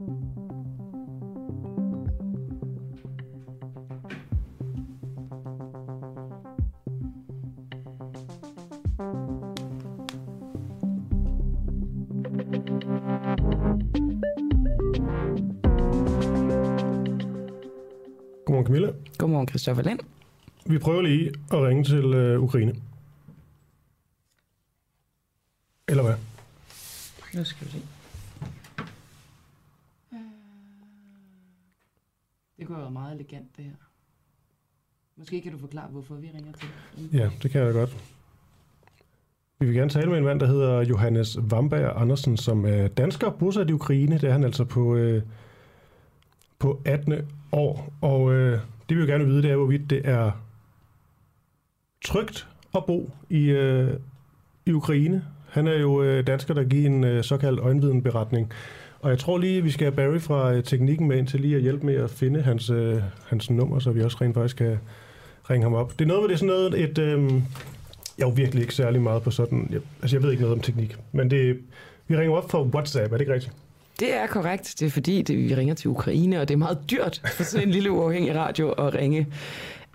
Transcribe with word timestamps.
Godmorgen 0.00 0.30
Camilla. 18.66 18.92
Godmorgen, 19.18 19.48
Christoffer 19.48 19.82
Lind. 19.82 20.00
Vi 20.66 20.78
prøver 20.78 21.02
lige 21.02 21.32
at 21.52 21.62
ringe 21.62 21.84
til 21.84 22.14
øh, 22.14 22.42
Ukraine. 22.42 22.74
Eller 25.88 26.02
hvad? 26.02 26.14
Nu 27.34 27.44
skal 27.44 27.66
vi 27.66 27.72
se. 27.72 27.82
Det 32.60 32.66
kunne 32.66 32.78
være 32.78 32.90
meget 32.90 33.18
elegant, 33.30 33.56
det 33.56 33.64
her. 33.64 33.72
Måske 35.16 35.40
kan 35.40 35.52
du 35.52 35.58
forklare, 35.58 35.88
hvorfor 35.88 36.14
vi 36.14 36.30
ringer 36.34 36.52
til. 36.52 36.68
Ja, 37.18 37.30
det 37.42 37.50
kan 37.50 37.60
jeg 37.60 37.74
da 37.74 37.78
godt. 37.78 37.96
Vi 39.58 39.66
vil 39.66 39.74
gerne 39.74 39.90
tale 39.90 40.10
med 40.10 40.18
en 40.18 40.24
mand, 40.24 40.40
der 40.40 40.46
hedder 40.46 40.80
Johannes 40.80 41.38
Vamberg 41.40 41.92
Andersen, 42.00 42.36
som 42.36 42.64
er 42.64 42.88
dansker, 42.88 43.30
bosat 43.30 43.70
i 43.70 43.72
Ukraine. 43.72 44.18
Det 44.18 44.24
er 44.24 44.32
han 44.32 44.44
altså 44.44 44.64
på, 44.64 44.96
øh, 44.96 45.22
på 46.58 46.82
18 46.84 47.14
år. 47.52 47.92
Og 48.00 48.32
øh, 48.32 48.52
det 48.88 48.96
vi 48.96 49.00
vil 49.00 49.06
gerne 49.06 49.26
vide, 49.26 49.42
det 49.42 49.50
er, 49.50 49.56
hvorvidt 49.56 49.90
det 49.90 50.08
er 50.08 50.30
trygt 52.04 52.48
at 52.74 52.84
bo 52.86 53.10
i, 53.30 53.44
øh, 53.44 53.96
i 54.66 54.72
Ukraine. 54.72 55.24
Han 55.48 55.66
er 55.66 55.78
jo 55.78 56.02
øh, 56.02 56.26
dansker, 56.26 56.54
der 56.54 56.64
giver 56.64 56.86
en 56.86 57.04
øh, 57.04 57.24
såkaldt 57.24 57.60
øjenvidenberetning. 57.60 58.52
Og 59.02 59.10
jeg 59.10 59.18
tror 59.18 59.38
lige, 59.38 59.62
vi 59.62 59.70
skal 59.70 59.84
have 59.84 59.96
Barry 59.96 60.20
fra 60.20 60.52
øh, 60.52 60.64
teknikken 60.64 61.08
med 61.08 61.18
ind 61.18 61.26
til 61.26 61.40
lige 61.40 61.56
at 61.56 61.62
hjælpe 61.62 61.86
med 61.86 61.94
at 61.94 62.10
finde 62.10 62.42
hans, 62.42 62.70
øh, 62.70 62.96
hans 63.26 63.50
nummer, 63.50 63.78
så 63.78 63.90
vi 63.90 64.02
også 64.02 64.16
rent 64.20 64.34
faktisk 64.34 64.56
kan 64.56 64.78
ringe 65.50 65.64
ham 65.64 65.74
op. 65.74 65.92
Det 65.98 66.04
er 66.04 66.08
noget, 66.08 66.20
hvor 66.20 66.26
det 66.26 66.34
er 66.34 66.38
sådan 66.38 66.54
noget, 66.54 66.80
et... 66.80 66.98
Øh, 66.98 67.32
jeg 68.18 68.26
er 68.26 68.30
jo 68.30 68.34
virkelig 68.36 68.62
ikke 68.62 68.74
særlig 68.74 69.02
meget 69.02 69.22
på 69.22 69.30
sådan... 69.30 69.68
Jeg, 69.72 69.80
altså, 70.02 70.16
jeg 70.16 70.22
ved 70.22 70.30
ikke 70.30 70.42
noget 70.42 70.56
om 70.56 70.62
teknik, 70.62 70.96
men 71.12 71.30
det, 71.30 71.58
vi 72.08 72.16
ringer 72.16 72.36
op 72.36 72.50
fra 72.50 72.62
WhatsApp, 72.62 73.12
er 73.12 73.16
det 73.16 73.20
ikke 73.20 73.34
rigtigt? 73.34 73.52
Det 74.00 74.14
er 74.14 74.26
korrekt. 74.26 74.74
Det 74.80 74.86
er 74.86 74.90
fordi, 74.90 75.22
det, 75.22 75.38
vi 75.38 75.54
ringer 75.54 75.74
til 75.74 75.90
Ukraine, 75.90 76.40
og 76.40 76.48
det 76.48 76.54
er 76.54 76.58
meget 76.58 76.78
dyrt 76.90 77.22
for 77.36 77.42
sådan 77.42 77.66
en 77.66 77.72
lille 77.72 77.90
uafhængig 77.90 78.34
radio 78.34 78.70
at 78.70 78.94
ringe 78.94 79.26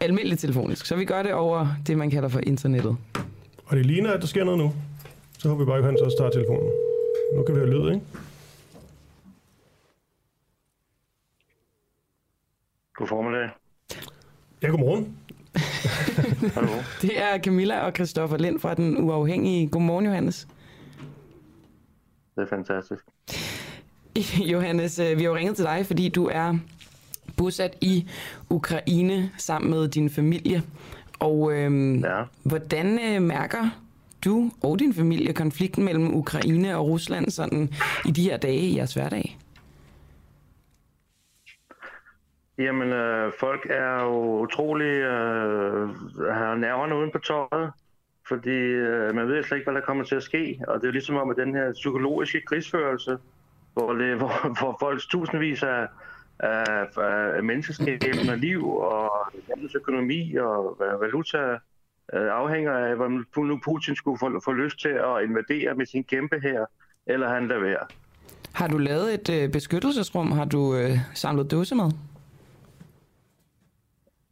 almindeligt 0.02 0.42
telefonisk. 0.42 0.86
Så 0.86 0.96
vi 0.96 1.06
gør 1.06 1.24
det 1.24 1.34
over 1.34 1.68
det, 1.88 1.98
man 1.98 2.10
kalder 2.10 2.30
for 2.30 2.40
internettet. 2.44 2.96
Og 3.66 3.78
det 3.78 3.86
ligner, 3.86 4.12
at 4.12 4.22
der 4.22 4.28
sker 4.28 4.44
noget 4.44 4.60
nu. 4.60 4.74
Så 5.40 5.50
håber 5.50 5.64
vi 5.64 5.68
bare, 5.68 5.78
at 5.78 5.86
han 5.86 5.98
så 5.98 6.16
starter 6.18 6.32
telefonen. 6.32 6.70
Nu 7.36 7.44
kan 7.44 7.56
vi 7.56 7.60
høre 7.60 7.70
lyd, 7.70 7.94
ikke? 7.94 8.06
God 12.96 13.08
formiddag. 13.08 13.50
Ja, 14.62 14.68
godmorgen. 14.68 15.18
Hallo. 16.54 16.70
Det 17.02 17.22
er 17.22 17.40
Camilla 17.40 17.80
og 17.86 17.92
Christoffer 17.96 18.38
Lind 18.38 18.60
fra 18.60 18.74
Den 18.74 18.98
Uafhængige. 18.98 19.68
Godmorgen, 19.68 20.06
Johannes. 20.06 20.48
Det 22.36 22.42
er 22.42 22.48
fantastisk. 22.48 23.04
Johannes, 24.54 25.00
øh, 25.00 25.18
vi 25.18 25.24
har 25.24 25.30
jo 25.30 25.36
ringet 25.36 25.56
til 25.56 25.66
dig, 25.66 25.86
fordi 25.86 26.10
du 26.10 26.26
er 26.34 26.58
bosat 27.38 27.78
i 27.82 28.08
Ukraine 28.50 29.32
sammen 29.38 29.72
med 29.72 29.88
din 29.88 30.10
familie. 30.10 30.64
Og 31.20 31.52
øhm, 31.54 31.96
Ja. 32.00 32.24
hvordan 32.44 33.00
øh, 33.00 33.22
mærker 33.22 33.70
du 34.26 34.52
og 34.64 34.80
din 34.80 34.94
familie 34.94 35.34
konflikten 35.34 35.86
mellem 35.86 36.16
Ukraine 36.16 36.78
og 36.78 36.86
Rusland 36.88 37.30
sådan 37.32 37.74
i 38.06 38.12
de 38.12 38.24
her 38.24 38.38
dage 38.38 38.60
i 38.60 38.78
jeres 38.78 38.94
hverdag? 38.94 39.38
Jamen, 42.58 42.90
øh, 42.90 43.34
folk 43.40 43.68
er 43.70 44.04
jo 44.04 44.40
utrolig... 44.42 44.86
Øh, 44.86 45.90
har 46.34 46.56
nerverne 46.56 46.96
uden 46.96 47.12
på 47.12 47.18
tøjet, 47.18 47.72
fordi 48.28 48.60
øh, 48.60 49.16
man 49.16 49.28
ved 49.28 49.44
slet 49.44 49.58
ikke, 49.58 49.72
hvad 49.72 49.82
der 49.82 49.86
kommer 49.86 50.04
til 50.04 50.16
at 50.16 50.24
ske. 50.24 50.60
Og 50.68 50.76
det 50.76 50.84
er 50.84 50.88
jo 50.88 50.92
ligesom 50.92 51.16
om, 51.16 51.30
at 51.30 51.38
den 51.38 51.56
her 51.56 51.74
psykologiske 51.74 52.42
krigsførelse, 52.42 53.18
hvor, 53.74 53.94
det, 53.94 54.16
hvor, 54.20 54.60
hvor 54.60 54.78
folks 54.80 55.08
tusindvis 55.08 55.64
af, 55.64 55.88
af, 56.40 56.88
af 57.36 57.44
menneskeskæbner 57.44 58.32
og 58.32 58.38
liv 58.48 58.78
og 58.78 59.12
landets 59.50 59.76
økonomi 59.76 60.36
og 60.36 60.78
øh, 60.82 61.02
valuta 61.02 61.38
øh, 62.14 62.30
afhænger 62.32 62.72
af, 62.72 62.96
hvor 62.96 63.44
nu 63.44 63.60
Putin 63.66 63.96
skulle 63.96 64.20
få, 64.20 64.42
få 64.46 64.52
lyst 64.52 64.80
til 64.80 64.90
at 64.90 65.24
invadere 65.24 65.76
med 65.76 65.86
sin 65.86 66.04
kæmpe 66.04 66.40
her, 66.40 66.66
eller 67.08 67.30
han 67.30 67.48
lader 67.48 67.62
være. 67.62 67.86
Har 68.54 68.68
du 68.68 68.78
lavet 68.78 69.14
et 69.14 69.44
øh, 69.44 69.52
beskyttelsesrum? 69.52 70.32
Har 70.32 70.46
du 70.46 70.76
øh, 70.76 70.98
samlet 71.14 71.52
dåsemad? 71.52 71.92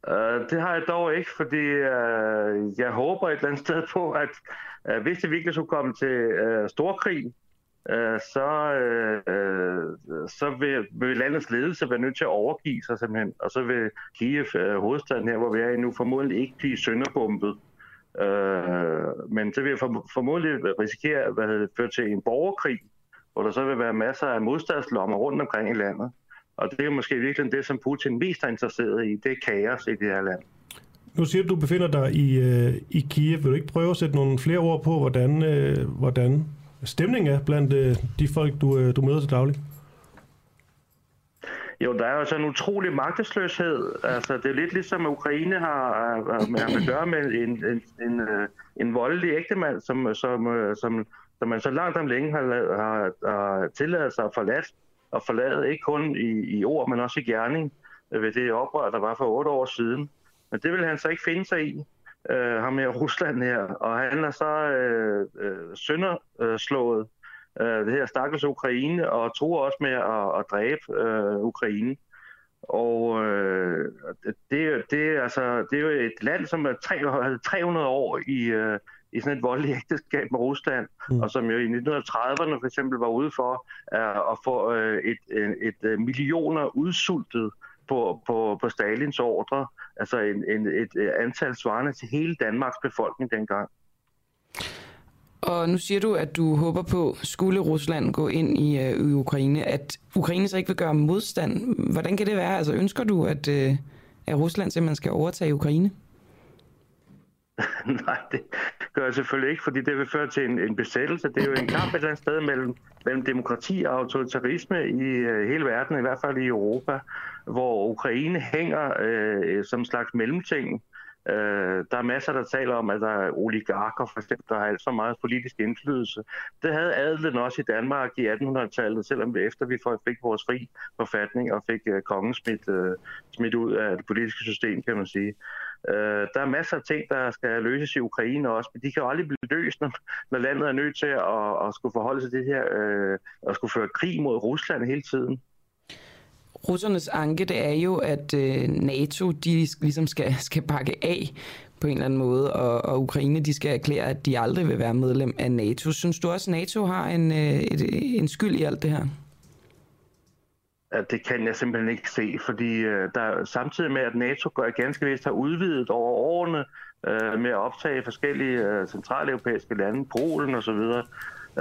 Uh, 0.08 0.48
det 0.50 0.60
har 0.60 0.74
jeg 0.74 0.82
dog 0.88 1.14
ikke, 1.14 1.30
fordi 1.36 1.72
uh, 1.72 2.78
jeg 2.78 2.90
håber 2.90 3.28
et 3.28 3.32
eller 3.32 3.48
andet 3.48 3.60
sted 3.60 3.82
på, 3.92 4.10
at 4.12 4.28
uh, 4.90 5.02
hvis 5.02 5.18
det 5.18 5.30
virkelig 5.30 5.54
skulle 5.54 5.68
komme 5.68 5.92
til 5.92 6.16
uh, 6.46 6.68
storkrig, 6.68 7.26
uh, 7.92 8.18
så, 8.32 8.48
uh, 9.26 10.28
så 10.28 10.56
vil, 10.58 10.86
vil 10.92 11.16
landets 11.16 11.50
ledelse 11.50 11.90
være 11.90 11.98
nødt 11.98 12.16
til 12.16 12.24
at 12.24 12.28
overgive 12.28 12.82
sig 12.82 12.98
simpelthen, 12.98 13.34
og 13.38 13.50
så 13.50 13.62
vil 13.62 13.90
Kiev, 14.18 14.46
uh, 14.54 14.76
hovedstaden 14.80 15.28
her, 15.28 15.36
hvor 15.36 15.52
vi 15.52 15.60
er 15.60 15.76
nu, 15.76 15.92
formodentlig 15.96 16.40
ikke 16.40 16.54
blive 16.58 16.76
sønderbombet. 16.76 17.56
Uh, 18.20 19.32
men 19.32 19.54
så 19.54 19.60
vil 19.62 19.70
jeg 19.70 19.78
formodentlig 20.14 20.78
risikere 20.80 21.20
at 21.20 21.34
føre 21.76 21.90
til 21.90 22.12
en 22.12 22.22
borgerkrig, 22.22 22.78
hvor 23.32 23.42
der 23.42 23.50
så 23.50 23.64
vil 23.64 23.78
være 23.78 23.92
masser 23.92 24.26
af 24.26 24.40
modstandslommer 24.42 25.16
rundt 25.16 25.40
omkring 25.40 25.70
i 25.70 25.72
landet. 25.72 26.12
Og 26.56 26.70
det 26.70 26.86
er 26.86 26.90
måske 26.90 27.14
virkelig 27.14 27.52
det, 27.52 27.66
som 27.66 27.78
Putin 27.84 28.18
mest 28.18 28.42
er 28.42 28.48
interesseret 28.48 29.06
i. 29.06 29.16
Det 29.16 29.32
er 29.32 29.36
kaos 29.46 29.86
i 29.86 29.90
det 29.90 30.08
her 30.08 30.22
land. 30.22 30.40
Nu 31.14 31.24
siger 31.24 31.42
du, 31.42 31.48
du 31.48 31.56
befinder 31.56 31.88
dig 31.88 32.14
i, 32.14 32.38
øh, 32.38 32.74
i 32.90 33.06
Kiev. 33.10 33.38
Vil 33.38 33.50
du 33.50 33.54
ikke 33.54 33.66
prøve 33.66 33.90
at 33.90 33.96
sætte 33.96 34.14
nogle 34.14 34.38
flere 34.38 34.58
ord 34.58 34.82
på, 34.84 34.98
hvordan, 34.98 35.42
øh, 35.44 35.88
hvordan 35.88 36.44
stemningen 36.84 37.34
er 37.34 37.40
blandt 37.40 37.72
øh, 37.72 37.96
de 38.18 38.28
folk, 38.34 38.60
du, 38.60 38.78
øh, 38.78 38.96
du 38.96 39.02
møder 39.02 39.20
til 39.20 39.30
daglig? 39.30 39.56
Jo, 41.80 41.92
der 41.92 42.04
er 42.06 42.18
jo 42.18 42.24
sådan 42.24 42.44
en 42.44 42.50
utrolig 42.50 42.92
magtesløshed. 42.92 43.92
Altså, 44.04 44.36
det 44.36 44.46
er 44.46 44.54
lidt 44.54 44.72
ligesom, 44.72 45.06
at 45.06 45.10
Ukraine 45.10 45.58
har, 45.58 45.94
har, 45.94 46.58
har 46.58 46.80
at 46.80 46.86
gøre 46.86 47.06
med 47.06 47.18
en, 47.18 47.64
en, 47.64 47.82
en, 48.06 48.20
øh, 48.20 48.48
en 48.76 48.94
voldelig 48.94 49.30
ægtemand, 49.30 49.80
som, 49.80 50.14
som, 50.14 50.46
øh, 50.46 50.76
som, 50.76 51.06
som 51.38 51.48
man 51.48 51.60
så 51.60 51.70
langt 51.70 51.96
om 51.96 52.06
længe 52.06 52.32
har, 52.32 52.42
har, 52.76 53.12
har 53.30 53.68
tilladet 53.68 54.14
sig 54.14 54.24
at 54.24 54.30
forlade, 54.34 54.62
at 55.14 55.22
forlade 55.26 55.70
ikke 55.70 55.82
kun 55.82 56.16
i, 56.16 56.58
i 56.58 56.64
ord, 56.64 56.88
men 56.88 57.00
også 57.00 57.20
i 57.20 57.22
gerning 57.22 57.72
ved 58.10 58.32
det 58.32 58.52
oprør, 58.52 58.90
der 58.90 58.98
var 58.98 59.14
for 59.14 59.24
otte 59.24 59.50
år 59.50 59.66
siden. 59.66 60.10
Men 60.50 60.60
det 60.60 60.72
vil 60.72 60.84
han 60.84 60.98
så 60.98 61.08
ikke 61.08 61.22
finde 61.24 61.44
sig 61.44 61.66
i, 61.66 61.84
øh, 62.30 62.62
ham 62.62 62.78
her 62.78 62.88
Rusland 62.88 63.42
her. 63.42 63.58
Og 63.58 63.98
han 63.98 64.24
er 64.24 64.30
så 64.30 64.54
øh, 64.70 65.26
øh, 65.38 65.76
sønderslået 65.76 67.08
øh, 67.60 67.86
det 67.86 67.92
her 67.92 68.06
stakkels 68.06 68.44
Ukraine, 68.44 69.10
og 69.10 69.36
tror 69.36 69.64
også 69.64 69.78
med 69.80 69.92
at, 69.92 70.38
at 70.38 70.44
dræbe 70.50 71.06
øh, 71.08 71.40
Ukraine. 71.40 71.96
Og 72.62 73.24
øh, 73.24 73.92
det, 74.50 74.84
det, 74.90 75.18
altså, 75.18 75.66
det 75.70 75.78
er 75.78 75.82
jo 75.82 75.88
et 75.88 76.22
land, 76.22 76.46
som 76.46 76.66
er 76.66 76.74
300, 76.82 77.38
300 77.38 77.86
år 77.86 78.20
i, 78.26 78.44
øh, 78.44 78.78
i 79.14 79.20
sådan 79.20 79.36
et 79.38 79.42
voldeligt 79.42 79.76
ægteskab 79.80 80.26
med 80.32 80.40
Rusland, 80.40 80.86
Mm. 81.10 81.20
og 81.20 81.30
som 81.30 81.44
jo 81.50 81.58
i 81.58 81.66
1930'erne 81.66 82.54
for 82.60 82.66
eksempel 82.66 82.98
var 82.98 83.06
ude 83.08 83.30
for 83.36 83.66
øh, 83.94 84.32
at 84.32 84.38
få 84.44 84.72
øh, 84.74 84.98
et, 85.10 85.18
et, 85.38 85.56
et, 85.68 85.90
et 85.92 86.00
millioner 86.00 86.76
udsultet 86.76 87.50
på, 87.88 88.20
på, 88.26 88.58
på 88.60 88.68
Stalins 88.68 89.18
ordre, 89.18 89.66
altså 89.96 90.18
en, 90.18 90.44
en, 90.54 90.66
et, 90.66 91.02
et 91.02 91.10
antal 91.20 91.56
svarende 91.56 91.92
til 91.92 92.08
hele 92.08 92.34
Danmarks 92.34 92.76
befolkning 92.82 93.30
dengang. 93.30 93.68
Og 95.42 95.68
nu 95.68 95.78
siger 95.78 96.00
du, 96.00 96.14
at 96.14 96.36
du 96.36 96.56
håber 96.56 96.82
på, 96.82 97.16
skulle 97.22 97.60
Rusland 97.60 98.12
gå 98.12 98.28
ind 98.28 98.58
i, 98.58 98.78
øh, 98.78 99.10
i 99.10 99.12
Ukraine, 99.12 99.64
at 99.64 99.98
Ukraine 100.16 100.48
så 100.48 100.56
ikke 100.56 100.68
vil 100.68 100.76
gøre 100.76 100.94
modstand. 100.94 101.76
Hvordan 101.92 102.16
kan 102.16 102.26
det 102.26 102.36
være? 102.36 102.56
Altså 102.58 102.72
ønsker 102.72 103.04
du, 103.04 103.24
at, 103.24 103.48
øh, 103.48 103.76
at 104.26 104.38
Rusland 104.38 104.70
simpelthen 104.70 104.96
skal 104.96 105.12
overtage 105.12 105.54
Ukraine? 105.54 105.90
Nej, 108.06 108.18
det 108.32 108.42
gør 108.92 109.04
jeg 109.04 109.14
selvfølgelig 109.14 109.50
ikke, 109.50 109.62
fordi 109.62 109.80
det 109.80 109.98
vil 109.98 110.06
føre 110.06 110.28
til 110.28 110.44
en, 110.44 110.58
en 110.58 110.76
besættelse. 110.76 111.28
Det 111.28 111.42
er 111.42 111.46
jo 111.46 111.52
en 111.52 111.68
kamp 111.68 111.90
et 111.90 111.94
eller 111.94 112.08
andet 112.08 112.22
sted 112.22 112.40
mellem, 112.40 112.74
mellem 113.04 113.24
demokrati 113.24 113.84
og 113.86 113.98
autoritarisme 113.98 114.88
i 114.88 115.02
øh, 115.02 115.48
hele 115.48 115.64
verden, 115.64 115.98
i 115.98 116.00
hvert 116.00 116.18
fald 116.24 116.36
i 116.36 116.46
Europa, 116.46 116.98
hvor 117.44 117.88
Ukraine 117.88 118.40
hænger 118.40 118.92
øh, 119.00 119.64
som 119.64 119.80
en 119.80 119.86
slags 119.86 120.14
mellemting. 120.14 120.82
Øh, 121.28 121.84
der 121.90 121.98
er 121.98 122.02
masser, 122.02 122.32
der 122.32 122.44
taler 122.44 122.74
om, 122.74 122.90
at 122.90 123.00
der 123.00 123.08
er 123.08 123.30
oligarker, 123.32 124.06
for 124.06 124.20
eksempel, 124.20 124.46
der 124.48 124.54
har 124.58 124.66
alt 124.66 124.80
for 124.84 124.90
meget 124.90 125.16
politisk 125.20 125.60
indflydelse. 125.60 126.22
Det 126.62 126.72
havde 126.72 126.94
adelen 126.94 127.36
også 127.36 127.60
i 127.60 127.72
Danmark 127.72 128.10
i 128.16 128.28
1800-tallet, 128.28 129.06
selvom 129.06 129.34
vi 129.34 129.40
efter 129.40 129.66
vi 129.66 129.78
fik 130.08 130.16
vores 130.22 130.42
fri 130.46 130.68
forfatning 130.96 131.52
og 131.52 131.64
fik 131.70 131.80
øh, 131.86 132.02
kongen 132.02 132.34
smidt, 132.34 132.68
øh, 132.68 132.96
smidt 133.36 133.54
ud 133.54 133.72
af 133.72 133.96
det 133.96 134.06
politiske 134.06 134.44
system, 134.44 134.82
kan 134.82 134.96
man 134.96 135.06
sige. 135.06 135.34
Øh, 135.88 136.26
der 136.34 136.40
er 136.40 136.46
masser 136.46 136.76
af 136.76 136.82
ting, 136.82 137.02
der 137.10 137.30
skal 137.30 137.62
løses 137.62 137.96
i 137.96 137.98
Ukraine 137.98 138.50
også, 138.50 138.70
men 138.74 138.82
de 138.82 138.92
kan 138.92 139.02
jo 139.02 139.08
aldrig 139.08 139.28
blive 139.28 139.48
løst, 139.50 139.80
når, 139.80 139.92
når 140.30 140.38
landet 140.38 140.68
er 140.68 140.72
nødt 140.72 140.96
til 140.98 141.06
at, 141.06 141.66
at 141.66 141.74
skulle 141.74 141.92
forholde 141.92 142.20
sig 142.22 142.30
til 142.30 142.40
det 142.40 142.46
her, 142.46 142.62
øh, 142.78 143.18
og 143.42 143.54
skulle 143.54 143.70
føre 143.70 143.88
krig 143.88 144.22
mod 144.22 144.36
Rusland 144.36 144.84
hele 144.84 145.02
tiden. 145.02 145.40
Russernes 146.68 147.08
anke, 147.08 147.44
det 147.44 147.66
er 147.66 147.72
jo, 147.72 147.96
at 147.96 148.34
øh, 148.34 148.68
NATO, 148.68 149.30
de 149.30 149.66
ligesom 149.80 150.06
skal, 150.06 150.34
skal 150.34 150.62
pakke 150.62 150.94
af 151.02 151.32
på 151.80 151.86
en 151.86 151.92
eller 151.92 152.04
anden 152.04 152.18
måde, 152.18 152.52
og, 152.52 152.84
og 152.84 153.02
Ukraine, 153.02 153.40
de 153.40 153.54
skal 153.54 153.74
erklære, 153.74 154.04
at 154.04 154.26
de 154.26 154.38
aldrig 154.38 154.68
vil 154.68 154.78
være 154.78 154.94
medlem 154.94 155.34
af 155.38 155.52
NATO. 155.52 155.92
Synes 155.92 156.18
du 156.18 156.30
også, 156.30 156.50
at 156.50 156.52
NATO 156.52 156.84
har 156.84 157.08
en, 157.08 157.32
øh, 157.32 157.60
et, 157.60 158.16
en 158.18 158.28
skyld 158.28 158.54
i 158.54 158.62
alt 158.62 158.82
det 158.82 158.90
her? 158.90 159.06
Det 161.10 161.26
kan 161.26 161.46
jeg 161.46 161.56
simpelthen 161.56 161.90
ikke 161.90 162.10
se, 162.10 162.38
fordi 162.46 162.80
øh, 162.80 163.10
der 163.14 163.44
samtidig 163.44 163.90
med, 163.90 164.02
at 164.02 164.14
NATO 164.14 164.50
gør 164.54 164.70
ganske 164.70 165.06
vist 165.06 165.24
har 165.24 165.30
udvidet 165.30 165.90
over 165.90 166.10
årene 166.10 166.64
øh, 167.08 167.40
med 167.40 167.50
at 167.50 167.56
optage 167.56 168.02
forskellige 168.02 168.58
øh, 168.58 168.86
centraleuropæiske 168.86 169.74
lande, 169.74 170.08
Polen 170.18 170.54
osv., 170.54 170.82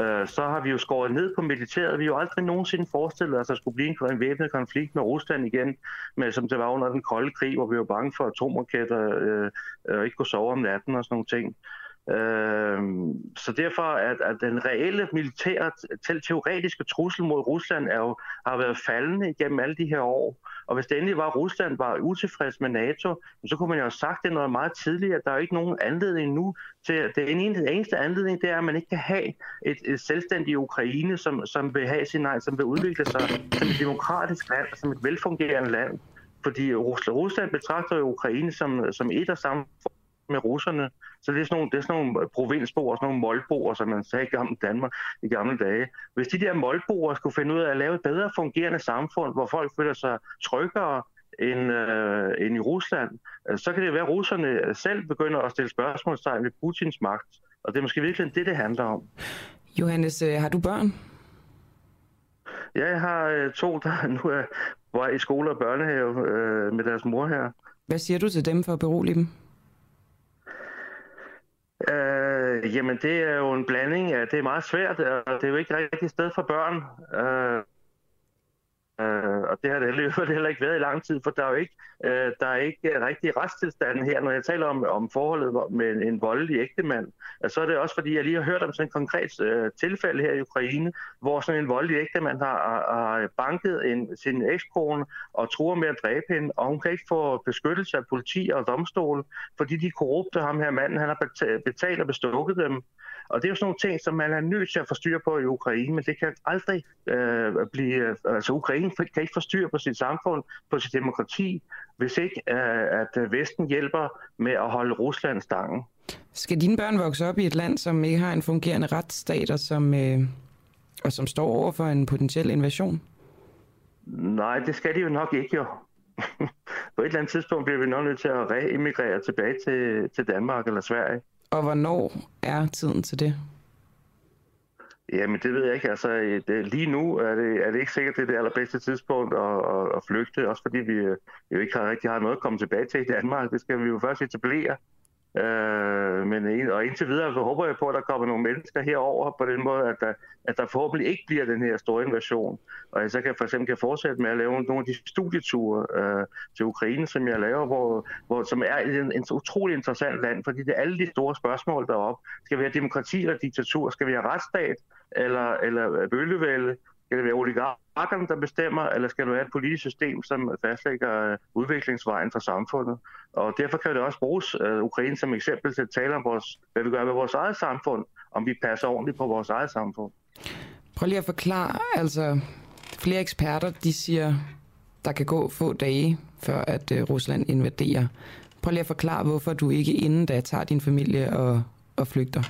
øh, 0.01 0.27
så 0.27 0.41
har 0.41 0.62
vi 0.63 0.69
jo 0.69 0.77
skåret 0.77 1.12
ned 1.12 1.35
på 1.35 1.41
militæret. 1.41 2.00
Vi 2.00 2.03
har 2.03 2.12
jo 2.12 2.18
aldrig 2.18 2.45
nogensinde 2.45 2.85
forestillet 2.91 3.39
os, 3.39 3.45
at 3.45 3.47
der 3.47 3.56
skulle 3.56 3.75
blive 3.75 4.12
en 4.12 4.19
væbnet 4.19 4.51
konflikt 4.51 4.95
med 4.95 5.03
Rusland 5.03 5.45
igen, 5.45 5.75
med, 6.18 6.31
som 6.31 6.47
det 6.50 6.59
var 6.59 6.69
under 6.69 6.89
den 6.89 7.01
kolde 7.01 7.31
krig, 7.31 7.56
hvor 7.56 7.68
vi 7.68 7.77
var 7.77 7.83
bange 7.83 8.13
for 8.18 8.24
atomraketter 8.27 9.18
øh, 9.21 9.51
øh, 9.89 10.00
og 10.00 10.06
ikke 10.06 10.15
kunne 10.15 10.25
sove 10.25 10.51
om 10.51 10.59
natten 10.59 10.95
og 10.95 11.03
sådan 11.06 11.15
nogle 11.15 11.25
ting. 11.25 11.47
Øh, 11.47 11.82
Øhm, 12.09 13.13
så 13.38 13.51
derfor 13.51 13.83
at, 13.83 14.21
at 14.21 14.38
den 14.41 14.65
reelle 14.65 15.07
militære, 15.13 15.71
til 16.05 16.21
teoretiske 16.21 16.83
trussel 16.83 17.23
mod 17.25 17.47
Rusland 17.47 17.88
er 17.88 17.97
jo, 17.97 18.17
har 18.45 18.57
været 18.57 18.77
faldende 18.85 19.29
igennem 19.29 19.59
alle 19.59 19.75
de 19.75 19.85
her 19.85 20.01
år. 20.01 20.38
Og 20.67 20.75
hvis 20.75 20.85
det 20.85 20.97
endelig 20.97 21.17
var, 21.17 21.27
at 21.27 21.35
Rusland 21.35 21.77
var 21.77 21.97
utilfreds 21.97 22.61
med 22.61 22.69
NATO, 22.69 23.23
så 23.47 23.55
kunne 23.57 23.69
man 23.69 23.77
jo 23.77 23.83
have 23.83 23.91
sagt 23.91 24.23
det 24.23 24.33
noget 24.33 24.51
meget 24.51 24.71
tidligere. 24.83 25.21
Der 25.25 25.31
er 25.31 25.35
jo 25.35 25.41
ikke 25.41 25.53
nogen 25.53 25.77
anledning 25.81 26.33
nu 26.33 26.55
til, 26.85 27.11
det 27.15 27.31
eneste, 27.31 27.71
eneste 27.71 27.97
anledning, 27.97 28.41
det 28.41 28.50
er, 28.50 28.57
at 28.57 28.63
man 28.63 28.75
ikke 28.75 28.89
kan 28.89 28.97
have 28.97 29.33
et, 29.65 29.77
et 29.85 30.00
selvstændigt 30.00 30.57
Ukraine, 30.57 31.17
som, 31.17 31.45
som 31.45 31.75
vil 31.75 31.88
have 31.88 32.05
sin 32.05 32.27
som 32.39 32.57
vil 32.57 32.65
udvikle 32.65 33.05
sig 33.05 33.21
som 33.53 33.67
et 33.67 33.79
demokratisk 33.79 34.50
land, 34.50 34.67
som 34.75 34.91
et 34.91 35.03
velfungerende 35.03 35.71
land. 35.71 36.00
Fordi 36.44 36.75
Rusland 36.75 37.51
betragter 37.51 37.97
jo 37.97 38.09
Ukraine 38.09 38.51
som, 38.51 38.91
som 38.91 39.11
et 39.11 39.29
og 39.29 39.38
samme 39.38 39.65
med 40.29 40.43
russerne. 40.43 40.89
Så 41.21 41.31
det 41.31 41.41
er 41.41 41.45
sådan 41.45 41.57
nogle, 41.57 41.71
det 41.71 41.77
er 41.77 41.81
sådan 41.81 42.05
nogle 42.05 42.29
provinsboer, 42.33 42.95
sådan 42.95 43.05
nogle 43.07 43.21
målboer, 43.21 43.73
som 43.73 43.87
man 43.87 44.03
sagde 44.03 44.25
i 44.25 44.29
gamle 44.29 44.55
Danmark 44.61 44.91
i 45.23 45.27
gamle 45.27 45.57
dage. 45.57 45.87
Hvis 46.13 46.27
de 46.27 46.39
der 46.39 46.53
målboer 46.53 47.13
skulle 47.13 47.35
finde 47.35 47.53
ud 47.55 47.59
af 47.59 47.71
at 47.71 47.77
lave 47.77 47.95
et 47.95 48.01
bedre 48.03 48.31
fungerende 48.35 48.79
samfund, 48.79 49.33
hvor 49.33 49.45
folk 49.45 49.71
føler 49.75 49.93
sig 49.93 50.17
tryggere 50.43 51.01
end, 51.39 51.71
øh, 51.71 52.45
end 52.45 52.55
i 52.55 52.59
Rusland, 52.59 53.09
øh, 53.49 53.57
så 53.57 53.73
kan 53.73 53.83
det 53.83 53.93
være, 53.93 54.03
at 54.03 54.09
russerne 54.09 54.75
selv 54.75 55.07
begynder 55.07 55.39
at 55.39 55.51
stille 55.51 55.69
spørgsmålstegn 55.69 56.43
ved 56.43 56.51
Putins 56.61 57.01
magt. 57.01 57.31
Og 57.63 57.73
det 57.73 57.77
er 57.77 57.81
måske 57.81 58.01
virkelig 58.01 58.35
det, 58.35 58.45
det 58.45 58.55
handler 58.55 58.83
om. 58.83 59.01
Johannes, 59.79 60.21
øh, 60.21 60.41
har 60.41 60.49
du 60.49 60.59
børn? 60.59 60.93
Ja, 62.75 62.89
jeg 62.89 63.01
har 63.01 63.25
øh, 63.25 63.53
to, 63.53 63.77
der 63.77 64.07
nu 64.07 64.29
er 64.29 64.43
var 64.93 65.07
i 65.07 65.19
skole 65.19 65.51
og 65.51 65.57
børnehave 65.57 66.27
øh, 66.27 66.73
med 66.73 66.83
deres 66.83 67.05
mor 67.05 67.27
her. 67.27 67.51
Hvad 67.87 67.99
siger 67.99 68.19
du 68.19 68.29
til 68.29 68.45
dem 68.45 68.63
for 68.63 68.73
at 68.73 68.79
berolige 68.79 69.15
dem? 69.15 69.27
Øh, 71.89 72.75
jamen, 72.75 72.97
det 73.01 73.24
er 73.24 73.35
jo 73.35 73.53
en 73.53 73.65
blanding 73.65 74.09
Ja, 74.09 74.21
det 74.21 74.33
er 74.33 74.41
meget 74.41 74.63
svært, 74.63 75.00
og 75.00 75.41
det 75.41 75.44
er 75.44 75.51
jo 75.51 75.56
ikke 75.56 75.75
rigtig 75.77 76.09
sted 76.09 76.31
for 76.35 76.41
børn. 76.41 76.75
Øh, 77.19 77.63
Øh, 79.01 79.41
og 79.41 79.59
det 79.63 79.71
har 79.71 79.79
det 79.79 80.29
heller 80.35 80.49
ikke 80.49 80.61
været 80.61 80.75
i 80.75 80.79
lang 80.79 81.03
tid, 81.03 81.19
for 81.23 81.31
der 81.31 81.45
er 81.45 81.49
jo 81.49 81.55
ikke, 81.55 81.75
øh, 82.05 82.31
der 82.39 82.47
er 82.47 82.55
ikke 82.55 83.05
rigtig 83.05 83.37
retstilstanden 83.37 84.05
her. 84.05 84.21
Når 84.21 84.31
jeg 84.31 84.43
taler 84.43 84.65
om, 84.65 84.83
om 84.83 85.09
forholdet 85.09 85.71
med 85.71 85.91
en, 85.91 86.03
en 86.07 86.21
voldelig 86.21 86.59
ægtemand, 86.59 87.07
øh, 87.43 87.49
så 87.49 87.61
er 87.61 87.65
det 87.65 87.77
også 87.77 87.95
fordi, 87.95 88.15
jeg 88.15 88.23
lige 88.23 88.35
har 88.35 88.43
hørt 88.43 88.63
om 88.63 88.73
sådan 88.73 88.87
et 88.87 88.93
konkret 88.93 89.41
øh, 89.41 89.71
tilfælde 89.79 90.23
her 90.23 90.33
i 90.33 90.41
Ukraine, 90.41 90.91
hvor 91.21 91.41
sådan 91.41 91.61
en 91.61 91.69
voldelig 91.69 91.97
ægtemand 91.97 92.39
har, 92.39 92.57
har 92.93 93.29
banket 93.37 93.91
en, 93.91 94.17
sin 94.17 94.41
ekskone 94.49 95.05
og 95.33 95.51
truer 95.51 95.75
med 95.75 95.87
at 95.87 95.99
dræbe 96.03 96.25
hende, 96.29 96.53
og 96.57 96.67
hun 96.67 96.79
kan 96.79 96.91
ikke 96.91 97.05
få 97.09 97.43
beskyttelse 97.45 97.97
af 97.97 98.07
politi 98.09 98.51
og 98.53 98.67
domstol, 98.67 99.25
fordi 99.57 99.75
de 99.77 99.91
korrupte 99.91 100.39
ham 100.39 100.59
her 100.59 100.71
manden, 100.71 100.99
han 100.99 101.09
har 101.09 101.27
betalt 101.65 102.01
og 102.01 102.07
bestukket 102.07 102.57
dem. 102.57 102.83
Og 103.29 103.41
det 103.41 103.47
er 103.47 103.49
jo 103.49 103.55
sådan 103.55 103.65
nogle 103.65 103.77
ting, 103.81 103.99
som 104.03 104.13
man 104.13 104.33
er 104.33 104.41
nødt 104.41 104.71
til 104.71 104.79
at 104.79 104.87
få 104.87 104.93
styr 104.93 105.19
på 105.25 105.39
i 105.39 105.45
Ukraine, 105.45 105.95
men 105.95 106.03
det 106.03 106.19
kan 106.19 106.33
aldrig 106.45 106.83
øh, 107.07 107.53
blive... 107.71 108.15
Altså 108.25 108.53
Ukraine 108.53 108.91
kan 108.91 109.21
ikke 109.21 109.33
få 109.33 109.39
styr 109.39 109.67
på 109.67 109.77
sit 109.77 109.97
samfund, 109.97 110.43
på 110.71 110.79
sit 110.79 110.93
demokrati, 110.93 111.61
hvis 111.97 112.17
ikke 112.17 112.41
øh, 112.49 113.01
at 113.01 113.31
Vesten 113.31 113.67
hjælper 113.67 114.19
med 114.37 114.51
at 114.51 114.71
holde 114.71 114.93
Rusland 114.93 115.41
stangen. 115.41 115.83
Skal 116.33 116.61
dine 116.61 116.77
børn 116.77 116.99
vokse 116.99 117.25
op 117.25 117.37
i 117.37 117.45
et 117.45 117.55
land, 117.55 117.77
som 117.77 118.03
ikke 118.03 118.17
har 118.17 118.33
en 118.33 118.41
fungerende 118.41 118.87
retsstat, 118.87 119.51
og 119.51 119.59
som, 119.59 119.93
øh, 119.93 120.19
og 121.05 121.11
som 121.11 121.27
står 121.27 121.47
over 121.47 121.71
for 121.71 121.85
en 121.85 122.05
potentiel 122.05 122.49
invasion? 122.49 123.01
Nej, 124.05 124.59
det 124.59 124.75
skal 124.75 124.95
de 124.95 124.99
jo 124.99 125.09
nok 125.09 125.33
ikke 125.33 125.55
jo. 125.55 125.65
på 126.95 127.01
et 127.01 127.05
eller 127.05 127.19
andet 127.19 127.31
tidspunkt 127.31 127.65
bliver 127.65 127.79
vi 127.79 127.85
nok 127.85 128.05
nødt 128.05 128.19
til 128.19 128.27
at 128.27 128.51
reemigrere 128.51 129.21
tilbage 129.21 129.55
til, 129.65 130.09
til 130.15 130.27
Danmark 130.27 130.67
eller 130.67 130.81
Sverige. 130.81 131.21
Og 131.53 131.61
hvornår 131.61 132.11
er 132.41 132.67
tiden 132.67 133.03
til 133.03 133.19
det? 133.19 133.35
Jamen, 135.13 135.39
det 135.44 135.53
ved 135.53 135.65
jeg 135.65 135.75
ikke. 135.75 135.89
Altså, 135.89 136.09
øh, 136.09 136.41
det, 136.47 136.67
lige 136.67 136.91
nu 136.91 137.17
er 137.17 137.35
det, 137.35 137.67
er 137.67 137.71
det 137.71 137.79
ikke 137.79 137.94
sikkert, 137.94 138.15
det 138.15 138.21
er 138.21 138.25
det 138.25 138.35
allerbedste 138.35 138.79
tidspunkt 138.79 139.33
at, 139.33 139.57
at, 139.75 139.97
at 139.97 140.01
flygte, 140.07 140.50
også 140.50 140.61
fordi 140.61 140.77
vi 140.77 140.94
øh, 140.94 141.17
jo 141.51 141.59
ikke 141.59 141.77
har 141.77 141.89
rigtig 141.89 142.09
har 142.09 142.19
noget 142.19 142.35
at 142.35 142.41
komme 142.41 142.57
tilbage 142.57 142.85
til 142.85 143.01
i 143.01 143.05
Danmark. 143.05 143.51
Det 143.51 143.61
skal 143.61 143.79
vi 143.83 143.89
jo 143.89 144.00
først 144.00 144.21
etablere. 144.21 144.77
Øh, 145.38 146.27
men 146.27 146.71
og 146.71 146.85
indtil 146.85 147.07
videre 147.07 147.33
så 147.33 147.39
håber 147.39 147.65
jeg 147.65 147.75
på, 147.80 147.88
at 147.88 147.95
der 147.95 148.01
kommer 148.01 148.27
nogle 148.27 148.44
mennesker 148.44 148.81
herover 148.81 149.31
på 149.38 149.45
den 149.45 149.63
måde, 149.63 149.89
at 149.89 149.95
der, 150.00 150.13
at 150.44 150.57
der 150.57 150.65
forhåbentlig 150.65 151.07
ikke 151.07 151.24
bliver 151.27 151.45
den 151.45 151.62
her 151.62 151.77
store 151.77 152.03
invasion. 152.03 152.59
Og 152.91 153.01
jeg 153.01 153.12
så 153.12 153.21
kan 153.21 153.35
for 153.38 153.44
eksempel 153.44 153.68
kan 153.68 153.77
fortsætte 153.77 154.21
med 154.21 154.30
at 154.30 154.38
lave 154.38 154.51
nogle 154.51 154.80
af 154.80 154.85
de 154.85 155.09
studieture 155.09 155.85
øh, 155.95 156.25
til 156.56 156.65
Ukraine, 156.65 157.07
som 157.07 157.27
jeg 157.27 157.39
laver, 157.39 157.65
hvor, 157.65 158.07
hvor, 158.27 158.44
som 158.44 158.62
er 158.62 158.77
en, 158.77 159.12
en 159.12 159.25
utrolig 159.31 159.74
interessant 159.75 160.21
land, 160.21 160.44
fordi 160.44 160.63
det 160.63 160.74
er 160.77 160.81
alle 160.81 160.97
de 160.97 161.07
store 161.09 161.36
spørgsmål 161.36 161.88
deroppe. 161.88 162.29
Skal 162.45 162.57
vi 162.57 162.63
have 162.63 162.74
demokrati 162.74 163.21
eller 163.21 163.38
diktatur? 163.38 163.89
Skal 163.89 164.07
vi 164.07 164.12
have 164.12 164.25
retsstat 164.25 164.75
eller, 165.12 165.53
eller 165.53 166.07
bølgevælde? 166.07 166.77
Skal 167.13 167.18
det 167.18 167.25
være 167.25 167.33
oligarkerne, 167.33 168.27
der 168.27 168.36
bestemmer, 168.36 168.81
eller 168.81 169.07
skal 169.07 169.25
det 169.25 169.33
være 169.33 169.42
et 169.42 169.51
politisk 169.51 169.81
system, 169.81 170.24
som 170.24 170.51
fastlægger 170.65 171.31
øh, 171.31 171.38
udviklingsvejen 171.54 172.31
for 172.31 172.39
samfundet? 172.39 172.98
Og 173.33 173.54
derfor 173.57 173.77
kan 173.77 173.92
det 173.92 174.01
også 174.01 174.19
bruges 174.19 174.56
uh, 174.62 174.83
Ukraine 174.83 175.18
som 175.18 175.33
eksempel 175.33 175.75
til 175.75 175.81
at 175.81 175.89
tale 175.95 176.15
om, 176.15 176.24
vores, 176.24 176.60
hvad 176.74 176.83
vi 176.83 176.89
gør 176.89 177.06
med 177.06 177.13
vores 177.13 177.33
eget 177.33 177.57
samfund, 177.57 178.06
om 178.31 178.45
vi 178.45 178.54
passer 178.62 178.88
ordentligt 178.88 179.18
på 179.18 179.27
vores 179.27 179.50
eget 179.50 179.71
samfund. 179.71 180.12
Prøv 180.95 181.07
lige 181.07 181.18
at 181.18 181.25
forklare, 181.25 181.80
altså 181.95 182.39
flere 183.00 183.21
eksperter, 183.21 183.71
de 183.83 183.94
siger, 183.94 184.33
der 185.06 185.12
kan 185.12 185.25
gå 185.25 185.50
få 185.50 185.74
dage, 185.74 186.17
før 186.43 186.58
at 186.67 186.91
uh, 186.91 187.10
Rusland 187.10 187.50
invaderer. 187.50 188.08
Prøv 188.62 188.72
lige 188.72 188.79
at 188.79 188.88
forklare, 188.88 189.24
hvorfor 189.24 189.53
du 189.53 189.70
ikke 189.70 189.93
inden 189.93 190.25
da 190.25 190.41
tager 190.41 190.63
din 190.63 190.82
familie 190.82 191.38
og, 191.38 191.63
og 191.96 192.08
flygter. 192.08 192.43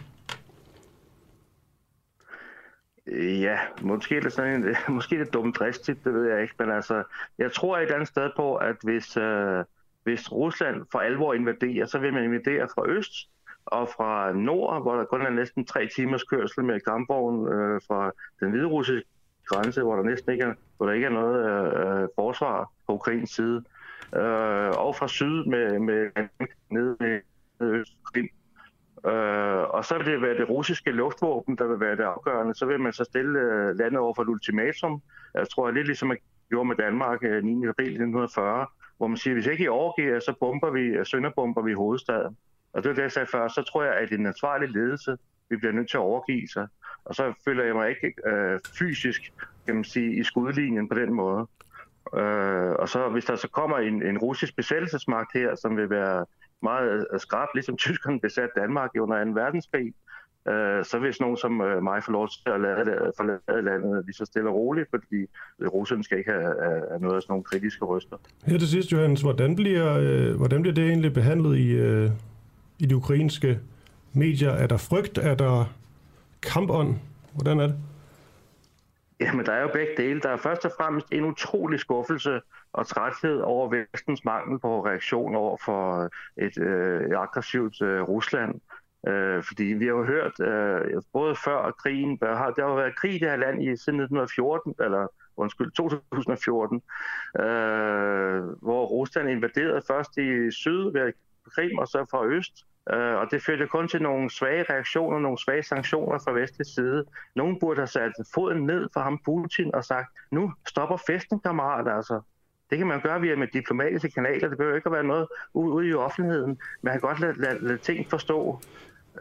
Ja, 3.11 3.59
måske 3.81 4.17
er 4.17 4.21
det 4.21 4.33
sådan 4.33 4.63
en, 4.63 4.75
måske 4.95 5.15
er 5.15 5.23
det 5.23 5.33
dumt 5.33 5.55
dristigt, 5.55 6.03
det 6.03 6.13
ved 6.13 6.29
jeg 6.29 6.41
ikke, 6.41 6.55
men 6.59 6.71
altså, 6.71 7.03
jeg 7.37 7.51
tror 7.51 7.77
et 7.77 7.91
andet 7.91 8.07
sted 8.07 8.29
på, 8.35 8.55
at 8.55 8.75
hvis, 8.83 9.17
øh, 9.17 9.63
hvis 10.03 10.31
Rusland 10.31 10.85
for 10.91 10.99
alvor 10.99 11.33
invaderer, 11.33 11.85
så 11.85 11.99
vil 11.99 12.13
man 12.13 12.23
invadere 12.23 12.67
fra 12.75 12.89
øst 12.89 13.29
og 13.65 13.89
fra 13.89 14.31
nord, 14.31 14.81
hvor 14.81 14.95
der 14.95 15.05
kun 15.05 15.21
er 15.21 15.29
næsten 15.29 15.65
tre 15.65 15.87
timers 15.95 16.23
kørsel 16.23 16.63
med 16.63 16.79
kampvogn 16.79 17.47
øh, 17.47 17.81
fra 17.87 18.11
den 18.39 18.51
hvide 18.51 18.65
russiske 18.65 19.09
grænse, 19.45 19.81
hvor 19.81 19.95
der 19.95 20.03
næsten 20.03 20.31
ikke 20.31 20.43
er, 20.43 20.53
hvor 20.77 20.85
der 20.85 20.93
ikke 20.93 21.05
er 21.05 21.11
noget 21.11 21.39
øh, 22.03 22.07
forsvar 22.15 22.71
på 22.87 22.93
Ukrains 22.93 23.29
side, 23.29 23.63
øh, 24.15 24.69
og 24.69 24.95
fra 24.95 25.07
syd 25.07 25.45
med, 25.45 25.79
med 25.79 26.09
ned 26.69 26.97
med 26.99 27.21
øst, 27.61 27.97
Øh, 29.05 29.63
og 29.75 29.85
så 29.85 29.97
vil 29.97 30.05
det 30.05 30.21
være 30.21 30.37
det 30.37 30.49
russiske 30.49 30.91
luftvåben, 30.91 31.55
der 31.57 31.67
vil 31.67 31.79
være 31.79 31.95
det 31.95 32.03
afgørende. 32.03 32.55
Så 32.55 32.65
vil 32.65 32.79
man 32.79 32.93
så 32.93 33.03
stille 33.03 33.39
øh, 33.39 33.77
landet 33.77 33.99
over 33.99 34.13
for 34.13 34.21
et 34.23 34.29
ultimatum. 34.29 35.01
Jeg 35.33 35.49
tror, 35.49 35.71
lidt 35.71 35.87
ligesom 35.87 36.07
man 36.07 36.17
gjorde 36.49 36.67
med 36.67 36.75
Danmark 36.75 37.23
øh, 37.23 37.43
9. 37.43 37.67
April 37.67 37.87
1940, 37.87 38.67
hvor 38.97 39.07
man 39.07 39.17
siger, 39.17 39.33
hvis 39.33 39.47
ikke 39.47 39.63
I 39.63 39.67
overgiver, 39.67 40.19
så 40.19 40.33
bomber 40.39 40.71
vi, 40.71 40.81
øh, 40.81 41.05
sønderbomber 41.05 41.61
vi 41.61 41.73
hovedstaden. 41.73 42.37
Og 42.73 42.83
det 42.83 42.89
er 42.89 42.93
det, 42.93 43.01
jeg 43.01 43.11
sagde 43.11 43.27
før. 43.31 43.47
Så 43.47 43.61
tror 43.61 43.83
jeg, 43.83 43.93
at 43.93 44.11
en 44.11 44.25
ansvarlig 44.25 44.69
ledelse 44.69 45.17
vi 45.49 45.57
bliver 45.57 45.73
nødt 45.73 45.89
til 45.89 45.97
at 45.97 46.01
overgive 46.01 46.47
sig. 46.47 46.67
Og 47.05 47.15
så 47.15 47.33
føler 47.45 47.63
jeg 47.63 47.75
mig 47.75 47.89
ikke 47.89 48.13
øh, 48.25 48.59
fysisk 48.79 49.33
kan 49.65 49.75
man 49.75 49.83
sige, 49.83 50.19
i 50.19 50.23
skudlinjen 50.23 50.89
på 50.89 50.95
den 50.95 51.13
måde. 51.13 51.47
Øh, 52.13 52.71
og 52.71 52.89
så 52.89 53.09
hvis 53.09 53.25
der 53.25 53.35
så 53.35 53.47
kommer 53.47 53.77
en, 53.77 54.03
en 54.03 54.17
russisk 54.17 54.55
besættelsesmagt 54.55 55.33
her, 55.33 55.55
som 55.55 55.77
vil 55.77 55.89
være 55.89 56.25
meget 56.63 57.07
skarpt, 57.17 57.51
ligesom 57.53 57.77
tyskerne 57.85 58.19
besatte 58.19 58.59
Danmark 58.61 58.89
under 58.99 59.25
2. 59.25 59.31
verdenskrig, 59.31 59.93
øh, 60.47 60.85
så 60.85 60.99
hvis 60.99 61.19
nogen 61.19 61.37
som 61.37 61.61
øh, 61.61 61.83
mig 61.83 62.03
får 62.03 62.11
lov 62.11 62.27
til 62.27 62.49
at 62.55 62.61
lade 62.61 62.91
øh, 62.91 63.11
forlade 63.17 63.61
landet 63.65 64.05
lige 64.05 64.15
så 64.15 64.25
stille 64.25 64.49
og 64.49 64.55
roligt, 64.55 64.89
fordi 64.89 65.19
russerne 65.61 66.03
skal 66.03 66.17
ikke 66.17 66.31
have, 66.31 66.55
have 66.89 66.99
noget 66.99 67.15
af 67.15 67.21
sådan 67.21 67.31
nogle 67.33 67.43
kritiske 67.43 67.85
røster. 67.85 68.17
Her 68.45 68.57
til 68.57 68.67
sidst, 68.67 68.91
Johannes, 68.91 69.21
hvordan 69.21 69.55
bliver, 69.55 69.97
øh, 70.01 70.35
hvordan 70.35 70.61
bliver 70.61 70.75
det 70.75 70.87
egentlig 70.87 71.13
behandlet 71.13 71.57
i, 71.57 71.71
øh, 71.71 72.09
i 72.79 72.85
de 72.85 72.95
ukrainske 72.95 73.59
medier? 74.13 74.51
Er 74.51 74.67
der 74.67 74.77
frygt? 74.77 75.17
Er 75.17 75.35
der 75.35 75.73
kampånd? 76.41 76.95
Hvordan 77.33 77.59
er 77.59 77.67
det? 77.67 77.75
Jamen, 79.23 79.45
der 79.45 79.53
er 79.53 79.61
jo 79.61 79.69
begge 79.73 79.93
dele. 79.97 80.21
Der 80.21 80.29
er 80.29 80.37
først 80.37 80.65
og 80.65 80.71
fremmest 80.77 81.07
en 81.11 81.25
utrolig 81.25 81.79
skuffelse 81.79 82.41
og 82.73 82.87
træthed 82.87 83.39
over 83.39 83.69
vestens 83.69 84.25
mangel 84.25 84.59
på 84.59 84.85
reaktion 84.85 85.35
over 85.35 85.57
for 85.65 86.03
øh, 86.03 86.45
et, 86.45 86.57
øh, 86.57 87.01
et 87.01 87.15
aggressivt 87.15 87.81
øh, 87.81 88.01
Rusland. 88.01 88.61
Øh, 89.07 89.43
fordi 89.43 89.63
vi 89.63 89.85
har 89.85 89.91
jo 89.91 90.05
hørt, 90.05 90.39
øh, 90.39 91.01
både 91.13 91.35
før 91.35 91.71
krigen, 91.71 92.17
der 92.17 92.35
har, 92.35 92.51
der 92.51 92.67
har 92.67 92.75
været 92.75 92.95
krig 92.95 93.15
i 93.15 93.17
det 93.19 93.29
her 93.29 93.35
land 93.35 93.63
i 93.63 93.65
siden 93.65 93.99
1914, 93.99 94.75
eller 94.79 95.07
undskyld, 95.37 95.71
2014, 95.71 96.81
øh, 97.39 97.43
hvor 98.61 98.85
Rusland 98.85 99.29
invaderede 99.29 99.81
først 99.87 100.17
i 100.17 100.51
syd 100.51 100.91
ved 100.91 101.13
Krim 101.55 101.77
og 101.77 101.87
så 101.87 102.05
fra 102.11 102.25
øst. 102.25 102.65
Øh, 102.91 103.15
og 103.15 103.31
det 103.31 103.43
førte 103.43 103.67
kun 103.67 103.87
til 103.87 104.01
nogle 104.01 104.29
svage 104.29 104.65
reaktioner, 104.69 105.19
nogle 105.19 105.37
svage 105.37 105.63
sanktioner 105.63 106.19
fra 106.19 106.31
vestlig 106.31 106.67
side. 106.67 107.05
Nogen 107.35 107.59
burde 107.59 107.79
have 107.79 107.87
sat 107.87 108.11
foden 108.33 108.65
ned 108.65 108.89
for 108.93 108.99
ham 108.99 109.19
Putin 109.25 109.75
og 109.75 109.85
sagt, 109.85 110.07
nu 110.31 110.53
stopper 110.67 110.97
festen, 110.97 111.39
kammerat, 111.39 111.95
altså. 111.95 112.21
Det 112.69 112.77
kan 112.77 112.87
man 112.87 113.01
gøre 113.01 113.21
via 113.21 113.35
med 113.35 113.47
diplomatiske 113.47 114.11
kanaler. 114.11 114.49
Det 114.49 114.57
behøver 114.57 114.75
ikke 114.75 114.87
at 114.87 114.93
være 114.93 115.03
noget 115.03 115.27
ude 115.53 115.87
i 115.87 115.93
offentligheden. 115.93 116.59
Man 116.81 116.93
kan 116.93 117.01
godt 117.01 117.19
lade, 117.19 117.41
lade, 117.41 117.59
lade 117.59 117.77
ting 117.77 118.09
forstå. 118.09 118.59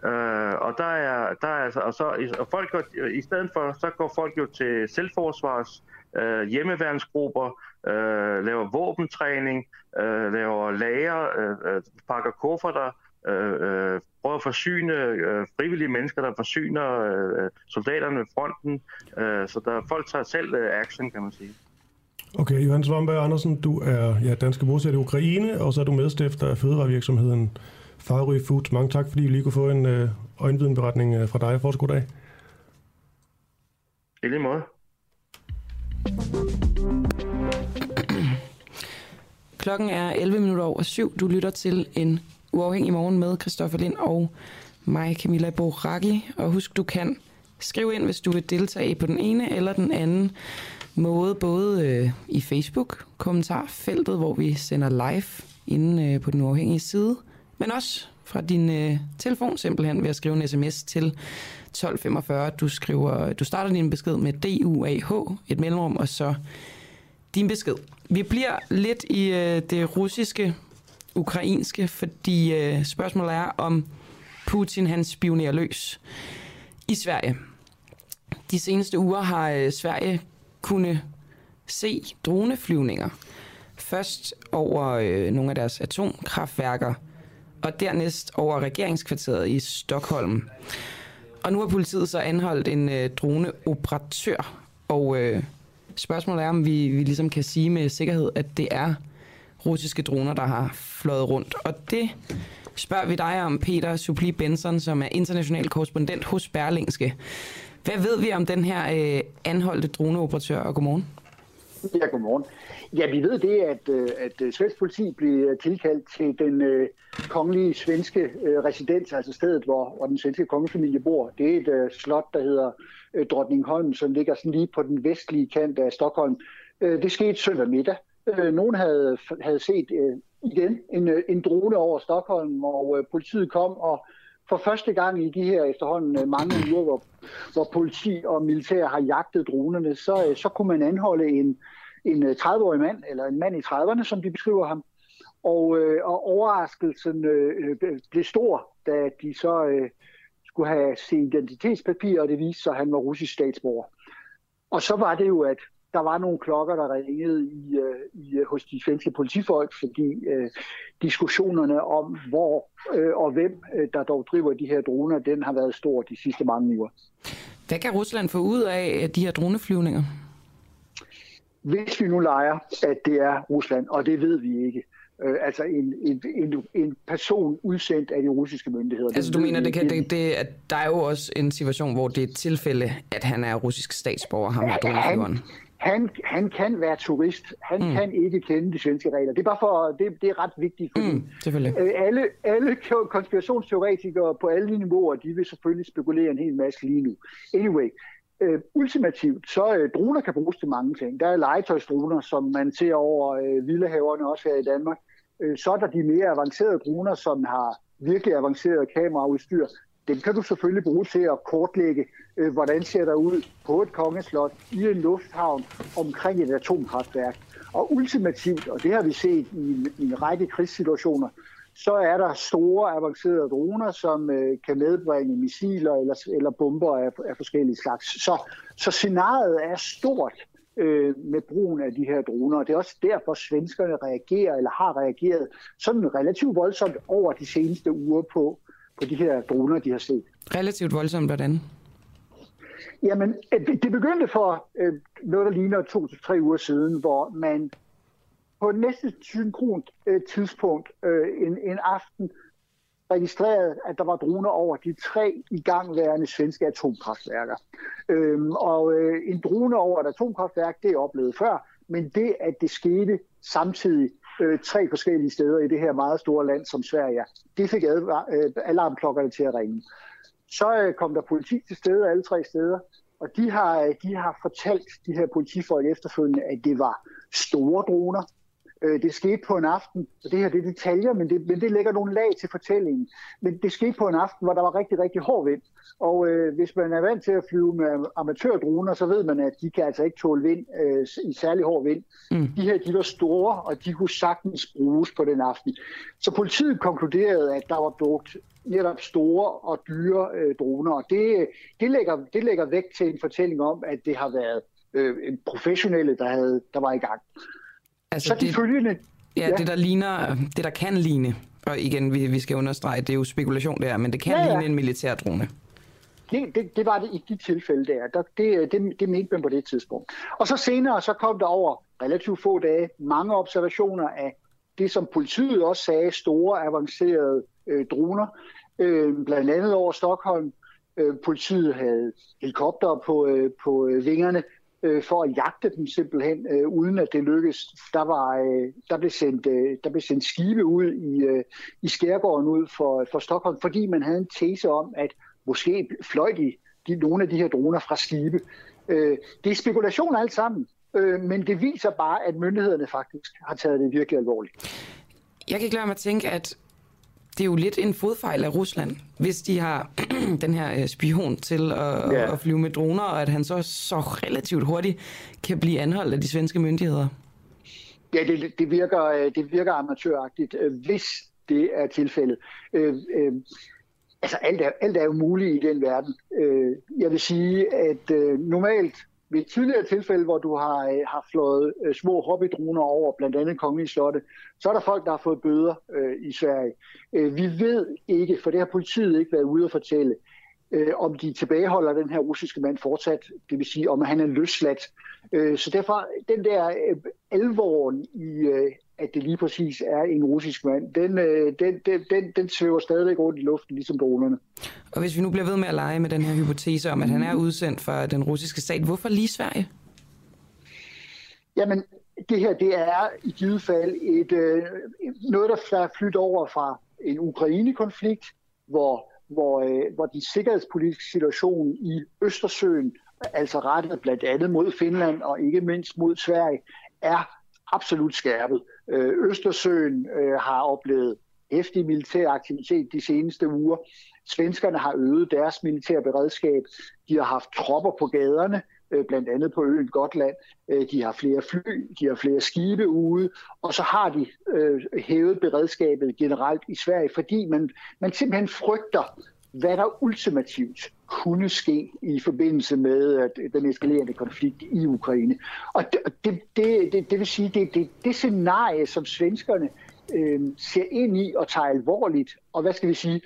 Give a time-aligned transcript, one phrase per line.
[0.05, 2.05] Øh, og der er, der er altså, og så,
[2.39, 5.85] og folk går, i stedet for, så går folk jo til selvforsvars
[6.17, 9.67] øh, hjemmeværnsgrupper, øh, laver våbentræning,
[9.99, 12.91] øh, laver lager, øh, øh pakker kufferter,
[13.29, 18.81] øh, øh, prøver at forsyne øh, frivillige mennesker, der forsyner øh, soldaterne ved fronten.
[19.19, 21.51] Øh, så der folk tager selv øh, action, kan man sige.
[22.39, 25.93] Okay, Johan Svamberg Andersen, du er ja, danske bosat i Ukraine, og så er du
[25.93, 27.59] medstifter af fødevarevirksomheden
[27.99, 28.73] Farry Foods.
[28.73, 30.09] Mange tak, fordi vi lige kunne få en øh,
[30.41, 31.61] øjenvidenberetning øh, fra dig.
[31.61, 32.03] Fortsat dag.
[34.23, 34.63] I lige måde.
[39.59, 41.19] Klokken er 11 minutter over syv.
[41.19, 42.21] Du lytter til en
[42.53, 44.33] uafhængig morgen med Christoffer Lind og
[44.85, 46.31] mig, Camilla Boraki.
[46.37, 47.17] Og husk, du kan
[47.59, 50.31] skrive ind, hvis du vil deltage på den ene eller den anden
[50.95, 56.81] måde, både øh, i Facebook, kommentarfeltet, hvor vi sender live inde øh, på den uafhængige
[56.81, 57.17] side,
[57.59, 62.51] men også fra din øh, telefon simpelthen ved at skrive en sms til 1245.
[62.51, 66.35] Du, skriver, du starter din besked med DUAH, et mellemrum, og så
[67.35, 67.75] din besked.
[68.11, 70.55] Vi bliver lidt i øh, det russiske,
[71.15, 73.87] ukrainske, fordi øh, spørgsmålet er, om
[74.47, 76.01] Putin han spionerer løs
[76.89, 77.37] i Sverige.
[78.51, 80.21] De seneste uger har øh, Sverige
[80.63, 81.03] kunne
[81.67, 83.09] se droneflyvninger.
[83.77, 86.95] Først over øh, nogle af deres atomkraftværker,
[87.63, 90.49] og dernæst over regeringskvarteret i Stockholm.
[91.45, 95.43] Og nu har politiet så anholdt en øh, droneoperatør, og øh,
[95.97, 98.95] spørgsmålet er, om vi, vi ligesom kan sige med sikkerhed, at det er
[99.67, 101.55] russiske droner, der har fløjet rundt.
[101.65, 102.11] Og det
[102.77, 107.15] spørger vi dig om, Peter Supli Benson, som er international korrespondent hos Berlingske.
[107.85, 111.07] Hvad ved vi om den her øh, anholdte droneoperatør, og godmorgen?
[111.95, 112.45] Ja, godmorgen.
[112.93, 116.63] Ja, vi ved det, at, øh, at øh, svensk politi blev øh, tilkaldt til den
[116.63, 116.89] øh,
[117.29, 121.33] kongelige svenske øh, residens, altså stedet, hvor, hvor den svenske kongefamilie bor.
[121.39, 122.71] Det er et øh, slot, der hedder
[123.15, 126.37] øh, Drottningholm, som ligger sådan lige på den vestlige kant af Stockholm.
[126.81, 127.97] Øh, det skete søndag middag.
[128.27, 133.05] Øh, nogen havde, havde set øh, igen en, øh, en drone over Stockholm, og øh,
[133.11, 134.05] politiet kom og
[134.49, 137.03] for første gang i de her efterhånden øh, mange uger, hvor,
[137.53, 141.59] hvor politi og militær har jagtet dronerne, så, øh, så kunne man anholde en,
[142.05, 144.85] en øh, 30-årig mand, eller en mand i 30'erne, som de beskriver ham.
[145.43, 149.91] Og, øh, og overraskelsen øh, øh, øh blev stor, da de så øh,
[150.47, 153.85] skulle have sin identitetspapir, og det viste sig, at han var russisk statsborger.
[154.71, 155.59] Og så var det jo, at
[155.95, 160.09] der var nogle klokker, der ringede i, øh, i, øh, hos de svenske politifolk, fordi
[160.27, 160.51] øh,
[161.03, 165.53] diskussionerne om, hvor øh, og hvem øh, der dog driver de her droner, den har
[165.53, 166.89] været stor de sidste mange uger.
[167.69, 170.03] Hvad kan Rusland få ud af de her droneflyvninger?
[171.63, 174.83] Hvis vi nu leger, at det er Rusland, og det ved vi ikke,
[175.23, 179.11] øh, altså en, en, en, en person udsendt af de russiske myndigheder.
[179.15, 182.09] Altså du mener, det kan, det, det, at der er jo også en situation, hvor
[182.09, 185.39] det er et tilfælde, at han er russisk statsborger, ham her droneflyveren?
[185.83, 187.55] Han, han kan være turist.
[187.63, 187.93] Han mm.
[187.93, 189.33] kan ikke kende de svenske regler.
[189.33, 191.75] Det er bare for, det, det er ret vigtigt, fordi mm, selvfølgelig.
[191.79, 192.77] Øh, alle, alle
[193.11, 197.17] konspirationsteoretikere på alle niveauer, de vil selvfølgelig spekulere en hel masse lige nu.
[197.55, 197.89] Anyway,
[198.41, 201.21] øh, ultimativt, så øh, droner kan bruges til mange ting.
[201.21, 204.99] Der er legetøjsdroner, som man ser over øh, vildehaverne også her i Danmark.
[205.43, 209.67] Øh, så er der de mere avancerede droner, som har virkelig avanceret kameraudstyr,
[210.09, 212.07] den kan du selvfølgelig bruge til at kortlægge,
[212.37, 215.65] øh, hvordan ser der ud på et kongeslot i en lufthavn
[215.97, 217.37] omkring et atomkraftværk.
[217.73, 221.29] Og ultimativt, og det har vi set i en, i en række krigssituationer,
[221.75, 227.11] så er der store avancerede droner, som øh, kan medbringe missiler eller, eller bomber af,
[227.29, 228.23] af forskellige slags.
[228.25, 228.43] Så,
[228.77, 232.63] så scenariet er stort øh, med brugen af de her droner.
[232.63, 237.93] Det er også derfor, svenskerne reagerer eller har reageret sådan relativt voldsomt over de seneste
[237.93, 238.59] uger på,
[238.97, 240.25] på de her droner, de har set.
[240.55, 241.61] Relativt voldsomt, hvordan?
[243.03, 243.35] Jamen,
[243.83, 247.71] det begyndte for øh, noget, der ligner to til tre uger siden, hvor man
[248.61, 252.31] på næste synkront øh, tidspunkt øh, en, en aften
[253.11, 257.57] registreret, at der var droner over de tre igangværende svenske atomkraftværker.
[258.09, 262.55] Øhm, og øh, en drone over et atomkraftværk, det er oplevet før, men det, at
[262.61, 267.25] det skete samtidig øh, tre forskellige steder i det her meget store land som Sverige,
[267.57, 269.83] det fik advar- øh, alarmklokkerne til at ringe.
[270.51, 272.79] Så øh, kom der politi til stede alle tre steder,
[273.21, 277.85] og de har, øh, de har fortalt de her politifolk efterfølgende, at det var store
[277.89, 278.23] droner,
[278.83, 281.61] Øh, det skete på en aften, og det her det er detaljer, men det, men
[281.61, 283.09] det lægger nogle lag til fortællingen.
[283.41, 285.63] Men det skete på en aften, hvor der var rigtig, rigtig hård vind.
[286.01, 289.53] Og øh, hvis man er vant til at flyve med amatørdroner, så ved man, at
[289.61, 292.03] de kan altså ikke tåle vind øh, i særlig hård vind.
[292.31, 292.49] Mm.
[292.57, 295.77] De her, de var store, og de kunne sagtens bruges på den aften.
[296.21, 301.49] Så politiet konkluderede, at der var brugt netop store og dyre øh, droner, og det,
[301.81, 304.63] det, lægger, det lægger vægt til en fortælling om, at det har været
[304.95, 307.21] øh, professionelle, der, havde, der var i gang.
[308.13, 308.97] Altså så det, de følgende...
[309.37, 311.35] Ja, ja, det der ligner, det der kan ligne,
[311.67, 314.43] og igen, vi, vi skal understrege, det er jo spekulation der, men det kan ja,
[314.43, 314.49] ja.
[314.49, 315.49] ligne en militær drone.
[316.31, 318.07] Det, det, det var det i de tilfælde der.
[318.15, 320.13] der det, det, det mente man på det tidspunkt.
[320.39, 324.37] Og så senere, så kom der over relativt få dage mange observationer af
[324.79, 328.27] det, som politiet også sagde, store, avancerede øh, droner,
[328.79, 330.53] øh, blandt andet over Stockholm.
[330.97, 334.43] Øh, politiet havde helikopter på, øh, på øh, vingerne,
[334.83, 337.59] øh, for at jagte dem simpelthen, øh, uden at det lykkedes.
[337.93, 341.45] Der, var, øh, der, blev sendt, øh, der blev sendt skibe ud i, øh,
[341.83, 345.11] i skærgården ud for, for Stockholm, fordi man havde en tese om, at
[345.47, 346.53] måske fløj de,
[346.87, 348.41] de nogle af de her droner fra skibe.
[348.89, 353.55] Øh, det er spekulation alt sammen, øh, men det viser bare, at myndighederne faktisk har
[353.55, 354.55] taget det virkelig alvorligt.
[355.49, 356.57] Jeg kan ikke lade mig at tænke, at
[357.39, 359.91] det er jo lidt en fodfejl af Rusland, hvis de har
[360.45, 362.33] den her øh, spion til at, ja.
[362.33, 364.99] at flyve med droner, og at han så, så relativt hurtigt
[365.43, 367.09] kan blive anholdt af de svenske myndigheder.
[368.15, 371.05] Ja, det, det, virker, øh, det virker amatøragtigt, øh, hvis
[371.49, 372.37] det er tilfældet.
[372.73, 373.33] Øh, øh,
[374.23, 376.15] altså alt er, alt er jo muligt i den verden.
[376.41, 378.95] Øh, jeg vil sige, at øh, normalt
[379.33, 383.59] ved tidligere tilfælde, hvor du har, øh, har flået øh, små hobbydroner over, blandt andet
[383.59, 384.21] Kongelige Slotte,
[384.61, 386.73] så er der folk, der har fået bøder øh, i Sverige.
[387.13, 390.15] Øh, vi ved ikke, for det har politiet ikke været ude at fortælle,
[390.71, 394.27] øh, om de tilbageholder den her russiske mand fortsat, det vil sige, om han er
[394.27, 394.83] løsladt.
[395.33, 396.97] Øh, så derfor, den der øh,
[397.31, 402.05] alvoren i, øh, at det lige præcis er en russisk mand, den, øh, den, den,
[402.11, 404.39] den, den svæver stadigvæk rundt i luften, ligesom dronerne.
[404.93, 407.09] Og hvis vi nu bliver ved med at lege med den her hypotese om, at
[407.09, 409.69] han er udsendt fra den russiske stat, hvorfor lige Sverige?
[411.57, 411.85] Jamen,
[412.29, 414.63] det her det er i givet fald et, øh,
[415.31, 418.25] noget, der er flyttet over fra en Ukraine-konflikt,
[418.67, 422.93] hvor, hvor, øh, hvor den sikkerhedspolitiske situation i Østersøen,
[423.33, 426.63] altså rettet blandt andet mod Finland og ikke mindst mod Sverige,
[427.03, 427.42] er
[427.73, 428.63] absolut skærpet.
[428.89, 431.17] Øh, Østersøen øh, har oplevet
[431.53, 433.77] hæftig militær aktivitet de seneste uger.
[434.27, 436.63] Svenskerne har øget deres militære beredskab.
[437.09, 440.35] De har haft tropper på gaderne, øh, blandt andet på øen Gotland.
[440.69, 443.31] Øh, de har flere fly, de har flere skibe ude,
[443.63, 449.21] og så har de øh, hævet beredskabet generelt i Sverige, fordi man, man simpelthen frygter,
[449.53, 455.39] hvad der ultimativt kunne ske i forbindelse med at den eskalerende konflikt i Ukraine.
[455.73, 459.69] Og det, det, det, det, det vil sige, det, det, det scenarie, som svenskerne
[460.15, 463.21] øh, ser ind i og tager alvorligt, og hvad skal vi sige,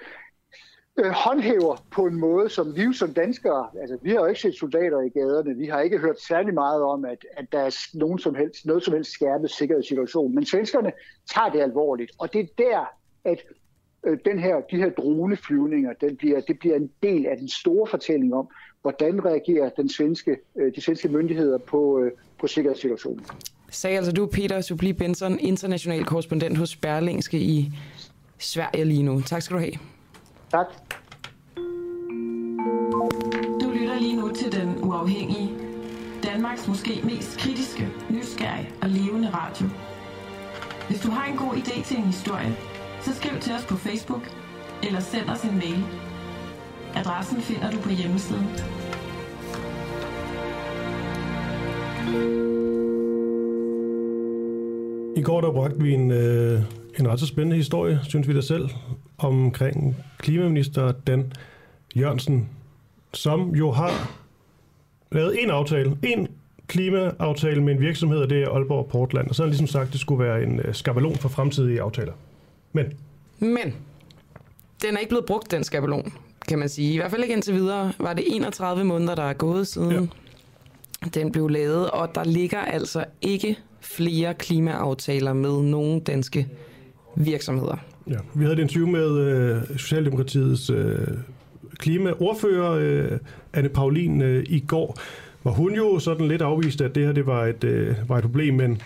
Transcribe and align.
øh, 0.96 1.10
håndhæver 1.10 1.76
på 1.90 2.06
en 2.06 2.20
måde, 2.20 2.48
som 2.48 2.76
vi 2.76 2.92
som 2.92 3.14
danskere, 3.14 3.68
altså 3.80 3.98
vi 4.02 4.10
har 4.10 4.16
jo 4.16 4.26
ikke 4.26 4.40
set 4.40 4.54
soldater 4.54 5.00
i 5.00 5.08
gaderne, 5.08 5.56
vi 5.56 5.66
har 5.66 5.80
ikke 5.80 5.98
hørt 5.98 6.20
særlig 6.20 6.54
meget 6.54 6.82
om, 6.82 7.04
at, 7.04 7.26
at 7.36 7.52
der 7.52 7.58
er 7.58 7.88
nogen 7.94 8.18
som 8.18 8.34
helst, 8.34 8.66
noget 8.66 8.82
som 8.82 8.94
helst 8.94 9.12
skærpet 9.12 9.50
sikkerhedssituation, 9.50 10.34
men 10.34 10.46
svenskerne 10.46 10.92
tager 11.34 11.50
det 11.50 11.60
alvorligt, 11.60 12.12
og 12.18 12.32
det 12.32 12.40
er 12.40 12.46
der, 12.58 12.84
at 13.24 13.38
øh, 14.06 14.18
den 14.24 14.38
her, 14.38 14.60
de 14.70 14.76
her 14.76 14.90
droneflyvninger, 14.90 15.92
den 16.00 16.16
bliver, 16.16 16.40
det 16.40 16.58
bliver 16.58 16.76
en 16.76 16.90
del 17.02 17.26
af 17.26 17.36
den 17.36 17.48
store 17.48 17.86
fortælling 17.86 18.34
om, 18.34 18.48
hvordan 18.82 19.24
reagerer 19.24 19.68
den 19.68 19.88
svenske, 19.88 20.36
øh, 20.56 20.72
de 20.76 20.80
svenske 20.80 21.08
myndigheder 21.08 21.58
på, 21.58 22.00
øh, 22.00 22.12
på 22.40 22.46
sikkerhedssituationen. 22.46 23.24
Sagde 23.70 23.96
altså 23.96 24.12
du, 24.12 24.26
Peter 24.26 24.60
Subli 24.60 24.92
Benson, 24.92 25.38
international 25.38 26.04
korrespondent 26.04 26.58
hos 26.58 26.76
Berlingske 26.76 27.38
i 27.38 27.72
Sverige 28.38 28.84
lige 28.84 29.02
nu. 29.02 29.20
Tak 29.20 29.42
skal 29.42 29.56
du 29.56 29.60
have. 29.60 29.72
Tak. 30.50 30.66
Du 33.60 33.70
lytter 33.70 34.00
lige 34.00 34.16
nu 34.16 34.28
til 34.34 34.52
Den 34.52 34.84
Uafhængige. 34.84 35.50
Danmarks 36.24 36.68
måske 36.68 37.00
mest 37.04 37.38
kritiske, 37.38 37.88
nysgerrige 38.10 38.70
og 38.82 38.88
levende 38.88 39.30
radio. 39.30 39.66
Hvis 40.88 41.00
du 41.00 41.10
har 41.10 41.32
en 41.32 41.36
god 41.36 41.54
idé 41.54 41.84
til 41.84 41.96
en 41.96 42.02
historie, 42.02 42.56
så 43.06 43.14
skriv 43.14 43.40
til 43.40 43.52
os 43.52 43.64
på 43.64 43.76
Facebook 43.76 44.22
eller 44.82 45.00
send 45.00 45.28
os 45.28 45.42
en 45.42 45.58
mail. 45.58 45.84
Adressen 46.94 47.40
finder 47.40 47.70
du 47.70 47.78
på 47.80 47.88
hjemmesiden. 47.88 48.46
I 55.16 55.22
går 55.22 55.40
der 55.40 55.52
bragte 55.52 55.82
vi 55.82 55.92
en, 55.94 56.10
øh, 56.10 56.62
en 56.98 57.08
ret 57.08 57.20
så 57.20 57.26
spændende 57.26 57.56
historie, 57.56 58.00
synes 58.02 58.28
vi 58.28 58.34
da 58.34 58.40
selv, 58.40 58.68
omkring 59.18 59.96
klimaminister 60.18 60.92
Dan 60.92 61.32
Jørgensen, 61.96 62.48
som 63.14 63.54
jo 63.54 63.70
har 63.70 63.92
lavet 65.12 65.42
en 65.42 65.50
aftale, 65.50 65.96
en 66.02 66.28
klimaaftale 66.66 67.62
med 67.62 67.74
en 67.74 67.80
virksomhed, 67.80 68.18
og 68.18 68.30
det 68.30 68.42
er 68.42 68.48
Aalborg 68.48 68.88
Portland. 68.88 69.28
Og 69.28 69.34
så 69.34 69.42
har 69.42 69.46
han 69.46 69.50
ligesom 69.50 69.66
sagt, 69.66 69.86
at 69.86 69.92
det 69.92 70.00
skulle 70.00 70.24
være 70.24 70.42
en 70.42 70.60
øh, 70.60 70.74
skabelon 70.74 71.16
for 71.16 71.28
fremtidige 71.28 71.82
aftaler. 71.82 72.12
Men? 72.76 72.92
Men, 73.38 73.74
den 74.82 74.94
er 74.94 74.98
ikke 74.98 75.08
blevet 75.08 75.26
brugt, 75.26 75.50
den 75.50 75.64
skabelon, 75.64 76.12
kan 76.48 76.58
man 76.58 76.68
sige. 76.68 76.94
I 76.94 76.96
hvert 76.96 77.10
fald 77.10 77.22
ikke 77.22 77.34
indtil 77.34 77.54
videre. 77.54 77.92
Var 77.98 78.12
det 78.12 78.24
31 78.26 78.84
måneder, 78.84 79.14
der 79.14 79.22
er 79.22 79.32
gået 79.32 79.66
siden 79.66 80.10
ja. 81.02 81.08
den 81.14 81.32
blev 81.32 81.48
lavet, 81.48 81.90
og 81.90 82.14
der 82.14 82.24
ligger 82.24 82.58
altså 82.58 83.04
ikke 83.22 83.58
flere 83.80 84.34
klimaaftaler 84.34 85.32
med 85.32 85.62
nogen 85.62 86.00
danske 86.00 86.48
virksomheder. 87.16 87.76
Ja, 88.10 88.16
vi 88.34 88.44
havde 88.44 88.56
et 88.56 88.62
interview 88.62 88.88
med 88.88 89.18
øh, 89.18 89.62
Socialdemokratiets 89.78 90.70
øh, 90.70 90.98
klimaordfører, 91.78 92.72
øh, 92.72 93.18
Anne 93.52 93.68
Paulin, 93.68 94.22
øh, 94.22 94.44
i 94.48 94.60
går, 94.60 94.98
hvor 95.42 95.50
hun 95.50 95.74
jo 95.74 95.98
sådan 95.98 96.28
lidt 96.28 96.42
afviste, 96.42 96.84
at 96.84 96.94
det 96.94 97.06
her 97.06 97.12
det 97.12 97.26
var, 97.26 97.44
et, 97.44 97.64
øh, 97.64 97.94
var 98.08 98.16
et 98.16 98.22
problem, 98.22 98.54
men 98.54 98.82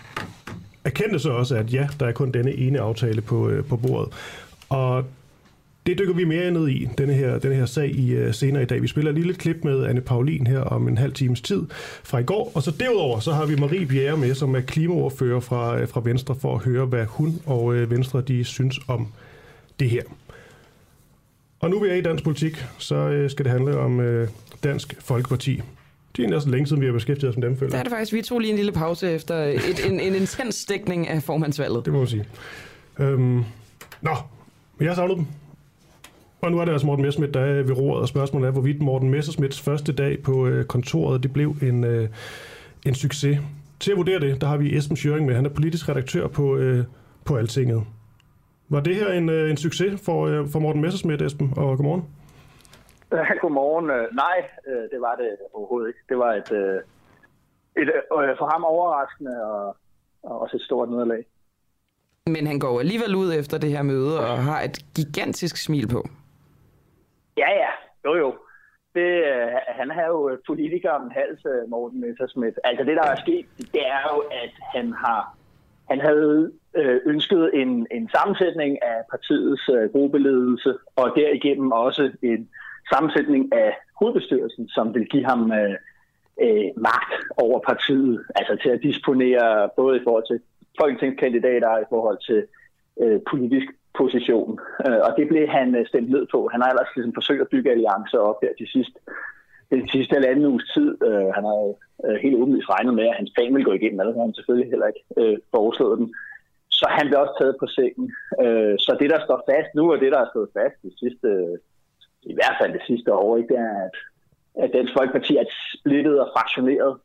erkendte 0.85 1.19
så 1.19 1.31
også, 1.31 1.57
at 1.57 1.73
ja, 1.73 1.89
der 2.01 2.07
er 2.07 2.13
kun 2.13 2.31
denne 2.31 2.55
ene 2.55 2.81
aftale 2.81 3.21
på, 3.21 3.49
øh, 3.49 3.65
på 3.65 3.77
bordet. 3.77 4.13
Og 4.69 5.05
det 5.87 5.99
dykker 5.99 6.15
vi 6.15 6.25
mere 6.25 6.51
ned 6.51 6.69
i, 6.69 6.89
denne 6.99 7.13
her, 7.15 7.39
denne 7.39 7.55
her 7.55 7.67
sag 7.67 7.91
i 7.91 8.27
uh, 8.27 8.35
senere 8.35 8.63
i 8.63 8.67
dag. 8.67 8.83
Vi 8.83 8.89
spiller 8.89 9.13
lige 9.13 9.27
lidt 9.27 9.39
klip 9.39 9.65
med 9.65 9.85
Anne 9.87 10.01
Paulin 10.01 10.47
her 10.47 10.61
om 10.61 10.89
en 10.89 10.99
halv 10.99 11.13
times 11.13 11.41
tid 11.41 11.63
fra 12.05 12.19
i 12.19 12.23
går. 12.23 12.53
Og 12.55 12.63
så 12.63 12.71
derudover, 12.71 13.21
så 13.21 13.33
har 13.33 13.47
vi 13.47 13.57
Marie 13.57 13.87
Bjerre 13.87 14.17
med, 14.17 14.35
som 14.35 14.55
er 14.55 14.61
klimaordfører 14.61 15.41
fra, 15.41 15.81
øh, 15.81 15.89
fra 15.89 16.01
Venstre, 16.05 16.35
for 16.35 16.55
at 16.55 16.65
høre, 16.65 16.87
hvad 16.87 17.05
hun 17.05 17.41
og 17.47 17.65
uh, 17.65 17.91
Venstre 17.91 18.21
de 18.21 18.45
synes 18.45 18.81
om 18.89 19.09
det 19.81 19.91
her. 19.91 20.03
Og 21.61 21.71
nu 21.71 21.81
vi 21.81 21.89
er 21.89 21.95
i 21.95 22.01
dansk 22.01 22.25
politik, 22.25 22.65
så 22.79 23.23
uh, 23.25 23.31
skal 23.31 23.45
det 23.45 23.53
handle 23.53 23.79
om 23.79 23.99
uh, 23.99 24.29
Dansk 24.63 24.97
Folkeparti. 25.01 25.63
Det 26.17 26.25
er 26.25 26.29
næsten 26.29 26.53
længe 26.53 26.67
siden, 26.67 26.81
vi 26.81 26.87
har 26.87 26.93
beskæftiget 26.93 27.31
os 27.31 27.37
med 27.37 27.49
dem, 27.49 27.57
føler 27.57 27.71
Det 27.71 27.79
er 27.79 27.83
det 27.83 27.93
faktisk. 27.93 28.13
Vi 28.13 28.23
tog 28.23 28.39
lige 28.39 28.51
en 28.51 28.57
lille 28.57 28.73
pause 28.73 29.11
efter 29.11 29.35
et, 29.37 29.87
en, 29.87 30.01
en 30.01 30.15
intens 30.15 30.65
dækning 30.65 31.09
af 31.09 31.23
formandsvalget. 31.23 31.85
Det 31.85 31.93
må 31.93 31.99
man 31.99 32.09
sige. 32.09 32.25
Øhm, 32.99 33.45
nå, 34.01 34.11
men 34.79 34.87
jeg 34.87 34.97
savnet 34.97 35.17
dem. 35.17 35.27
Og 36.41 36.51
nu 36.53 36.59
er 36.59 36.65
det 36.65 36.73
altså 36.73 36.87
Morten 36.87 37.03
Messerschmidt, 37.03 37.35
der 37.35 37.41
er 37.41 37.63
ved 37.63 37.77
roret, 37.77 38.01
og 38.01 38.09
spørgsmålet 38.09 38.49
er, 38.49 38.53
hvorvidt 38.53 38.83
Morten 38.83 39.11
Messerschmidts 39.11 39.61
første 39.61 39.93
dag 39.93 40.23
på 40.23 40.47
øh, 40.47 40.65
kontoret, 40.65 41.23
det 41.23 41.33
blev 41.33 41.57
en, 41.63 41.85
øh, 41.85 42.09
en 42.87 42.95
succes. 42.95 43.39
Til 43.81 43.91
at 43.91 43.97
vurdere 43.97 44.21
det, 44.21 44.41
der 44.41 44.47
har 44.47 44.57
vi 44.57 44.77
Esben 44.77 44.97
Schøring 44.97 45.27
med. 45.27 45.35
Han 45.35 45.47
er 45.47 45.51
politisk 45.51 45.89
redaktør 45.89 46.27
på, 46.27 46.57
øh, 46.57 46.85
på 47.25 47.37
Altinget. 47.37 47.83
Var 48.69 48.81
det 48.81 48.95
her 48.95 49.13
en, 49.13 49.29
øh, 49.29 49.51
en 49.51 49.57
succes 49.57 50.01
for, 50.01 50.27
øh, 50.27 50.49
for 50.49 50.59
Morten 50.59 50.83
Messerschmidt, 50.83 51.23
Esben? 51.23 51.53
Og 51.57 51.77
godmorgen. 51.77 52.03
Godmorgen. 53.41 53.87
Nej, 54.25 54.39
øh, 54.69 54.91
det 54.93 55.01
var 55.01 55.15
det 55.15 55.37
overhovedet 55.53 55.89
ikke. 55.89 56.01
Det 56.09 56.19
var 56.19 56.33
et, 56.35 56.53
øh, 56.53 56.81
et 57.83 57.89
øh, 57.89 58.39
for 58.39 58.53
ham 58.53 58.65
overraskende 58.65 59.45
og, 59.45 59.77
og 60.23 60.41
også 60.41 60.57
et 60.57 60.63
stort 60.63 60.91
nederlag. 60.91 61.25
Men 62.27 62.47
han 62.47 62.59
går 62.59 62.81
alligevel 62.81 63.15
ud 63.15 63.35
efter 63.35 63.59
det 63.59 63.71
her 63.71 63.83
møde 63.83 64.21
og 64.21 64.39
har 64.39 64.61
et 64.61 64.79
gigantisk 64.97 65.57
smil 65.57 65.89
på. 65.89 66.09
Ja, 67.37 67.51
ja. 67.51 67.71
Jo, 68.05 68.17
jo. 68.17 68.35
Det, 68.95 69.25
han 69.69 69.91
har 69.91 70.07
jo 70.07 70.39
politikeren 70.47 71.11
hals, 71.11 71.43
Morten 71.69 72.01
Messerschmidt. 72.01 72.59
Altså 72.65 72.85
det, 72.85 72.97
der 72.97 73.03
er 73.03 73.17
sket, 73.17 73.47
det 73.57 73.87
er 73.87 74.01
jo, 74.15 74.19
at 74.21 74.53
han 74.75 74.93
har 74.93 75.37
han 75.91 76.01
havde 76.01 76.53
ønsket 77.07 77.51
en, 77.55 77.87
en 77.91 78.11
sammensætning 78.15 78.83
af 78.83 78.97
partiets 79.11 79.71
gruppeledelse, 79.93 80.75
og 80.97 81.13
derigennem 81.17 81.73
også 81.73 82.13
en 82.23 82.49
sammensætning 82.93 83.43
af 83.55 83.71
hovedbestyrelsen, 84.01 84.69
som 84.69 84.95
vil 84.95 85.07
give 85.13 85.25
ham 85.25 85.53
øh, 85.53 85.75
øh, 86.45 86.69
magt 86.89 87.13
over 87.37 87.59
partiet, 87.71 88.25
altså 88.39 88.55
til 88.63 88.71
at 88.75 88.83
disponere 88.83 89.71
både 89.77 89.97
i 89.97 90.05
forhold 90.07 90.27
til 90.27 90.41
folketingskandidater 90.81 91.69
og 91.69 91.81
i 91.81 91.91
forhold 91.95 92.19
til 92.29 92.41
øh, 93.03 93.21
politisk 93.31 93.69
position. 93.99 94.59
Øh, 94.87 95.01
og 95.07 95.11
det 95.19 95.29
blev 95.29 95.49
han 95.49 95.69
øh, 95.79 95.87
stemt 95.87 96.11
ned 96.11 96.25
på. 96.35 96.49
Han 96.53 96.61
har 96.63 96.69
ellers 96.71 96.95
ligesom 96.95 97.15
forsøgt 97.19 97.41
at 97.45 97.53
bygge 97.55 97.71
alliancer 97.71 98.19
op 98.19 98.39
her 98.43 98.53
til 98.59 98.69
sidst. 98.75 98.95
Den 99.71 99.89
sidste 99.89 100.15
halvanden 100.15 100.47
uges 100.53 100.67
tid, 100.75 100.91
øh, 101.09 101.29
han 101.37 101.45
har 101.51 101.61
øh, 102.07 102.17
helt 102.25 102.37
åbenlyst 102.41 102.71
regnet 102.75 102.95
med, 102.95 103.07
at 103.09 103.19
hans 103.21 103.33
plan 103.35 103.55
vil 103.55 103.69
gå 103.69 103.73
igennem, 103.73 104.01
og 104.01 104.25
han 104.25 104.35
selvfølgelig 104.35 104.71
heller 104.73 104.89
ikke 104.93 105.05
øh, 105.21 105.37
foreslået 105.55 105.99
den. 105.99 106.09
Så 106.79 106.87
han 106.97 107.07
blev 107.07 107.21
også 107.21 107.37
taget 107.41 107.57
på 107.61 107.67
sengen. 107.67 108.07
Øh, 108.43 108.75
så 108.85 108.91
det, 109.01 109.11
der 109.11 109.21
står 109.25 109.39
fast 109.51 109.71
nu, 109.75 109.85
og 109.93 109.99
det, 110.01 110.13
der 110.13 110.21
er 110.21 110.33
stået 110.33 110.55
fast 110.59 110.77
de 110.85 110.93
sidste 111.03 111.29
i 112.23 112.35
hvert 112.35 112.57
fald 112.61 112.73
det 112.73 112.83
sidste 112.87 113.15
år, 113.15 113.37
ikke, 113.37 113.55
det 113.55 113.59
er, 113.59 113.77
at, 113.85 113.91
at 114.65 114.71
Dansk 114.73 114.93
Folkeparti 114.99 115.37
er 115.37 115.41
et 115.41 115.55
splittet 115.75 116.21
og 116.21 116.29
fraktioneret 116.37 116.97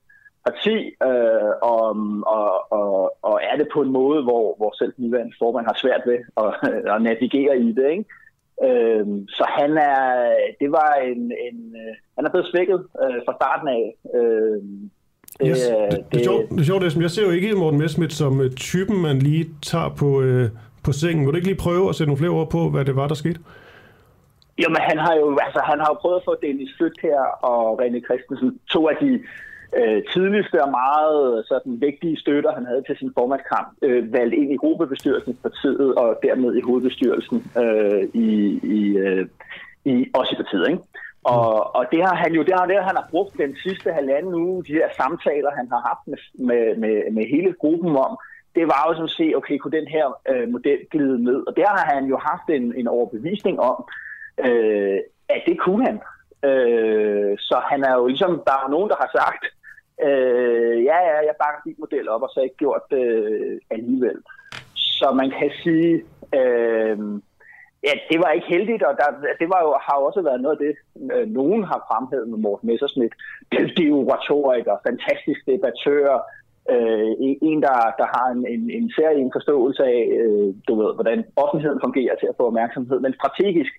parti, 0.45 0.77
øh, 1.09 1.51
og, 1.61 1.89
og, 2.37 2.71
og, 2.79 3.17
og 3.21 3.39
er 3.49 3.55
det 3.57 3.67
på 3.73 3.81
en 3.81 3.91
måde, 3.91 4.23
hvor, 4.23 4.55
hvor 4.57 4.71
selv 4.77 4.93
den 4.97 5.33
formand 5.39 5.65
har 5.65 5.77
svært 5.83 6.03
ved 6.05 6.19
at, 6.43 6.49
at 6.93 7.01
navigere 7.01 7.59
i 7.59 7.71
det. 7.71 7.89
Ikke? 7.91 8.05
Øh, 8.67 9.05
så 9.27 9.45
han 9.59 9.71
er, 9.77 10.33
det 10.59 10.71
var 10.71 10.93
en, 10.93 11.21
en 11.47 11.75
han 12.15 12.25
er 12.25 12.29
blevet 12.29 12.47
svækket 12.51 12.79
øh, 13.03 13.19
fra 13.25 13.33
starten 13.39 13.67
af. 13.67 13.95
Øh, 14.15 14.61
det, 15.39 15.47
yes. 15.47 15.57
det, 15.57 15.91
det, 15.91 16.05
det, 16.11 16.19
er 16.19 16.23
sjovt, 16.23 16.49
det 16.49 16.59
er 16.59 16.63
sjovt, 16.63 16.81
det, 16.81 17.01
jeg 17.01 17.11
ser 17.11 17.23
jo 17.23 17.31
ikke 17.31 17.55
Morten 17.55 17.79
Messmith 17.79 18.13
som 18.13 18.39
uh, 18.39 18.49
typen, 18.49 19.01
man 19.01 19.19
lige 19.19 19.45
tager 19.61 19.89
på, 19.89 20.05
uh, 20.05 20.45
på 20.83 20.91
sengen. 20.91 21.25
Vil 21.25 21.31
du 21.31 21.35
ikke 21.35 21.47
lige 21.47 21.57
prøve 21.57 21.89
at 21.89 21.95
sætte 21.95 22.09
nogle 22.09 22.17
flere 22.17 22.31
ord 22.31 22.49
på, 22.49 22.69
hvad 22.69 22.85
det 22.85 22.95
var, 22.95 23.07
der 23.07 23.15
skete? 23.15 23.39
Jamen, 24.59 24.81
han 24.89 24.97
har 24.97 25.15
jo, 25.15 25.37
altså, 25.45 25.61
han 25.69 25.79
har 25.79 25.87
jo 25.91 25.97
prøvet 26.01 26.15
at 26.15 26.25
få 26.25 26.35
Dennis 26.41 26.71
Flyt 26.77 26.97
her 27.01 27.21
og 27.51 27.81
René 27.81 27.99
Christensen, 28.07 28.59
to 28.69 28.89
af 28.89 28.95
de 29.01 29.11
øh, 29.79 30.03
tidligste 30.13 30.63
og 30.63 30.71
meget 30.71 31.45
sådan, 31.47 31.81
vigtige 31.81 32.19
støtter, 32.19 32.51
han 32.53 32.65
havde 32.65 32.83
til 32.87 32.97
sin 32.97 33.11
formandskamp, 33.17 33.67
øh, 33.81 34.13
valgt 34.13 34.33
ind 34.33 34.51
i 34.51 34.61
gruppebestyrelsen 34.63 35.31
i 35.33 35.37
partiet 35.43 35.95
og 35.95 36.19
dermed 36.23 36.55
i 36.55 36.61
hovedbestyrelsen 36.61 37.51
øh, 37.63 38.03
i, 38.13 38.29
i, 38.77 38.97
øh, 38.97 39.27
i, 39.85 39.93
også 40.13 40.31
i 40.35 40.41
partiet. 40.43 40.67
Ikke? 40.69 40.83
Og, 41.23 41.75
og 41.75 41.85
det 41.91 42.01
har 42.07 42.15
han 42.15 42.33
jo, 42.33 42.43
det 42.43 42.53
har, 42.53 42.65
det 42.65 42.83
han 42.83 42.95
har 42.95 43.07
brugt 43.11 43.37
den 43.37 43.55
sidste 43.63 43.91
halvanden 43.91 44.33
uge, 44.33 44.63
de 44.63 44.73
her 44.73 44.89
samtaler, 44.97 45.51
han 45.51 45.67
har 45.71 45.81
haft 45.89 46.03
med, 46.07 46.17
med, 46.49 46.75
med, 46.77 47.11
med 47.11 47.25
hele 47.33 47.53
gruppen 47.53 47.95
om, 47.95 48.17
det 48.55 48.67
var 48.67 48.81
jo 48.87 48.95
som 48.95 49.03
at 49.03 49.09
se, 49.09 49.33
okay, 49.35 49.57
kunne 49.57 49.77
den 49.79 49.87
her 49.87 50.05
øh, 50.31 50.49
model 50.49 50.79
glide 50.91 51.23
ned? 51.23 51.39
Og 51.47 51.55
der 51.55 51.67
har 51.67 51.85
han 51.93 52.05
jo 52.05 52.17
haft 52.17 52.47
en, 52.49 52.73
en 52.79 52.87
overbevisning 52.87 53.59
om, 53.59 53.87
øh, 54.45 54.99
at 55.29 55.41
det 55.45 55.59
kunne 55.59 55.85
han. 55.85 55.99
Øh, 56.49 57.37
så 57.39 57.61
han 57.71 57.83
er 57.83 57.93
jo 57.95 58.07
ligesom, 58.07 58.31
der 58.47 58.53
er 58.53 58.69
nogen, 58.69 58.89
der 58.89 58.95
har 58.95 59.09
sagt, 59.19 59.43
øh, 60.07 60.83
ja, 60.83 60.97
ja, 61.09 61.17
jeg 61.29 61.35
bakker 61.43 61.61
dit 61.65 61.79
model 61.79 62.09
op, 62.09 62.21
og 62.21 62.29
så 62.29 62.39
ikke 62.41 62.55
gjort 62.55 62.81
det 62.91 63.05
øh, 63.05 63.59
alligevel. 63.71 64.17
Så 64.75 65.11
man 65.11 65.29
kan 65.29 65.51
sige, 65.63 65.93
øh, 66.39 66.97
ja, 67.87 67.93
det 68.11 68.17
var 68.23 68.31
ikke 68.31 68.47
heldigt, 68.47 68.83
og 68.83 68.93
der, 68.97 69.07
det 69.39 69.49
var 69.53 69.61
jo, 69.65 69.71
har 69.85 69.95
jo 69.99 70.05
også 70.05 70.21
været 70.21 70.41
noget 70.41 70.57
af 70.57 70.63
det, 70.65 70.75
øh, 71.13 71.27
nogen 71.27 71.63
har 71.63 71.79
fremhævet 71.89 72.27
med 72.29 72.37
Morten 72.37 72.67
Messersmith. 72.67 73.15
Dygtig 73.51 73.91
oratoriker, 73.91 74.75
fantastisk 74.87 75.39
debattør, 75.45 76.09
øh, 76.73 77.11
en, 77.49 77.61
der, 77.61 77.77
der 77.99 78.07
har 78.15 78.27
en, 78.35 78.41
en, 78.53 78.63
en 78.77 78.91
særlig 78.99 79.29
forståelse 79.37 79.83
af, 79.83 80.01
øh, 80.21 80.53
du 80.67 80.73
ved, 80.81 80.93
hvordan 80.93 81.25
offentligheden 81.35 81.83
fungerer 81.85 82.15
til 82.15 82.27
at 82.27 82.37
få 82.37 82.43
opmærksomhed, 82.47 82.99
men 82.99 83.13
strategisk 83.13 83.73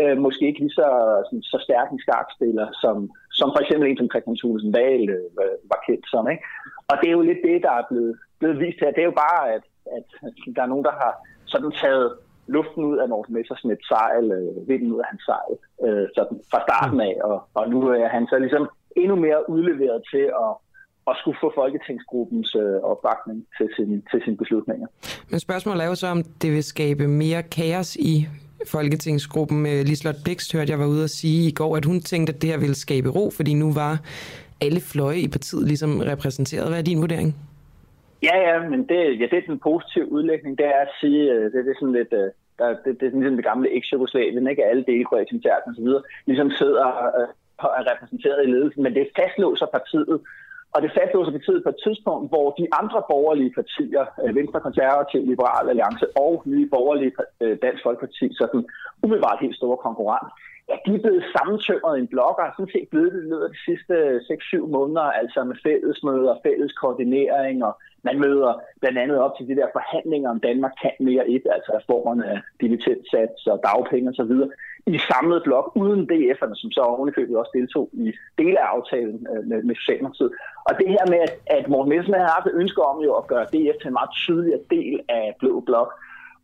øh, 0.00 0.16
måske 0.26 0.46
ikke 0.46 0.60
lige 0.60 0.78
så, 0.80 0.88
sådan, 1.26 1.42
så 1.52 1.58
stærk 1.66 1.88
en 1.90 2.04
skakspiller, 2.04 2.66
som, 2.82 2.96
som 3.38 3.48
for 3.54 3.60
eksempel 3.62 3.86
en 3.88 4.00
som 4.00 4.10
Christian 4.12 4.36
Thulesen 4.40 4.72
Dahl 4.72 5.08
øh, 5.44 5.56
var 5.70 5.80
kendt 5.86 6.06
som. 6.12 6.24
Ikke? 6.32 6.44
Og 6.90 6.94
det 7.00 7.08
er 7.08 7.16
jo 7.18 7.28
lidt 7.30 7.42
det, 7.48 7.62
der 7.66 7.72
er 7.80 7.84
blevet, 7.90 8.14
blevet 8.40 8.58
vist 8.64 8.80
her. 8.80 8.90
Det 8.94 9.02
er 9.02 9.10
jo 9.12 9.20
bare, 9.26 9.42
at, 9.56 9.64
at 9.96 10.06
der 10.56 10.62
er 10.62 10.72
nogen, 10.72 10.88
der 10.88 10.94
har 11.02 11.12
sådan 11.52 11.72
taget 11.82 12.08
luften 12.46 12.84
ud 12.84 12.96
af 12.98 13.08
Morten 13.08 13.34
Messersmiths 13.34 13.88
sejl, 13.88 14.24
øh, 14.38 14.68
vinden 14.68 14.92
ud 14.92 15.00
af 15.04 15.08
hans 15.10 15.22
sejl, 15.28 15.52
øh, 15.86 16.06
sådan 16.16 16.36
fra 16.50 16.60
starten 16.66 17.00
af, 17.00 17.14
og, 17.30 17.38
og 17.54 17.70
nu 17.70 17.78
er 17.88 18.08
han 18.08 18.26
så 18.26 18.38
ligesom 18.38 18.68
endnu 18.96 19.16
mere 19.16 19.50
udleveret 19.50 20.02
til 20.12 20.24
at, 20.44 20.52
at 21.10 21.14
skulle 21.20 21.38
få 21.40 21.52
Folketingsgruppens 21.54 22.54
øh, 22.54 22.76
opbakning 22.90 23.46
til, 23.58 23.68
sin, 23.76 23.90
til 24.10 24.22
sine 24.24 24.36
beslutninger. 24.36 24.86
Men 25.30 25.40
spørgsmålet 25.40 25.84
er 25.84 25.88
jo 25.88 25.94
så, 25.94 26.06
om 26.06 26.22
det 26.42 26.50
vil 26.52 26.64
skabe 26.64 27.08
mere 27.08 27.42
kaos 27.42 27.96
i 27.96 28.14
Folketingsgruppen. 28.66 29.66
Øh, 29.66 29.80
Lislot 29.88 30.14
Blikst 30.24 30.52
hørte 30.52 30.70
jeg 30.70 30.78
var 30.78 30.86
ude 30.86 31.04
at 31.04 31.10
sige 31.10 31.48
i 31.48 31.52
går, 31.52 31.76
at 31.76 31.84
hun 31.84 32.00
tænkte, 32.00 32.32
at 32.34 32.42
det 32.42 32.50
her 32.50 32.58
ville 32.58 32.74
skabe 32.74 33.08
ro, 33.08 33.30
fordi 33.30 33.54
nu 33.54 33.72
var 33.72 33.98
alle 34.60 34.80
fløje 34.80 35.18
i 35.18 35.28
partiet 35.28 35.66
ligesom 35.66 36.00
repræsenteret. 36.00 36.68
Hvad 36.68 36.78
er 36.78 36.82
din 36.82 37.00
vurdering? 37.00 37.36
Ja, 38.22 38.36
ja, 38.48 38.68
men 38.72 38.80
det, 38.90 39.00
ja, 39.20 39.26
det 39.30 39.38
er 39.38 39.46
den 39.48 39.58
positive 39.58 40.12
udlægning. 40.12 40.58
Det 40.58 40.66
er 40.66 40.80
at 40.86 40.92
sige, 41.00 41.22
øh, 41.32 41.44
det, 41.52 41.58
det 41.64 41.70
er 41.70 41.80
sådan 41.80 41.98
lidt, 42.00 42.12
øh, 42.12 42.28
der, 42.58 42.68
det, 42.68 42.90
det 42.98 43.04
er 43.06 43.10
sådan 43.10 43.20
ligesom 43.20 43.36
det 43.36 43.50
gamle 43.50 43.68
eks-Jugoslavien, 43.76 44.50
ikke 44.50 44.64
alle 44.70 44.84
dele 44.90 45.04
Kroatien, 45.04 45.42
og 45.66 45.74
så 45.76 45.82
videre, 45.86 46.02
ligesom 46.26 46.50
sidder 46.50 46.86
øh, 47.20 47.28
og 47.58 47.70
er 47.78 47.84
repræsenteret 47.92 48.40
i 48.44 48.50
ledelsen, 48.50 48.82
men 48.82 48.94
det 48.94 49.14
fastlåser 49.18 49.66
partiet 49.76 50.20
og 50.74 50.82
det 50.82 50.94
fastlåser 50.98 51.32
partiet 51.32 51.62
på 51.64 51.72
et 51.74 51.82
tidspunkt, 51.86 52.26
hvor 52.32 52.46
de 52.60 52.66
andre 52.80 53.00
borgerlige 53.12 53.52
partier, 53.58 54.04
øh, 54.22 54.34
Venstre, 54.38 54.60
Konservativ, 54.60 55.20
Liberal 55.32 55.68
Alliance 55.72 56.06
og 56.24 56.42
nye 56.52 56.68
borgerlige 56.74 57.12
øh, 57.42 57.56
Dansk 57.64 57.82
Folkeparti, 57.82 58.26
sådan 58.40 58.62
umiddelbart 59.02 59.44
helt 59.44 59.56
store 59.56 59.78
konkurrent, 59.86 60.30
ja, 60.68 60.74
de 60.86 60.90
er 60.94 61.02
blevet 61.04 61.24
sammentømret 61.34 61.96
i 61.96 62.00
en 62.00 62.12
blok, 62.14 62.36
og 62.38 62.44
er 62.46 62.52
sådan 62.56 62.74
set 62.74 62.88
blevet 62.92 63.12
det 63.12 63.24
løbet 63.30 63.50
de 63.54 63.64
sidste 63.68 63.94
6-7 64.56 64.66
måneder, 64.76 65.06
altså 65.20 65.44
med 65.50 65.56
fællesmøder, 65.66 66.34
fælles 66.46 66.72
koordinering, 66.82 67.56
og 67.68 67.72
man 68.08 68.16
møder 68.24 68.52
blandt 68.80 68.98
andet 68.98 69.18
op 69.24 69.32
til 69.36 69.48
de 69.48 69.56
der 69.60 69.68
forhandlinger 69.78 70.30
om 70.30 70.40
Danmark 70.48 70.74
kan 70.82 70.94
mere 71.08 71.28
et, 71.34 71.44
altså 71.56 71.70
reformerne 71.78 72.24
af 72.32 72.38
dividendsats 72.60 73.46
og 73.52 73.60
dagpenge 73.68 74.10
osv., 74.10 74.34
i 74.86 74.98
samlet 75.10 75.42
blok, 75.42 75.66
uden 75.74 76.02
DF'erne, 76.10 76.56
som 76.60 76.70
så 76.70 76.80
ovenikøbet 76.80 77.36
også 77.36 77.52
deltog 77.54 77.90
i 77.92 78.12
dele 78.38 78.60
af 78.60 78.66
aftalen 78.76 79.26
øh, 79.32 79.44
med, 79.50 79.62
med 79.62 79.74
Socialdemokratiet. 79.74 80.32
Og 80.68 80.72
det 80.80 80.88
her 80.88 81.04
med, 81.12 81.20
at, 81.26 81.34
at 81.56 81.68
Morten 81.68 81.90
Nielsen 81.92 82.14
har 82.14 82.34
haft 82.36 82.46
et 82.46 82.60
ønske 82.62 82.82
om 82.82 82.98
jo 83.06 83.12
at 83.20 83.26
gøre 83.26 83.50
DF 83.52 83.76
til 83.78 83.88
en 83.88 83.98
meget 84.00 84.12
tydeligere 84.24 84.62
del 84.70 85.00
af 85.08 85.24
Blå 85.40 85.60
Blok, 85.60 85.90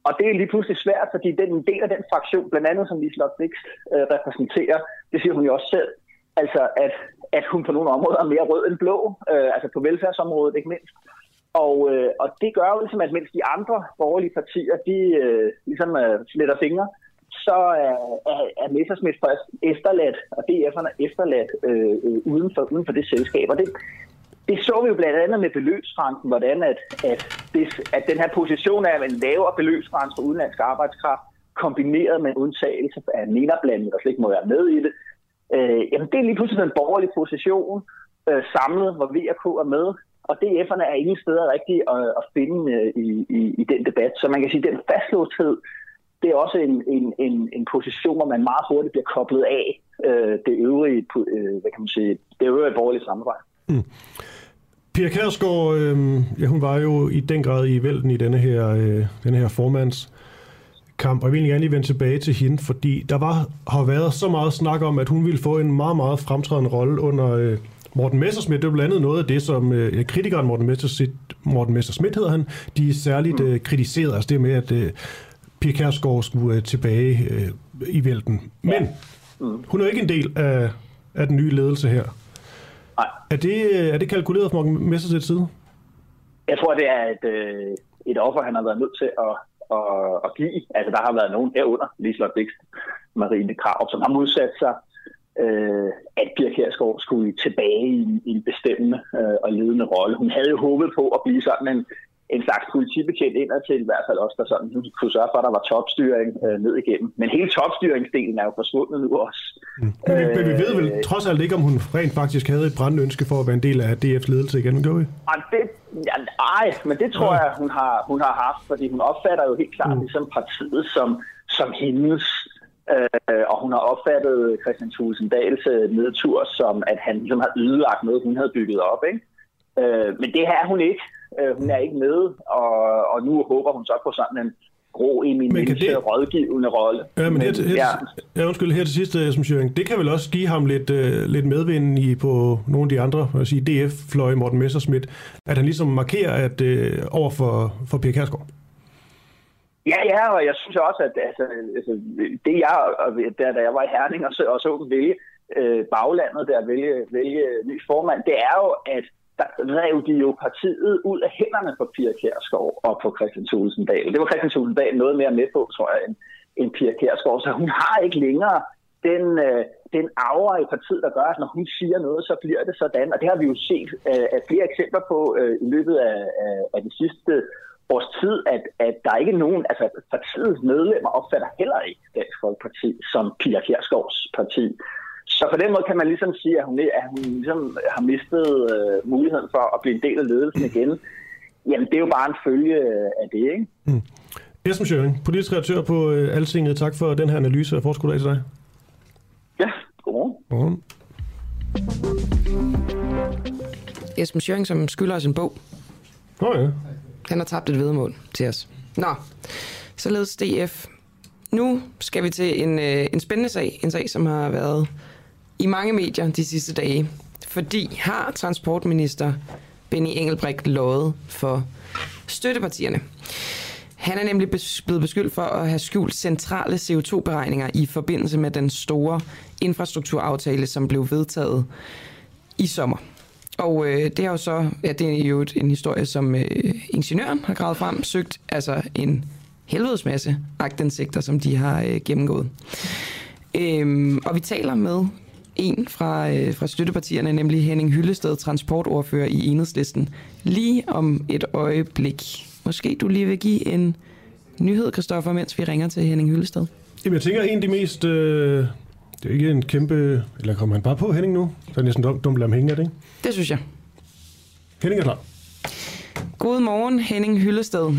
Og 0.06 0.12
det 0.18 0.26
er 0.26 0.38
lige 0.38 0.52
pludselig 0.52 0.78
svært, 0.78 1.08
fordi 1.14 1.30
den 1.40 1.50
en 1.54 1.66
del 1.70 1.82
af 1.82 1.90
den 1.94 2.02
fraktion, 2.12 2.50
blandt 2.50 2.68
andet 2.70 2.88
som 2.88 3.00
Liselotte 3.00 3.36
Blikst 3.38 3.64
øh, 3.94 4.04
repræsenterer, 4.14 4.78
det 5.12 5.18
siger 5.20 5.34
hun 5.34 5.44
jo 5.46 5.54
også 5.54 5.68
selv, 5.76 5.90
altså 6.42 6.62
at, 6.84 6.94
at 7.38 7.44
hun 7.52 7.62
på 7.64 7.72
nogle 7.72 7.90
områder 7.96 8.20
er 8.20 8.32
mere 8.32 8.48
rød 8.50 8.62
end 8.66 8.78
blå, 8.78 8.96
øh, 9.32 9.48
altså 9.54 9.68
på 9.74 9.80
velfærdsområdet 9.80 10.56
ikke 10.56 10.72
mindst. 10.74 10.94
Og, 11.52 11.74
øh, 11.92 12.10
og 12.22 12.28
det 12.40 12.54
gør 12.54 12.68
jo 12.74 12.80
ligesom, 12.80 13.00
at 13.00 13.12
mens 13.12 13.30
de 13.36 13.44
andre 13.56 13.76
borgerlige 13.98 14.36
partier, 14.38 14.74
de 14.86 14.98
øh, 15.22 15.52
ligesom 15.66 15.96
øh, 15.96 16.16
sletter 16.32 16.56
fingre, 16.64 16.88
så 17.32 17.58
er, 17.86 17.96
er, 18.32 18.40
er 18.62 18.68
Messersmith 18.76 19.18
først 19.24 19.44
efterladt, 19.62 20.18
og 20.30 20.44
DF'erne 20.48 20.92
efterladt 21.06 21.50
øh, 21.68 21.96
øh, 22.06 22.18
uden, 22.32 22.50
for, 22.54 22.62
uden 22.72 22.86
for 22.86 22.92
det 22.92 23.06
selskab. 23.08 23.46
Og 23.50 23.58
det, 23.58 23.68
det 24.48 24.58
så 24.68 24.80
vi 24.82 24.88
jo 24.88 24.94
blandt 24.94 25.18
andet 25.18 25.40
med 25.40 25.50
beløbsgrænsen, 25.50 26.28
hvordan 26.28 26.62
at, 26.62 26.78
at, 27.12 27.20
det, 27.54 27.64
at 27.96 28.02
den 28.10 28.18
her 28.18 28.30
position 28.34 28.86
af 28.86 29.04
en 29.04 29.16
lavere 29.24 29.52
beløbsgrænse 29.56 30.14
for 30.16 30.22
udenlandsk 30.22 30.60
arbejdskraft, 30.60 31.22
kombineret 31.54 32.20
med 32.20 32.30
en 32.30 32.36
undtagelse 32.36 33.02
af 33.14 33.28
menerblanding, 33.28 33.92
der 33.92 33.98
slet 33.98 34.12
ikke 34.12 34.22
må 34.22 34.28
være 34.28 34.50
med 34.52 34.62
i 34.76 34.78
det, 34.84 34.92
øh, 35.56 35.82
jamen 35.92 36.08
det 36.12 36.18
er 36.18 36.28
lige 36.28 36.38
pludselig 36.38 36.62
en 36.62 36.78
borgerlig 36.80 37.10
position, 37.20 37.82
øh, 38.28 38.42
samlet, 38.56 38.94
hvor 38.96 39.08
VK 39.16 39.44
er 39.64 39.68
med, 39.76 39.86
og 40.30 40.34
DF'erne 40.42 40.84
er 40.90 41.00
ingen 41.02 41.18
steder 41.24 41.52
rigtigt 41.54 41.82
at, 41.96 42.04
at 42.20 42.24
finde 42.36 42.60
øh, 42.76 42.88
i, 43.04 43.08
i, 43.38 43.40
i 43.62 43.64
den 43.72 43.82
debat. 43.88 44.12
Så 44.20 44.28
man 44.28 44.40
kan 44.40 44.50
sige, 44.50 44.62
at 44.62 44.70
den 44.70 44.80
fastlåsthed, 44.92 45.54
det 46.22 46.30
er 46.30 46.34
også 46.34 46.58
en, 46.58 46.82
en, 46.96 47.12
en, 47.18 47.48
en 47.52 47.66
position, 47.74 48.16
hvor 48.16 48.28
man 48.34 48.42
meget 48.50 48.64
hurtigt 48.70 48.92
bliver 48.92 49.08
koblet 49.14 49.44
af 49.60 49.80
øh, 50.08 50.38
det 50.46 50.54
øvrige, 50.68 51.06
øh, 51.16 51.52
hvad 51.60 51.70
kan 51.74 51.80
man 51.84 51.88
sige, 51.88 52.18
det 52.40 52.46
øvrige 52.46 52.74
borgerlige 52.74 53.04
samarbejde. 53.04 53.42
Mm. 53.68 53.84
Pia 54.94 55.08
Kærsgaard, 55.08 55.76
øh, 55.76 55.96
ja, 56.40 56.46
hun 56.46 56.62
var 56.62 56.76
jo 56.78 57.08
i 57.08 57.20
den 57.20 57.42
grad 57.42 57.68
i 57.68 57.82
vælten 57.82 58.10
i 58.10 58.16
denne 58.16 58.38
her, 58.38 58.68
øh, 58.68 59.04
denne 59.24 59.38
her 59.38 59.48
formands 59.48 60.12
kamp, 60.98 61.22
og 61.22 61.26
jeg 61.26 61.32
vil 61.32 61.38
egentlig 61.38 61.50
gerne 61.50 61.60
lige 61.60 61.72
vende 61.72 61.86
tilbage 61.86 62.18
til 62.18 62.34
hende, 62.34 62.58
fordi 62.62 63.02
der 63.08 63.18
var, 63.18 63.34
har 63.68 63.84
været 63.84 64.12
så 64.12 64.28
meget 64.28 64.52
snak 64.52 64.82
om, 64.82 64.98
at 64.98 65.08
hun 65.08 65.24
ville 65.24 65.38
få 65.38 65.58
en 65.58 65.76
meget, 65.76 65.96
meget 65.96 66.20
fremtrædende 66.20 66.70
rolle 66.70 67.00
under 67.00 67.32
øh, 67.32 67.58
Morten 67.94 68.18
Messersmith. 68.18 68.62
Det 68.62 68.68
er 68.68 68.72
blandt 68.72 68.94
andet 68.94 69.02
noget 69.02 69.18
af 69.18 69.26
det, 69.26 69.42
som 69.42 69.72
øh, 69.72 70.04
kritikeren 70.04 70.46
Morten 70.46 70.66
Messersmith, 70.66 71.12
Morten 71.42 71.74
Messersmith 71.74 72.14
hedder 72.18 72.30
han, 72.30 72.46
de 72.76 72.88
er 72.88 72.94
særligt 72.94 73.40
øh, 73.40 73.60
kritiseret, 73.60 74.14
altså 74.14 74.26
det 74.28 74.40
med, 74.40 74.52
at 74.52 74.72
øh, 74.72 74.90
Pia 75.60 75.72
Kærsgaard 75.72 76.22
skulle 76.22 76.56
øh, 76.56 76.62
tilbage 76.62 77.18
øh, 77.30 77.48
i 77.88 78.04
vælten. 78.04 78.52
Men 78.62 78.88
mm. 79.40 79.64
hun 79.68 79.80
er 79.80 79.86
ikke 79.86 80.02
en 80.02 80.08
del 80.08 80.38
af, 80.38 80.70
af 81.14 81.26
den 81.26 81.36
nye 81.36 81.50
ledelse 81.50 81.88
her. 81.88 82.04
Nej. 82.96 83.08
Er 83.30 83.36
det, 83.36 83.56
er 83.94 83.98
det 83.98 84.08
kalkuleret 84.08 84.50
fra 84.50 84.56
Morten 84.56 84.90
Messersmiths 84.90 85.26
side? 85.26 85.46
Jeg 86.48 86.58
tror, 86.58 86.74
det 86.74 86.88
er 86.88 87.04
et, 87.14 87.24
øh, 87.34 87.76
et 88.06 88.18
offer, 88.18 88.42
han 88.42 88.54
har 88.54 88.62
været 88.62 88.78
nødt 88.78 88.98
til 88.98 89.10
at, 89.26 89.34
at, 89.70 90.20
at 90.24 90.30
give. 90.36 90.50
Altså, 90.74 90.90
der 90.90 91.02
har 91.06 91.12
været 91.12 91.32
nogen 91.32 91.52
herunder, 91.54 91.86
Liselotte 91.98 92.34
Bix, 92.34 92.48
Marine 93.14 93.54
Krav, 93.54 93.90
som 93.90 94.00
har 94.02 94.08
modsat 94.08 94.52
sig, 94.58 94.74
øh, 95.42 95.90
at 96.16 96.28
Pia 96.36 96.50
Kjærsgaard 96.54 97.00
skulle 97.00 97.32
tilbage 97.32 97.86
i, 97.86 98.20
i 98.24 98.30
en 98.30 98.42
bestemmende 98.42 99.00
øh, 99.18 99.36
og 99.44 99.52
ledende 99.52 99.84
rolle. 99.84 100.16
Hun 100.16 100.30
havde 100.30 100.50
jo 100.50 100.56
håbet 100.56 100.90
på 100.94 101.08
at 101.08 101.20
blive 101.24 101.42
sådan 101.42 101.68
en, 101.68 101.86
en 102.36 102.42
slags 102.46 102.66
politibetjent 102.74 103.36
indadtil, 103.42 103.80
i 103.80 103.88
hvert 103.90 104.06
fald 104.08 104.18
også, 104.24 104.36
der 104.40 104.46
sådan, 104.52 104.68
nu 104.74 104.78
kunne 104.98 105.14
sørge 105.16 105.30
for, 105.32 105.38
at 105.40 105.46
der 105.46 105.54
var 105.56 105.64
topstyring 105.72 106.28
øh, 106.44 106.56
ned 106.64 106.74
igennem. 106.82 107.08
Men 107.20 107.28
hele 107.36 107.50
topstyringsdelen 107.58 108.36
er 108.40 108.46
jo 108.48 108.52
forsvundet 108.60 108.98
nu 109.04 109.10
også. 109.26 109.42
Mm. 109.80 109.92
Men, 110.06 110.14
vi, 110.18 110.24
men 110.36 110.44
vi 110.50 110.54
ved 110.62 110.72
vel 110.78 110.88
øh, 110.92 111.02
trods 111.08 111.24
alt 111.30 111.40
ikke, 111.44 111.54
om 111.58 111.64
hun 111.68 111.76
rent 111.98 112.14
faktisk 112.20 112.46
havde 112.52 112.66
et 112.70 112.76
brændende 112.78 113.02
ønske 113.06 113.24
for 113.30 113.36
at 113.40 113.46
være 113.48 113.58
en 113.60 113.66
del 113.68 113.78
af 113.88 113.92
DF's 114.02 114.28
ledelse 114.32 114.56
igen, 114.62 114.76
gør 114.86 114.94
vi? 115.00 115.04
det, 115.52 115.62
ja, 116.08 116.16
ej, 116.58 116.66
men 116.88 116.96
det 117.02 117.08
tror 117.16 117.32
jeg, 117.42 117.50
hun 117.60 117.70
har, 117.78 117.94
hun 118.10 118.20
har 118.26 118.34
haft, 118.44 118.62
fordi 118.70 118.86
hun 118.94 119.00
opfatter 119.10 119.44
jo 119.50 119.54
helt 119.62 119.74
klart 119.78 119.94
mm. 119.96 120.02
ligesom 120.04 120.24
partiet 120.36 120.82
som, 120.96 121.08
som 121.58 121.68
hendes 121.82 122.24
Øh, 122.94 123.44
og 123.52 123.56
hun 123.62 123.72
har 123.72 123.82
opfattet 123.92 124.58
Christian 124.62 124.90
Thulesen 124.90 125.28
Dahls 125.28 125.66
øh, 125.66 125.90
nedtur 125.98 126.38
som, 126.58 126.82
at 126.86 126.98
han 127.06 127.18
ligesom 127.18 127.40
har 127.40 127.52
ødelagt 127.56 128.02
noget, 128.02 128.22
hun 128.22 128.36
havde 128.36 128.52
bygget 128.54 128.80
op. 128.80 129.02
Ikke? 129.10 129.20
Øh, 129.80 130.20
men 130.20 130.28
det 130.34 130.42
her 130.48 130.58
er 130.62 130.66
hun 130.66 130.80
ikke. 130.80 131.02
Øh, 131.38 131.56
hun 131.58 131.70
er 131.70 131.76
ikke 131.76 131.96
med, 131.96 132.18
og, 132.60 132.70
og 133.12 133.22
nu 133.26 133.42
håber 133.42 133.72
hun 133.72 133.84
så 133.86 133.96
på 134.04 134.12
sådan 134.12 134.46
en 134.46 134.52
grå 134.92 135.22
eminence 135.22 135.74
det... 135.74 136.06
rådgivende 136.06 136.68
rolle. 136.68 137.04
Ja, 137.18 137.30
men 137.30 137.42
her, 137.42 137.52
til, 137.52 137.64
her, 137.68 137.76
ja. 137.76 138.40
ja, 138.40 138.46
undskyld, 138.46 138.72
her 138.72 138.84
til 138.84 138.94
sidst, 138.94 139.12
som 139.12 139.42
Jørgen, 139.42 139.72
det 139.76 139.86
kan 139.86 139.98
vel 139.98 140.08
også 140.08 140.30
give 140.30 140.46
ham 140.46 140.66
lidt, 140.66 140.90
uh, 140.90 140.96
lidt 141.34 141.46
medvind 141.46 141.98
i 141.98 142.16
på 142.16 142.58
nogle 142.68 142.84
af 142.84 142.88
de 142.88 143.00
andre, 143.00 143.28
jeg 143.34 143.46
sige 143.46 143.62
DF-fløje, 143.68 144.34
Morten 144.34 144.58
Messerschmidt, 144.58 145.06
at 145.46 145.56
han 145.56 145.64
ligesom 145.64 145.86
markerer 145.86 146.32
at 146.46 146.60
uh, 146.60 147.20
over 147.20 147.30
for, 147.30 147.72
for 147.90 147.98
Pia 147.98 148.12
Kærsgaard. 148.12 148.46
Ja, 149.86 150.00
ja, 150.04 150.22
og 150.36 150.44
jeg 150.48 150.54
synes 150.56 150.76
også, 150.76 151.02
at 151.08 151.14
altså, 151.28 151.44
altså, 151.76 151.92
det 152.46 152.56
jeg, 152.64 152.74
der, 153.38 153.52
da 153.52 153.60
jeg 153.66 153.74
var 153.74 153.82
i 153.82 153.92
Herning 153.96 154.26
og 154.26 154.32
så, 154.32 154.42
og 154.54 154.60
så 154.60 154.86
vælge 154.90 155.14
øh, 155.56 155.84
baglandet, 155.94 156.48
der 156.48 156.66
vælge, 156.66 156.94
vælge 157.10 157.44
ny 157.64 157.76
formand, 157.86 158.20
det 158.28 158.36
er 158.50 158.56
jo, 158.62 158.68
at 158.96 159.04
der 159.40 159.48
rev 159.80 159.96
de 160.08 160.14
jo 160.24 160.30
partiet 160.44 161.00
ud 161.10 161.20
af 161.26 161.30
hænderne 161.40 161.72
på 161.78 161.84
Pia 161.94 162.12
Kjærsgaard 162.20 162.74
og 162.88 162.94
på 163.02 163.08
Christian 163.16 163.46
Tulsendal. 163.46 163.96
Dahl. 163.96 164.12
Det 164.12 164.20
var 164.20 164.30
Christian 164.30 164.50
Tulsendal 164.54 164.84
Dahl 164.84 164.96
noget 165.02 165.16
mere 165.20 165.32
med 165.40 165.48
på, 165.54 165.60
tror 165.76 165.88
jeg, 165.94 166.00
end, 166.06 166.14
end 166.60 166.70
Pia 166.76 166.92
Kjærsgaard. 167.00 167.40
Så 167.40 167.50
hun 167.60 167.70
har 167.80 167.96
ikke 168.06 168.20
længere 168.26 168.58
den, 169.08 169.24
øh, 169.46 169.64
den 169.96 170.06
aura 170.28 170.54
i 170.64 170.70
partiet, 170.74 171.02
der 171.06 171.16
gør, 171.18 171.28
at 171.32 171.40
når 171.42 171.50
hun 171.56 171.66
siger 171.78 171.98
noget, 172.06 172.22
så 172.28 172.34
bliver 172.44 172.62
det 172.68 172.74
sådan. 172.82 173.12
Og 173.12 173.18
det 173.20 173.28
har 173.30 173.38
vi 173.40 173.46
jo 173.52 173.56
set 173.70 173.90
øh, 174.10 174.26
af 174.36 174.40
flere 174.48 174.64
eksempler 174.70 175.02
på 175.10 175.18
øh, 175.40 175.54
i 175.64 175.68
løbet 175.74 175.96
af, 176.10 176.20
af, 176.46 176.56
af 176.74 176.80
de 176.86 176.92
sidste 177.00 177.32
års 177.94 178.08
tid, 178.20 178.36
at, 178.54 178.62
at 178.86 178.94
der 179.04 179.10
er 179.12 179.20
ikke 179.24 179.40
nogen, 179.44 179.62
altså 179.70 179.84
partiets 180.14 180.62
medlemmer 180.72 181.10
opfatter 181.18 181.48
heller 181.58 181.80
ikke 181.80 182.02
Dansk 182.14 182.36
Folkeparti 182.44 182.88
som 183.12 183.24
Pia 183.40 183.60
Kjærsgaards 183.66 184.18
parti. 184.38 184.64
Så 185.38 185.44
på 185.52 185.56
den 185.62 185.72
måde 185.72 185.84
kan 185.86 185.96
man 185.96 186.06
ligesom 186.06 186.34
sige, 186.34 186.58
at 186.60 186.64
hun, 186.64 186.78
at 186.80 187.06
hun 187.10 187.18
ligesom 187.40 187.78
har 187.94 188.02
mistet 188.12 188.46
øh, 188.72 189.10
muligheden 189.12 189.48
for 189.54 189.62
at 189.74 189.80
blive 189.82 189.94
en 189.94 190.02
del 190.02 190.18
af 190.18 190.26
ledelsen 190.28 190.64
igen. 190.64 190.90
Jamen, 191.70 191.86
det 191.86 191.94
er 191.94 192.04
jo 192.06 192.10
bare 192.16 192.28
en 192.28 192.36
følge 192.44 192.76
af 193.22 193.28
det, 193.32 193.42
ikke? 193.54 193.66
Mm. 193.84 194.02
Esben 194.64 194.86
Schøring, 194.86 195.22
politisk 195.24 195.52
redaktør 195.52 195.82
på 195.82 196.10
øh, 196.10 196.36
Altinget. 196.36 196.76
Tak 196.76 196.94
for 196.94 197.14
den 197.14 197.28
her 197.28 197.36
analyse, 197.36 197.76
og 197.76 197.82
forskud 197.82 198.18
til 198.18 198.24
dig. 198.24 198.42
Ja, 199.60 199.70
godmorgen. 200.04 200.36
Godmorgen. 200.50 200.82
Esben 204.16 204.40
Schøring, 204.40 204.66
som 204.66 204.88
skylder 204.88 205.16
os 205.16 205.24
en 205.24 205.34
bog. 205.34 205.52
Nå 206.40 206.48
oh, 206.48 206.62
ja. 206.62 206.68
Han 207.28 207.38
har 207.38 207.44
tabt 207.44 207.70
et 207.70 207.78
vedmål 207.78 208.14
til 208.34 208.48
os. 208.48 208.68
Nå, 208.96 209.14
således 209.96 210.36
DF. 210.36 210.86
Nu 211.52 211.82
skal 212.00 212.22
vi 212.22 212.30
til 212.30 212.62
en, 212.62 212.78
øh, 212.78 213.06
en 213.12 213.20
spændende 213.20 213.48
sag. 213.48 213.80
En 213.84 213.90
sag, 213.90 214.10
som 214.10 214.26
har 214.26 214.50
været 214.50 214.88
i 215.60 215.66
mange 215.66 215.92
medier 215.92 216.30
de 216.30 216.44
sidste 216.44 216.72
dage. 216.72 217.08
Fordi 217.48 217.98
har 218.00 218.32
transportminister 218.34 219.32
Benny 219.90 220.10
Engelbrecht 220.10 220.66
lovet 220.66 221.14
for 221.28 221.64
støttepartierne. 222.26 223.00
Han 223.94 224.18
er 224.18 224.24
nemlig 224.24 224.48
blevet 224.86 225.00
beskyldt 225.00 225.32
for 225.32 225.42
at 225.42 225.68
have 225.68 225.78
skjult 225.78 226.14
centrale 226.14 226.76
CO2-beregninger 226.76 227.70
i 227.74 227.86
forbindelse 227.86 228.38
med 228.38 228.50
den 228.50 228.70
store 228.70 229.20
infrastrukturaftale, 229.60 230.66
som 230.66 230.88
blev 230.88 231.10
vedtaget 231.10 231.64
i 232.58 232.66
sommer. 232.66 232.96
Og 233.58 233.86
øh, 233.86 234.02
det 234.02 234.18
er 234.18 234.30
jo 234.30 234.36
så, 234.36 234.70
ja, 234.84 234.92
det 234.92 235.20
er 235.20 235.28
jo 235.28 235.46
en 235.56 235.68
historie, 235.68 236.06
som 236.06 236.34
øh, 236.34 236.44
ingeniøren 236.90 237.40
har 237.44 237.54
gravet 237.54 237.76
frem, 237.76 238.02
søgt 238.02 238.40
altså 238.48 238.82
en 238.94 239.24
helvedes 239.64 240.04
masse 240.04 240.36
agtindsigter, 240.58 241.20
som 241.20 241.40
de 241.40 241.56
har 241.56 241.82
øh, 241.82 242.00
gennemgået. 242.04 242.48
Øhm, 243.54 244.18
og 244.26 244.34
vi 244.34 244.40
taler 244.40 244.74
med 244.74 245.04
en 245.60 245.88
fra, 245.88 246.30
øh, 246.30 246.54
fra 246.54 246.66
støttepartierne, 246.66 247.32
nemlig 247.32 247.64
Henning 247.64 247.92
Hyllested, 247.92 248.36
transportordfører 248.36 249.26
i 249.26 249.46
Enhedslisten, 249.46 250.08
lige 250.44 250.84
om 250.88 251.24
et 251.28 251.44
øjeblik. 251.52 252.46
Måske 252.64 252.96
du 253.00 253.08
lige 253.08 253.26
vil 253.26 253.38
give 253.38 253.68
en 253.68 253.96
nyhed, 254.60 254.92
Kristoffer, 254.92 255.32
mens 255.32 255.58
vi 255.58 255.64
ringer 255.64 255.88
til 255.88 256.02
Henning 256.02 256.30
Hyllested? 256.30 256.66
Jamen, 257.04 257.14
jeg 257.14 257.22
tænker, 257.22 257.42
en 257.42 257.54
af 257.56 257.60
de 257.60 257.68
mest... 257.68 258.04
Øh, 258.04 258.66
det 259.22 259.28
er 259.28 259.32
ikke 259.32 259.50
en 259.50 259.62
kæmpe... 259.62 260.24
Eller 260.40 260.54
kommer 260.54 260.74
han 260.74 260.82
bare 260.82 260.96
på, 260.96 261.12
Henning, 261.12 261.32
nu? 261.32 261.50
Så 261.66 261.70
er 261.70 261.74
det 261.74 261.84
næsten 261.84 262.02
dumt, 262.02 262.24
dumt 262.24 262.36
at 262.36 262.38
lade 262.38 262.50
ham 262.50 262.56
hænge, 262.56 262.70
er 262.70 262.76
det 262.76 262.82
ikke? 262.82 262.94
Det 263.24 263.32
synes 263.32 263.50
jeg. 263.50 263.58
Henning 264.82 265.00
er 265.00 265.04
klar. 265.04 265.18
Godmorgen, 266.38 266.98
Henning 266.98 267.40
Hyllested. 267.40 267.94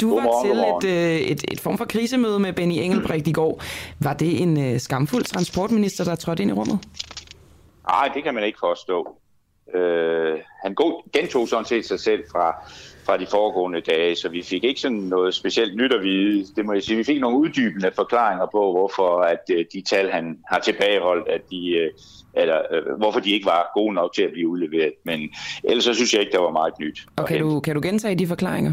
Du 0.00 0.10
godmorgen, 0.10 0.58
var 0.58 0.80
til 0.80 0.90
et, 0.90 0.96
øh, 0.96 1.20
et, 1.20 1.44
et 1.52 1.60
form 1.60 1.78
for 1.78 1.84
krisemøde 1.84 2.38
med 2.38 2.52
Benny 2.52 2.74
Engelbrecht 2.74 3.28
i 3.28 3.32
går. 3.32 3.62
Var 4.00 4.12
det 4.12 4.42
en 4.42 4.56
uh, 4.56 4.78
skamfuld 4.78 5.24
transportminister, 5.24 6.04
der 6.04 6.14
trådte 6.14 6.42
ind 6.42 6.50
i 6.50 6.54
rummet? 6.54 6.78
Nej, 7.88 8.10
det 8.14 8.24
kan 8.24 8.34
man 8.34 8.44
ikke 8.44 8.58
forstå. 8.58 9.18
Uh, 9.74 10.40
han 10.64 10.76
gentog 11.12 11.48
sådan 11.48 11.64
set 11.64 11.84
sig 11.84 12.00
selv 12.00 12.22
fra, 12.32 12.54
fra 13.06 13.16
de 13.16 13.26
foregående 13.26 13.80
dage, 13.80 14.16
så 14.16 14.28
vi 14.28 14.42
fik 14.42 14.64
ikke 14.64 14.80
sådan 14.80 14.96
noget 14.96 15.34
specielt 15.34 15.76
nyt 15.76 15.92
at 15.92 16.02
vide. 16.02 16.46
Det 16.56 16.66
må 16.66 16.72
jeg 16.72 16.82
sige. 16.82 16.96
Vi 16.96 17.04
fik 17.04 17.20
nogle 17.20 17.38
uddybende 17.38 17.90
forklaringer 17.96 18.46
på, 18.52 18.72
hvorfor 18.72 19.20
at 19.20 19.40
uh, 19.50 19.60
de 19.72 19.82
tal, 19.82 20.10
han 20.10 20.38
har 20.50 20.58
tilbageholdt, 20.58 21.28
at 21.28 21.40
de, 21.50 21.90
uh, 21.94 22.42
eller 22.42 22.58
hvorfor 22.98 23.20
de 23.20 23.30
ikke 23.30 23.46
var 23.46 23.70
gode 23.74 23.94
nok 23.94 24.14
til 24.14 24.22
at 24.22 24.30
blive 24.32 24.48
udleveret. 24.48 24.92
Men 25.04 25.30
ellers 25.64 25.84
så 25.84 25.94
synes 25.94 26.12
jeg 26.12 26.20
ikke, 26.20 26.32
der 26.32 26.42
var 26.42 26.50
meget 26.50 26.74
nyt. 26.80 27.06
Og 27.16 27.26
kan 27.26 27.40
du, 27.40 27.60
kan 27.60 27.74
du 27.74 27.80
gentage 27.82 28.14
de 28.14 28.26
forklaringer? 28.26 28.72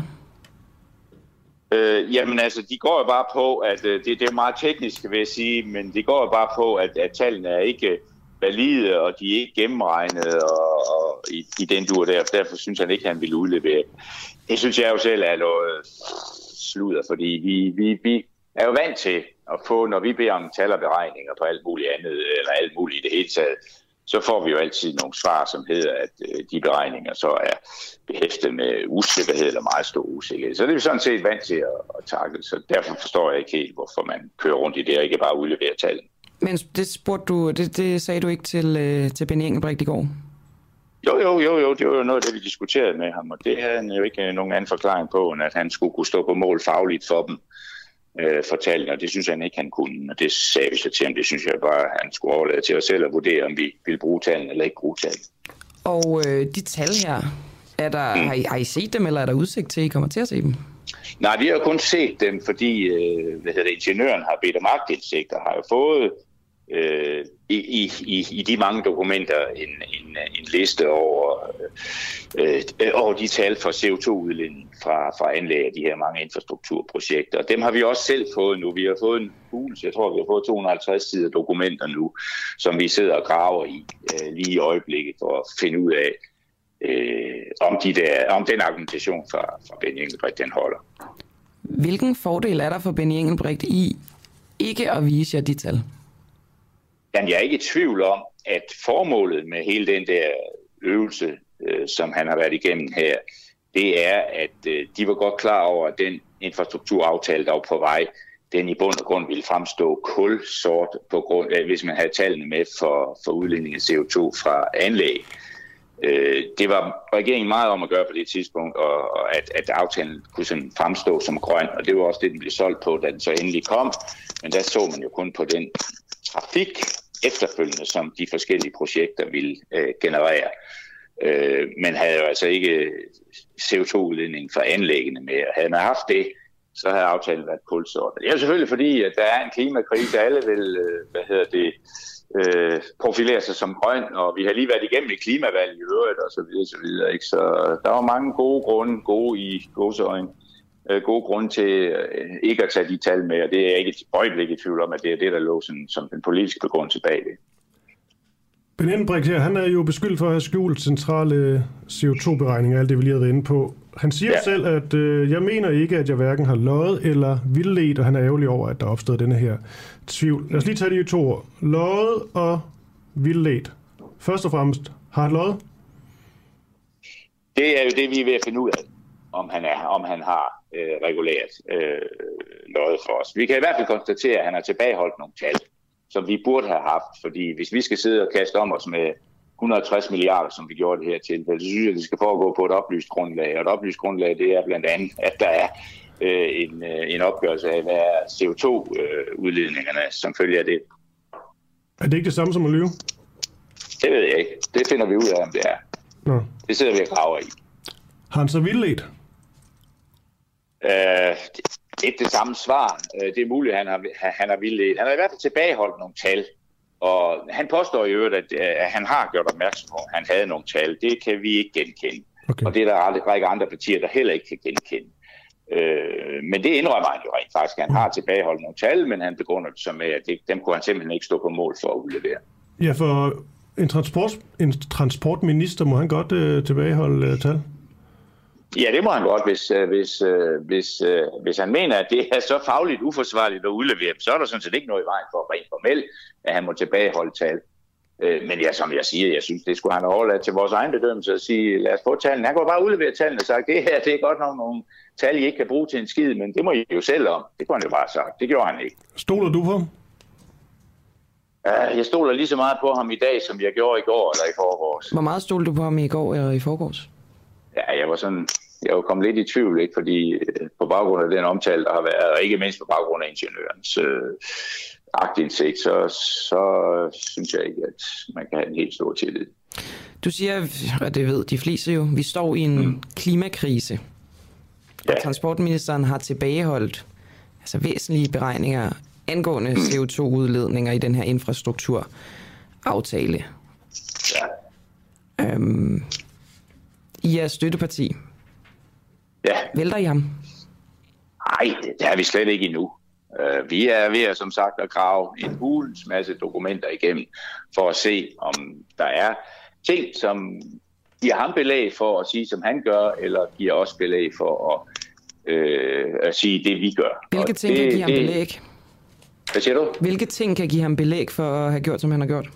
Øh, 1.73 2.15
jamen 2.15 2.39
altså, 2.39 2.61
de 2.61 2.77
går 2.77 2.99
jo 2.99 3.05
bare 3.07 3.25
på, 3.33 3.57
at 3.57 3.85
øh, 3.85 4.05
det, 4.05 4.19
det 4.19 4.29
er 4.29 4.33
meget 4.33 4.55
teknisk, 4.61 5.05
vil 5.09 5.17
jeg 5.17 5.27
sige, 5.27 5.63
men 5.63 5.93
det 5.93 6.05
går 6.05 6.21
jo 6.21 6.29
bare 6.29 6.47
på, 6.55 6.75
at, 6.75 6.97
at 6.97 7.11
tallene 7.11 7.49
er 7.49 7.59
ikke 7.59 7.87
øh, 7.87 7.97
valide, 8.41 8.99
og 8.99 9.19
de 9.19 9.35
er 9.35 9.39
ikke 9.39 9.61
gennemregnet 9.61 10.43
og, 10.43 10.67
og 10.95 11.23
i, 11.31 11.45
i 11.59 11.65
den 11.65 11.85
dur 11.85 12.05
der. 12.05 12.23
Derfor 12.23 12.55
synes 12.55 12.79
han 12.79 12.91
ikke, 12.91 13.05
at 13.05 13.13
han 13.13 13.21
ville 13.21 13.35
udlevere. 13.35 13.83
Det 14.49 14.59
synes 14.59 14.79
jeg 14.79 14.91
jo 14.93 14.97
selv 14.97 15.23
er 15.25 15.35
noget 15.35 15.77
øh, 15.77 15.83
sludder, 16.71 17.01
fordi 17.09 17.29
vi, 17.47 17.55
vi, 17.79 17.99
vi 18.03 18.25
er 18.55 18.65
jo 18.65 18.71
vant 18.71 18.97
til 18.97 19.23
at 19.53 19.59
få, 19.67 19.85
når 19.85 19.99
vi 19.99 20.13
beder 20.13 20.33
om 20.33 20.51
tal 20.55 20.71
og 20.71 20.79
beregninger 20.79 21.33
på 21.39 21.43
alt 21.43 21.61
muligt 21.65 21.89
andet, 21.97 22.11
eller 22.11 22.51
alt 22.61 22.75
muligt 22.75 22.99
i 22.99 23.07
det 23.07 23.17
hele 23.17 23.29
taget, 23.29 23.55
så 24.05 24.21
får 24.21 24.45
vi 24.45 24.51
jo 24.51 24.57
altid 24.57 24.93
nogle 24.93 25.13
svar, 25.13 25.45
som 25.51 25.65
hedder, 25.67 25.93
at 26.03 26.13
øh, 26.29 26.43
de 26.51 26.61
beregninger 26.61 27.13
så 27.13 27.27
er 27.27 27.55
behæftet 28.07 28.53
med 28.53 28.83
usikkerhed 28.87 29.47
eller 29.47 29.61
meget 29.61 29.85
stor 29.85 30.01
usikkerhed. 30.01 30.55
Så 30.55 30.63
det 30.63 30.69
er 30.69 30.73
vi 30.73 30.79
sådan 30.79 30.99
set 30.99 31.23
vant 31.23 31.43
til 31.43 31.55
at, 31.55 31.79
at 31.97 32.05
takle, 32.05 32.43
så 32.43 32.61
derfor 32.69 32.95
forstår 33.01 33.31
jeg 33.31 33.39
ikke 33.39 33.51
helt, 33.51 33.73
hvorfor 33.73 34.03
man 34.05 34.31
kører 34.37 34.55
rundt 34.55 34.77
i 34.77 34.81
det 34.81 34.97
og 34.97 35.03
ikke 35.03 35.17
bare 35.17 35.37
udleverer 35.37 35.75
tallene. 35.81 36.07
Men 36.39 36.57
det 36.57 36.87
spurgte 36.87 37.33
du, 37.33 37.51
det, 37.51 37.77
det 37.77 38.01
sagde 38.01 38.21
du 38.21 38.27
ikke 38.27 38.43
til, 38.43 38.77
øh, 38.77 39.11
til 39.11 39.25
Benny 39.25 39.43
Engelbrecht 39.43 39.81
i 39.81 39.85
går? 39.85 40.07
Jo, 41.07 41.19
jo, 41.19 41.39
jo, 41.39 41.57
jo, 41.57 41.73
det 41.73 41.87
var 41.87 41.97
jo 41.97 42.03
noget 42.03 42.21
af 42.21 42.25
det, 42.25 42.33
vi 42.33 42.39
diskuterede 42.39 42.97
med 42.97 43.11
ham, 43.11 43.31
og 43.31 43.37
det 43.45 43.61
havde 43.61 43.75
han 43.75 43.91
jo 43.91 44.03
ikke 44.03 44.31
nogen 44.31 44.51
anden 44.51 44.67
forklaring 44.67 45.09
på, 45.09 45.29
end 45.29 45.43
at 45.43 45.53
han 45.53 45.69
skulle 45.69 45.93
kunne 45.93 46.05
stå 46.05 46.25
på 46.25 46.33
mål 46.33 46.61
fagligt 46.65 47.07
for 47.07 47.21
dem 47.23 47.37
øh, 48.19 48.43
for 48.49 48.55
tallene, 48.55 48.91
og 48.91 49.01
det 49.01 49.09
synes 49.09 49.27
han 49.27 49.41
ikke, 49.41 49.57
han 49.57 49.69
kunne, 49.69 50.11
og 50.11 50.19
det 50.19 50.31
sagde 50.31 50.69
vi 50.71 50.77
så 50.77 50.89
til 50.89 51.05
ham. 51.05 51.15
Det 51.15 51.25
synes 51.25 51.45
jeg 51.45 51.53
bare, 51.61 51.85
han 52.01 52.11
skulle 52.11 52.35
overlade 52.35 52.61
til 52.61 52.77
os 52.77 52.83
selv 52.83 53.05
at 53.05 53.13
vurdere, 53.13 53.43
om 53.43 53.57
vi 53.57 53.75
ville 53.85 53.99
bruge 53.99 54.19
tallene 54.19 54.51
eller 54.51 54.63
ikke 54.63 54.75
bruge 54.79 54.95
tallene. 54.95 55.23
Og 55.83 56.21
øh, 56.27 56.45
de 56.55 56.61
tal 56.61 56.93
her, 57.05 57.21
er 57.77 57.89
der, 57.89 58.15
mm. 58.15 58.27
har, 58.27 58.33
I, 58.33 58.41
har 58.41 58.57
I 58.57 58.63
set 58.63 58.93
dem, 58.93 59.07
eller 59.07 59.21
er 59.21 59.25
der 59.25 59.33
udsigt 59.33 59.71
til, 59.71 59.81
at 59.81 59.85
I 59.85 59.87
kommer 59.87 60.09
til 60.09 60.19
at 60.19 60.27
se 60.27 60.41
dem? 60.41 60.53
Nej, 61.19 61.37
vi 61.39 61.47
har 61.47 61.59
kun 61.59 61.79
set 61.79 62.19
dem, 62.19 62.41
fordi 62.45 62.81
øh, 62.81 63.41
hvad 63.41 63.53
hedder 63.53 63.69
det, 63.69 63.75
ingeniøren 63.75 64.21
har 64.21 64.37
bedt 64.41 64.57
om 64.57 64.65
agtindsigt 64.65 65.33
og 65.33 65.41
har 65.41 65.53
jo 65.55 65.63
fået 65.69 66.11
øh, 66.73 67.25
i, 67.49 67.91
i, 68.01 68.25
i 68.31 68.41
de 68.41 68.57
mange 68.57 68.83
dokumenter 68.83 69.45
en, 69.55 69.69
en, 69.69 70.17
en 70.39 70.45
liste 70.51 70.89
over, 70.89 71.51
øh, 72.39 72.61
øh 72.81 72.91
over 72.93 73.13
de 73.13 73.27
tal 73.27 73.55
for 73.55 73.69
CO2-udledning 73.69 74.71
fra, 74.83 75.09
fra 75.09 75.37
anlæg 75.37 75.65
af 75.65 75.71
de 75.75 75.81
her 75.81 75.95
mange 75.95 76.21
infrastrukturprojekter. 76.21 77.37
Og 77.37 77.49
dem 77.49 77.61
har 77.61 77.71
vi 77.71 77.83
også 77.83 78.03
selv 78.03 78.25
fået 78.35 78.59
nu. 78.59 78.71
Vi 78.71 78.85
har 78.85 78.95
fået 78.99 79.21
en 79.21 79.31
hul, 79.51 79.77
jeg 79.83 79.93
tror, 79.93 80.13
vi 80.13 80.19
har 80.19 80.25
fået 80.29 80.43
250 80.47 81.03
sider 81.03 81.29
dokumenter 81.29 81.87
nu, 81.87 82.13
som 82.57 82.79
vi 82.79 82.87
sidder 82.87 83.15
og 83.15 83.25
graver 83.25 83.65
i 83.65 83.85
øh, 84.13 84.33
lige 84.33 84.53
i 84.53 84.57
øjeblikket 84.57 85.15
for 85.19 85.37
at 85.39 85.43
finde 85.59 85.79
ud 85.79 85.91
af, 85.91 86.11
øh, 86.81 87.43
om, 87.61 87.79
de 87.83 87.93
der, 87.93 88.33
om 88.33 88.45
den 88.45 88.61
argumentation 88.61 89.23
fra, 89.31 89.41
fra 89.67 89.77
Benny 89.81 90.01
Engelbrecht, 90.01 90.37
den 90.37 90.51
holder. 90.51 90.85
Hvilken 91.61 92.15
fordel 92.15 92.59
er 92.59 92.69
der 92.69 92.79
for 92.79 92.91
Benny 92.91 93.13
Engelbrecht 93.13 93.63
i 93.63 93.95
ikke 94.59 94.91
at 94.91 95.05
vise 95.05 95.37
jer 95.37 95.43
de 95.43 95.53
tal? 95.53 95.81
Jamen, 97.15 97.29
jeg 97.29 97.35
er 97.35 97.39
ikke 97.39 97.55
i 97.55 97.67
tvivl 97.73 98.01
om, 98.01 98.23
at 98.45 98.63
formålet 98.85 99.47
med 99.47 99.63
hele 99.63 99.87
den 99.87 100.07
der 100.07 100.29
øvelse, 100.81 101.37
øh, 101.67 101.87
som 101.87 102.11
han 102.11 102.27
har 102.27 102.35
været 102.35 102.53
igennem 102.53 102.93
her, 102.95 103.17
det 103.73 104.05
er, 104.05 104.19
at 104.19 104.67
øh, 104.67 104.87
de 104.97 105.07
var 105.07 105.13
godt 105.13 105.37
klar 105.37 105.61
over, 105.61 105.87
at 105.87 105.97
den 105.97 106.21
infrastrukturaftale, 106.41 107.45
der 107.45 107.51
var 107.51 107.65
på 107.69 107.77
vej, 107.77 108.07
den 108.51 108.69
i 108.69 108.73
bund 108.73 108.99
og 108.99 109.05
grund 109.05 109.27
ville 109.27 109.43
fremstå 109.43 109.99
kulsort, 110.03 110.97
på 111.09 111.21
grund 111.21 111.55
øh, 111.55 111.65
hvis 111.65 111.83
man 111.83 111.95
havde 111.95 112.09
tallene 112.09 112.45
med 112.45 112.65
for, 112.79 113.19
for 113.25 113.31
udledning 113.31 113.75
af 113.75 113.79
CO2 113.79 114.17
fra 114.43 114.67
anlæg. 114.73 115.25
Øh, 116.03 116.43
det 116.57 116.69
var 116.69 117.09
regeringen 117.13 117.47
meget 117.47 117.69
om 117.69 117.83
at 117.83 117.89
gøre 117.89 118.05
på 118.05 118.13
det 118.15 118.27
tidspunkt, 118.27 118.77
og, 118.77 119.11
og 119.11 119.35
at, 119.35 119.51
at 119.55 119.69
aftalen 119.69 120.25
kunne 120.33 120.45
sådan 120.45 120.71
fremstå 120.77 121.19
som 121.19 121.39
grøn, 121.39 121.67
og 121.77 121.85
det 121.85 121.97
var 121.97 122.03
også 122.03 122.19
det, 122.23 122.31
den 122.31 122.39
blev 122.39 122.51
solgt 122.51 122.83
på, 122.83 122.97
da 122.97 123.11
den 123.11 123.19
så 123.19 123.31
endelig 123.31 123.65
kom. 123.65 123.91
Men 124.43 124.51
der 124.51 124.61
så 124.61 124.87
man 124.91 125.01
jo 125.01 125.09
kun 125.09 125.31
på 125.31 125.45
den 125.45 125.71
trafik 126.25 126.79
efterfølgende, 127.27 127.85
som 127.85 128.13
de 128.17 128.27
forskellige 128.29 128.73
projekter 128.77 129.29
ville 129.29 129.55
øh, 129.73 129.93
generere. 130.01 130.49
Øh, 131.21 131.67
men 131.83 131.95
havde 131.95 132.19
jo 132.19 132.25
altså 132.25 132.47
ikke 132.47 132.91
CO2-udledning 133.61 134.49
fra 134.53 134.63
anlæggene 134.65 135.21
med. 135.21 135.43
Havde 135.55 135.69
man 135.69 135.79
haft 135.79 136.05
det, 136.07 136.27
så 136.75 136.89
havde 136.89 137.03
aftalen 137.03 137.47
været 137.47 137.65
kulsort. 137.65 138.13
Det 138.21 138.29
er 138.29 138.37
selvfølgelig 138.37 138.69
fordi, 138.69 139.03
at 139.03 139.13
der 139.17 139.23
er 139.23 139.43
en 139.43 139.51
klimakrise, 139.53 140.19
alle 140.19 140.41
vil, 140.45 140.77
øh, 140.77 141.11
hvad 141.11 141.21
hedder 141.27 141.45
det, 141.57 141.73
øh, 142.39 142.81
profilere 142.99 143.41
sig 143.41 143.55
som 143.55 143.75
grøn, 143.81 144.03
og 144.03 144.33
vi 144.37 144.43
har 144.45 144.53
lige 144.53 144.67
været 144.67 144.87
igennem 144.91 145.11
et 145.11 145.21
klimavalg 145.21 145.71
i 145.77 145.83
øvrigt, 145.93 146.19
og 146.25 146.31
så 146.31 146.41
videre, 146.49 146.65
så 146.65 146.77
videre. 146.83 147.13
Ikke? 147.13 147.25
Så 147.25 147.39
der 147.83 147.89
var 147.89 148.01
mange 148.01 148.33
gode 148.33 148.63
grunde, 148.63 149.01
gode 149.01 149.39
i 149.39 149.69
godseøjne, 149.75 150.29
øh, 150.89 151.01
gode 151.01 151.21
grunde 151.21 151.49
til 151.49 151.69
øh, 151.69 152.29
ikke 152.43 152.63
at 152.63 152.69
tage 152.69 152.87
de 152.87 152.97
tal 152.97 153.23
med, 153.23 153.43
og 153.43 153.49
det 153.49 153.59
er 153.59 153.69
jeg 153.69 153.77
ikke 153.77 153.89
et 153.89 154.03
øjeblik 154.13 154.49
i 154.49 154.55
tvivl 154.55 154.81
om, 154.81 154.93
at 154.93 155.03
det 155.03 155.11
er 155.11 155.17
det, 155.17 155.31
der 155.31 155.39
lå 155.39 155.61
sådan, 155.61 155.87
som 155.87 156.09
den 156.09 156.21
politiske 156.21 156.59
begrundelse 156.61 157.01
bagved. 157.01 157.37
Ben 158.77 158.89
Enbrecht 158.89 159.27
her, 159.27 159.39
han 159.39 159.57
er 159.57 159.67
jo 159.67 159.83
beskyldt 159.83 160.19
for 160.19 160.25
at 160.25 160.31
have 160.31 160.41
skjult 160.41 160.81
centrale 160.81 161.67
CO2-beregninger, 161.91 162.79
alt 162.79 162.89
det 162.89 162.97
vi 162.97 163.03
lige 163.03 163.13
har 163.13 163.19
været 163.19 163.29
inde 163.29 163.43
på. 163.43 163.73
Han 163.97 164.11
siger 164.11 164.31
ja. 164.31 164.41
selv, 164.43 164.65
at 164.65 164.93
øh, 164.93 165.31
jeg 165.31 165.41
mener 165.41 165.69
ikke, 165.69 165.97
at 165.97 166.09
jeg 166.09 166.15
hverken 166.15 166.45
har 166.45 166.55
løjet 166.55 167.05
eller 167.05 167.37
vildledt, 167.45 167.99
og 167.99 168.05
han 168.05 168.15
er 168.15 168.23
ærgerlig 168.23 168.49
over, 168.49 168.67
at 168.67 168.81
der 168.81 168.85
opstod 168.85 169.17
denne 169.17 169.35
her 169.35 169.57
tvivl. 170.07 170.47
Lad 170.49 170.57
os 170.57 170.65
lige 170.65 170.75
tage 170.75 170.91
de 170.91 171.03
to 171.03 171.27
ord. 171.27 171.45
Løjet 171.61 172.23
og 172.33 172.61
vildledt. 173.15 173.71
Først 174.19 174.45
og 174.45 174.51
fremmest, 174.51 174.91
har 175.11 175.21
han 175.21 175.31
løjet? 175.31 175.55
Det 177.55 177.79
er 177.79 177.83
jo 177.83 177.89
det, 177.95 178.09
vi 178.09 178.21
er 178.21 178.25
ved 178.25 178.33
at 178.33 178.41
finde 178.45 178.59
ud 178.59 178.69
af, 178.69 178.83
om 179.33 179.49
han, 179.49 179.65
er, 179.65 179.79
om 179.97 180.03
han 180.03 180.21
har 180.23 180.45
øh, 180.75 180.95
regulært 181.07 181.53
øh, 181.75 182.07
løjet 182.75 182.99
for 183.05 183.13
os. 183.21 183.29
Vi 183.35 183.45
kan 183.45 183.57
i 183.57 183.63
hvert 183.63 183.75
fald 183.77 183.87
konstatere, 183.87 184.37
at 184.39 184.45
han 184.45 184.53
har 184.53 184.61
tilbageholdt 184.61 185.19
nogle 185.19 185.33
tal 185.39 185.57
som 186.13 186.27
vi 186.27 186.41
burde 186.45 186.67
have 186.67 186.85
haft. 186.93 187.13
Fordi 187.23 187.55
hvis 187.55 187.73
vi 187.73 187.81
skal 187.81 187.97
sidde 187.97 188.21
og 188.21 188.29
kaste 188.35 188.55
om 188.55 188.71
os 188.71 188.87
med 188.87 189.05
160 189.57 190.11
milliarder, 190.11 190.49
som 190.49 190.69
vi 190.69 190.73
gjorde 190.73 191.01
det 191.01 191.11
her 191.11 191.19
tilfælde, 191.19 191.59
så 191.59 191.65
synes 191.65 191.83
jeg, 191.85 191.89
at 191.89 191.95
det 191.95 192.03
skal 192.03 192.17
foregå 192.25 192.53
på 192.57 192.65
et 192.65 192.71
oplyst 192.71 193.09
grundlag. 193.09 193.55
Og 193.55 193.61
et 193.61 193.67
oplyst 193.67 193.97
grundlag, 193.97 194.37
det 194.37 194.49
er 194.57 194.61
blandt 194.65 194.85
andet, 194.85 195.11
at 195.17 195.35
der 195.39 195.51
er 195.63 195.67
øh, 196.21 196.49
en, 196.63 196.83
øh, 196.83 197.03
en 197.13 197.21
opgørelse 197.21 197.67
af, 197.75 197.83
hvad 197.83 197.99
er 198.11 198.17
CO2-udledningerne 198.37 200.05
som 200.11 200.33
følger 200.37 200.63
det. 200.63 200.79
Er 202.01 202.07
det 202.07 202.13
ikke 202.13 202.25
det 202.25 202.33
samme 202.33 202.53
som 202.53 202.65
at 202.65 202.71
lyve? 202.71 202.89
Det 204.01 204.11
ved 204.11 204.21
jeg 204.29 204.37
ikke. 204.39 204.51
Det 204.73 204.87
finder 204.89 205.05
vi 205.05 205.15
ud 205.15 205.29
af, 205.35 205.43
om 205.45 205.51
det 205.51 205.61
er. 205.65 205.77
Nå. 206.25 206.41
Det 206.67 206.77
sidder 206.77 206.93
vi 206.93 206.99
og 207.01 207.07
graver 207.07 207.39
i. 207.39 207.49
Har 208.29 208.39
han 208.39 208.47
så 208.47 208.59
vildledt? 208.59 209.05
Øh, 210.89 211.35
ikke 212.03 212.23
det 212.23 212.31
samme 212.31 212.55
svar. 212.55 213.01
Øh, 213.15 213.27
det 213.35 213.41
er 213.41 213.53
muligt, 213.55 213.75
han 213.75 213.87
har, 213.87 214.01
han 214.19 214.49
har 214.49 214.57
vildledt. 214.57 214.97
Han 214.97 215.07
har 215.07 215.13
i 215.13 215.21
hvert 215.21 215.31
fald 215.31 215.47
tilbageholdt 215.47 215.99
nogle 215.99 216.13
tal. 216.25 216.45
Og 216.99 217.47
han 217.49 217.67
påstår 217.67 218.05
i 218.05 218.11
øvrigt, 218.11 218.35
at, 218.35 218.53
at 218.85 218.91
han 218.91 219.05
har 219.05 219.29
gjort 219.31 219.51
opmærksom 219.51 219.87
på, 219.91 219.97
at 219.97 220.11
han 220.13 220.25
havde 220.29 220.47
nogle 220.47 220.65
tal. 220.73 220.97
Det 221.01 221.23
kan 221.25 221.41
vi 221.41 221.51
ikke 221.57 221.71
genkende. 221.79 222.25
Okay. 222.49 222.65
Og 222.65 222.73
det 222.73 222.81
er 222.81 222.85
der 222.85 223.07
en 223.07 223.27
række 223.27 223.47
andre 223.47 223.67
partier, 223.67 223.99
der 223.99 224.07
heller 224.11 224.33
ikke 224.33 224.47
kan 224.47 224.59
genkende. 224.63 225.09
Øh, 225.71 226.43
men 226.51 226.63
det 226.63 226.71
indrømmer 226.79 227.09
han 227.13 227.21
jo 227.25 227.31
rent 227.37 227.51
faktisk. 227.57 227.77
Han 227.79 227.91
har 227.91 228.09
tilbageholdt 228.09 228.61
nogle 228.61 228.75
tal, 228.75 229.07
men 229.07 229.21
han 229.21 229.35
begrunder 229.35 229.69
det 229.69 229.79
som 229.79 229.95
med, 229.95 230.05
at 230.05 230.21
det, 230.25 230.39
dem 230.47 230.59
kunne 230.59 230.75
han 230.75 230.83
simpelthen 230.83 231.11
ikke 231.11 231.25
stå 231.25 231.37
på 231.37 231.49
mål 231.49 231.75
for 231.81 231.89
at 231.93 231.97
udlevere. 232.05 232.39
Ja, 232.81 232.91
for 232.91 233.43
en, 233.77 233.89
transport, 233.89 234.31
en 234.59 234.71
transportminister 234.71 235.85
må 235.85 235.95
han 235.95 236.07
godt 236.07 236.31
øh, 236.31 236.63
tilbageholde 236.63 237.27
øh, 237.27 237.39
tal? 237.39 237.61
Ja, 238.77 238.91
det 238.91 239.03
må 239.03 239.09
han 239.09 239.23
godt, 239.23 239.43
hvis, 239.45 239.71
øh, 239.71 239.87
hvis, 239.87 240.21
øh, 240.21 240.65
hvis, 240.65 241.01
øh, 241.01 241.23
hvis 241.43 241.57
han 241.57 241.71
mener, 241.71 241.95
at 241.97 242.07
det 242.09 242.27
er 242.35 242.39
så 242.39 242.59
fagligt 242.65 243.01
uforsvarligt 243.01 243.65
at 243.65 243.69
udlevere 243.69 244.13
så 244.19 244.31
er 244.31 244.37
der 244.37 244.45
sådan 244.45 244.61
set 244.61 244.73
ikke 244.73 244.87
noget 244.87 245.01
i 245.01 245.05
vejen 245.05 245.25
for 245.31 245.53
rent 245.53 245.67
formelt, 245.69 246.05
at 246.43 246.53
han 246.53 246.63
må 246.63 246.73
tilbageholde 246.73 247.31
tal. 247.31 247.59
Men 248.19 248.59
ja, 248.61 248.71
som 248.73 248.93
jeg 248.93 249.05
siger, 249.05 249.33
jeg 249.33 249.43
synes, 249.43 249.63
det 249.63 249.77
skulle 249.77 249.93
han 249.93 250.05
overlade 250.05 250.43
til 250.43 250.53
vores 250.53 250.71
egen 250.71 250.91
bedømmelse 250.91 251.33
at 251.33 251.41
sige, 251.41 251.77
lad 251.77 251.93
os 251.93 251.99
få 252.03 252.15
tallene. 252.15 252.47
Han 252.47 252.55
kunne 252.55 252.65
bare 252.67 252.85
udlevere 252.85 253.11
tallene 253.11 253.41
og 253.41 253.45
sagt, 253.45 253.67
det 253.67 253.83
her 253.83 253.99
det 253.99 254.13
er 254.13 254.17
godt 254.21 254.39
nok 254.39 254.57
nogle 254.57 254.83
tal, 255.17 255.37
I 255.37 255.45
ikke 255.45 255.57
kan 255.57 255.67
bruge 255.67 255.87
til 255.87 255.99
en 255.99 256.07
skid, 256.07 256.33
men 256.33 256.53
det 256.53 256.65
må 256.65 256.71
I 256.71 256.85
jo 256.91 257.01
selv 257.01 257.27
om. 257.27 257.45
Det 257.59 257.67
kunne 257.67 257.75
han 257.75 257.83
jo 257.83 257.89
bare 257.89 258.05
have 258.07 258.13
sagt. 258.13 258.39
Det 258.39 258.47
gjorde 258.47 258.65
han 258.65 258.83
ikke. 258.83 258.95
Stoler 259.15 259.49
du 259.49 259.63
på 259.63 259.71
ham? 259.71 259.87
Jeg 261.97 262.05
stoler 262.05 262.33
lige 262.33 262.47
så 262.47 262.55
meget 262.55 262.77
på 262.81 262.93
ham 262.93 263.11
i 263.11 263.15
dag, 263.15 263.41
som 263.47 263.61
jeg 263.61 263.71
gjorde 263.73 263.99
i 263.99 264.03
går 264.05 264.33
eller 264.35 264.45
i 264.51 264.55
forgårs. 264.55 265.09
Hvor 265.09 265.21
meget 265.21 265.41
stolte 265.41 265.71
du 265.71 265.75
på 265.75 265.83
ham 265.83 265.97
i 265.97 266.07
går 266.07 266.35
eller 266.35 266.51
i 266.51 266.59
forgårs? 266.59 267.09
Ja, 267.75 267.97
jeg 267.99 268.09
var 268.09 268.15
sådan 268.15 268.47
jeg 268.85 268.95
var 268.95 269.01
kommet 269.01 269.27
lidt 269.27 269.49
i 269.49 269.53
tvivl, 269.53 269.81
ikke? 269.81 269.93
fordi 269.97 270.33
øh, 270.33 270.69
på 270.79 270.85
baggrund 270.85 271.23
af 271.23 271.29
den 271.29 271.45
omtale, 271.45 271.83
der 271.83 271.93
har 271.93 272.01
været, 272.01 272.31
og 272.35 272.43
ikke 272.43 272.57
mindst 272.57 272.79
på 272.79 272.85
baggrund 272.85 273.23
af 273.23 273.29
ingeniørens 273.29 273.97
øh, 273.97 274.31
agtindsigt, 275.13 275.79
så, 275.79 276.07
så 276.49 276.61
synes 277.31 277.53
jeg 277.53 277.65
ikke, 277.65 277.81
at 277.87 278.03
man 278.35 278.45
kan 278.49 278.59
have 278.59 278.69
en 278.69 278.75
helt 278.75 278.93
stor 278.93 279.13
tillid. 279.13 279.45
Du 280.23 280.31
siger, 280.31 280.67
og 281.01 281.15
det 281.15 281.27
ved 281.27 281.45
de 281.45 281.57
fleste 281.57 281.93
jo, 281.93 282.07
vi 282.15 282.23
står 282.23 282.55
i 282.55 282.59
en 282.59 282.85
mm. 282.85 283.01
klimakrise. 283.15 283.99
Ja. 285.07 285.13
Og 285.13 285.17
transportministeren 285.23 286.03
har 286.03 286.17
tilbageholdt 286.17 287.05
altså 287.59 287.77
væsentlige 287.77 288.31
beregninger 288.31 288.89
angående 289.27 289.73
mm. 289.73 289.77
CO2-udledninger 289.77 290.91
i 290.91 290.97
den 290.97 291.15
her 291.15 291.23
infrastrukturaftale. 291.23 293.43
Ja. 294.35 294.45
Øhm, 295.45 296.03
I 297.23 297.37
jeres 297.37 297.51
støtteparti, 297.51 298.15
Ja. 299.45 299.57
Vælter 299.75 299.97
I 299.97 300.03
ham? 300.03 300.23
Nej, 301.49 301.75
det 301.99 302.07
er 302.07 302.15
vi 302.15 302.23
slet 302.23 302.47
ikke 302.47 302.65
endnu. 302.65 302.91
Uh, 303.29 303.69
vi 303.71 303.87
er 303.87 304.09
ved 304.09 304.23
at, 304.23 304.37
som 304.37 304.51
sagt 304.51 304.81
at 304.81 304.89
grave 304.89 305.29
en 305.37 305.55
hulens 305.55 306.07
masse 306.07 306.33
dokumenter 306.33 306.89
igennem 306.89 307.25
for 307.75 307.89
at 307.89 307.95
se, 307.95 308.29
om 308.37 308.53
der 308.97 309.05
er 309.05 309.33
ting, 309.87 310.05
som 310.21 310.61
giver 311.21 311.35
ham 311.35 311.53
belæg 311.53 311.93
for 311.97 312.19
at 312.19 312.27
sige, 312.27 312.47
som 312.47 312.61
han 312.61 312.81
gør, 312.81 313.11
eller 313.11 313.45
giver 313.57 313.73
os 313.73 313.93
belæg 313.93 314.31
for 314.37 314.73
at, 314.73 315.53
øh, 315.53 316.13
at 316.23 316.35
sige 316.35 316.63
det, 316.63 316.81
vi 316.81 316.91
gør. 316.91 317.27
Hvilke 317.31 317.53
ting 317.53 317.77
det, 317.77 317.81
kan 317.81 317.91
give 317.91 318.01
ham 318.01 318.11
det, 318.11 318.19
belæg? 318.19 318.61
Hvad 319.51 319.61
siger 319.61 319.75
du? 319.75 319.93
Hvilke 319.99 320.25
ting 320.25 320.57
kan 320.57 320.67
give 320.67 320.81
ham 320.81 320.95
belæg 320.95 321.31
for 321.31 321.65
at 321.65 321.71
have 321.71 321.81
gjort, 321.81 322.01
som 322.01 322.11
han 322.11 322.19
har 322.19 322.27
gjort? 322.27 322.49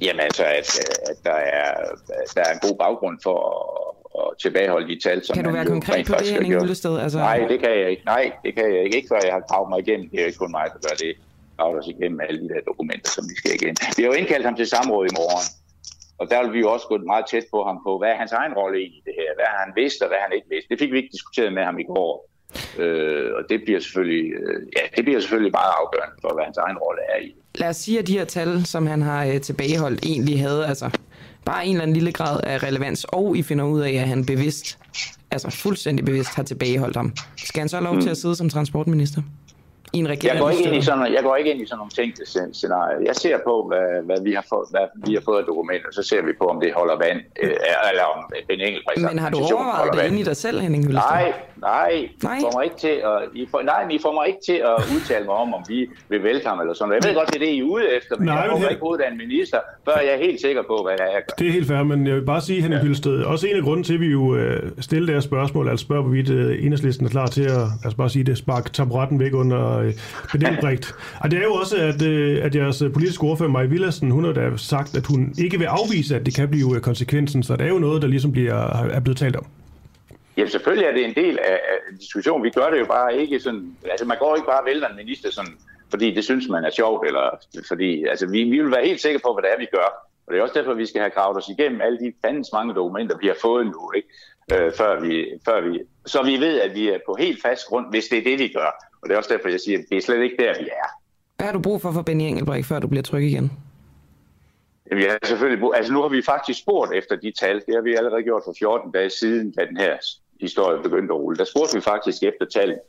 Jamen 0.00 0.20
altså, 0.20 0.44
at, 0.44 0.78
at 1.10 1.16
der, 1.24 1.32
er, 1.32 1.74
der 2.34 2.40
er 2.40 2.52
en 2.52 2.58
god 2.68 2.76
baggrund 2.78 3.18
for 3.22 3.85
at, 4.20 4.28
tilbageholde 4.42 4.86
de 4.92 4.98
tal, 5.06 5.24
som 5.24 5.34
Kan 5.34 5.44
du 5.44 5.50
være 5.50 5.66
konkret 5.66 6.06
på 6.06 6.14
det, 6.18 6.28
Henning 6.28 6.60
Hyllested? 6.60 6.94
Altså... 7.04 7.18
Nej, 7.18 7.38
det 7.52 7.58
kan 7.60 7.70
jeg 7.80 7.88
ikke. 7.90 8.04
Nej, 8.04 8.24
det 8.44 8.54
kan 8.56 8.64
jeg 8.74 8.80
ikke. 8.84 8.96
Ikke 8.96 9.08
før 9.12 9.20
jeg 9.28 9.34
har 9.38 9.44
gravet 9.50 9.68
mig 9.72 9.78
igennem. 9.84 10.06
Det 10.10 10.20
er 10.22 10.26
ikke 10.26 10.38
kun 10.44 10.50
mig, 10.58 10.66
der 10.74 10.80
gør 10.88 10.96
det. 11.04 11.12
Gravet 11.56 11.78
os 11.80 11.88
igennem 11.94 12.20
alle 12.26 12.38
de 12.44 12.48
der 12.54 12.60
dokumenter, 12.70 13.10
som 13.16 13.24
vi 13.30 13.34
skal 13.40 13.50
igen. 13.60 13.74
Vi 13.96 14.02
har 14.02 14.10
jo 14.12 14.16
indkaldt 14.20 14.44
ham 14.48 14.56
til 14.60 14.66
samråd 14.74 15.04
i 15.10 15.14
morgen. 15.20 15.46
Og 16.20 16.24
der 16.30 16.38
vil 16.42 16.52
vi 16.56 16.60
jo 16.64 16.68
også 16.74 16.86
gå 16.92 16.96
meget 17.12 17.24
tæt 17.30 17.46
på 17.54 17.58
ham 17.68 17.78
på, 17.86 17.98
hvad 17.98 18.08
er 18.14 18.18
hans 18.22 18.32
egen 18.32 18.54
rolle 18.60 18.78
i 18.82 19.02
det 19.06 19.14
her? 19.20 19.28
Hvad 19.38 19.48
har 19.52 19.58
han 19.64 19.72
vidst, 19.80 19.98
og 20.02 20.08
hvad 20.08 20.20
han 20.24 20.32
ikke 20.36 20.48
vidst? 20.54 20.66
Det 20.70 20.78
fik 20.78 20.90
vi 20.92 20.96
ikke 21.00 21.12
diskuteret 21.16 21.52
med 21.52 21.64
ham 21.68 21.78
i 21.78 21.86
går. 21.92 22.12
Øh, 22.78 23.30
og 23.38 23.42
det 23.50 23.58
bliver, 23.64 23.80
selvfølgelig, 23.80 24.26
øh, 24.32 24.60
ja, 24.76 24.82
det 24.96 25.04
bliver 25.04 25.20
selvfølgelig 25.20 25.52
meget 25.60 25.72
afgørende 25.80 26.16
for, 26.22 26.34
hvad 26.34 26.44
hans 26.44 26.56
egen 26.56 26.78
rolle 26.84 27.02
er 27.14 27.18
i. 27.26 27.28
Lad 27.54 27.68
os 27.68 27.76
sige, 27.76 27.98
at 27.98 28.06
de 28.06 28.18
her 28.18 28.24
tal, 28.24 28.66
som 28.66 28.86
han 28.86 29.02
har 29.02 29.24
øh, 29.26 29.40
tilbageholdt, 29.40 30.06
egentlig 30.06 30.40
havde 30.40 30.66
altså 30.66 30.90
bare 31.46 31.66
en 31.66 31.72
eller 31.72 31.82
anden 31.82 31.94
lille 31.94 32.12
grad 32.12 32.40
af 32.44 32.62
relevans, 32.62 33.04
og 33.04 33.36
I 33.36 33.42
finder 33.42 33.64
ud 33.64 33.80
af, 33.80 33.92
at 33.92 34.08
han 34.08 34.24
bevidst, 34.24 34.78
altså 35.30 35.50
fuldstændig 35.50 36.04
bevidst, 36.04 36.34
har 36.34 36.42
tilbageholdt 36.42 36.96
ham. 36.96 37.12
Skal 37.36 37.60
han 37.60 37.68
så 37.68 37.76
have 37.76 37.84
lov 37.84 37.94
mm. 37.94 38.00
til 38.00 38.10
at 38.10 38.16
sidde 38.16 38.36
som 38.36 38.48
transportminister? 38.48 39.22
I 39.96 39.98
en 40.04 40.08
regering? 40.14 40.34
Jeg 40.34 40.42
går 40.42 40.50
ikke 40.50 40.64
ind 40.68 40.76
i 40.76 40.82
sådan, 40.88 41.12
jeg 41.18 41.22
går 41.22 41.36
ikke 41.40 41.50
ind 41.52 41.60
i 41.64 41.66
sådan 41.66 41.78
nogle 41.82 41.94
tænkte 42.00 42.22
scenarier. 42.60 42.98
Jeg 43.10 43.16
ser 43.24 43.36
på, 43.48 43.54
hvad, 43.70 43.88
hvad, 44.08 44.18
vi 44.28 44.32
har 44.38 44.46
fået, 44.52 44.66
hvad 44.74 44.86
vi 45.06 45.12
har 45.18 45.22
fået 45.28 45.38
af 45.42 45.46
dokumenter, 45.50 45.90
så 45.98 46.02
ser 46.10 46.20
vi 46.28 46.32
på, 46.40 46.44
om 46.54 46.58
det 46.64 46.70
holder 46.80 46.96
vand, 47.04 47.20
øh, 47.42 47.90
eller 47.90 48.04
om 48.14 48.20
en 48.54 48.60
enkelt 48.68 48.84
Men 49.10 49.18
har 49.24 49.30
du 49.30 49.38
overvejet 49.38 49.92
det 49.94 50.06
inde 50.08 50.20
i 50.20 50.26
dig 50.30 50.36
selv, 50.36 50.56
Henning 50.64 50.82
Hyllested? 50.86 51.10
Nej, 51.10 51.32
nej, 51.56 51.92
nej. 52.22 52.38
I 52.38 52.40
får 52.44 52.52
mig 52.56 52.64
ikke 52.68 52.78
til 52.86 52.96
at, 53.10 53.18
I 53.34 53.42
får, 53.50 53.60
nej, 53.72 53.80
I 53.96 53.98
får 54.04 54.12
mig 54.18 54.26
ikke 54.30 54.42
til 54.50 54.58
at 54.70 54.76
udtale 54.94 55.24
mig 55.24 55.36
om, 55.44 55.54
om 55.54 55.62
vi 55.68 55.80
vil 56.08 56.22
vælte 56.28 56.46
ham 56.48 56.60
eller 56.60 56.74
sådan 56.74 56.88
noget. 56.88 57.04
Jeg 57.04 57.08
ved 57.08 57.14
godt, 57.18 57.28
det 57.32 57.36
er 57.40 57.44
det, 57.46 57.52
I 57.58 57.60
er 57.64 57.68
ude 57.74 57.86
efter, 57.98 58.12
men 58.18 58.26
nej, 58.26 58.36
jeg 58.36 58.50
får 58.62 58.68
ikke 58.68 58.86
uddannet 58.92 59.18
minister, 59.26 59.58
før 59.86 59.96
jeg 60.06 60.12
er 60.18 60.22
helt 60.26 60.40
sikker 60.46 60.62
på, 60.70 60.76
hvad 60.84 60.94
jeg 60.98 61.22
gør. 61.26 61.34
Det 61.38 61.46
er 61.48 61.52
helt 61.52 61.66
fair, 61.66 61.82
men 61.82 62.06
jeg 62.06 62.14
vil 62.18 62.26
bare 62.34 62.40
sige, 62.48 62.60
Henning 62.62 62.80
ja. 62.80 62.84
Hyllested, 62.84 63.16
også 63.22 63.46
en 63.46 63.56
af 63.56 63.62
grunden 63.62 63.84
til, 63.84 63.94
at 63.94 64.00
vi 64.00 64.10
jo 64.18 64.36
øh, 64.36 64.70
stiller 64.80 65.06
det 65.06 65.14
her 65.14 65.20
spørgsmål, 65.20 65.68
altså 65.68 65.84
spørger, 65.84 66.02
hvorvidt 66.02 66.30
øh, 66.30 66.64
enhedslisten 66.64 67.06
er 67.06 67.10
klar 67.10 67.26
til 67.26 67.42
at, 67.42 67.66
altså 67.84 67.96
bare 67.96 68.10
sige 68.10 68.24
det, 68.24 68.38
sparke 68.38 68.70
taburetten 68.70 69.20
væk 69.20 69.34
under 69.34 69.85
øh, 69.86 70.48
Albrecht. 70.48 70.94
Og 71.20 71.30
det 71.30 71.38
er 71.38 71.42
jo 71.42 71.54
også, 71.54 71.76
at, 71.76 72.02
øh, 72.02 72.44
at 72.44 72.54
jeres 72.54 72.82
øh, 72.82 72.92
politiske 72.92 73.24
ordfører, 73.24 73.50
Maja 73.50 73.66
Villersen, 73.66 74.10
hun 74.10 74.24
har 74.24 74.32
da 74.32 74.56
sagt, 74.56 74.96
at 74.96 75.06
hun 75.06 75.34
ikke 75.38 75.58
vil 75.58 75.64
afvise, 75.64 76.16
at 76.16 76.26
det 76.26 76.34
kan 76.34 76.48
blive 76.48 76.76
øh, 76.76 76.80
konsekvensen. 76.80 77.42
Så 77.42 77.56
det 77.56 77.64
er 77.66 77.68
jo 77.68 77.78
noget, 77.78 78.02
der 78.02 78.08
ligesom 78.08 78.32
bliver, 78.32 78.54
er 78.96 79.00
blevet 79.00 79.18
talt 79.18 79.36
om. 79.36 79.46
Ja, 80.36 80.46
selvfølgelig 80.46 80.86
er 80.86 80.92
det 80.92 81.04
en 81.04 81.14
del 81.14 81.38
af, 81.38 81.58
diskussionen. 82.00 82.44
Vi 82.44 82.50
gør 82.50 82.70
det 82.70 82.78
jo 82.78 82.84
bare 82.84 83.16
ikke 83.16 83.40
sådan... 83.40 83.76
Altså 83.90 84.06
man 84.06 84.18
går 84.18 84.36
ikke 84.36 84.46
bare 84.46 84.60
og 84.60 84.66
vælter 84.66 84.88
en 84.88 84.96
minister 84.96 85.30
sådan, 85.32 85.52
fordi 85.90 86.14
det 86.14 86.24
synes 86.24 86.48
man 86.48 86.64
er 86.64 86.70
sjovt, 86.70 87.06
eller 87.06 87.38
fordi... 87.68 88.04
Altså 88.04 88.26
vi, 88.26 88.44
vi 88.44 88.58
vil 88.62 88.70
være 88.70 88.86
helt 88.86 89.00
sikre 89.00 89.18
på, 89.18 89.32
hvad 89.32 89.42
det 89.42 89.50
er, 89.54 89.58
vi 89.58 89.68
gør. 89.72 89.88
Og 90.26 90.32
det 90.32 90.38
er 90.38 90.42
også 90.42 90.58
derfor, 90.58 90.74
vi 90.74 90.86
skal 90.86 91.00
have 91.00 91.10
gravet 91.10 91.36
os 91.36 91.48
igennem 91.48 91.80
alle 91.80 91.98
de 91.98 92.12
fandens 92.24 92.48
mange 92.52 92.74
dokumenter, 92.74 93.16
vi 93.18 93.26
har 93.26 93.36
fået 93.42 93.66
nu, 93.66 93.92
ikke? 93.96 94.08
Øh, 94.52 94.72
før 94.72 95.00
vi, 95.00 95.26
før 95.44 95.60
vi, 95.60 95.80
så 96.06 96.22
vi 96.22 96.36
ved, 96.36 96.60
at 96.60 96.74
vi 96.74 96.88
er 96.88 96.98
på 97.06 97.16
helt 97.18 97.42
fast 97.42 97.66
grund, 97.66 97.86
hvis 97.90 98.08
det 98.08 98.18
er 98.18 98.24
det, 98.24 98.38
vi 98.38 98.48
gør. 98.48 98.70
Og 99.06 99.10
det 99.10 99.14
er 99.14 99.18
også 99.18 99.34
derfor, 99.34 99.48
jeg 99.48 99.60
siger, 99.60 99.78
at 99.78 99.84
det 99.90 99.96
er 99.96 100.02
slet 100.02 100.22
ikke 100.22 100.36
der, 100.38 100.52
vi 100.58 100.68
er. 100.68 100.88
Hvad 101.36 101.46
har 101.46 101.52
du 101.52 101.60
brug 101.60 101.82
for 101.82 101.92
for 101.92 102.02
Benny 102.02 102.22
Engelbrecht, 102.22 102.66
før 102.66 102.78
du 102.78 102.88
bliver 102.88 103.02
tryg 103.02 103.22
igen? 103.22 103.52
Jamen, 104.90 105.04
jeg 105.04 105.10
har 105.10 105.18
selvfølgelig 105.26 105.60
brug... 105.60 105.76
Altså, 105.76 105.92
nu 105.92 106.02
har 106.02 106.08
vi 106.08 106.22
faktisk 106.22 106.58
spurgt 106.60 106.94
efter 106.94 107.16
de 107.16 107.32
tal. 107.40 107.56
Det 107.66 107.74
har 107.74 107.82
vi 107.82 107.94
allerede 107.94 108.22
gjort 108.22 108.42
for 108.44 108.54
14 108.58 108.92
dage 108.92 109.10
siden, 109.10 109.52
da 109.52 109.66
den 109.66 109.76
her 109.76 109.96
historie 110.40 110.82
begyndte 110.82 111.14
at 111.14 111.20
rulle. 111.20 111.38
Der 111.38 111.44
spurgte 111.44 111.74
vi 111.74 111.80
faktisk 111.80 112.22
efter 112.22 112.46
tallene. 112.46 112.80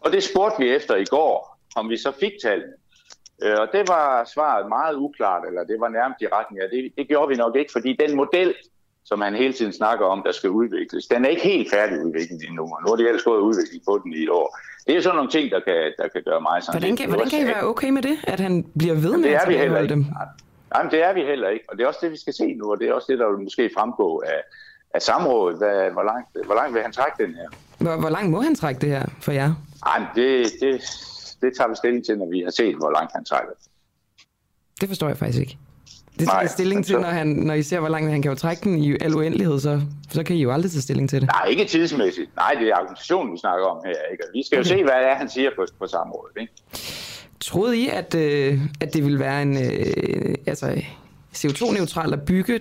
Og 0.00 0.12
det 0.12 0.22
spurgte 0.22 0.62
vi 0.62 0.68
efter 0.68 0.96
i 0.96 1.04
går, 1.04 1.58
om 1.76 1.90
vi 1.90 1.96
så 1.96 2.12
fik 2.20 2.32
tallene. 2.42 2.72
Øh, 3.42 3.56
og 3.60 3.68
det 3.72 3.88
var 3.88 4.30
svaret 4.34 4.68
meget 4.68 4.94
uklart, 4.96 5.42
eller 5.48 5.64
det 5.64 5.80
var 5.80 5.88
nærmest 5.88 6.22
i 6.22 6.26
retning 6.26 6.62
af 6.62 6.68
det. 6.72 6.92
Det 6.98 7.08
gjorde 7.08 7.28
vi 7.28 7.34
nok 7.34 7.56
ikke, 7.56 7.72
fordi 7.72 7.96
den 8.04 8.16
model, 8.16 8.54
som 9.04 9.20
han 9.20 9.34
hele 9.34 9.52
tiden 9.52 9.72
snakker 9.72 10.06
om, 10.06 10.22
der 10.26 10.32
skal 10.32 10.50
udvikles, 10.50 11.06
den 11.06 11.24
er 11.24 11.28
ikke 11.28 11.42
helt 11.42 11.70
færdig 11.70 12.04
udviklet 12.06 12.42
endnu. 12.48 12.64
Nu 12.64 12.88
har 12.88 12.96
de 12.96 13.08
ellers 13.08 13.24
gået 13.24 13.40
udvikling 13.40 13.82
på 13.84 14.00
den 14.04 14.12
i 14.12 14.22
et 14.22 14.30
år. 14.30 14.58
Det 14.86 14.96
er 14.96 15.00
sådan 15.00 15.16
nogle 15.16 15.30
ting, 15.30 15.50
der 15.50 15.60
kan, 15.60 15.92
der 15.98 16.08
kan 16.08 16.22
gøre 16.22 16.40
mig 16.40 16.62
sådan. 16.62 16.80
Hvordan 16.80 16.96
kan, 16.96 17.08
hvordan 17.08 17.30
kan 17.30 17.40
I 17.42 17.46
være 17.46 17.64
okay 17.64 17.88
med 17.88 18.02
det, 18.02 18.16
at 18.24 18.40
han 18.40 18.64
bliver 18.78 18.94
ved 18.94 19.16
med 19.16 19.28
det 19.28 19.34
at 19.34 19.42
tage 19.46 19.88
dem? 19.88 20.06
Nej, 20.72 20.82
men 20.82 20.90
det 20.90 21.04
er 21.04 21.12
vi 21.12 21.20
heller 21.20 21.48
ikke, 21.48 21.64
og 21.68 21.78
det 21.78 21.84
er 21.84 21.88
også 21.88 22.00
det, 22.02 22.10
vi 22.10 22.16
skal 22.16 22.34
se 22.34 22.54
nu, 22.54 22.70
og 22.70 22.78
det 22.80 22.88
er 22.88 22.92
også 22.92 23.06
det, 23.10 23.18
der 23.18 23.30
vil 23.30 23.38
måske 23.38 23.70
fremgå 23.76 24.22
af, 24.26 24.40
af 24.94 25.02
samrådet. 25.02 25.58
Hvad, 25.58 25.90
hvor, 25.90 26.02
langt, 26.02 26.46
hvor 26.46 26.54
langt 26.54 26.74
vil 26.74 26.82
han 26.82 26.92
trække 26.92 27.24
den 27.24 27.34
her? 27.34 27.48
Hvor, 27.78 27.96
hvor 28.00 28.10
langt 28.10 28.30
må 28.30 28.40
han 28.40 28.54
trække 28.54 28.80
det 28.80 28.88
her 28.88 29.06
for 29.20 29.32
jer? 29.32 29.54
Nej, 29.84 30.06
det, 30.14 30.46
det, 30.60 30.82
det 31.42 31.56
tager 31.56 31.68
vi 31.68 31.74
stilling 31.74 32.04
til, 32.04 32.18
når 32.18 32.30
vi 32.30 32.40
har 32.40 32.50
set, 32.50 32.76
hvor 32.76 32.90
langt 32.90 33.12
han 33.14 33.24
trækker. 33.24 33.52
Det 34.80 34.88
forstår 34.88 35.08
jeg 35.08 35.16
faktisk 35.16 35.40
ikke. 35.40 35.58
Det 36.18 36.28
tager 36.28 36.42
I 36.42 36.48
stilling 36.48 36.84
til, 36.84 37.00
når, 37.00 37.08
han, 37.08 37.26
når 37.26 37.54
I 37.54 37.62
ser, 37.62 37.80
hvor 37.80 37.88
langt 37.88 38.10
han 38.10 38.22
kan 38.22 38.30
jo 38.30 38.34
trække 38.34 38.62
den 38.64 38.78
i 38.78 38.96
al 39.00 39.14
uendelighed, 39.14 39.60
så, 39.60 39.80
så 40.10 40.22
kan 40.22 40.36
I 40.36 40.42
jo 40.42 40.52
aldrig 40.52 40.70
tage 40.70 40.82
stilling 40.82 41.10
til 41.10 41.20
det. 41.20 41.28
Nej, 41.28 41.44
ikke 41.48 41.64
tidsmæssigt. 41.64 42.36
Nej, 42.36 42.56
det 42.60 42.68
er 42.68 42.74
argumentationen, 42.74 43.32
vi 43.32 43.38
snakker 43.38 43.66
om 43.66 43.82
her. 43.84 44.12
Ikke? 44.12 44.24
Vi 44.34 44.42
skal 44.46 44.58
okay. 44.58 44.70
jo 44.70 44.76
se, 44.76 44.82
hvad 44.82 44.94
det 44.94 45.10
er, 45.10 45.14
han 45.14 45.30
siger 45.30 45.50
på, 45.56 45.66
på 45.78 45.86
samrådet. 45.86 46.36
Ikke? 46.40 46.52
Troede 47.40 47.78
I, 47.78 47.88
at, 47.88 48.14
øh, 48.14 48.58
at 48.80 48.94
det 48.94 49.04
ville 49.04 49.18
være 49.18 49.42
en 49.42 49.56
øh, 49.56 50.34
altså, 50.46 50.82
CO2-neutral 51.34 52.12
at 52.12 52.24
bygge 52.24 52.60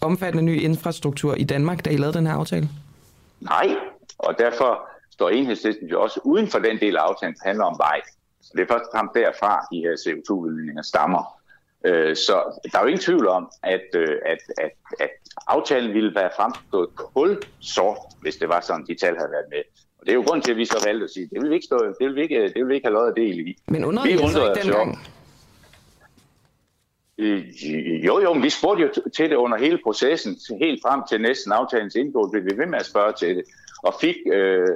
omfattende 0.00 0.44
ny 0.44 0.60
infrastruktur 0.60 1.34
i 1.34 1.44
Danmark, 1.44 1.84
da 1.84 1.90
I 1.90 1.96
lavede 1.96 2.18
den 2.18 2.26
her 2.26 2.34
aftale? 2.34 2.68
Nej, 3.40 3.76
og 4.18 4.34
derfor 4.38 4.88
står 5.10 5.28
enhedslisten 5.28 5.88
jo 5.88 6.02
også 6.02 6.20
uden 6.24 6.48
for 6.48 6.58
den 6.58 6.80
del 6.80 6.96
af 6.96 7.00
aftalen, 7.00 7.34
der 7.34 7.48
handler 7.48 7.64
om 7.64 7.78
vej. 7.78 8.00
Så 8.42 8.50
det 8.56 8.62
er 8.62 8.66
først 8.72 8.84
og 8.84 8.90
fremmest 8.94 9.14
derfra, 9.14 9.66
de 9.72 9.76
her 9.76 9.92
CO2-udledninger 10.04 10.82
stammer. 10.82 11.41
Øh, 11.84 12.16
så 12.16 12.60
der 12.72 12.78
er 12.78 12.82
jo 12.82 12.88
ingen 12.88 13.00
tvivl 13.00 13.26
om, 13.28 13.50
at, 13.62 13.86
øh, 13.94 14.18
at, 14.26 14.38
at, 14.58 14.70
at 15.00 15.10
aftalen 15.46 15.94
ville 15.94 16.14
være 16.14 16.30
fremstået 16.36 16.88
kul 16.96 17.42
sort, 17.60 17.96
hvis 18.20 18.36
det 18.36 18.48
var 18.48 18.60
sådan, 18.60 18.86
de 18.86 18.94
tal 18.94 19.16
havde 19.16 19.30
været 19.30 19.46
med. 19.50 19.62
Og 19.98 20.06
det 20.06 20.12
er 20.12 20.14
jo 20.14 20.22
grund 20.22 20.42
til, 20.42 20.50
at 20.50 20.56
vi 20.56 20.64
så 20.64 20.84
valgte 20.86 21.04
at 21.04 21.10
sige, 21.10 21.28
det 21.32 21.42
vil 21.42 21.50
vi 21.50 21.54
ikke, 21.54 21.66
stå, 21.66 21.78
det 21.78 21.96
vil 22.00 22.14
vi 22.14 22.22
ikke, 22.22 22.42
det 22.42 22.56
vil 22.56 22.68
vi 22.68 22.74
ikke 22.74 22.86
have 22.86 22.94
lov 22.94 23.08
at 23.08 23.16
del 23.16 23.48
i. 23.48 23.56
Men 23.68 23.84
undrede 23.84 24.08
vi 24.08 24.12
altså 24.12 24.48
ikke 24.48 24.62
dengang? 24.62 24.98
Øh, 27.18 27.44
jo, 28.06 28.20
jo, 28.20 28.34
men 28.34 28.42
vi 28.42 28.50
spurgte 28.50 28.82
jo 28.82 29.10
til 29.16 29.30
det 29.30 29.36
under 29.36 29.58
hele 29.58 29.78
processen, 29.84 30.36
helt 30.60 30.80
frem 30.82 31.00
til 31.08 31.20
næsten 31.20 31.52
aftalens 31.52 31.94
indgåelse, 31.94 32.44
vi 32.44 32.56
ved 32.56 32.66
med 32.66 32.78
at 32.78 32.86
spørge 32.86 33.12
til 33.12 33.36
det, 33.36 33.44
og 33.82 33.94
fik 34.00 34.16
øh, 34.32 34.68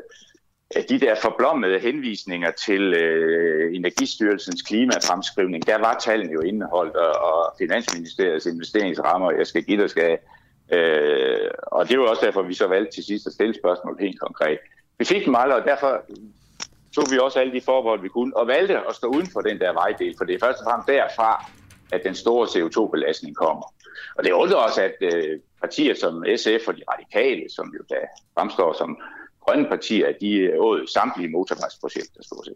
de 0.75 1.01
der 1.01 1.14
forblommede 1.23 1.79
henvisninger 1.79 2.51
til 2.51 2.95
øh, 2.95 3.77
Energistyrelsens 3.77 4.62
klimafremskrivning, 4.62 5.67
der 5.67 5.79
var 5.79 5.99
tallene 5.99 6.33
jo 6.33 6.41
indeholdt, 6.41 6.97
og, 6.97 7.12
og 7.23 7.55
Finansministeriets 7.59 8.47
investeringsrammer, 8.47 9.31
jeg 9.31 9.47
skal 9.47 9.62
give 9.62 9.83
dig 9.83 9.91
skal. 9.91 10.19
Øh, 10.73 11.51
og 11.62 11.89
det 11.89 11.99
var 11.99 12.05
også 12.07 12.27
derfor, 12.27 12.43
vi 12.43 12.55
så 12.55 12.67
valgte 12.67 12.95
til 12.95 13.05
sidst 13.05 13.27
at 13.27 13.33
stille 13.33 13.55
spørgsmål 13.55 13.97
helt 14.01 14.21
konkret. 14.21 14.59
Vi 14.99 15.05
fik 15.05 15.25
dem 15.25 15.35
aldrig, 15.35 15.61
og 15.61 15.64
derfor 15.64 16.03
tog 16.95 17.05
vi 17.11 17.19
også 17.19 17.41
alle 17.41 17.53
de 17.53 17.61
forbehold, 17.61 18.03
vi 18.03 18.09
kunne, 18.09 18.37
og 18.37 18.47
valgte 18.47 18.79
at 18.89 18.95
stå 18.95 19.07
uden 19.07 19.27
for 19.33 19.41
den 19.41 19.59
der 19.59 19.73
vejdel, 19.73 20.14
for 20.19 20.25
det 20.25 20.35
er 20.35 20.47
først 20.47 20.61
og 20.61 20.64
fremmest 20.64 20.89
derfra, 20.89 21.45
at 21.93 22.01
den 22.05 22.14
store 22.14 22.47
CO2-belastning 22.47 23.37
kommer. 23.37 23.75
Og 24.19 24.25
det 24.25 24.33
undrer 24.33 24.57
også, 24.57 24.83
at 24.83 24.97
øh, 25.01 25.41
partier 25.61 25.95
som 25.95 26.25
SF 26.37 26.69
og 26.69 26.77
de 26.77 26.83
radikale, 26.93 27.45
som 27.57 27.75
jo 27.79 27.83
da 27.91 28.01
fremstår 28.35 28.73
som 28.73 28.99
grønne 29.47 29.68
partier, 29.68 30.12
de 30.20 30.61
åd 30.61 30.86
samtlige 30.86 31.28
motorvejsprojekter, 31.28 32.22
stort 32.22 32.44
set. 32.44 32.55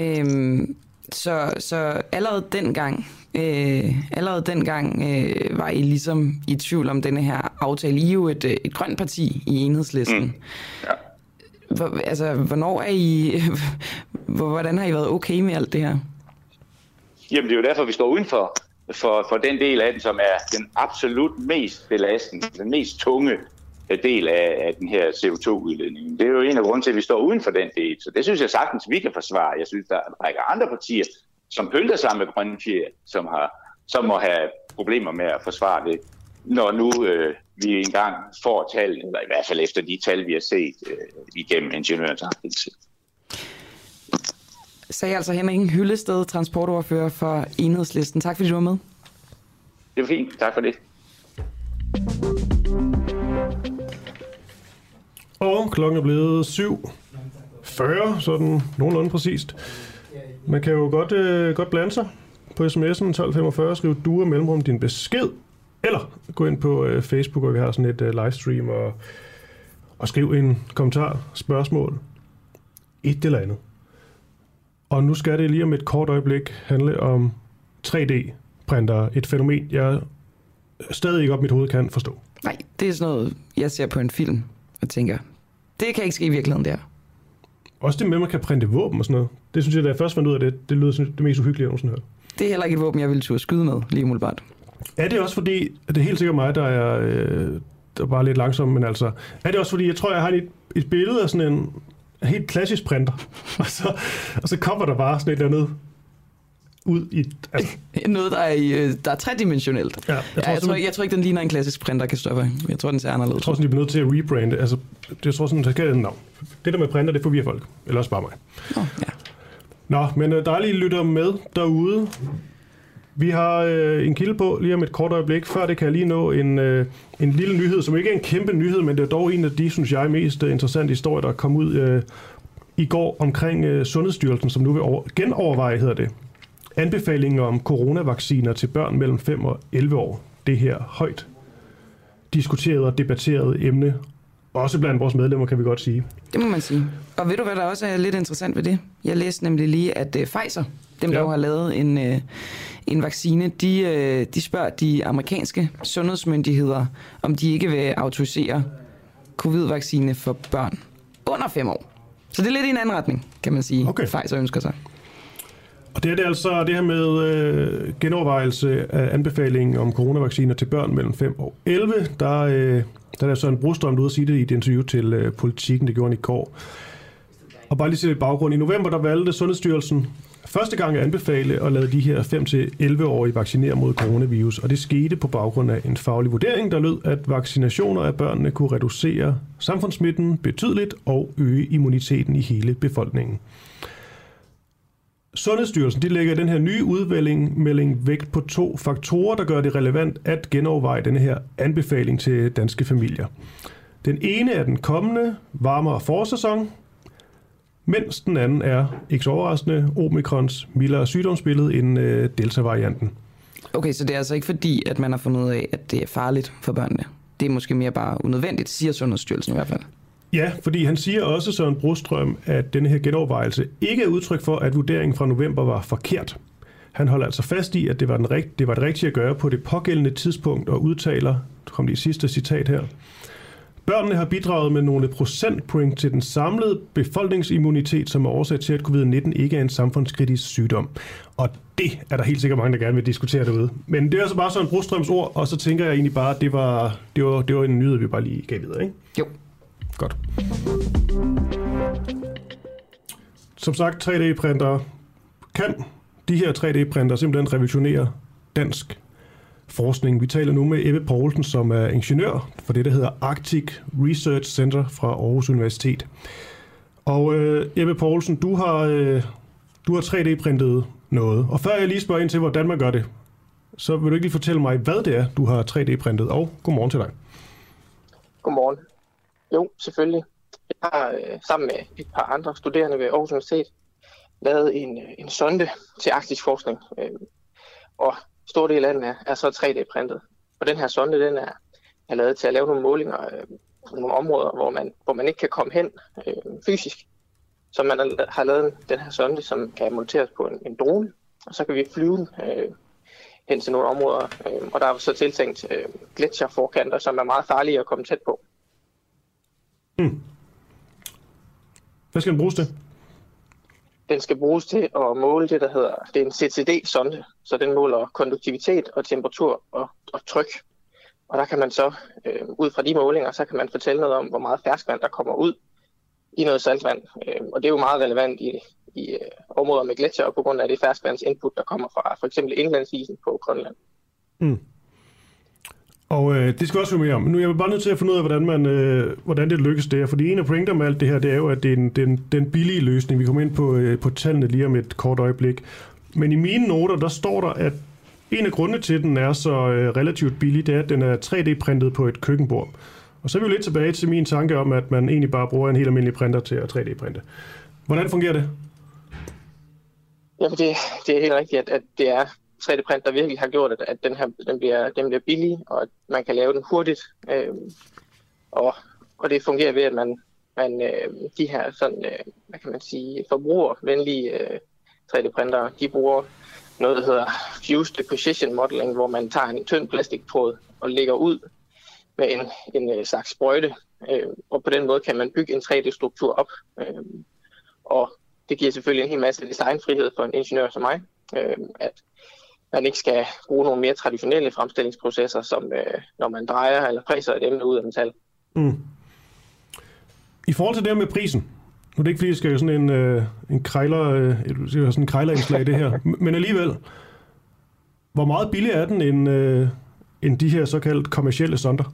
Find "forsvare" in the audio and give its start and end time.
29.12-29.58, 35.44-35.90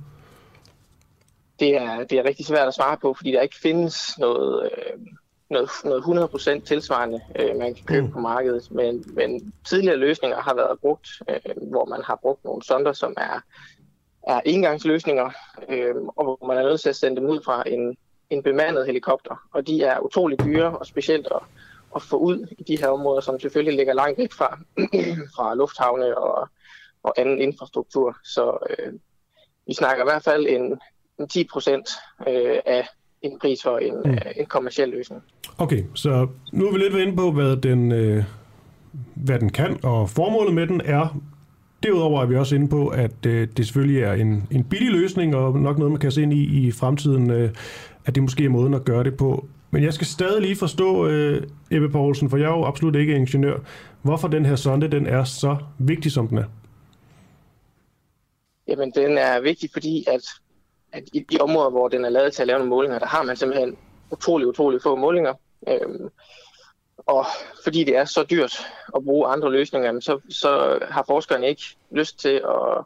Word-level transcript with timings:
Det 1.60 1.76
er, 1.76 2.04
det 2.04 2.18
er 2.18 2.24
rigtig 2.24 2.46
svært 2.46 2.68
at 2.68 2.74
svare 2.74 2.96
på, 3.02 3.14
fordi 3.14 3.32
der 3.32 3.40
ikke 3.40 3.56
findes 3.62 4.18
noget, 4.18 4.64
øh, 4.64 5.06
noget, 5.54 5.70
noget 5.84 6.60
100% 6.60 6.64
tilsvarende, 6.64 7.20
øh, 7.38 7.56
man 7.56 7.74
kan 7.74 7.84
købe 7.84 8.06
mm. 8.06 8.12
på 8.12 8.18
markedet. 8.18 8.70
Men, 8.70 9.04
men 9.14 9.52
tidligere 9.68 9.96
løsninger 9.96 10.40
har 10.40 10.54
været 10.54 10.78
brugt, 10.80 11.08
øh, 11.28 11.68
hvor 11.70 11.84
man 11.84 12.02
har 12.04 12.18
brugt 12.22 12.44
nogle 12.44 12.62
sonder, 12.62 12.92
som 12.92 13.14
er, 13.16 13.40
er 14.22 14.40
engangsløsninger, 14.44 15.30
øh, 15.68 15.94
og 16.16 16.24
hvor 16.24 16.46
man 16.46 16.58
er 16.58 16.62
nødt 16.62 16.80
til 16.80 16.88
at 16.88 16.96
sende 16.96 17.16
dem 17.16 17.30
ud 17.30 17.42
fra 17.44 17.62
en, 17.66 17.96
en 18.30 18.42
bemandet 18.42 18.86
helikopter. 18.86 19.48
Og 19.52 19.66
de 19.66 19.82
er 19.82 20.00
utrolig 20.00 20.44
dyre, 20.44 20.78
og 20.78 20.86
specielt 20.86 21.26
at, 21.26 21.42
at 21.96 22.02
få 22.02 22.16
ud 22.16 22.46
i 22.58 22.62
de 22.62 22.78
her 22.78 22.88
områder, 22.88 23.20
som 23.20 23.40
selvfølgelig 23.40 23.76
ligger 23.76 23.94
langt 23.94 24.18
væk 24.18 24.32
fra, 24.32 24.58
fra 25.36 25.54
lufthavne 25.54 26.18
og, 26.18 26.48
og 27.02 27.14
anden 27.16 27.38
infrastruktur. 27.38 28.16
Så 28.24 28.58
øh, 28.70 28.92
vi 29.66 29.74
snakker 29.74 30.04
i 30.04 30.08
hvert 30.08 30.24
fald 30.24 30.46
en, 30.46 30.80
en 31.18 31.28
10 31.28 31.44
procent 31.52 31.88
øh, 32.28 32.58
af 32.66 32.88
en 33.32 33.38
pris 33.38 33.62
for 33.62 33.78
en, 33.78 33.94
mm. 34.04 34.10
øh, 34.10 34.20
en 34.36 34.46
kommersiel 34.46 34.88
løsning. 34.88 35.22
Okay, 35.58 35.84
så 35.94 36.26
nu 36.52 36.66
er 36.66 36.72
vi 36.72 36.78
lidt 36.78 36.94
inde 36.94 37.16
på, 37.16 37.32
hvad 37.32 37.56
den, 37.56 37.92
øh, 37.92 38.24
hvad 39.14 39.38
den 39.38 39.50
kan, 39.50 39.78
og 39.82 40.10
formålet 40.10 40.54
med 40.54 40.66
den 40.66 40.80
er. 40.84 41.20
Derudover 41.82 42.22
er 42.22 42.26
vi 42.26 42.36
også 42.36 42.54
inde 42.54 42.68
på, 42.68 42.88
at 42.88 43.26
øh, 43.26 43.48
det 43.56 43.66
selvfølgelig 43.66 44.02
er 44.02 44.12
en, 44.12 44.46
en 44.50 44.64
billig 44.64 44.92
løsning, 44.92 45.36
og 45.36 45.58
nok 45.58 45.78
noget, 45.78 45.92
man 45.92 46.00
kan 46.00 46.10
se 46.10 46.22
ind 46.22 46.32
i 46.32 46.66
i 46.66 46.70
fremtiden, 46.72 47.30
øh, 47.30 47.50
at 48.06 48.14
det 48.14 48.22
måske 48.22 48.44
er 48.44 48.48
måden 48.48 48.74
at 48.74 48.84
gøre 48.84 49.04
det 49.04 49.16
på. 49.16 49.46
Men 49.70 49.82
jeg 49.82 49.94
skal 49.94 50.06
stadig 50.06 50.42
lige 50.42 50.56
forstå, 50.56 51.06
øh, 51.06 51.42
Ebbe 51.70 51.88
Poulsen, 51.88 52.30
for 52.30 52.36
jeg 52.36 52.44
er 52.44 52.56
jo 52.56 52.64
absolut 52.64 52.96
ikke 52.96 53.16
ingeniør, 53.16 53.58
hvorfor 54.02 54.28
den 54.28 54.46
her 54.46 54.56
sonde 54.56 54.88
den 54.88 55.06
er 55.06 55.24
så 55.24 55.56
vigtig, 55.78 56.12
som 56.12 56.28
den 56.28 56.38
er. 56.38 56.44
Jamen, 58.68 58.90
den 58.90 59.18
er 59.18 59.40
vigtig, 59.40 59.70
fordi 59.72 60.04
at 60.08 60.20
at 60.94 61.04
i 61.12 61.20
de 61.20 61.38
områder, 61.40 61.70
hvor 61.70 61.88
den 61.88 62.04
er 62.04 62.08
lavet 62.08 62.32
til 62.32 62.42
at 62.42 62.46
lave 62.46 62.58
nogle 62.58 62.70
målinger, 62.70 62.98
der 62.98 63.06
har 63.06 63.22
man 63.22 63.36
simpelthen 63.36 63.76
utrolig, 64.10 64.46
utrolig 64.46 64.82
få 64.82 64.96
målinger. 64.96 65.34
Øhm, 65.68 66.08
og 66.98 67.26
fordi 67.64 67.84
det 67.84 67.96
er 67.96 68.04
så 68.04 68.22
dyrt 68.30 68.66
at 68.96 69.04
bruge 69.04 69.28
andre 69.28 69.52
løsninger, 69.52 70.00
så, 70.00 70.20
så 70.30 70.78
har 70.90 71.04
forskerne 71.06 71.48
ikke 71.48 71.62
lyst 71.90 72.18
til 72.18 72.42
at, 72.44 72.84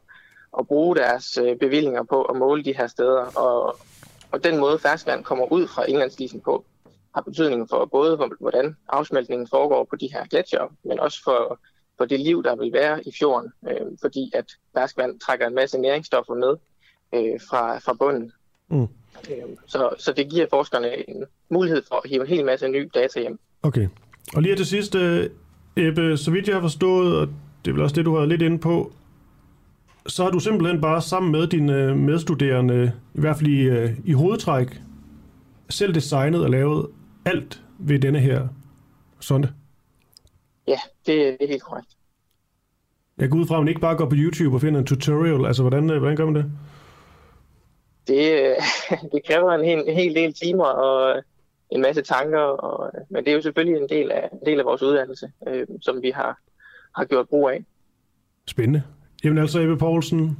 at 0.58 0.66
bruge 0.66 0.96
deres 0.96 1.38
øh, 1.38 1.56
bevillinger 1.56 2.02
på 2.02 2.22
at 2.22 2.36
måle 2.36 2.64
de 2.64 2.76
her 2.76 2.86
steder. 2.86 3.24
Og, 3.36 3.78
og 4.32 4.44
den 4.44 4.58
måde 4.58 4.78
ferskvand 4.78 5.24
kommer 5.24 5.52
ud 5.52 5.66
fra 5.66 5.84
indlandsdisen 5.84 6.40
på, 6.40 6.64
har 7.14 7.20
betydning 7.20 7.68
for 7.68 7.84
både, 7.84 8.30
hvordan 8.40 8.76
afsmeltningen 8.88 9.48
foregår 9.48 9.84
på 9.84 9.96
de 9.96 10.12
her 10.12 10.26
gletsjer, 10.26 10.72
men 10.84 11.00
også 11.00 11.22
for, 11.24 11.60
for 11.98 12.04
det 12.04 12.20
liv, 12.20 12.44
der 12.44 12.56
vil 12.56 12.72
være 12.72 13.08
i 13.08 13.12
fjorden, 13.18 13.52
øh, 13.68 13.86
fordi 14.00 14.30
at 14.34 14.44
ferskvand 14.74 15.20
trækker 15.20 15.46
en 15.46 15.54
masse 15.54 15.78
næringsstoffer 15.78 16.34
med, 16.34 16.56
øh, 17.14 17.40
fra, 17.50 17.78
fra 17.78 17.92
bunden. 17.92 18.32
Mm. 18.68 18.82
Øh, 18.82 18.88
så, 19.66 19.94
så 19.98 20.12
det 20.12 20.30
giver 20.30 20.46
forskerne 20.50 21.10
en 21.10 21.24
mulighed 21.50 21.82
for 21.88 21.94
at 22.04 22.10
hive 22.10 22.20
en 22.20 22.26
hel 22.26 22.44
masse 22.44 22.68
ny 22.68 22.90
data 22.94 23.20
hjem. 23.20 23.38
Okay. 23.62 23.88
Og 24.34 24.42
lige 24.42 24.56
til 24.56 24.66
sidst, 24.66 24.94
øh, 24.94 25.30
Ebbe, 25.76 26.16
så 26.16 26.30
vidt 26.30 26.48
jeg 26.48 26.56
har 26.56 26.62
forstået, 26.62 27.16
og 27.16 27.28
det 27.64 27.70
er 27.70 27.74
vel 27.74 27.82
også 27.82 27.94
det, 27.94 28.04
du 28.04 28.16
har 28.16 28.26
lidt 28.26 28.42
inde 28.42 28.58
på, 28.58 28.92
så 30.06 30.22
har 30.22 30.30
du 30.30 30.40
simpelthen 30.40 30.80
bare 30.80 31.02
sammen 31.02 31.32
med 31.32 31.46
dine 31.46 31.94
medstuderende, 31.94 32.92
i 33.14 33.20
hvert 33.20 33.36
fald 33.36 33.50
i, 33.50 33.60
øh, 33.60 33.90
i 34.04 34.12
hovedtræk, 34.12 34.82
selv 35.68 35.94
designet 35.94 36.44
og 36.44 36.50
lavet 36.50 36.86
alt 37.24 37.62
ved 37.78 37.98
denne 37.98 38.20
her 38.20 38.48
sonde? 39.20 39.52
Ja, 40.66 40.78
det, 41.06 41.36
det 41.40 41.44
er 41.44 41.48
helt 41.48 41.62
korrekt. 41.62 41.88
Jeg 43.18 43.30
går 43.30 43.38
ud 43.38 43.46
fra, 43.46 43.54
at 43.54 43.60
man 43.60 43.68
ikke 43.68 43.80
bare 43.80 43.96
går 43.96 44.08
på 44.08 44.14
YouTube 44.18 44.56
og 44.56 44.60
finder 44.60 44.80
en 44.80 44.86
tutorial. 44.86 45.46
Altså, 45.46 45.62
hvordan, 45.62 45.90
øh, 45.90 45.98
hvordan 45.98 46.16
gør 46.16 46.24
man 46.24 46.34
det? 46.34 46.52
Det, 48.08 48.54
det 49.12 49.26
kræver 49.26 49.52
en 49.52 49.64
hel, 49.64 49.84
en 49.86 49.94
hel 49.94 50.14
del 50.14 50.32
timer 50.32 50.64
og 50.64 51.22
en 51.70 51.80
masse 51.82 52.02
tanker, 52.02 52.40
og, 52.40 52.92
men 53.10 53.24
det 53.24 53.30
er 53.30 53.34
jo 53.34 53.42
selvfølgelig 53.42 53.82
en 53.82 53.88
del 53.88 54.10
af, 54.10 54.28
en 54.32 54.46
del 54.46 54.58
af 54.58 54.64
vores 54.64 54.82
uddannelse, 54.82 55.32
øh, 55.48 55.66
som 55.80 56.02
vi 56.02 56.10
har, 56.10 56.38
har 56.96 57.04
gjort 57.04 57.28
brug 57.28 57.50
af. 57.50 57.64
Spændende. 58.46 58.82
Jamen 59.24 59.38
altså, 59.38 59.60
Ebbe 59.60 59.76
Poulsen, 59.76 60.38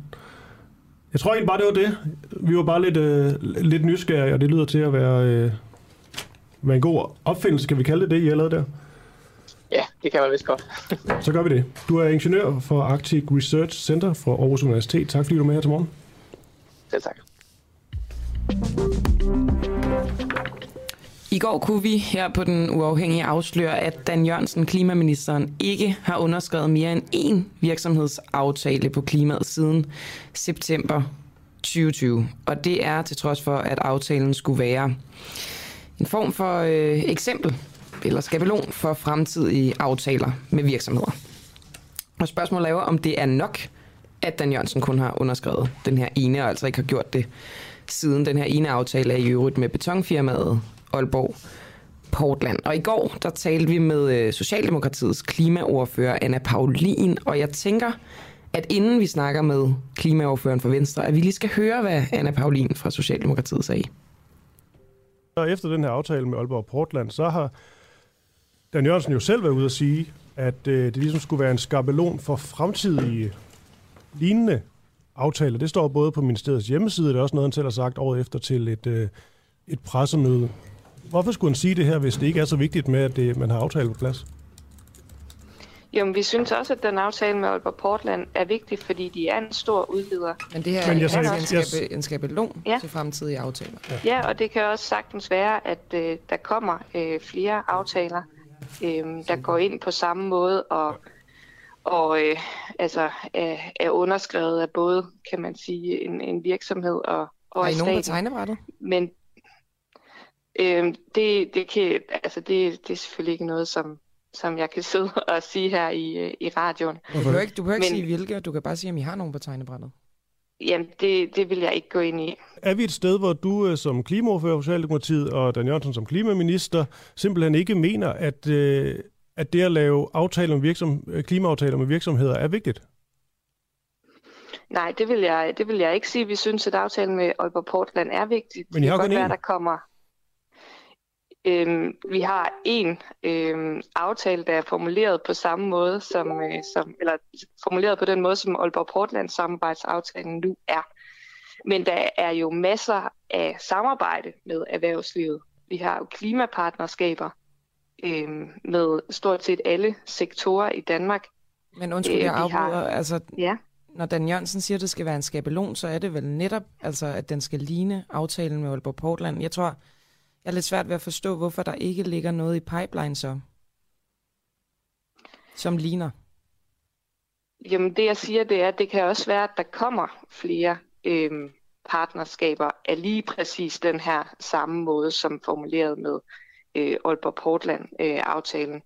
jeg 1.12 1.20
tror 1.20 1.30
egentlig 1.30 1.46
bare, 1.46 1.58
det 1.58 1.66
var 1.66 1.72
det. 1.72 1.98
Vi 2.30 2.56
var 2.56 2.62
bare 2.62 2.82
lidt, 2.82 2.96
øh, 2.96 3.34
lidt 3.42 3.84
nysgerrige, 3.84 4.34
og 4.34 4.40
det 4.40 4.50
lyder 4.50 4.64
til 4.64 4.78
at 4.78 4.92
være, 4.92 5.24
øh, 5.24 5.52
være 6.62 6.76
en 6.76 6.82
god 6.82 7.10
opfindelse, 7.24 7.68
kan 7.68 7.78
vi 7.78 7.82
kalde 7.82 8.02
det 8.02 8.10
det, 8.10 8.22
I 8.22 8.28
har 8.28 8.34
lavet 8.34 8.52
der? 8.52 8.64
Ja, 9.70 9.82
det 10.02 10.12
kan 10.12 10.20
man 10.20 10.30
vist 10.30 10.46
godt. 10.46 10.66
Så 11.24 11.32
gør 11.32 11.42
vi 11.42 11.48
det. 11.48 11.64
Du 11.88 11.98
er 11.98 12.08
ingeniør 12.08 12.60
for 12.60 12.82
Arctic 12.82 13.24
Research 13.30 13.78
Center 13.78 14.12
fra 14.12 14.30
Aarhus 14.30 14.62
Universitet. 14.62 15.08
Tak 15.08 15.24
fordi 15.24 15.36
du 15.36 15.42
er 15.42 15.46
med 15.46 15.54
her 15.54 15.60
til 15.60 15.70
morgen. 15.70 15.90
Selv 16.90 17.02
tak. 17.02 17.27
I 21.30 21.38
går 21.38 21.58
kunne 21.58 21.82
vi 21.82 21.96
her 21.96 22.28
på 22.28 22.44
den 22.44 22.70
uafhængige 22.70 23.24
afsløre, 23.24 23.78
at 23.78 24.06
Dan 24.06 24.26
Jørgensen, 24.26 24.66
klimaministeren, 24.66 25.54
ikke 25.60 25.96
har 26.02 26.16
underskrevet 26.16 26.70
mere 26.70 26.92
end 26.92 27.02
én 27.14 27.48
virksomhedsaftale 27.60 28.90
på 28.90 29.00
klimaet 29.00 29.46
siden 29.46 29.86
september 30.34 31.02
2020. 31.62 32.28
Og 32.46 32.64
det 32.64 32.84
er 32.84 33.02
til 33.02 33.16
trods 33.16 33.42
for, 33.42 33.56
at 33.56 33.78
aftalen 33.78 34.34
skulle 34.34 34.58
være 34.58 34.94
en 35.98 36.06
form 36.06 36.32
for 36.32 36.58
øh, 36.58 37.04
eksempel 37.04 37.54
eller 38.04 38.20
skabelon 38.20 38.72
for 38.72 38.94
fremtidige 38.94 39.74
aftaler 39.78 40.30
med 40.50 40.64
virksomheder. 40.64 41.10
Og 42.18 42.28
spørgsmålet 42.28 42.66
er 42.66 42.70
jo, 42.70 42.78
om 42.78 42.98
det 42.98 43.20
er 43.20 43.26
nok, 43.26 43.58
at 44.22 44.38
Dan 44.38 44.52
Jørgensen 44.52 44.80
kun 44.80 44.98
har 44.98 45.20
underskrevet 45.20 45.70
den 45.84 45.98
her 45.98 46.08
ene, 46.14 46.42
og 46.42 46.48
altså 46.48 46.66
ikke 46.66 46.78
har 46.78 46.86
gjort 46.86 47.12
det 47.12 47.26
siden 47.92 48.26
den 48.26 48.36
her 48.38 48.44
ene 48.44 48.70
aftale 48.70 49.12
er 49.12 49.16
i 49.16 49.28
øvrigt 49.28 49.58
med 49.58 49.68
betonfirmaet 49.68 50.60
Aalborg 50.92 51.34
Portland. 52.12 52.58
Og 52.64 52.76
i 52.76 52.80
går, 52.80 53.16
der 53.22 53.30
talte 53.30 53.68
vi 53.68 53.78
med 53.78 54.18
øh, 54.18 54.32
Socialdemokratiets 54.32 55.22
klimaordfører 55.22 56.18
Anna 56.22 56.38
Paulin, 56.38 57.18
og 57.26 57.38
jeg 57.38 57.50
tænker, 57.50 57.92
at 58.52 58.66
inden 58.70 59.00
vi 59.00 59.06
snakker 59.06 59.42
med 59.42 59.74
klimaordføreren 59.94 60.60
for 60.60 60.68
Venstre, 60.68 61.06
at 61.06 61.14
vi 61.14 61.20
lige 61.20 61.32
skal 61.32 61.50
høre, 61.56 61.82
hvad 61.82 62.02
Anna 62.12 62.30
Paulin 62.30 62.74
fra 62.74 62.90
Socialdemokratiet 62.90 63.64
sagde. 63.64 63.84
Og 65.36 65.50
efter 65.50 65.68
den 65.68 65.84
her 65.84 65.90
aftale 65.90 66.28
med 66.28 66.38
Aalborg 66.38 66.66
Portland, 66.66 67.10
så 67.10 67.28
har 67.28 67.50
Dan 68.72 68.86
Jørgensen 68.86 69.12
jo 69.12 69.20
selv 69.20 69.42
været 69.42 69.52
ude 69.52 69.64
at 69.64 69.72
sige, 69.72 70.12
at 70.36 70.66
øh, 70.66 70.84
det 70.84 70.96
ligesom 70.96 71.20
skulle 71.20 71.40
være 71.40 71.50
en 71.50 71.58
skabelon 71.58 72.18
for 72.18 72.36
fremtidige 72.36 73.32
lignende 74.14 74.60
aftaler. 75.18 75.58
Det 75.58 75.68
står 75.68 75.88
både 75.88 76.12
på 76.12 76.20
ministeriets 76.22 76.66
hjemmeside, 76.68 77.08
det 77.08 77.16
er 77.16 77.20
også 77.22 77.36
noget, 77.36 77.46
han 77.46 77.52
selv 77.52 77.64
har 77.64 77.70
sagt 77.70 77.98
året 77.98 78.20
efter 78.20 78.38
til 78.38 78.68
et, 78.68 78.86
øh, 78.86 79.08
et 79.68 79.80
pressemøde. 79.80 80.48
Hvorfor 81.10 81.32
skulle 81.32 81.50
han 81.50 81.54
sige 81.54 81.74
det 81.74 81.84
her, 81.84 81.98
hvis 81.98 82.16
det 82.16 82.26
ikke 82.26 82.40
er 82.40 82.44
så 82.44 82.56
vigtigt 82.56 82.88
med, 82.88 83.00
at 83.00 83.16
det, 83.16 83.36
man 83.36 83.50
har 83.50 83.58
aftalt 83.58 83.88
på 83.92 83.98
plads? 83.98 84.26
Jo, 85.92 86.04
men 86.04 86.14
vi 86.14 86.22
synes 86.22 86.52
også, 86.52 86.72
at 86.72 86.82
den 86.82 86.98
aftale 86.98 87.38
med 87.38 87.48
Aalborg 87.48 87.74
Portland 87.74 88.26
er 88.34 88.44
vigtig, 88.44 88.78
fordi 88.78 89.08
de 89.08 89.28
er 89.28 89.38
en 89.38 89.52
stor 89.52 89.90
udvider. 89.90 90.34
Men 90.52 90.62
det 90.62 90.72
her 90.72 90.88
Men 90.92 91.00
jeg 91.00 91.10
sagde- 91.10 91.28
er 91.28 91.32
en, 91.32 91.44
jeg- 91.52 91.64
skabe, 91.66 91.92
en 91.92 92.02
skabelon 92.02 92.62
Ja. 92.66 92.78
til 92.80 92.88
fremtidige 92.88 93.38
aftaler. 93.38 93.78
Ja, 94.04 94.28
og 94.28 94.38
det 94.38 94.50
kan 94.50 94.64
også 94.64 94.84
sagtens 94.84 95.30
være, 95.30 95.66
at 95.66 95.78
øh, 95.94 96.16
der 96.30 96.36
kommer 96.36 96.78
øh, 96.94 97.20
flere 97.20 97.62
aftaler, 97.68 98.22
øh, 98.84 99.04
der 99.28 99.36
går 99.42 99.58
ind 99.58 99.80
på 99.80 99.90
samme 99.90 100.28
måde 100.28 100.62
og, 100.62 100.96
og 101.88 102.22
øh, 102.22 102.36
altså, 102.78 103.10
er, 103.34 103.56
er 103.80 103.90
underskrevet 103.90 104.60
af 104.60 104.70
både, 104.70 105.06
kan 105.30 105.40
man 105.40 105.54
sige, 105.54 106.04
en, 106.04 106.20
en 106.20 106.44
virksomhed 106.44 107.00
og, 107.04 107.26
og 107.50 107.64
Har 107.64 107.72
I 107.72 107.74
nogen 107.78 107.96
på 107.96 108.02
tegnebrættet? 108.02 108.56
Men 108.80 109.10
øh, 110.60 110.94
det, 111.14 111.54
det, 111.54 111.68
kan, 111.68 112.00
altså 112.24 112.40
det, 112.40 112.88
det 112.88 112.90
er 112.92 112.96
selvfølgelig 112.96 113.32
ikke 113.32 113.46
noget, 113.46 113.68
som, 113.68 113.98
som 114.34 114.58
jeg 114.58 114.70
kan 114.70 114.82
sidde 114.92 115.10
og 115.28 115.42
sige 115.42 115.68
her 115.68 115.88
i, 115.88 116.16
øh, 116.16 116.34
i 116.40 116.48
radioen. 116.48 116.96
Du 117.12 117.18
behøver 117.18 117.40
ikke, 117.40 117.54
du 117.54 117.62
behøver 117.62 117.76
ikke 117.76 117.94
Men- 117.94 117.96
sige 117.96 118.16
hvilke, 118.16 118.40
du 118.40 118.52
kan 118.52 118.62
bare 118.62 118.76
sige, 118.76 118.90
om 118.90 118.96
I 118.96 119.00
har 119.00 119.14
nogen 119.14 119.32
på 119.32 119.38
tegnebrættet. 119.38 119.90
Jamen, 120.60 120.86
det, 121.00 121.36
det 121.36 121.50
vil 121.50 121.58
jeg 121.58 121.74
ikke 121.74 121.88
gå 121.88 122.00
ind 122.00 122.20
i. 122.20 122.34
Er 122.62 122.74
vi 122.74 122.84
et 122.84 122.92
sted, 122.92 123.18
hvor 123.18 123.32
du 123.32 123.66
øh, 123.66 123.76
som 123.76 124.02
klimaordfører 124.04 124.56
for 124.56 124.62
Socialdemokratiet 124.62 125.30
og 125.30 125.54
Dan 125.54 125.66
Jørgensen 125.66 125.94
som 125.94 126.06
klimaminister 126.06 126.84
simpelthen 127.16 127.54
ikke 127.54 127.74
mener, 127.74 128.08
at, 128.08 128.48
øh, 128.48 128.98
at 129.38 129.52
det 129.52 129.62
at 129.62 129.72
lave 129.72 130.08
aftaler 130.14 130.54
med 130.54 130.62
virksom, 130.62 131.04
øh, 131.08 131.24
klimaaftaler 131.24 131.76
med 131.76 131.86
virksomheder 131.86 132.34
er 132.34 132.48
vigtigt? 132.48 132.82
Nej, 134.70 134.94
det 134.98 135.08
vil 135.08 135.20
jeg, 135.20 135.54
det 135.58 135.68
vil 135.68 135.78
jeg 135.78 135.94
ikke 135.94 136.08
sige. 136.08 136.26
Vi 136.26 136.36
synes, 136.36 136.66
at 136.66 136.74
aftalen 136.74 137.16
med 137.16 137.32
Aalborg 137.38 137.64
Portland 137.64 138.10
er 138.12 138.26
vigtig. 138.26 138.64
Men 138.70 138.82
I 138.82 138.86
det 138.86 138.90
har 138.90 138.96
kan 138.96 139.04
kun 139.04 139.10
godt 139.10 139.18
være, 139.18 139.26
én. 139.26 139.30
der 139.30 139.36
kommer... 139.36 139.78
Øhm, 141.44 141.94
vi 142.10 142.20
har 142.20 142.52
en 142.64 142.98
øhm, 143.22 143.82
aftale, 143.96 144.44
der 144.44 144.52
er 144.52 144.62
formuleret 144.62 145.20
på 145.26 145.34
samme 145.34 145.68
måde, 145.68 146.00
som, 146.00 146.42
øh, 146.42 146.62
som, 146.74 146.94
eller 147.00 147.16
formuleret 147.62 147.98
på 147.98 148.04
den 148.04 148.20
måde, 148.20 148.36
som 148.36 148.56
Aalborg 148.56 148.88
Portland 148.92 149.28
samarbejdsaftalen 149.28 150.40
nu 150.44 150.56
er. 150.68 150.82
Men 151.64 151.86
der 151.86 152.08
er 152.18 152.30
jo 152.30 152.50
masser 152.50 153.08
af 153.30 153.56
samarbejde 153.60 154.32
med 154.46 154.64
erhvervslivet. 154.70 155.40
Vi 155.68 155.76
har 155.76 155.98
jo 155.98 156.04
klimapartnerskaber 156.04 157.30
øhm, 158.04 158.48
med 158.64 159.00
stort 159.10 159.44
set 159.44 159.60
alle 159.64 159.94
sektorer 160.04 160.70
i 160.70 160.80
Danmark. 160.80 161.26
Men 161.76 161.92
undskyld, 161.92 162.16
Øh, 162.16 162.22
jeg 162.22 162.32
vi 162.44 162.50
har- 162.50 162.58
afbryder. 162.58 162.86
Altså, 162.88 163.20
Ja. 163.38 163.56
når 163.88 164.06
Dan 164.06 164.28
Jørgensen 164.28 164.60
siger, 164.60 164.76
at 164.76 164.80
det 164.80 164.90
skal 164.90 165.06
være 165.06 165.16
en 165.16 165.22
skabelon, 165.22 165.76
så 165.76 165.88
er 165.88 165.98
det 165.98 166.14
vel 166.14 166.24
netop, 166.24 166.62
altså, 166.80 167.06
at 167.06 167.28
den 167.28 167.40
skal 167.40 167.58
ligne 167.60 168.04
aftalen 168.10 168.62
med 168.62 168.70
Aalborg 168.70 168.96
Portland. 168.96 169.40
Jeg 169.42 169.50
tror, 169.50 169.64
jeg 170.44 170.50
er 170.50 170.50
lidt 170.50 170.64
svært 170.64 170.88
ved 170.88 170.94
at 170.94 171.00
forstå, 171.00 171.36
hvorfor 171.36 171.62
der 171.62 171.74
ikke 171.74 172.02
ligger 172.02 172.30
noget 172.30 172.56
i 172.56 172.60
pipeline 172.60 173.16
så, 173.16 173.40
som 175.56 175.76
ligner. 175.76 176.10
Jamen 177.70 177.94
det 177.96 178.04
jeg 178.04 178.16
siger, 178.16 178.44
det 178.44 178.62
er, 178.62 178.68
at 178.68 178.78
det 178.78 178.88
kan 178.90 179.04
også 179.04 179.26
være, 179.26 179.44
at 179.44 179.50
der 179.56 179.62
kommer 179.62 180.24
flere 180.28 180.78
øhm, 181.04 181.52
partnerskaber 181.88 182.70
af 182.84 183.02
lige 183.02 183.22
præcis 183.22 183.80
den 183.80 184.00
her 184.00 184.34
samme 184.40 184.82
måde, 184.84 185.10
som 185.10 185.40
formuleret 185.44 185.98
med 185.98 186.18
øh, 186.78 186.96
Aalborg 187.04 187.34
Portland-aftalen. 187.34 188.82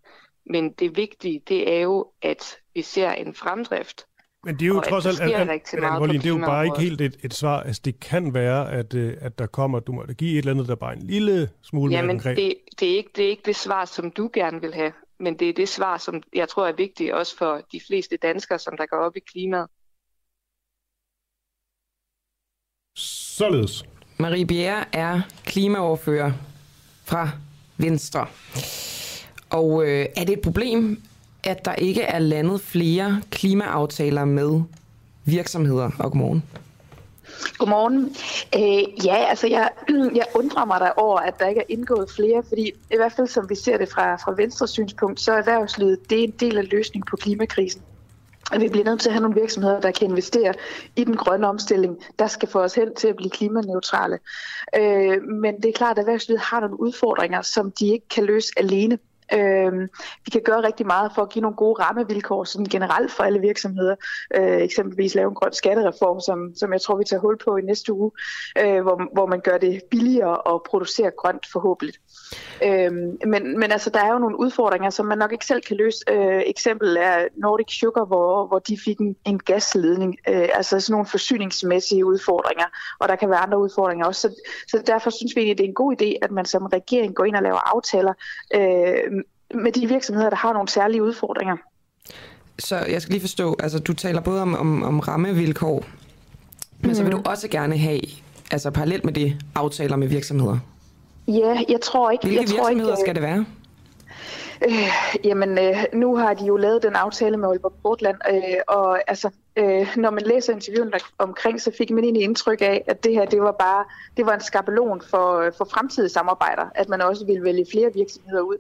Men 0.47 0.73
det 0.73 0.97
vigtige, 0.97 1.43
det 1.49 1.73
er 1.77 1.81
jo, 1.81 2.13
at 2.23 2.57
vi 2.75 2.83
ser 2.83 3.13
en 3.13 3.35
fremdrift. 3.35 4.07
Men 4.45 4.55
det 4.55 4.63
er 4.63 4.67
jo 4.67 4.77
Og 4.77 4.87
at 4.87 4.89
trods 4.89 5.07
alt, 5.07 5.21
at, 5.21 5.31
at, 5.31 5.49
meget 5.49 5.57
at, 5.73 5.81
på 5.81 5.99
Molin, 5.99 6.21
det 6.21 6.27
er 6.27 6.31
jo 6.31 6.39
bare 6.39 6.65
ikke 6.65 6.81
helt 6.81 7.01
et, 7.01 7.17
et 7.23 7.35
svar. 7.35 7.61
Altså, 7.61 7.83
det 7.85 8.01
kan 8.01 8.35
være, 8.35 8.73
at, 8.73 8.95
øh, 8.95 9.17
at 9.21 9.39
der 9.39 9.47
kommer, 9.47 9.81
du 9.81 9.93
må 9.93 10.03
da 10.03 10.13
give 10.13 10.33
et 10.33 10.39
eller 10.39 10.53
andet, 10.53 10.69
der 10.69 10.75
bare 10.75 10.93
en 10.93 11.03
lille 11.03 11.51
smule 11.63 11.91
mere 11.91 12.01
Jamen 12.01 12.17
konkret. 12.17 12.37
det, 12.37 12.55
det, 12.81 12.93
er 12.93 12.97
ikke, 12.97 13.11
det 13.17 13.25
er 13.25 13.29
ikke 13.29 13.43
det 13.45 13.57
svar, 13.57 13.85
som 13.85 14.11
du 14.11 14.31
gerne 14.33 14.61
vil 14.61 14.75
have, 14.75 14.93
men 15.19 15.39
det 15.39 15.49
er 15.49 15.53
det 15.53 15.69
svar, 15.69 15.99
som 15.99 16.23
jeg 16.35 16.49
tror 16.49 16.67
er 16.67 16.73
vigtigt 16.73 17.13
også 17.13 17.37
for 17.37 17.61
de 17.73 17.81
fleste 17.87 18.17
danskere, 18.17 18.59
som 18.59 18.77
der 18.77 18.87
går 18.87 18.97
op 18.97 19.17
i 19.17 19.21
klimaet. 19.21 19.69
Således. 22.97 23.85
Marie 24.19 24.47
Bjerre 24.47 24.85
er 24.93 25.21
klimaoverfører 25.45 26.33
fra 27.05 27.31
Venstre. 27.83 28.27
Og 29.51 29.85
øh, 29.85 30.07
er 30.17 30.25
det 30.25 30.33
et 30.33 30.41
problem, 30.41 31.03
at 31.45 31.65
der 31.65 31.75
ikke 31.75 32.03
er 32.03 32.19
landet 32.19 32.61
flere 32.61 33.23
klimaaftaler 33.31 34.25
med 34.25 34.63
virksomheder? 35.25 35.91
Og 35.99 36.11
godmorgen. 36.11 36.43
Godmorgen. 37.59 38.17
Øh, 38.57 39.07
ja, 39.07 39.17
altså 39.17 39.47
jeg, 39.47 39.71
jeg 40.21 40.25
undrer 40.35 40.65
mig 40.65 40.81
der 40.81 40.91
over, 40.97 41.19
at 41.19 41.39
der 41.39 41.49
ikke 41.49 41.61
er 41.61 41.65
indgået 41.69 42.11
flere, 42.17 42.43
fordi 42.49 42.67
i 42.69 42.97
hvert 42.97 43.13
fald 43.13 43.29
som 43.29 43.51
vi 43.51 43.55
ser 43.55 43.79
det 43.79 43.89
fra, 43.89 44.17
fra 44.17 44.35
Venstres 44.37 44.71
synspunkt, 44.71 45.21
så 45.21 45.33
er 45.33 45.37
erhvervslivet 45.37 46.11
det 46.11 46.21
er 46.21 46.25
en 46.25 46.35
del 46.41 46.59
af 46.59 46.71
løsningen 46.71 47.07
på 47.11 47.17
klimakrisen 47.17 47.83
at 48.53 48.61
vi 48.61 48.69
bliver 48.69 48.85
nødt 48.85 49.01
til 49.01 49.09
at 49.09 49.13
have 49.13 49.23
nogle 49.23 49.41
virksomheder, 49.41 49.81
der 49.81 49.91
kan 49.91 50.11
investere 50.11 50.55
i 50.97 51.05
den 51.05 51.17
grønne 51.17 51.49
omstilling, 51.49 51.99
der 52.19 52.27
skal 52.27 52.49
få 52.49 52.61
os 52.61 52.75
hen 52.75 52.95
til 52.95 53.09
at 53.09 53.17
blive 53.17 53.31
klimaneutrale. 53.31 54.19
Øh, 54.77 55.23
men 55.23 55.57
det 55.57 55.65
er 55.65 55.73
klart, 55.73 55.99
at 55.99 56.03
erhvervslivet 56.03 56.41
har 56.41 56.61
nogle 56.61 56.81
udfordringer, 56.81 57.43
som 57.43 57.71
de 57.71 57.87
ikke 57.89 58.09
kan 58.09 58.25
løse 58.25 58.53
alene. 58.57 58.99
Øh, 59.35 59.73
vi 60.25 60.31
kan 60.33 60.43
gøre 60.45 60.63
rigtig 60.63 60.87
meget 60.87 61.13
for 61.15 61.23
at 61.23 61.31
give 61.31 61.43
nogle 61.43 61.57
gode 61.57 61.83
rammevilkår 61.83 62.45
sådan 62.45 62.67
generelt 62.67 63.13
for 63.13 63.23
alle 63.23 63.41
virksomheder. 63.41 63.97
Øh, 64.35 64.63
eksempelvis 64.63 65.15
lave 65.15 65.29
en 65.29 65.35
grøn 65.35 65.53
skattereform, 65.53 66.21
som, 66.21 66.55
som 66.57 66.73
jeg 66.73 66.81
tror, 66.81 66.97
vi 66.97 67.05
tager 67.05 67.21
hul 67.21 67.39
på 67.45 67.57
i 67.57 67.63
næste 67.63 67.93
uge, 67.93 68.11
øh, 68.59 68.83
hvor, 68.83 69.13
hvor 69.13 69.27
man 69.27 69.41
gør 69.41 69.59
det 69.59 69.83
billigere 69.91 70.55
at 70.55 70.63
producere 70.63 71.11
grønt 71.11 71.47
forhåbentlig. 71.53 71.95
Øh, 72.65 72.93
men, 73.27 73.59
men 73.59 73.73
altså, 73.73 73.91
der 73.91 74.01
er 74.01 74.13
jo 74.13 74.19
nogle 74.19 74.39
udfordringer, 74.39 74.91
som 74.91 75.07
man 75.07 75.19
nok 75.19 75.33
ikke 75.33 75.47
selv 75.47 75.63
kan 75.63 75.77
løse. 75.77 75.99
Øh, 76.11 76.43
eksempel 76.47 76.97
er 77.01 77.27
Nordic 77.37 77.67
Sugar, 77.69 78.05
hvor, 78.05 78.47
hvor 78.47 78.59
de 78.59 78.79
fik 78.85 78.99
en, 78.99 79.17
en 79.25 79.39
gasledning. 79.39 80.17
Øh, 80.29 80.49
altså 80.55 80.81
sådan 80.81 80.93
nogle 80.93 81.07
forsyningsmæssige 81.07 82.07
udfordringer, 82.07 82.65
og 82.99 83.09
der 83.09 83.17
kan 83.17 83.31
være 83.31 83.39
andre 83.39 83.59
udfordringer 83.59 84.07
også. 84.07 84.21
Så, 84.21 84.35
så 84.69 84.83
derfor 84.87 85.11
synes 85.11 85.37
vi 85.37 85.41
egentlig, 85.41 85.59
det 85.59 85.65
er 85.65 85.69
en 85.69 85.75
god 85.75 85.97
idé, 86.03 86.19
at 86.23 86.31
man 86.31 86.45
som 86.45 86.67
regering 86.67 87.15
går 87.15 87.25
ind 87.25 87.37
og 87.37 87.43
laver 87.43 87.75
aftaler 87.77 88.13
øh, 88.55 89.23
med 89.55 89.73
de 89.73 89.87
virksomheder, 89.87 90.31
der 90.31 90.37
har 90.37 90.53
nogle 90.53 90.69
særlige 90.69 91.03
udfordringer. 91.03 91.57
Så 92.59 92.77
jeg 92.77 93.03
skal 93.03 93.13
lige 93.13 93.21
forstå, 93.21 93.57
altså 93.59 93.79
du 93.79 93.93
taler 93.93 94.21
både 94.21 94.43
om, 94.43 94.55
om, 94.55 94.83
om 94.83 95.01
rammevilkår, 95.01 95.85
men 96.81 96.89
mm. 96.89 96.95
så 96.95 97.03
vil 97.03 97.13
du 97.13 97.23
også 97.25 97.49
gerne 97.49 97.79
have, 97.79 98.01
altså 98.51 98.71
parallelt 98.71 99.05
med 99.05 99.13
det, 99.13 99.37
aftaler 99.55 99.97
med 99.97 100.09
virksomheder. 100.09 100.59
Ja, 101.29 101.59
jeg 101.69 101.81
tror 101.81 102.11
ikke... 102.11 102.27
Hvilke 102.27 102.41
jeg 102.41 102.49
tror 102.49 102.57
virksomheder 102.57 102.93
ikke, 102.93 103.01
skal 103.01 103.15
det 103.15 103.23
være? 103.23 103.45
Øh, 104.65 104.89
jamen, 105.25 105.59
øh, 105.59 105.85
nu 105.93 106.17
har 106.17 106.35
de 106.35 106.45
jo 106.45 106.57
lavet 106.57 106.83
den 106.83 106.95
aftale 106.95 107.37
med 107.37 107.49
Aalborg 107.49 107.73
Portland, 107.83 108.17
øh, 108.31 108.59
og 108.69 109.11
altså, 109.11 109.31
øh, 109.57 109.89
når 109.97 110.11
man 110.11 110.23
læser 110.23 110.53
interviewen 110.53 110.93
omkring, 111.19 111.61
så 111.61 111.73
fik 111.79 111.91
man 111.91 112.05
egentlig 112.05 112.23
indtryk 112.23 112.61
af, 112.61 112.85
at 112.87 113.05
det 113.05 113.13
her, 113.13 113.25
det 113.25 113.43
var 113.43 113.53
bare, 113.53 113.85
det 114.17 114.27
var 114.27 114.35
en 114.35 114.41
skabelon 114.41 115.03
for, 115.11 115.53
for 115.59 115.65
fremtidige 115.65 116.11
samarbejder, 116.11 116.63
at 116.75 116.89
man 116.89 117.01
også 117.01 117.27
ville 117.27 117.43
vælge 117.43 117.67
flere 117.73 117.91
virksomheder 117.95 118.43
ud. 118.43 118.57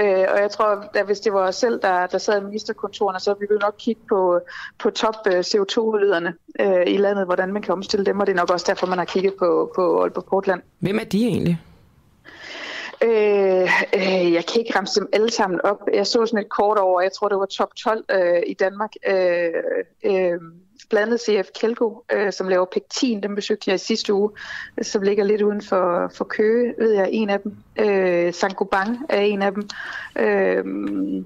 Øh, 0.00 0.24
og 0.34 0.40
jeg 0.40 0.50
tror, 0.50 0.88
at 0.94 1.06
hvis 1.06 1.20
det 1.20 1.32
var 1.32 1.48
os 1.48 1.56
selv, 1.56 1.80
der, 1.82 2.06
der 2.06 2.18
sad 2.18 2.40
i 2.40 2.44
ministerkontorerne, 2.44 3.20
så 3.20 3.34
ville 3.38 3.54
vi 3.54 3.58
nok 3.60 3.74
kigge 3.78 4.00
på, 4.08 4.40
på 4.78 4.90
top 4.90 5.16
øh, 5.26 5.38
CO2-udlederne 5.38 6.34
øh, 6.60 6.82
i 6.86 6.96
landet, 6.96 7.24
hvordan 7.24 7.52
man 7.52 7.62
kan 7.62 7.72
omstille 7.72 8.06
dem, 8.06 8.20
og 8.20 8.26
det 8.26 8.32
er 8.32 8.36
nok 8.36 8.50
også 8.50 8.66
derfor, 8.68 8.86
man 8.86 8.98
har 8.98 9.04
kigget 9.04 9.34
på, 9.38 9.72
på 9.74 10.02
Aalborg 10.02 10.24
Portland. 10.24 10.60
Hvem 10.78 10.98
er 10.98 11.04
de 11.04 11.26
egentlig? 11.26 11.60
Øh, 13.02 13.70
øh, 13.94 14.32
jeg 14.32 14.44
kan 14.46 14.60
ikke 14.60 14.78
ramse 14.78 15.00
dem 15.00 15.08
alle 15.12 15.30
sammen 15.30 15.60
op. 15.64 15.80
Jeg 15.94 16.06
så 16.06 16.26
sådan 16.26 16.44
et 16.44 16.48
kort 16.48 16.78
over, 16.78 17.00
jeg 17.00 17.12
tror 17.12 17.28
det 17.28 17.38
var 17.38 17.46
top 17.46 17.76
12 17.76 18.04
øh, 18.10 18.42
i 18.46 18.54
Danmark. 18.54 18.92
Øh, 19.08 19.50
øh, 20.04 20.40
blandt 20.90 21.06
andet 21.06 21.20
CF 21.20 21.50
Kelgo, 21.60 21.94
øh, 22.12 22.32
som 22.32 22.48
laver 22.48 22.66
pektin, 22.72 23.22
dem 23.22 23.34
besøgte 23.34 23.70
jeg 23.70 23.74
i 23.74 23.78
sidste 23.78 24.14
uge, 24.14 24.30
som 24.82 25.02
ligger 25.02 25.24
lidt 25.24 25.42
uden 25.42 25.62
for, 25.62 26.10
for 26.14 26.24
Køge, 26.24 26.74
ved 26.78 26.92
jeg, 26.92 27.08
en 27.12 27.30
af 27.30 27.40
dem. 27.40 27.56
Øh, 27.78 28.32
Saint-Gobain 28.34 29.06
er 29.08 29.20
en 29.20 29.42
af 29.42 29.52
dem. 29.52 29.68
Øh, 30.18 31.24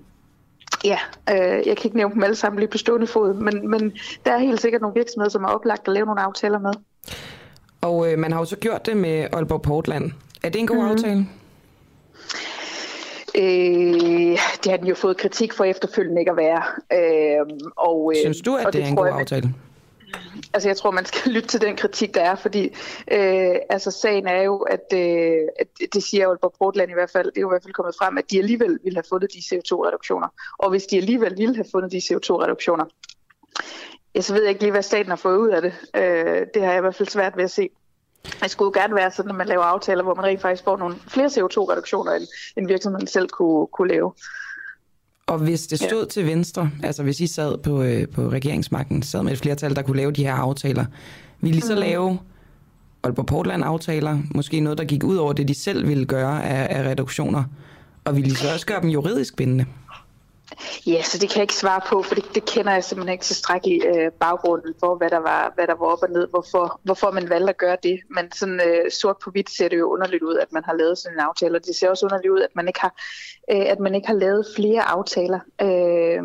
Ja, 0.84 0.98
øh, 1.30 1.66
jeg 1.66 1.76
kan 1.76 1.84
ikke 1.84 1.96
nævne 1.96 2.14
dem 2.14 2.22
alle 2.22 2.36
sammen 2.36 2.58
lige 2.58 2.70
på 2.70 2.78
stående 2.78 3.06
fod, 3.06 3.34
men, 3.34 3.68
men 3.68 3.92
der 4.26 4.32
er 4.32 4.38
helt 4.38 4.60
sikkert 4.60 4.80
nogle 4.80 4.94
virksomheder, 4.94 5.30
som 5.30 5.44
er 5.44 5.48
oplagt 5.48 5.88
at 5.88 5.94
lave 5.94 6.06
nogle 6.06 6.20
aftaler 6.20 6.58
med. 6.58 6.72
Og 7.80 8.12
øh, 8.12 8.18
man 8.18 8.32
har 8.32 8.38
jo 8.38 8.44
så 8.44 8.56
gjort 8.56 8.86
det 8.86 8.96
med 8.96 9.26
Aalborg 9.32 9.62
Portland. 9.62 10.10
Er 10.42 10.48
det 10.48 10.60
en 10.60 10.66
god 10.66 10.76
mm-hmm. 10.76 10.92
aftale? 10.92 11.26
Øh, 13.34 14.38
det 14.64 14.70
har 14.70 14.76
den 14.76 14.86
jo 14.86 14.94
fået 14.94 15.16
kritik 15.16 15.52
for 15.52 15.64
efterfølgende 15.64 16.20
ikke 16.20 16.30
at 16.30 16.36
være. 16.36 16.62
Øh, 16.92 17.46
og, 17.76 18.12
øh, 18.16 18.20
Synes 18.20 18.40
du, 18.40 18.56
at 18.56 18.66
og 18.66 18.72
det 18.72 18.82
er 18.82 18.86
en 18.86 18.96
god 18.96 19.06
jeg, 19.06 19.14
aftale? 19.14 19.54
Altså 20.54 20.68
jeg 20.68 20.76
tror, 20.76 20.90
man 20.90 21.04
skal 21.04 21.32
lytte 21.34 21.48
til 21.48 21.60
den 21.60 21.76
kritik, 21.76 22.14
der 22.14 22.20
er, 22.20 22.34
fordi 22.34 22.64
øh, 23.12 23.54
altså, 23.70 23.90
sagen 23.90 24.26
er 24.26 24.42
jo, 24.42 24.56
at, 24.56 24.92
øh, 24.94 25.48
at 25.60 25.68
det 25.94 26.02
siger 26.02 26.28
Aalborg 26.28 26.54
Portland 26.58 26.90
i 26.90 26.94
hvert 26.94 27.10
fald, 27.10 27.26
det 27.26 27.36
er 27.36 27.40
jo 27.40 27.48
i 27.48 27.52
hvert 27.52 27.62
fald 27.62 27.74
kommet 27.74 27.94
frem, 27.98 28.18
at 28.18 28.30
de 28.30 28.38
alligevel 28.38 28.78
ville 28.84 28.96
have 28.96 29.04
fundet 29.08 29.32
de 29.32 29.38
CO2-reduktioner. 29.38 30.28
Og 30.58 30.70
hvis 30.70 30.84
de 30.84 30.96
alligevel 30.96 31.38
ville 31.38 31.54
have 31.54 31.66
fundet 31.72 31.92
de 31.92 31.98
CO2-reduktioner, 31.98 32.84
ja, 34.14 34.20
så 34.20 34.32
ved 34.32 34.42
jeg 34.42 34.50
ikke 34.50 34.62
lige, 34.62 34.72
hvad 34.72 34.82
staten 34.82 35.08
har 35.08 35.16
fået 35.16 35.36
ud 35.36 35.48
af 35.48 35.62
det. 35.62 35.72
Øh, 35.96 36.46
det 36.54 36.62
har 36.62 36.70
jeg 36.70 36.78
i 36.78 36.80
hvert 36.80 36.94
fald 36.94 37.08
svært 37.08 37.36
ved 37.36 37.44
at 37.44 37.50
se. 37.50 37.68
Det 38.24 38.50
skulle 38.50 38.66
jo 38.76 38.80
gerne 38.80 38.94
være 38.94 39.10
sådan, 39.10 39.30
at 39.30 39.36
man 39.36 39.46
laver 39.46 39.62
aftaler, 39.62 40.02
hvor 40.02 40.14
man 40.14 40.24
rent 40.24 40.40
faktisk 40.40 40.64
får 40.64 40.76
nogle 40.76 40.96
flere 41.08 41.26
CO2-reduktioner, 41.26 42.12
end, 42.12 42.26
end 42.56 42.66
virksomheden 42.66 43.06
selv 43.06 43.28
kunne, 43.28 43.66
kunne 43.66 43.88
lave. 43.88 44.12
Og 45.26 45.38
hvis 45.38 45.66
det 45.66 45.78
stod 45.78 46.02
ja. 46.02 46.08
til 46.08 46.26
Venstre, 46.26 46.70
altså 46.82 47.02
hvis 47.02 47.20
I 47.20 47.26
sad 47.26 47.58
på, 47.58 47.82
øh, 47.82 48.08
på 48.08 48.28
regeringsmagten, 48.28 49.02
sad 49.02 49.22
med 49.22 49.32
et 49.32 49.38
flertal, 49.38 49.76
der 49.76 49.82
kunne 49.82 49.96
lave 49.96 50.12
de 50.12 50.24
her 50.24 50.34
aftaler, 50.34 50.84
ville 51.40 51.58
I 51.58 51.60
så 51.60 51.74
mm. 51.74 51.80
lave 51.80 52.18
Aalborg 53.02 53.26
Portland-aftaler, 53.26 54.18
måske 54.34 54.60
noget, 54.60 54.78
der 54.78 54.84
gik 54.84 55.04
ud 55.04 55.16
over 55.16 55.32
det, 55.32 55.48
de 55.48 55.54
selv 55.54 55.88
ville 55.88 56.04
gøre 56.04 56.44
af, 56.44 56.78
af 56.78 56.90
reduktioner, 56.90 57.44
og 58.04 58.16
ville 58.16 58.30
I 58.30 58.34
så 58.34 58.52
også 58.52 58.66
gøre 58.66 58.80
dem 58.82 58.90
juridisk 58.90 59.36
bindende? 59.36 59.66
Ja, 60.86 61.02
så 61.02 61.18
det 61.18 61.28
kan 61.28 61.36
jeg 61.36 61.42
ikke 61.42 61.54
svare 61.54 61.80
på, 61.88 62.02
for 62.02 62.14
det, 62.14 62.24
det 62.34 62.44
kender 62.44 62.72
jeg 62.72 62.84
simpelthen 62.84 63.12
ikke 63.12 63.24
tilstrækkeligt 63.24 63.84
øh, 63.84 64.10
baggrunden 64.20 64.74
for, 64.80 64.94
hvad 64.94 65.10
der, 65.10 65.18
var, 65.18 65.52
hvad 65.54 65.66
der 65.66 65.74
var 65.74 65.86
op 65.86 66.02
og 66.02 66.10
ned, 66.10 66.28
hvorfor, 66.30 66.80
hvorfor 66.82 67.10
man 67.10 67.28
valgte 67.28 67.48
at 67.48 67.58
gøre 67.58 67.76
det. 67.82 68.00
Men 68.10 68.32
sådan 68.32 68.60
øh, 68.68 68.90
sort 68.90 69.16
på 69.24 69.30
hvidt 69.30 69.50
ser 69.50 69.68
det 69.68 69.78
jo 69.78 69.92
underligt 69.92 70.22
ud, 70.22 70.36
at 70.36 70.52
man 70.52 70.62
har 70.64 70.74
lavet 70.74 70.98
sådan 70.98 71.16
en 71.16 71.20
aftale, 71.20 71.56
og 71.56 71.66
det 71.66 71.76
ser 71.76 71.90
også 71.90 72.06
underligt 72.06 72.32
ud, 72.32 72.40
at 72.40 72.54
man 72.54 72.68
ikke 72.68 72.80
har, 72.80 72.94
øh, 73.52 73.64
at 73.72 73.80
man 73.80 73.94
ikke 73.94 74.06
har 74.06 74.14
lavet 74.14 74.46
flere 74.56 74.82
aftaler. 74.82 75.40
Øh, 75.62 76.22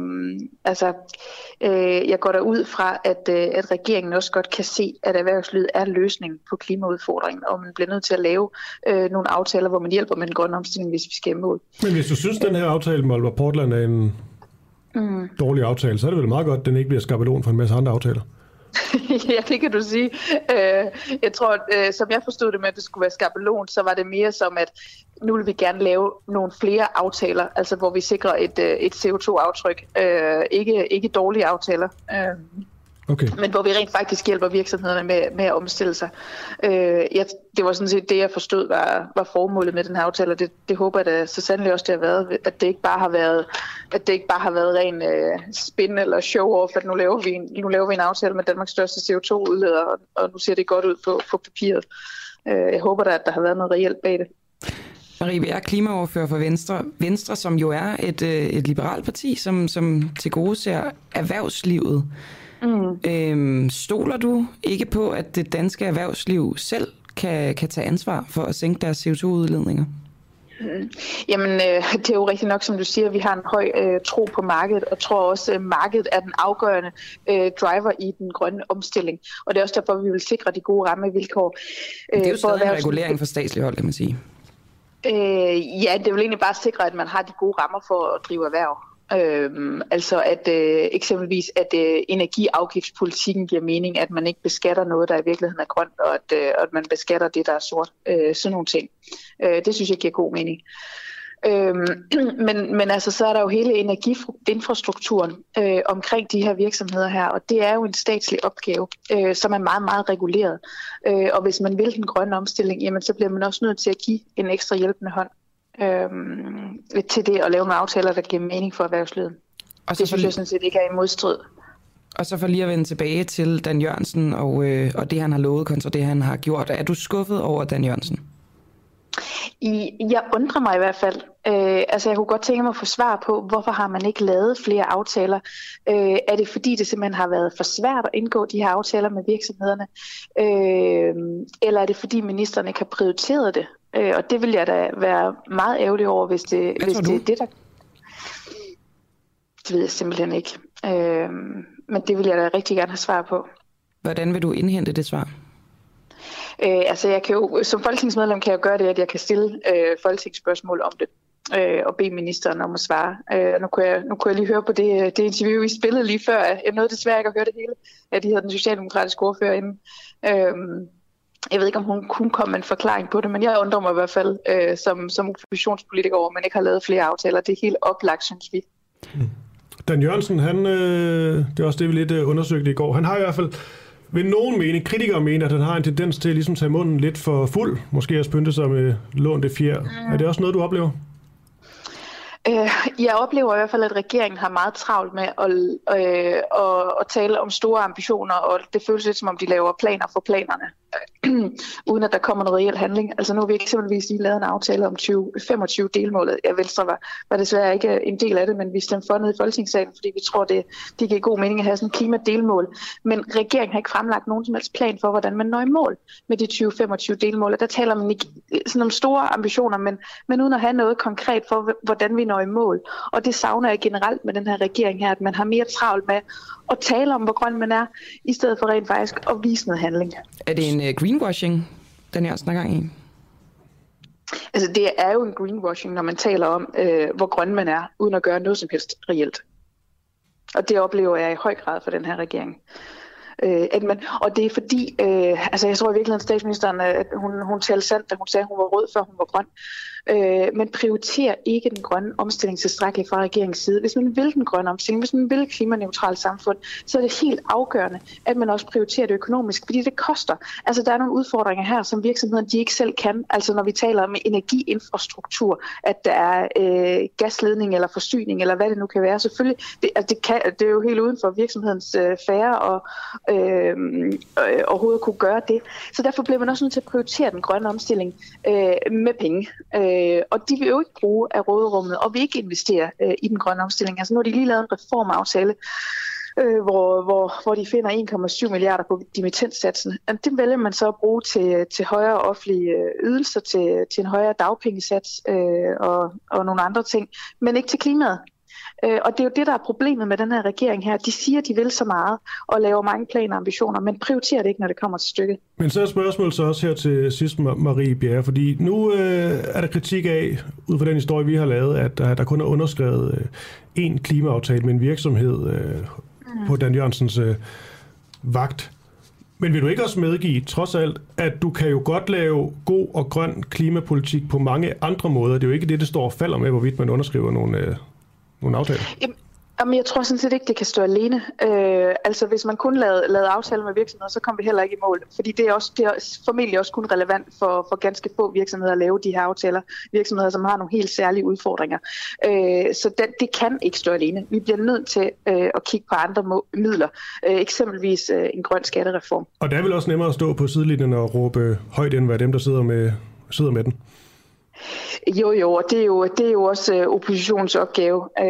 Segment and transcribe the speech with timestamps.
[0.66, 0.94] altså,
[1.62, 5.16] øh, jeg går der ud fra, at, øh, at regeringen også godt kan se, at
[5.16, 8.50] erhvervslivet er løsningen på klimaudfordringen, og man bliver nødt til at lave
[8.88, 11.62] øh, nogle aftaler, hvor man hjælper med den grønne omstilling, hvis vi skal mål.
[11.84, 14.14] Men hvis du synes, den her aftale med Aalborg Portland er en
[14.96, 15.30] mm.
[15.40, 17.58] dårlig aftale, så er det vel meget godt, at den ikke bliver skabelon for en
[17.58, 18.22] masse andre aftaler.
[19.30, 20.12] ja, det kan du sige.
[20.52, 20.86] Øh,
[21.24, 23.94] jeg tror, øh, som jeg forstod det med, at det skulle være skabelon, så var
[23.94, 24.72] det mere som, at
[25.24, 28.96] nu vil vi gerne lave nogle flere aftaler, altså hvor vi sikrer et, øh, et
[28.96, 29.88] CO2-aftryk.
[30.52, 31.88] Ikke, ikke dårlige aftaler.
[33.08, 33.28] Okay.
[33.40, 36.10] Men hvor vi rent faktisk hjælper virksomhederne med, med at omstille sig.
[36.64, 36.72] Øh,
[37.12, 37.26] jeg,
[37.58, 40.40] det var sådan set det, jeg forstod var, var formålet med den her aftale, og
[40.40, 43.00] det, det håber jeg da så sandelig også, det har været, at det ikke bare
[43.00, 43.46] har været,
[43.92, 47.30] at det ikke bare har været ren øh, spin eller show-off, at nu laver, vi
[47.30, 50.68] en, nu laver vi en aftale med Danmarks største CO2-udleder, og, og nu ser det
[50.68, 51.86] godt ud på, på papiret.
[52.48, 54.28] Øh, jeg håber da, at der har været noget reelt bag det.
[55.20, 56.82] Marie, vi er klimaoverfører for Venstre.
[57.00, 62.04] Venstre, som jo er et, øh, et liberalt parti, som, som til gode ser erhvervslivet.
[62.62, 63.00] Mm.
[63.08, 68.42] Øhm, stoler du ikke på, at det danske erhvervsliv selv kan, kan tage ansvar for
[68.42, 69.84] at sænke deres CO2-udledninger?
[70.60, 70.92] Mm.
[71.28, 74.00] Jamen, øh, det er jo rigtigt nok, som du siger, vi har en høj øh,
[74.06, 76.92] tro på markedet, og tror også, at markedet er den afgørende
[77.30, 79.20] øh, driver i den grønne omstilling.
[79.46, 81.56] Og det er også derfor, vi vil sikre de gode rammevilkår.
[82.14, 84.18] Øh, det er jo stadig en regulering for statslig hold, kan man sige.
[85.06, 88.22] Øh, ja, det vil egentlig bare sikre, at man har de gode rammer for at
[88.30, 88.78] drive erhverv.
[89.14, 95.10] Øhm, altså at øh, eksempelvis at øh, energiafgiftspolitikken giver mening, at man ikke beskatter noget,
[95.10, 97.92] der i virkeligheden er grønt, og at, øh, at man beskatter det, der er sort.
[98.06, 98.90] Øh, sådan nogle ting.
[99.44, 100.62] Øh, det synes jeg giver god mening.
[101.46, 102.06] Øhm,
[102.48, 107.26] men, men altså, så er der jo hele energiinfrastrukturen øh, omkring de her virksomheder her,
[107.26, 110.60] og det er jo en statslig opgave, øh, som er meget, meget reguleret.
[111.08, 113.90] Øh, og hvis man vil den grønne omstilling, jamen, så bliver man også nødt til
[113.90, 115.30] at give en ekstra hjælpende hånd
[115.82, 119.34] øhm, til det at lave nogle aftaler, der giver mening for erhvervslivet.
[119.88, 120.26] Og så det synes lige...
[120.26, 121.38] jeg sådan set ikke er i modstrid.
[122.16, 125.32] Og så for lige at vende tilbage til Dan Jørgensen og, øh, og det, han
[125.32, 126.70] har lovet kontra det, han har gjort.
[126.70, 128.20] Er du skuffet over Dan Jørgensen?
[129.62, 131.16] I, jeg undrer mig i hvert fald.
[131.48, 134.24] Øh, altså jeg kunne godt tænke mig at få svar på, hvorfor har man ikke
[134.24, 135.40] lavet flere aftaler?
[135.90, 139.10] Øh, er det fordi, det simpelthen har været for svært at indgå de her aftaler
[139.10, 139.88] med virksomhederne?
[140.40, 143.66] Øh, eller er det fordi, ministeren ikke har prioriteret det?
[143.96, 147.26] Øh, og det vil jeg da være meget ærgerlig over, hvis det, hvis det er
[147.26, 147.46] det, der...
[149.68, 150.50] Det ved jeg simpelthen ikke.
[150.86, 151.30] Øh,
[151.88, 153.48] men det vil jeg da rigtig gerne have svar på.
[154.02, 155.30] Hvordan vil du indhente det svar?
[156.64, 159.60] Øh, altså jeg kan jo, som folketingsmedlem kan jeg gøre det, at jeg kan stille
[159.76, 161.08] øh, folketingsspørgsmål om det
[161.58, 163.18] øh, og bede ministeren om at svare.
[163.34, 166.04] Øh, nu, kunne jeg, nu kunne jeg lige høre på det, det interview, I spillede
[166.04, 166.44] lige før.
[166.44, 167.74] Jeg nåede desværre ikke at høre det hele.
[168.12, 169.78] At de havde den socialdemokratiske ordfører inde.
[170.26, 170.54] Øh,
[171.52, 173.80] jeg ved ikke, om hun kunne komme med en forklaring på det, men jeg undrer
[173.80, 177.04] mig i hvert fald øh, som, som oppositionspolitiker over, at man ikke har lavet flere
[177.04, 177.42] aftaler.
[177.42, 178.62] Det er helt oplagt, synes vi.
[179.16, 179.30] Mm.
[179.88, 182.94] Dan Jørgensen, han, øh, det er også det, vi lidt øh, undersøgte i går.
[182.94, 183.54] Han har i hvert fald
[184.10, 187.00] ved nogen mening, kritikere mener, at han har en tendens til at ligesom tage munden
[187.00, 187.80] lidt for fuld.
[187.92, 189.82] Måske at pynte sig med lånte fjer.
[189.82, 190.14] Mm.
[190.14, 190.90] Er det også noget, du oplever?
[192.50, 192.70] Øh,
[193.00, 195.52] jeg oplever i hvert fald, at regeringen har meget travlt med at,
[195.98, 199.74] øh, at, at tale om store ambitioner, og det føles lidt som om, de laver
[199.80, 200.66] planer for planerne.
[201.26, 201.52] Øh,
[201.92, 203.12] uden at der kommer noget reelt handling.
[203.18, 206.40] Altså nu har vi eksempelvis lige lavet en aftale om 20, 25 delmålet.
[206.44, 209.18] Ja, Venstre var, var desværre ikke øh, en del af det, men vi stemte for
[209.18, 210.66] ned i Folketingssalen, fordi vi tror, det,
[211.00, 212.76] det giver god mening at have sådan et klimadelmål.
[213.04, 215.98] Men regeringen har ikke fremlagt nogen som helst plan for, hvordan man når i mål
[216.28, 216.48] med de
[217.14, 217.58] 20-25 delmål.
[217.60, 220.98] Der taler man ikke øh, sådan om store ambitioner, men, men uden at have noget
[220.98, 222.82] konkret for, hvordan vi når i mål.
[223.12, 226.08] Og det savner jeg generelt med den her regering her, at man har mere travlt
[226.08, 226.22] med
[226.72, 227.86] at tale om, hvor grøn man er,
[228.24, 230.14] i stedet for rent faktisk at vise noget handling.
[230.46, 231.70] Er det en uh, greenwashing,
[232.14, 232.90] den her snakker i?
[234.54, 237.84] Altså det er jo en greenwashing, når man taler om, øh, hvor grøn man er,
[238.00, 239.42] uden at gøre noget som helst reelt.
[240.56, 242.58] Og det oplever jeg i høj grad for den her regering.
[243.44, 247.08] Øh, at man, og det er fordi, øh, altså jeg tror i virkeligheden statsministeren, at
[247.16, 249.46] hun, hun talte sandt, da hun sagde, at hun var rød, før hun var grøn
[250.10, 253.80] øh, men prioriterer ikke den grønne omstilling tilstrækkeligt fra regeringens side.
[253.80, 257.20] Hvis man vil den grønne omstilling, hvis man vil et klimaneutralt samfund, så er det
[257.22, 260.36] helt afgørende, at man også prioriterer det økonomisk, fordi det koster.
[260.66, 263.26] Altså, der er nogle udfordringer her, som virksomhederne de ikke selv kan.
[263.30, 268.70] Altså, når vi taler om energiinfrastruktur, at der er øh, gasledning eller forsyning, eller hvad
[268.70, 269.20] det nu kan være.
[269.20, 272.88] Selvfølgelig, det, altså, det, kan, det er jo helt uden for virksomhedens øh, færre og
[273.30, 273.78] øh,
[274.50, 275.62] øh, overhovedet kunne gøre det.
[275.94, 278.16] Så derfor bliver man også nødt til at prioritere den grønne omstilling
[278.48, 279.50] øh, med penge.
[279.76, 283.14] Øh, Øh, og de vil jo ikke bruge af råderummet, og vil ikke investere øh,
[283.24, 284.00] i den grønne omstilling.
[284.00, 285.56] Altså nu har de lige lavet en reformaftale,
[286.40, 287.90] øh, hvor, hvor, hvor de finder
[288.48, 289.98] 1,7 milliarder på dimittenssatsen.
[290.24, 294.10] Det vælger man så at bruge til, til højere offentlige øh, ydelser, til, til en
[294.10, 298.20] højere dagpengesats øh, og, og nogle andre ting, men ikke til klimaet.
[298.84, 300.98] Øh, og det er jo det, der er problemet med den her regering her.
[300.98, 304.50] De siger, de vil så meget og laver mange planer og ambitioner, men prioriterer det
[304.50, 305.38] ikke, når det kommer til stykket.
[305.58, 309.62] Men så er spørgsmålet så også her til sidst, Marie Bjerre, fordi nu øh, er
[309.62, 312.46] der kritik af, ud fra den historie, vi har lavet, at der, der kun er
[312.46, 313.26] underskrevet øh,
[313.76, 316.48] en klimaaftale med en virksomhed øh, mm.
[316.48, 317.36] på Dan Jørgensens øh,
[318.24, 318.72] vagt.
[319.38, 322.88] Men vil du ikke også medgive, trods alt, at du kan jo godt lave god
[322.94, 325.34] og grøn klimapolitik på mange andre måder.
[325.34, 327.76] Det er jo ikke det, det står og falder med, hvorvidt man underskriver nogle, øh,
[328.42, 328.82] nogle aftaler?
[329.02, 329.16] Jamen,
[329.60, 331.22] Jamen, jeg tror sådan set ikke, det kan stå alene.
[331.44, 334.76] Øh, altså, hvis man kun lavede, lavede aftaler med virksomheder, så kommer vi heller ikke
[334.76, 335.04] i mål.
[335.16, 338.72] Fordi det er, også, det er formentlig også kun relevant for, for ganske få virksomheder
[338.72, 339.62] at lave de her aftaler.
[339.92, 341.78] Virksomheder, som har nogle helt særlige udfordringer.
[342.26, 344.26] Øh, så det, det kan ikke stå alene.
[344.30, 346.88] Vi bliver nødt til øh, at kigge på andre må, midler.
[347.28, 349.28] Øh, eksempelvis øh, en grøn skattereform.
[349.40, 352.20] Og det er vel også nemmere at stå på sidelinjen og råbe højt, end hvad
[352.20, 352.92] dem, der sidder med,
[353.32, 353.74] sidder med den?
[355.08, 358.10] Jo, jo, og det er jo, det er jo også øh, oppositionsopgave.
[358.20, 358.26] Øh,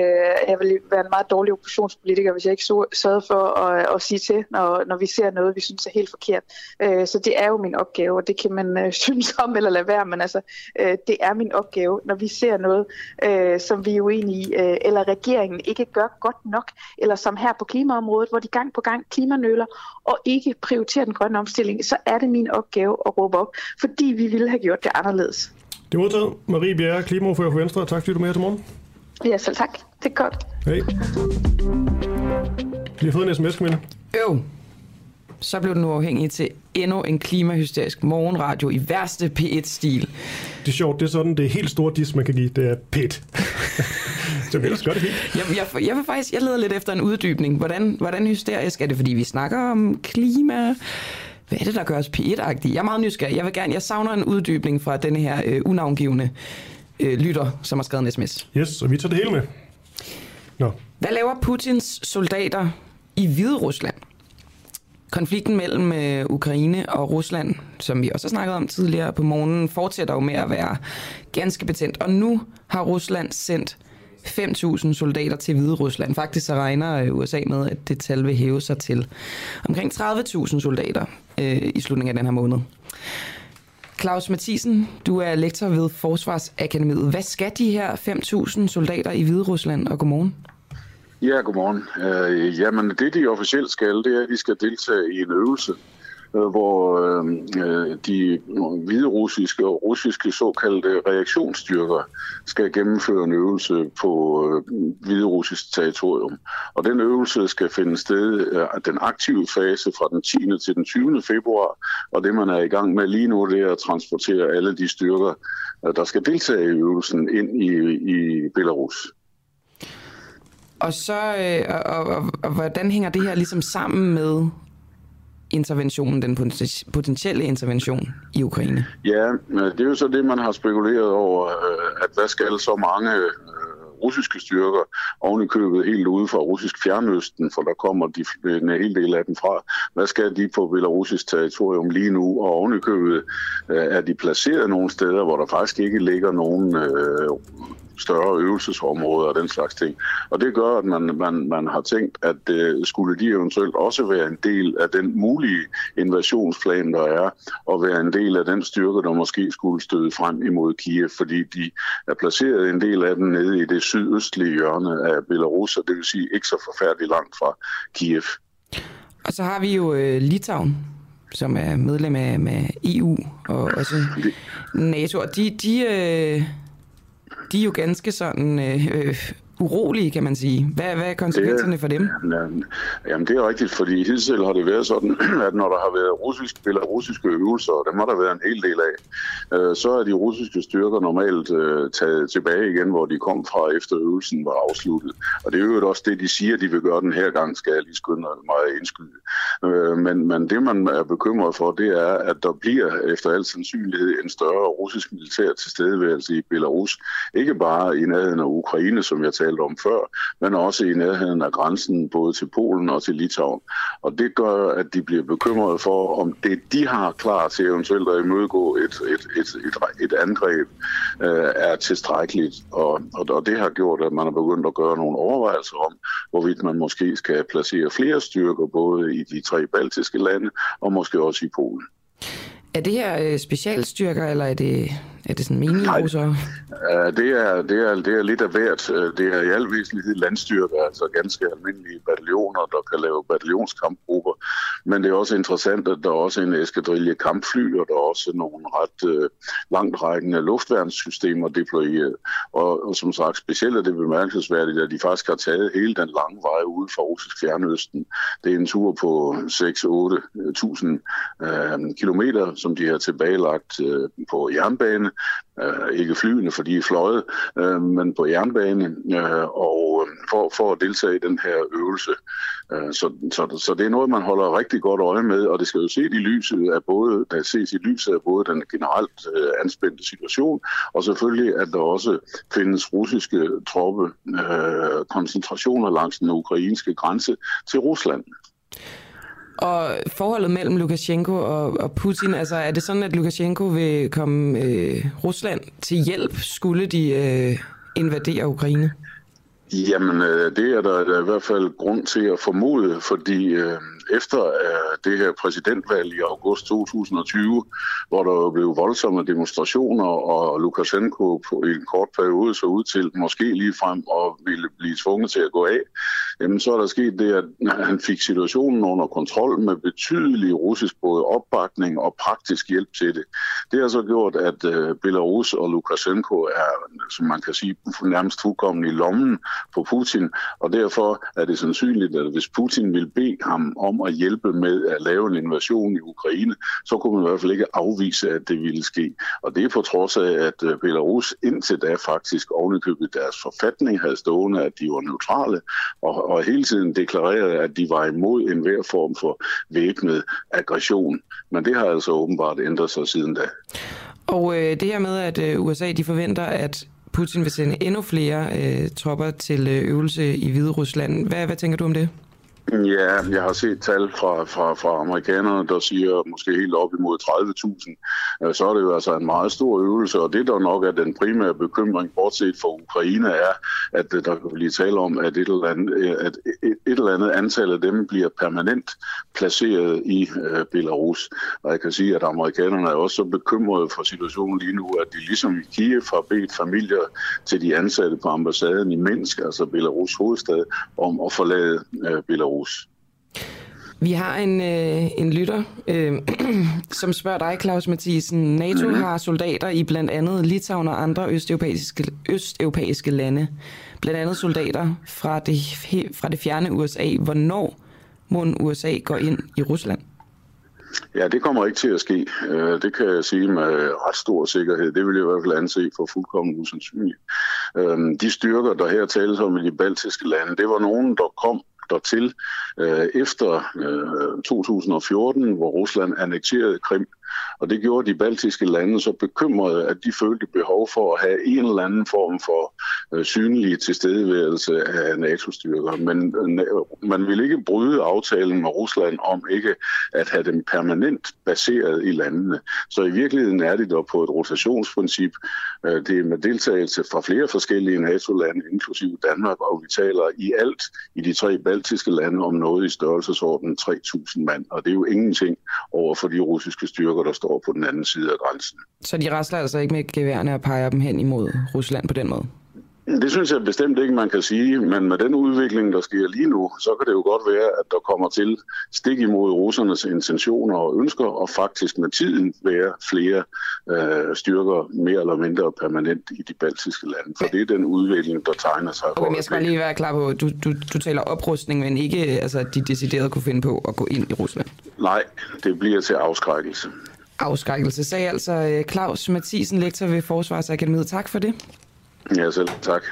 [0.48, 2.64] jeg vil være en meget dårlig oppositionspolitiker, hvis jeg ikke
[2.94, 6.10] sørger for at, at sige til, når, når vi ser noget, vi synes er helt
[6.10, 6.44] forkert.
[6.82, 9.70] Øh, så det er jo min opgave, og det kan man øh, synes om eller
[9.70, 10.42] lade være, men altså,
[10.80, 12.86] øh, det er min opgave, når vi ser noget,
[13.24, 17.54] øh, som vi er uenige i, eller regeringen ikke gør godt nok, eller som her
[17.60, 19.66] på klimaområdet, hvor de gang på gang klimanøler
[20.04, 24.06] og ikke prioriterer den grønne omstilling, så er det min opgave at råbe op, fordi
[24.06, 25.52] vi ville have gjort det anderledes.
[25.92, 26.34] Det er modtaget.
[26.48, 27.86] Marie Bjerre, klimaordfører for Venstre.
[27.86, 28.64] Tak fordi du er med her til morgen.
[29.26, 29.70] Ja, selv tak.
[30.04, 30.48] Det er godt.
[30.66, 30.80] Hej.
[33.02, 33.78] Vi har fået en sms, Camilla.
[34.28, 34.40] Jo.
[35.40, 40.02] Så blev den uafhængig til endnu en klimahysterisk morgenradio i værste P1-stil.
[40.66, 42.70] Det er sjovt, det er sådan, det er helt stort dis, man kan give, det
[42.70, 43.22] er P1.
[44.52, 45.36] Så ellers gør det fint.
[45.36, 47.58] Jeg, jeg, jeg, vil faktisk, jeg leder lidt efter en uddybning.
[47.58, 50.76] Hvordan, hvordan hysterisk er det, fordi vi snakker om klima,
[51.50, 52.74] hvad er det, der gør os P1-agtige?
[52.74, 53.36] Jeg er meget nysgerrig.
[53.36, 56.30] Jeg vil gerne, jeg savner en uddybning fra denne her øh, unavngivende
[57.00, 58.48] øh, lytter, som har skrevet en sms.
[58.58, 59.42] Yes, og vi tager det hele med.
[60.58, 60.72] Nå.
[61.00, 62.70] Hvad laver Putins soldater
[63.16, 63.96] i Hvide Rusland?
[65.12, 69.70] Konflikten mellem øh, Ukraine og Rusland, som vi også har snakket om tidligere på morgenen,
[69.70, 70.78] fortsætter jo med at være
[71.32, 72.02] ganske betændt.
[72.02, 73.78] Og nu har Rusland sendt
[74.26, 76.16] 5.000 soldater til Hvide Rusland.
[76.16, 79.08] Faktisk så regner øh, USA med, at det tal vil hæve sig til
[79.70, 81.06] omkring 30.000 soldater
[81.40, 82.58] øh, i slutningen af den her måned.
[84.00, 87.10] Claus Mathisen, du er lektor ved Forsvarsakademiet.
[87.10, 90.36] Hvad skal de her 5.000 soldater i Hvide Rusland, og godmorgen?
[91.22, 91.84] Ja, godmorgen.
[92.06, 95.74] Øh, jamen, det de officielt skal, det er, at de skal deltage i en øvelse,
[96.36, 98.40] Øh, hvor øhm, øh, de
[98.86, 102.10] hviderussiske og russiske såkaldte reaktionsstyrker
[102.46, 104.12] skal gennemføre en øvelse på
[104.48, 106.38] øh, hviderussisk territorium.
[106.74, 110.66] Og den øvelse skal finde sted øh, den aktive fase fra den 10.
[110.66, 111.22] til den 20.
[111.22, 111.78] februar,
[112.12, 114.88] og det man er i gang med lige nu, det er at transportere alle de
[114.88, 115.34] styrker,
[115.88, 117.70] øh, der skal deltage i øvelsen ind i,
[118.16, 119.12] i Belarus.
[120.80, 124.50] Og så, øh, og, og, og, og hvordan hænger det her ligesom sammen med
[125.56, 126.36] interventionen, den
[126.94, 128.86] potentielle intervention i Ukraine?
[129.06, 132.76] Ja, det er jo så det, man har spekuleret over, øh, at hvad skal så
[132.76, 133.32] mange øh,
[134.04, 134.84] russiske styrker
[135.22, 139.36] ovenikøbet helt ude fra russisk fjernøsten, for der kommer de, en hel del af dem
[139.36, 139.64] fra.
[139.94, 142.42] Hvad skal de på belarusisk territorium lige nu?
[142.42, 143.24] Og ovenikøbet
[143.70, 147.30] øh, er de placeret nogle steder, hvor der faktisk ikke ligger nogen øh,
[147.98, 149.96] større øvelsesområder og den slags ting.
[150.30, 154.06] Og det gør, at man, man, man har tænkt, at uh, skulle de eventuelt også
[154.06, 155.64] være en del af den mulige
[155.98, 157.30] invasionsplan, der er,
[157.66, 161.44] og være en del af den styrke, der måske skulle støde frem imod Kiev, fordi
[161.44, 161.72] de
[162.08, 165.96] er placeret en del af den nede i det sydøstlige hjørne af Belarus, og det
[165.96, 167.58] vil sige ikke så forfærdeligt langt fra
[167.94, 168.24] Kiev.
[169.26, 170.78] Og så har vi jo uh, Litauen,
[171.36, 173.18] som er medlem af med EU
[173.48, 173.96] og også
[174.74, 176.44] NATO, og de, de, øh,
[177.52, 180.72] de er jo ganske sådan øh, øh, urolige, kan man sige.
[180.76, 182.10] Hvad, hvad er konsekvenserne for dem?
[183.08, 185.12] Jamen, det er rigtigt, fordi hidtil har det været sådan,
[185.48, 188.42] at når der har været russisk, eller russiske øvelser, og dem har der været en
[188.46, 188.96] hel del af,
[189.58, 193.78] øh, så er de russiske styrker normalt øh, taget tilbage igen, hvor de kom fra
[193.78, 195.12] efter øvelsen var afsluttet.
[195.46, 197.74] Og det er jo også det, de siger, de vil gøre den her gang, skal
[197.74, 199.18] jeg lige skynde mig indskyde.
[199.66, 203.46] Øh, men, men det, man er bekymret for, det er, at der bliver efter al
[203.46, 206.98] sandsynlighed en større russisk militær tilstedeværelse i Belarus.
[207.34, 210.00] Ikke bare i nærheden af Ukraine, som jeg talte om før,
[210.42, 213.62] men også i nærheden af grænsen både til Polen og til Litauen.
[214.02, 218.10] Og det gør, at de bliver bekymrede for, om det de har klar til eventuelt
[218.10, 220.68] at imødegå et, et, et, et, et angreb,
[221.22, 222.56] øh, er tilstrækkeligt.
[222.72, 225.94] Og, og, og det har gjort, at man har begyndt at gøre nogle overvejelser om,
[226.32, 230.50] hvorvidt man måske skal placere flere styrker både i de tre baltiske lande
[230.82, 231.88] og måske også i Polen.
[232.74, 234.90] Er det her øh, specialstyrker, eller er det,
[235.30, 236.02] er det sådan menige Nej,
[237.12, 238.90] det er, det, er, det er lidt af hvert.
[238.90, 244.34] Øh, det er i al væsentlighed landstyret, altså ganske almindelige bataljoner, der kan lave bataljonskampgrupper.
[244.86, 248.08] Men det er også interessant, at der er også en eskadrille kampfly, og der er
[248.14, 249.28] også nogle ret uh,
[249.72, 252.16] langtrækkende luftværnssystemer deployeret.
[252.54, 256.10] Og, og som sagt, specielt er det bemærkelsesværdigt, at de faktisk har taget hele den
[256.20, 258.06] lange vej ud fra russisk fjernøsten.
[258.44, 260.98] Det er en tur på 6-8.000 uh,
[261.48, 265.12] øh, kilometer, som de har tilbagelagt øh, på jernbane
[265.62, 267.24] øh, ikke flyvende, for de er fløjet,
[267.58, 272.12] øh, men på jernbane, øh, og øh, for, for at deltage i den her øvelse.
[272.74, 275.68] Øh, så, så, så det er noget, man holder rigtig godt øje med, og det
[275.68, 279.28] skal jo ses i lyset af både, der ses i lyset af både den generelt
[279.36, 280.62] øh, anspændte situation,
[280.94, 282.20] og selvfølgelig, at der også
[282.54, 287.36] findes russiske troppe øh, koncentrationer langs den ukrainske grænse
[287.68, 288.24] til Rusland.
[289.58, 294.60] Og forholdet mellem Lukashenko og, og Putin, altså er det sådan, at Lukashenko vil komme
[294.60, 297.60] øh, Rusland til hjælp, skulle de øh,
[297.96, 298.92] invadere Ukraine?
[299.74, 303.46] Jamen, øh, det er der, der er i hvert fald grund til at formode, fordi
[303.46, 303.78] øh,
[304.14, 307.64] efter øh, det her præsidentvalg i august 2020,
[308.10, 313.44] hvor der blev voldsomme demonstrationer, og Lukashenko på en kort periode så ud til måske
[313.44, 315.82] lige frem og ville blive tvunget til at gå af,
[316.42, 317.46] jamen så er der sket det, at
[317.90, 323.24] han fik situationen under kontrol med betydelig russisk både opbakning og praktisk hjælp til det.
[323.72, 326.70] Det har så gjort, at øh, Belarus og Lukashenko er,
[327.10, 329.40] som man kan sige, nærmest fuldkommen i lommen
[329.74, 330.30] på Putin,
[330.60, 334.86] og derfor er det sandsynligt, at hvis Putin vil bede ham om at hjælpe med
[334.86, 336.56] at lave en invasion i Ukraine,
[336.86, 339.16] så kunne man i hvert fald ikke afvise, at det ville ske.
[339.42, 344.02] Og det er på trods af, at øh, Belarus indtil da faktisk ovenikøbet deres forfatning
[344.02, 345.62] havde stående, at de var neutrale,
[346.02, 351.20] og, og hele tiden deklarerede, at de var imod enhver form for væbnet aggression.
[351.50, 353.42] Men det har altså åbenbart ændret sig siden da.
[354.28, 358.02] Og øh, det her med, at øh, USA de forventer, at Putin vil sende endnu
[358.02, 361.28] flere øh, tropper til øh, øvelse i Hvide Rusland.
[361.28, 362.10] Hvad, hvad tænker du om det?
[362.72, 367.18] Ja, jeg har set tal fra, fra, fra amerikanerne, der siger måske helt op imod
[367.22, 368.48] 30.000.
[368.48, 370.92] Øh, så er det jo altså en meget stor øvelse, og det der nok er
[370.92, 373.54] den primære bekymring, bortset fra Ukraine, er,
[373.94, 377.14] at øh, der kan blive tale om, at et eller andet, øh, at et eller
[377.14, 378.92] andet antal af dem bliver permanent
[379.36, 380.30] placeret i
[380.72, 381.30] Belarus.
[381.64, 385.14] Og jeg kan sige, at amerikanerne er også så bekymrede for situationen lige nu, at
[385.14, 387.06] de ligesom i Kiev har bedt familier
[387.46, 390.64] til de ansatte på ambassaden i Minsk, altså Belarus hovedstad,
[390.98, 391.84] om at forlade
[392.28, 392.90] Belarus Aarhus.
[394.00, 396.14] Vi har en, øh, en lytter, øh,
[397.02, 398.56] som spørger dig, Claus Mathisen.
[398.56, 399.04] NATO mm-hmm.
[399.04, 403.48] har soldater i blandt andet Litauen og andre østeuropæiske, østeuropæiske lande.
[404.02, 405.58] Blandt andet soldater fra det,
[406.14, 407.18] fra det fjerne USA.
[407.20, 407.80] Hvornår
[408.30, 410.00] må USA gå ind i Rusland?
[411.16, 412.26] Ja, det kommer ikke til at ske.
[412.48, 414.92] Øh, det kan jeg sige med ret stor sikkerhed.
[414.92, 417.18] Det vil jeg i hvert fald anse for fuldkommen usandsynligt.
[417.78, 421.34] Øh, de styrker, der her tales om i de baltiske lande, det var nogen, der
[421.44, 422.34] kom dertil
[422.80, 427.08] øh, efter øh, 2014, hvor Rusland annekterede Krim.
[427.60, 431.48] Og det gjorde de baltiske lande så bekymrede, at de følte behov for at have
[431.48, 432.74] en eller anden form for
[433.14, 435.96] øh, synlig tilstedeværelse af NATO-styrker.
[435.96, 439.76] Men øh, man ville ikke bryde aftalen med Rusland om ikke
[440.14, 442.60] at have dem permanent baseret i landene.
[442.90, 445.32] Så i virkeligheden er det dog på et rotationsprincip.
[445.86, 450.54] Øh, det er med deltagelse fra flere forskellige NATO-lande, inklusive Danmark, og vi taler i
[450.60, 450.84] alt
[451.16, 454.66] i de tre baltiske lande om noget i størrelsesordenen 3.000 mand.
[454.72, 455.58] Og det er jo ingenting
[455.92, 458.80] over for de russiske styrker, der står på den anden side af grænsen.
[459.02, 462.30] Så de rasler altså ikke med geværerne og peger dem hen imod Rusland på den
[462.30, 462.46] måde?
[463.08, 466.50] Det synes jeg bestemt ikke, man kan sige, men med den udvikling, der sker lige
[466.50, 468.58] nu, så kan det jo godt være, at der kommer til
[468.92, 473.44] stik imod russernes intentioner og ønsker, og faktisk med tiden være flere
[473.92, 477.34] øh, styrker mere eller mindre permanent i de baltiske lande.
[477.38, 479.08] For det er den udvikling, der tegner sig.
[479.18, 482.18] Okay, men jeg skal lige være klar på, du, du, du taler oprustning, men ikke
[482.18, 484.68] altså, at de decideret kunne finde på at gå ind i Rusland.
[485.00, 485.24] Nej,
[485.64, 486.90] det bliver til afskrækkelse.
[487.40, 491.08] Afskrækkelse, sagde altså øh, Claus Mathisen, lektor ved Forsvarsakademiet.
[491.08, 491.54] Tak for det.
[492.38, 493.04] Ja, selv tak.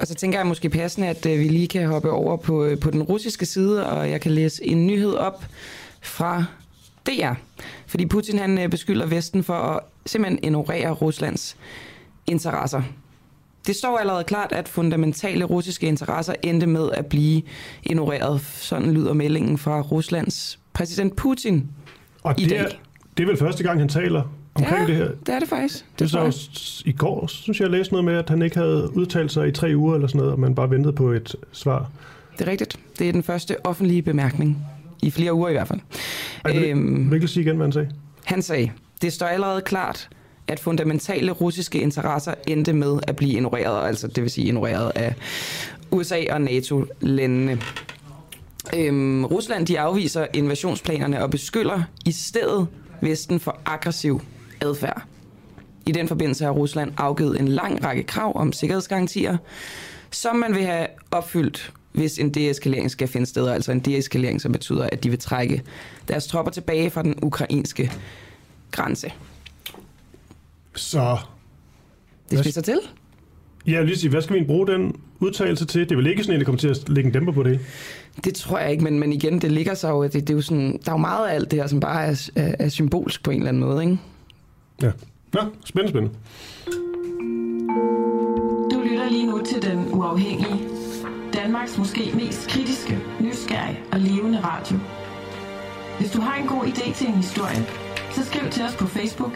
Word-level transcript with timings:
Og 0.00 0.06
så 0.06 0.14
tænker 0.14 0.38
jeg 0.38 0.46
måske 0.46 0.70
passende, 0.70 1.08
at 1.08 1.26
øh, 1.26 1.38
vi 1.38 1.48
lige 1.48 1.68
kan 1.68 1.86
hoppe 1.88 2.10
over 2.10 2.36
på, 2.36 2.64
øh, 2.64 2.80
på 2.80 2.90
den 2.90 3.02
russiske 3.02 3.46
side, 3.46 3.86
og 3.86 4.10
jeg 4.10 4.20
kan 4.20 4.32
læse 4.32 4.64
en 4.64 4.86
nyhed 4.86 5.14
op 5.14 5.44
fra 6.02 6.44
DR. 7.06 7.32
Fordi 7.86 8.06
Putin 8.06 8.38
han 8.38 8.70
beskylder 8.70 9.06
Vesten 9.06 9.44
for 9.44 9.54
at 9.54 9.80
simpelthen 10.06 10.44
ignorere 10.44 10.90
Ruslands 10.90 11.56
interesser. 12.26 12.82
Det 13.68 13.76
står 13.76 13.98
allerede 13.98 14.24
klart, 14.24 14.52
at 14.52 14.68
fundamentale 14.68 15.44
russiske 15.44 15.86
interesser 15.86 16.34
endte 16.42 16.66
med 16.66 16.90
at 16.90 17.06
blive 17.06 17.42
ignoreret. 17.82 18.40
Sådan 18.40 18.92
lyder 18.92 19.12
meldingen 19.12 19.58
fra 19.58 19.80
Ruslands 19.80 20.58
præsident 20.72 21.16
Putin 21.16 21.68
Og 22.22 22.34
i 22.40 22.42
det 22.42 22.50
dag. 22.50 22.58
er, 22.58 22.68
det 23.16 23.22
er 23.22 23.26
vel 23.26 23.36
første 23.36 23.62
gang, 23.62 23.78
han 23.80 23.88
taler 23.88 24.22
omkring 24.54 24.80
ja, 24.80 24.86
det 24.86 24.96
her. 24.96 25.10
det 25.26 25.34
er 25.34 25.38
det 25.38 25.48
faktisk. 25.48 25.84
Det 25.98 26.04
er 26.04 26.08
tror 26.08 26.22
jeg. 26.22 26.32
så 26.32 26.82
i 26.86 26.92
går, 26.92 27.26
synes 27.26 27.60
jeg, 27.60 27.64
jeg 27.64 27.72
læste 27.78 27.92
noget 27.92 28.04
med, 28.04 28.14
at 28.14 28.28
han 28.28 28.42
ikke 28.42 28.56
havde 28.56 28.90
udtalt 28.96 29.32
sig 29.32 29.48
i 29.48 29.52
tre 29.52 29.72
uger 29.76 29.94
eller 29.94 30.08
sådan 30.08 30.18
noget, 30.18 30.32
og 30.32 30.40
man 30.40 30.54
bare 30.54 30.70
ventede 30.70 30.92
på 30.92 31.10
et 31.12 31.36
svar. 31.52 31.90
Det 32.38 32.46
er 32.48 32.50
rigtigt. 32.50 32.78
Det 32.98 33.08
er 33.08 33.12
den 33.12 33.22
første 33.22 33.66
offentlige 33.66 34.02
bemærkning. 34.02 34.66
I 35.02 35.10
flere 35.10 35.34
uger 35.34 35.48
i 35.48 35.52
hvert 35.52 35.68
fald. 35.68 35.80
Ej, 36.44 36.52
vil, 36.52 36.64
øhm, 36.64 37.10
vil 37.10 37.16
ikke 37.16 37.28
sige 37.28 37.44
igen, 37.44 37.56
hvad 37.56 37.66
han 37.66 37.72
sagde? 37.72 37.90
Han 38.24 38.42
sagde, 38.42 38.70
det 39.02 39.12
står 39.12 39.26
allerede 39.26 39.60
klart, 39.60 40.08
at 40.48 40.60
fundamentale 40.60 41.32
russiske 41.32 41.80
interesser 41.80 42.34
endte 42.46 42.72
med 42.72 42.98
at 43.06 43.16
blive 43.16 43.32
ignoreret, 43.32 43.86
altså 43.86 44.08
det 44.08 44.22
vil 44.22 44.30
sige 44.30 44.46
ignoreret 44.46 44.92
af 44.94 45.14
USA 45.90 46.24
og 46.30 46.40
NATO-landene. 46.40 47.60
Øhm, 48.76 49.24
Rusland 49.24 49.66
de 49.66 49.80
afviser 49.80 50.26
invasionsplanerne 50.32 51.22
og 51.22 51.30
beskylder 51.30 51.82
i 52.04 52.12
stedet 52.12 52.66
Vesten 53.00 53.40
for 53.40 53.60
aggressiv 53.66 54.20
adfærd. 54.60 55.02
I 55.86 55.92
den 55.92 56.08
forbindelse 56.08 56.44
har 56.44 56.50
Rusland 56.50 56.92
afgivet 56.96 57.40
en 57.40 57.48
lang 57.48 57.84
række 57.84 58.02
krav 58.02 58.32
om 58.36 58.52
sikkerhedsgarantier, 58.52 59.36
som 60.10 60.36
man 60.36 60.54
vil 60.54 60.64
have 60.64 60.86
opfyldt, 61.10 61.72
hvis 61.92 62.18
en 62.18 62.30
deeskalering 62.30 62.90
skal 62.90 63.08
finde 63.08 63.26
sted, 63.26 63.48
altså 63.48 63.72
en 63.72 63.80
deeskalering, 63.80 64.40
som 64.40 64.52
betyder, 64.52 64.88
at 64.92 65.04
de 65.04 65.10
vil 65.10 65.18
trække 65.18 65.62
deres 66.08 66.26
tropper 66.26 66.52
tilbage 66.52 66.90
fra 66.90 67.02
den 67.02 67.14
ukrainske 67.22 67.92
grænse. 68.70 69.12
Så 70.78 71.16
Det 72.30 72.38
spidser 72.38 72.62
til. 72.62 72.78
jeg 73.66 73.78
vil 73.78 73.86
lige 73.86 73.98
sige, 73.98 74.10
hvad 74.10 74.22
skal 74.22 74.36
vi 74.40 74.44
bruge 74.44 74.66
den 74.66 74.96
udtalelse 75.20 75.64
til? 75.66 75.80
Det 75.80 75.92
er 75.92 75.96
vel 75.96 76.06
ikke 76.06 76.22
sådan, 76.24 76.34
at 76.34 76.38
det 76.40 76.46
kommer 76.46 76.58
til 76.58 76.68
at 76.68 76.88
lægge 76.88 77.06
en 77.08 77.12
dæmper 77.14 77.32
på 77.32 77.42
det? 77.42 77.60
Det 78.24 78.34
tror 78.34 78.58
jeg 78.58 78.70
ikke, 78.70 78.84
men, 78.84 78.98
men 78.98 79.12
igen, 79.12 79.40
det 79.40 79.52
ligger 79.52 79.74
så 79.74 79.88
jo, 79.88 80.02
det, 80.02 80.12
det 80.14 80.30
er 80.30 80.34
jo 80.34 80.40
sådan, 80.40 80.72
der 80.84 80.90
er 80.90 80.94
jo 80.94 80.96
meget 80.96 81.28
af 81.28 81.34
alt 81.34 81.50
det 81.50 81.58
her, 81.58 81.66
som 81.66 81.80
bare 81.80 82.04
er, 82.06 82.30
er, 82.36 82.54
er 82.58 82.68
symbolsk 82.68 83.22
på 83.24 83.30
en 83.30 83.36
eller 83.38 83.48
anden 83.48 83.62
måde, 83.62 83.82
ikke? 83.84 83.98
Ja. 84.82 84.90
Nå, 85.32 85.40
spændende, 85.64 85.90
spændende. 85.92 86.14
Du 88.72 88.80
lytter 88.90 89.10
lige 89.10 89.26
nu 89.26 89.42
til 89.44 89.62
Den 89.62 89.92
Uafhængige. 89.92 90.60
Danmarks 91.34 91.78
måske 91.78 92.00
mest 92.14 92.48
kritiske, 92.48 92.98
nysgerrige 93.20 93.78
og 93.92 94.00
levende 94.00 94.40
radio. 94.44 94.78
Hvis 95.98 96.10
du 96.10 96.20
har 96.20 96.42
en 96.42 96.46
god 96.48 96.64
idé 96.64 96.94
til 96.94 97.06
en 97.06 97.14
historie, 97.14 97.66
så 98.12 98.24
skriv 98.24 98.50
til 98.50 98.62
os 98.64 98.76
på 98.76 98.86
Facebook 98.86 99.32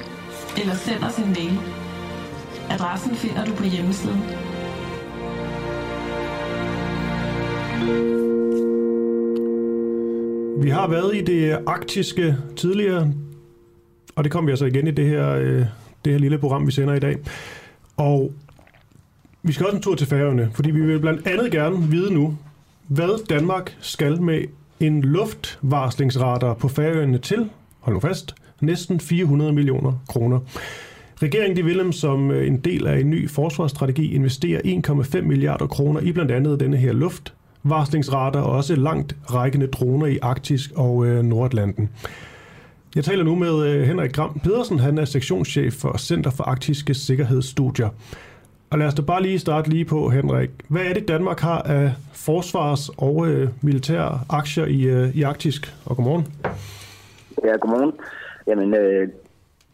eller 0.60 0.74
send 0.74 1.04
os 1.04 1.16
en 1.16 1.32
mail. 1.38 1.58
Adressen 2.70 3.14
finder 3.14 3.44
du 3.44 3.54
på 3.54 3.64
hjemmesiden. 3.64 4.22
Vi 10.62 10.70
har 10.70 10.88
været 10.88 11.16
i 11.16 11.20
det 11.20 11.58
arktiske 11.66 12.36
tidligere, 12.56 13.12
og 14.16 14.24
det 14.24 14.32
kommer 14.32 14.46
vi 14.46 14.52
altså 14.52 14.64
igen 14.64 14.86
i 14.86 14.90
det 14.90 15.06
her, 15.08 15.30
øh, 15.30 15.66
det 16.04 16.12
her 16.12 16.18
lille 16.18 16.38
program, 16.38 16.66
vi 16.66 16.72
sender 16.72 16.94
i 16.94 17.00
dag. 17.00 17.16
Og 17.96 18.32
vi 19.42 19.52
skal 19.52 19.66
også 19.66 19.76
en 19.76 19.82
tur 19.82 19.94
til 19.94 20.06
Færøerne, 20.06 20.50
fordi 20.54 20.70
vi 20.70 20.80
vil 20.80 21.00
blandt 21.00 21.26
andet 21.26 21.52
gerne 21.52 21.78
vide 21.78 22.14
nu, 22.14 22.38
hvad 22.86 23.26
Danmark 23.26 23.76
skal 23.80 24.22
med 24.22 24.44
en 24.80 25.02
luftvarslingsradar 25.02 26.54
på 26.54 26.68
Færøerne 26.68 27.18
til, 27.18 27.50
hold 27.80 27.94
nu 27.94 28.00
fast, 28.00 28.34
næsten 28.62 29.00
400 29.00 29.52
millioner 29.52 29.92
kroner. 30.08 30.40
Regeringen 31.22 31.56
de 31.56 31.64
vil 31.64 31.92
som 31.92 32.30
øh, 32.30 32.46
en 32.46 32.56
del 32.56 32.86
af 32.86 33.00
en 33.00 33.10
ny 33.10 33.30
forsvarsstrategi 33.30 34.14
investere 34.14 34.60
1,5 34.66 35.20
milliarder 35.20 35.66
kroner 35.66 36.00
i 36.00 36.12
blandt 36.12 36.30
andet 36.30 36.60
denne 36.60 36.76
her 36.76 36.92
luftvarslingsradar 36.92 38.40
og 38.40 38.52
også 38.52 38.76
langt 38.76 39.16
rækkende 39.30 39.66
droner 39.66 40.06
i 40.06 40.18
Arktis 40.22 40.70
og 40.76 41.06
øh, 41.06 41.22
Nordatlanten. 41.22 41.90
Jeg 42.94 43.04
taler 43.04 43.24
nu 43.24 43.34
med 43.34 43.66
øh, 43.66 43.82
Henrik 43.82 44.12
Gram 44.12 44.40
Pedersen. 44.44 44.78
Han 44.78 44.98
er 44.98 45.04
sektionschef 45.04 45.74
for 45.74 45.98
Center 45.98 46.30
for 46.30 46.44
Arktiske 46.44 46.94
Sikkerhedsstudier. 46.94 47.88
Og 48.70 48.78
lad 48.78 48.86
os 48.86 48.94
da 48.94 49.02
bare 49.02 49.22
lige 49.22 49.38
starte 49.38 49.70
lige 49.70 49.84
på, 49.84 50.08
Henrik. 50.08 50.50
Hvad 50.68 50.82
er 50.82 50.94
det, 50.94 51.08
Danmark 51.08 51.40
har 51.40 51.62
af 51.62 51.92
forsvars- 52.12 52.90
og 52.96 53.28
øh, 53.28 53.48
militære 53.60 54.20
aktier 54.28 54.64
i, 54.66 54.82
øh, 54.82 55.16
i 55.16 55.22
Arktisk? 55.22 55.74
Og 55.84 55.96
godmorgen. 55.96 56.26
Ja, 57.44 57.56
godmorgen. 57.60 57.92
Jamen, 58.46 58.74
øh, 58.74 59.08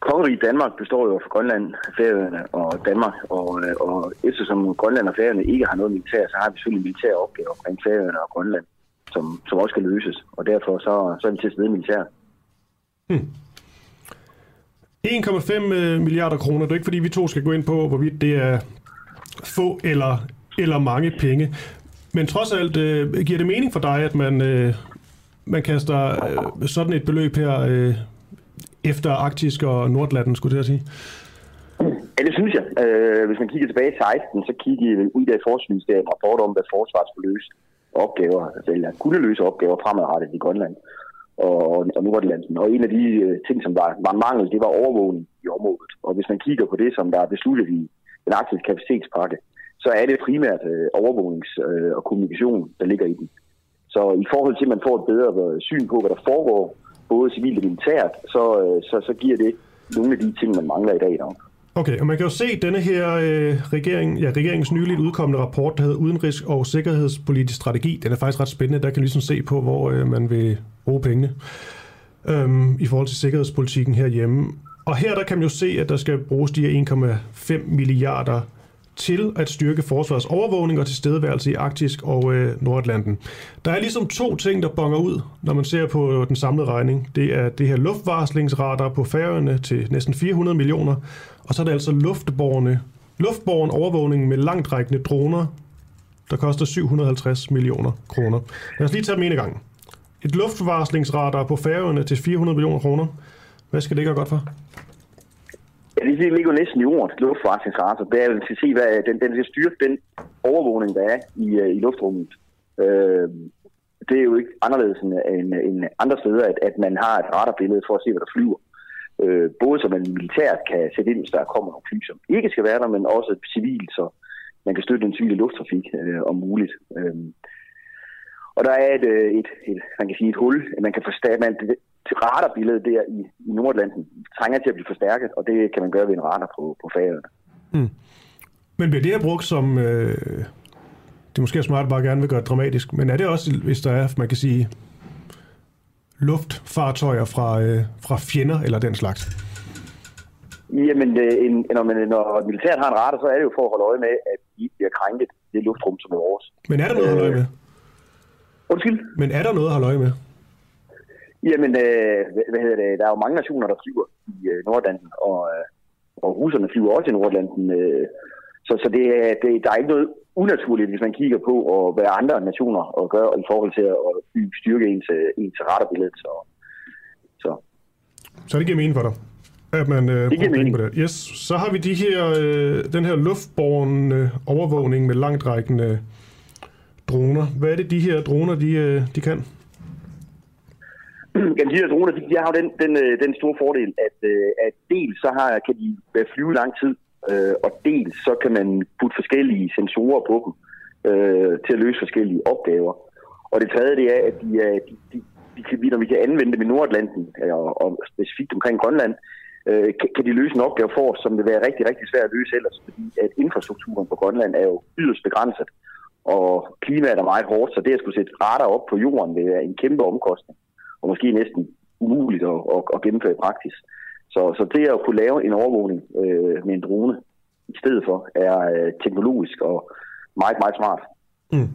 kongeriget 0.01 0.43
Danmark 0.43 0.73
består 0.79 1.07
jo 1.09 1.15
af 1.15 1.31
Grønland, 1.31 1.75
Færøerne 1.97 2.43
og 2.53 2.71
Danmark, 2.89 3.15
og, 3.31 3.47
øh, 3.65 3.75
og 3.81 4.13
eftersom 4.25 4.75
Grønland 4.75 5.09
og 5.09 5.15
Færøerne 5.17 5.45
ikke 5.45 5.67
har 5.67 5.77
noget 5.77 5.93
militær, 5.93 6.23
så 6.29 6.37
har 6.41 6.51
vi 6.51 6.57
selvfølgelig 6.57 6.85
militære 6.89 7.23
opgaver 7.25 7.51
omkring 7.51 7.79
Færøerne 7.87 8.23
og 8.23 8.29
Grønland, 8.35 8.65
som, 9.13 9.25
som 9.49 9.59
også 9.59 9.73
skal 9.73 9.83
løses, 9.83 10.25
og 10.33 10.47
derfor 10.47 10.79
så, 10.79 11.17
så 11.21 11.27
er 11.29 11.31
vi 11.31 11.39
til 11.39 11.53
stede 11.53 11.69
militær. 11.69 12.03
1,5 15.07 15.61
milliarder 15.99 16.37
kroner. 16.37 16.67
Det 16.67 16.71
er 16.73 16.75
ikke, 16.75 16.85
fordi 16.85 16.99
vi 16.99 17.09
to 17.09 17.29
skal 17.29 17.45
gå 17.45 17.53
ind 17.53 17.65
på, 17.65 17.89
hvorvidt 17.89 18.21
det 18.21 18.37
er 18.37 18.59
få 19.45 19.81
eller, 19.85 20.19
eller 20.59 20.79
mange 20.79 21.11
penge. 21.11 21.55
Men 22.15 22.27
trods 22.27 22.53
alt, 22.53 22.77
øh, 22.77 23.25
giver 23.25 23.39
det 23.39 23.47
mening 23.47 23.73
for 23.73 23.81
dig, 23.81 24.03
at 24.03 24.15
man, 24.15 24.43
øh, 24.43 24.75
man 25.45 25.63
kaster 25.63 26.25
øh, 26.63 26.69
sådan 26.69 26.93
et 26.93 27.05
beløb 27.05 27.37
her 27.37 27.61
øh, 27.61 27.95
efter 28.93 29.11
Arktisk 29.27 29.63
og 29.63 29.91
Nordlanden, 29.91 30.35
skulle 30.37 30.55
det 30.55 30.61
at 30.65 30.71
sige? 30.73 30.83
Ja, 32.17 32.23
det 32.29 32.35
synes 32.39 32.53
jeg. 32.59 32.65
Øh, 32.85 33.23
hvis 33.29 33.41
man 33.43 33.51
kigger 33.53 33.69
tilbage 33.69 33.93
i 33.93 33.99
16, 33.99 34.49
så 34.49 34.53
kiggede 34.65 34.97
vi 35.01 35.05
ud 35.19 35.27
af 35.35 35.39
Forsvarsministeriet 35.49 36.03
en 36.03 36.13
rapport 36.15 36.41
om, 36.47 36.53
hvad 36.57 36.67
forsvaret 36.75 37.09
skulle 37.09 37.29
løse 37.31 37.49
opgaver, 38.05 38.43
altså, 38.57 38.71
eller 38.77 38.91
kunne 39.03 39.19
løse 39.27 39.43
opgaver 39.51 39.77
fremadrettet 39.85 40.29
i 40.37 40.43
Grønland 40.45 40.75
og, 41.47 41.57
og 41.99 42.03
Nordlanden. 42.05 42.59
Og 42.63 42.67
en 42.75 42.85
af 42.87 42.91
de 42.97 43.05
øh, 43.27 43.39
ting, 43.47 43.59
som 43.63 43.73
var, 43.81 43.89
var 44.05 44.13
en 44.13 44.25
mangel, 44.27 44.51
det 44.55 44.61
var 44.65 44.77
overvågning 44.81 45.25
i 45.45 45.49
området. 45.57 45.93
Og 46.07 46.15
hvis 46.15 46.29
man 46.33 46.39
kigger 46.47 46.67
på 46.67 46.77
det, 46.83 46.91
som 46.95 47.11
der 47.15 47.21
er 47.21 47.35
besluttet 47.35 47.67
i 47.79 47.81
den 48.25 48.33
arktiske 48.41 48.67
kapacitetspakke, 48.69 49.37
så 49.85 49.89
er 50.01 50.07
det 50.07 50.25
primært 50.27 50.63
øh, 50.73 50.89
overvågnings- 51.01 51.59
øh, 51.69 51.93
og 51.99 52.03
kommunikation, 52.05 52.71
der 52.81 52.87
ligger 52.87 53.07
i 53.07 53.17
den. 53.21 53.29
Så 53.95 54.03
i 54.25 54.27
forhold 54.33 54.55
til, 54.57 54.67
at 54.67 54.75
man 54.75 54.85
får 54.87 54.95
et 54.99 55.09
bedre 55.13 55.31
øh, 55.45 55.61
syn 55.69 55.87
på, 55.89 55.97
hvad 56.01 56.11
der 56.11 56.27
foregår, 56.31 56.65
både 57.09 57.35
civilt 57.35 57.59
og 57.59 57.65
militært, 57.65 58.11
så, 58.29 58.43
øh, 58.63 58.83
så, 58.83 59.07
så 59.07 59.13
giver 59.13 59.37
det 59.37 59.53
nogle 59.97 60.13
af 60.13 60.19
de 60.19 60.35
ting, 60.41 60.57
man 60.57 60.67
mangler 60.67 60.95
i 60.95 60.99
dag 60.99 61.17
nok. 61.19 61.37
Okay, 61.75 61.99
og 62.01 62.07
man 62.07 62.17
kan 62.17 62.25
jo 62.25 62.31
se 62.31 62.57
denne 62.63 62.81
her 62.81 63.15
øh, 63.15 63.57
regering, 63.73 64.19
ja, 64.21 64.31
regeringens 64.37 64.73
nyligt 64.73 65.01
udkommende 65.01 65.45
rapport, 65.45 65.79
der 65.79 65.85
hedder 65.85 65.99
Udenrigs- 65.99 66.51
og 66.51 66.67
Sikkerhedspolitisk 66.67 67.57
Strategi. 67.57 68.01
Den 68.03 68.13
er 68.13 68.17
faktisk 68.17 68.41
ret 68.41 68.49
spændende. 68.49 68.83
Der 68.83 68.91
kan 68.91 69.03
ligesom 69.03 69.21
se 69.21 69.43
på, 69.43 69.61
hvor 69.61 69.91
øh, 69.91 70.09
man 70.09 70.31
vil 70.31 70.59
bruge 70.85 71.01
pengene 71.01 71.35
øhm, 72.29 72.77
i 72.81 72.87
forhold 72.87 73.07
til 73.07 73.17
sikkerhedspolitikken 73.17 73.95
herhjemme. 73.95 74.47
Og 74.85 74.97
her 74.97 75.15
der 75.15 75.25
kan 75.25 75.37
man 75.39 75.43
jo 75.43 75.49
se, 75.49 75.77
at 75.81 75.89
der 75.89 75.97
skal 75.97 76.19
bruges 76.19 76.51
de 76.51 76.69
her 76.69 76.85
1,5 77.51 77.75
milliarder 77.75 78.41
til 78.99 79.33
at 79.37 79.51
styrke 79.51 79.83
forsvars 79.83 80.25
overvågning 80.25 80.81
og 80.81 80.87
tilstedeværelse 80.87 81.51
i 81.51 81.55
Arktisk 81.55 82.03
og 82.03 82.35
øh, 82.35 82.63
Nordatlanten. 82.63 83.19
Der 83.65 83.71
er 83.71 83.81
ligesom 83.81 84.09
to 84.09 84.37
ting, 84.37 84.63
der 84.63 84.69
bonger 84.69 84.99
ud, 84.99 85.21
når 85.43 85.55
man 85.55 85.65
ser 85.65 85.87
på 85.87 86.13
øh, 86.13 86.29
den 86.29 86.37
samlede 86.37 86.67
regning. 86.67 87.11
Det 87.15 87.35
er 87.35 87.49
det 87.49 87.69
her 87.69 87.77
luftvarslingsradar 87.77 88.89
på 88.89 89.05
færøerne 89.05 89.59
til 89.59 89.87
næsten 89.91 90.15
400 90.15 90.57
millioner, 90.57 90.95
og 91.45 91.55
så 91.55 91.63
er 91.63 91.65
det 91.65 91.73
altså 91.73 91.93
luftborne, 91.93 92.81
luftborne 93.19 93.73
overvågning 93.73 94.29
med 94.29 94.37
langtrækkende 94.37 95.03
droner, 95.03 95.47
der 96.31 96.37
koster 96.37 96.65
750 96.65 97.51
millioner 97.51 97.93
kroner. 98.09 98.41
Lad 98.79 98.89
os 98.89 98.93
lige 98.93 99.03
tage 99.03 99.17
dem 99.17 99.23
en 99.23 99.37
gang. 99.37 99.63
Et 100.23 100.37
luftvarslingsradar 100.37 101.45
på 101.45 101.57
færøerne 101.57 102.05
til 102.05 102.17
400 102.17 102.57
millioner 102.57 102.79
kroner. 102.79 103.07
Hvad 103.71 103.81
skal 103.81 103.97
det 103.97 104.05
gøre 104.05 104.15
godt 104.15 104.29
for? 104.29 104.45
Ja, 106.01 106.07
det 106.07 106.33
ligger 106.33 106.53
næsten 106.53 106.81
i 106.81 106.85
ordet, 106.85 107.21
luftfartsracer. 107.21 108.05
Det 108.13 108.19
er 108.23 108.27
jo 108.27 108.39
til 108.39 108.57
at 108.57 108.63
se, 108.63 108.73
hvad 108.73 109.03
den, 109.09 109.21
den 109.21 109.33
skal 109.33 109.51
styrke 109.53 109.77
den 109.85 109.99
overvågning, 110.43 110.95
der 110.97 111.05
er 111.15 111.19
i, 111.37 111.49
øh, 111.63 111.71
i 111.77 111.81
luftrummet. 111.81 112.31
Øh, 112.85 113.29
det 114.09 114.17
er 114.19 114.27
jo 114.29 114.37
ikke 114.37 114.53
anderledes 114.67 114.99
end, 115.05 115.13
end, 115.35 115.55
end 115.69 115.79
andre 116.03 116.19
steder, 116.23 116.45
at, 116.51 116.59
at 116.69 116.75
man 116.79 116.95
har 117.05 117.15
et 117.19 117.29
radarbillede 117.37 117.83
for 117.87 117.95
at 117.95 118.03
se, 118.05 118.13
hvad 118.13 118.21
der 118.25 118.35
flyver. 118.35 118.59
Øh, 119.23 119.51
både 119.65 119.81
så 119.81 119.89
man 119.89 120.05
militært 120.17 120.61
kan 120.71 120.91
sætte 120.95 121.11
ind, 121.11 121.21
hvis 121.21 121.37
der 121.37 121.53
kommer 121.55 121.71
nogle 121.71 121.89
fly, 121.89 121.99
som 122.07 122.19
ikke 122.37 122.51
skal 122.51 122.65
være 122.69 122.79
der, 122.83 122.89
men 122.95 123.07
også 123.17 123.33
civilt, 123.55 123.91
så 123.99 124.05
man 124.67 124.75
kan 124.75 124.85
støtte 124.85 125.07
den 125.07 125.17
civile 125.17 125.41
lufttrafik 125.43 125.87
øh, 126.01 126.23
om 126.31 126.37
muligt. 126.37 126.73
Øh, 126.99 127.17
og 128.57 128.63
der 128.65 128.75
er 128.85 128.95
et, 128.99 129.07
øh, 129.15 129.31
et, 129.41 129.49
et, 129.71 129.81
man 129.99 130.09
kan 130.09 130.17
sige 130.19 130.31
et 130.31 130.41
hul, 130.43 130.57
man 130.87 130.93
kan 130.93 131.03
forstå, 131.09 131.29
man, 131.45 131.53
det, 132.09 132.17
radarbilledet 132.29 132.85
der 132.85 133.01
i, 133.17 133.19
i 133.49 133.53
Nordatlanten 133.59 134.07
trænger 134.39 134.59
til 134.59 134.69
at 134.69 134.75
blive 134.75 134.91
forstærket, 134.93 135.31
og 135.37 135.43
det 135.47 135.57
kan 135.73 135.83
man 135.83 135.91
gøre 135.91 136.07
ved 136.09 136.15
en 136.15 136.25
radar 136.31 136.51
på, 136.57 136.77
på 136.83 136.87
færøerne. 136.95 137.29
Mm. 137.73 137.91
Men 138.79 138.91
bliver 138.91 139.03
det 139.03 139.13
her 139.13 139.27
brugt 139.29 139.45
som, 139.45 139.79
øh, 139.79 140.45
det 141.31 141.39
er 141.39 141.47
måske 141.47 141.63
smart 141.63 141.89
bare 141.89 142.03
gerne 142.03 142.21
vil 142.21 142.31
gøre 142.31 142.41
dramatisk, 142.41 142.93
men 142.93 143.11
er 143.11 143.17
det 143.17 143.27
også, 143.27 143.61
hvis 143.65 143.81
der 143.81 143.93
er, 143.93 144.09
man 144.19 144.29
kan 144.29 144.37
sige, 144.37 144.69
luftfartøjer 146.19 147.25
fra, 147.25 147.63
øh, 147.63 147.81
fra 148.07 148.17
fjender 148.17 148.59
eller 148.61 148.79
den 148.79 148.95
slags? 148.95 149.21
Jamen, 150.73 151.11
øh, 151.19 151.33
en, 151.45 151.67
når, 151.77 151.83
man, 151.83 152.09
når 152.09 152.47
militæret 152.47 152.79
har 152.79 152.89
en 152.91 152.99
radar, 153.03 153.19
så 153.21 153.27
er 153.27 153.37
det 153.37 153.43
jo 153.43 153.53
for 153.57 153.65
at 153.65 153.71
holde 153.73 153.85
øje 153.91 154.01
med, 154.07 154.15
at 154.33 154.41
de 154.57 154.69
bliver 154.77 154.91
krænket 154.99 155.29
det 155.53 155.65
luftrum, 155.65 155.99
som 155.99 156.11
er 156.13 156.21
vores. 156.29 156.53
Men 156.69 156.81
er 156.81 156.89
der 156.89 156.95
noget 156.95 157.09
at 157.09 157.13
holde 157.13 157.25
øje 157.25 157.35
med? 157.41 157.41
Øh, 157.41 158.73
undskyld? 158.73 158.99
Men 159.17 159.31
er 159.31 159.43
der 159.43 159.53
noget 159.53 159.67
at 159.67 159.73
holde 159.73 159.87
øje 159.87 159.99
med? 159.99 160.13
Jamen, 161.43 161.73
øh, 161.85 162.21
hvad 162.51 162.61
hedder 162.65 162.79
det? 162.83 162.99
Der 162.99 163.05
er 163.07 163.15
jo 163.15 163.23
mange 163.25 163.37
nationer, 163.41 163.67
der 163.67 163.83
flyver 163.85 164.07
i 164.33 164.35
øh, 164.53 164.59
Nordlanden, 164.67 165.11
og, 165.29 165.39
øh, 165.53 165.65
og 166.25 166.31
russerne 166.41 166.69
flyver 166.73 166.91
også 166.97 167.11
i 167.11 167.17
Nordlanden. 167.19 167.71
Øh, 167.79 168.07
så 168.67 168.73
så 168.83 168.89
det, 168.97 169.05
det, 169.43 169.51
der 169.65 169.71
er 169.71 169.81
ikke 169.81 169.95
noget 169.95 170.09
unaturligt, 170.43 170.91
hvis 170.91 171.05
man 171.07 171.13
kigger 171.13 171.39
på, 171.49 171.55
og 171.75 171.93
hvad 171.93 172.05
andre 172.21 172.41
nationer 172.41 172.83
og 172.99 173.11
gør 173.11 173.27
i 173.43 173.45
forhold 173.51 173.73
til 173.79 173.87
at 173.95 173.97
styrke 174.61 174.87
ens, 174.93 175.07
øh, 175.11 175.29
ens 175.43 175.59
retterbillede. 175.71 176.11
Så, 176.17 176.31
så. 177.43 177.51
så 178.49 178.59
det 178.59 178.67
giver 178.67 178.77
mening 178.77 178.95
for 178.95 179.03
dig? 179.09 179.15
At 179.73 179.89
man 179.89 180.09
øh, 180.09 180.31
det 180.31 180.39
giver 180.39 180.51
mening. 180.51 180.77
På 180.77 180.83
det. 180.83 180.91
Yes. 180.95 181.11
Så 181.49 181.57
har 181.57 181.73
vi 181.73 181.79
de 181.79 181.95
her, 181.95 182.19
øh, 182.41 182.93
den 182.93 183.05
her 183.05 183.17
luftborne 183.17 184.15
øh, 184.15 184.29
overvågning 184.47 185.07
med 185.07 185.15
langtrækkende 185.15 186.01
droner. 187.09 187.47
Hvad 187.59 187.73
er 187.73 187.77
det, 187.77 187.91
de 187.91 188.01
her 188.01 188.23
droner, 188.23 188.55
de, 188.55 188.71
øh, 188.73 189.03
de 189.15 189.21
kan? 189.21 189.45
Jamen, 191.59 191.73
de 191.73 191.81
her 191.81 191.89
droner, 191.93 192.13
de, 192.13 192.21
de 192.31 192.37
har 192.39 192.47
jo 192.51 192.59
den, 192.61 192.69
den, 192.83 192.93
øh, 193.05 193.13
den 193.25 193.33
store 193.39 193.57
fordel, 193.63 193.91
at, 194.07 194.17
øh, 194.31 194.51
at 194.67 194.75
dels 194.93 195.17
så 195.25 195.31
har, 195.39 195.51
kan 195.67 195.75
de 195.83 195.89
flyve 196.35 196.55
lang 196.61 196.73
tid, 196.81 196.93
øh, 197.31 197.55
og 197.65 197.71
dels 197.89 198.15
så 198.27 198.33
kan 198.43 198.53
man 198.59 198.69
putte 199.01 199.19
forskellige 199.21 199.73
sensorer 199.79 200.23
på 200.31 200.37
dem 200.45 200.53
øh, 201.11 201.55
til 201.65 201.73
at 201.77 201.83
løse 201.85 202.03
forskellige 202.05 202.47
opgaver. 202.53 202.95
Og 203.53 203.61
det 203.61 203.71
tredje, 203.71 203.97
det 204.01 204.07
er, 204.15 204.21
at 204.31 204.37
de, 204.43 204.51
er, 204.67 204.73
de, 204.89 204.95
de, 205.13 205.19
de 205.57 205.63
kan, 205.69 205.79
når 205.93 206.03
vi 206.05 206.11
kan 206.13 206.25
anvende 206.27 206.53
dem 206.53 206.63
i 206.63 206.73
Nordatlanten, 206.73 207.23
og, 207.59 207.67
og 207.83 207.91
specifikt 208.13 208.53
omkring 208.53 208.77
Grønland, 208.83 209.15
øh, 209.69 209.91
kan, 210.01 210.09
kan 210.17 210.25
de 210.25 210.39
løse 210.41 210.55
en 210.55 210.67
opgave 210.69 210.91
for 210.97 211.07
os, 211.13 211.21
som 211.23 211.37
vil 211.39 211.51
være 211.51 211.67
rigtig, 211.67 211.85
rigtig 211.89 212.07
svært 212.09 212.29
at 212.29 212.37
løse 212.39 212.57
ellers, 212.59 212.79
fordi 212.85 213.05
at 213.25 213.31
infrastrukturen 213.45 214.07
på 214.07 214.17
Grønland 214.21 214.55
er 214.55 214.67
jo 214.73 214.83
yderst 214.99 215.23
begrænset, 215.29 215.69
og 216.25 216.77
klimaet 216.85 217.19
er 217.19 217.31
meget 217.33 217.47
hårdt, 217.53 217.75
så 217.75 217.81
det 217.81 217.95
at 217.95 218.01
skulle 218.01 218.19
sætte 218.19 218.33
radar 218.45 218.69
op 218.77 218.87
på 218.91 218.97
jorden 218.97 219.37
vil 219.37 219.47
være 219.53 219.65
en 219.65 219.77
kæmpe 219.83 220.05
omkostning 220.05 220.59
og 221.03 221.09
måske 221.09 221.33
næsten 221.33 221.69
umuligt 222.01 222.43
at, 222.43 222.61
at, 222.75 222.83
at 222.95 223.03
gennemføre 223.03 223.33
i 223.33 223.43
praksis. 223.45 223.75
Så, 224.31 224.55
så 224.59 224.65
det 224.75 224.89
at 224.89 225.01
kunne 225.05 225.21
lave 225.25 225.45
en 225.47 225.53
overvågning 225.53 226.01
øh, 226.23 226.67
med 226.67 226.75
en 226.75 226.81
drone 226.81 227.15
i 227.69 227.79
stedet 227.79 228.03
for, 228.05 228.29
er 228.35 228.59
øh, 228.59 228.93
teknologisk 229.05 229.61
og 229.61 229.91
meget, 230.37 230.57
meget 230.63 230.77
smart. 230.81 231.01
Mm. 231.53 231.69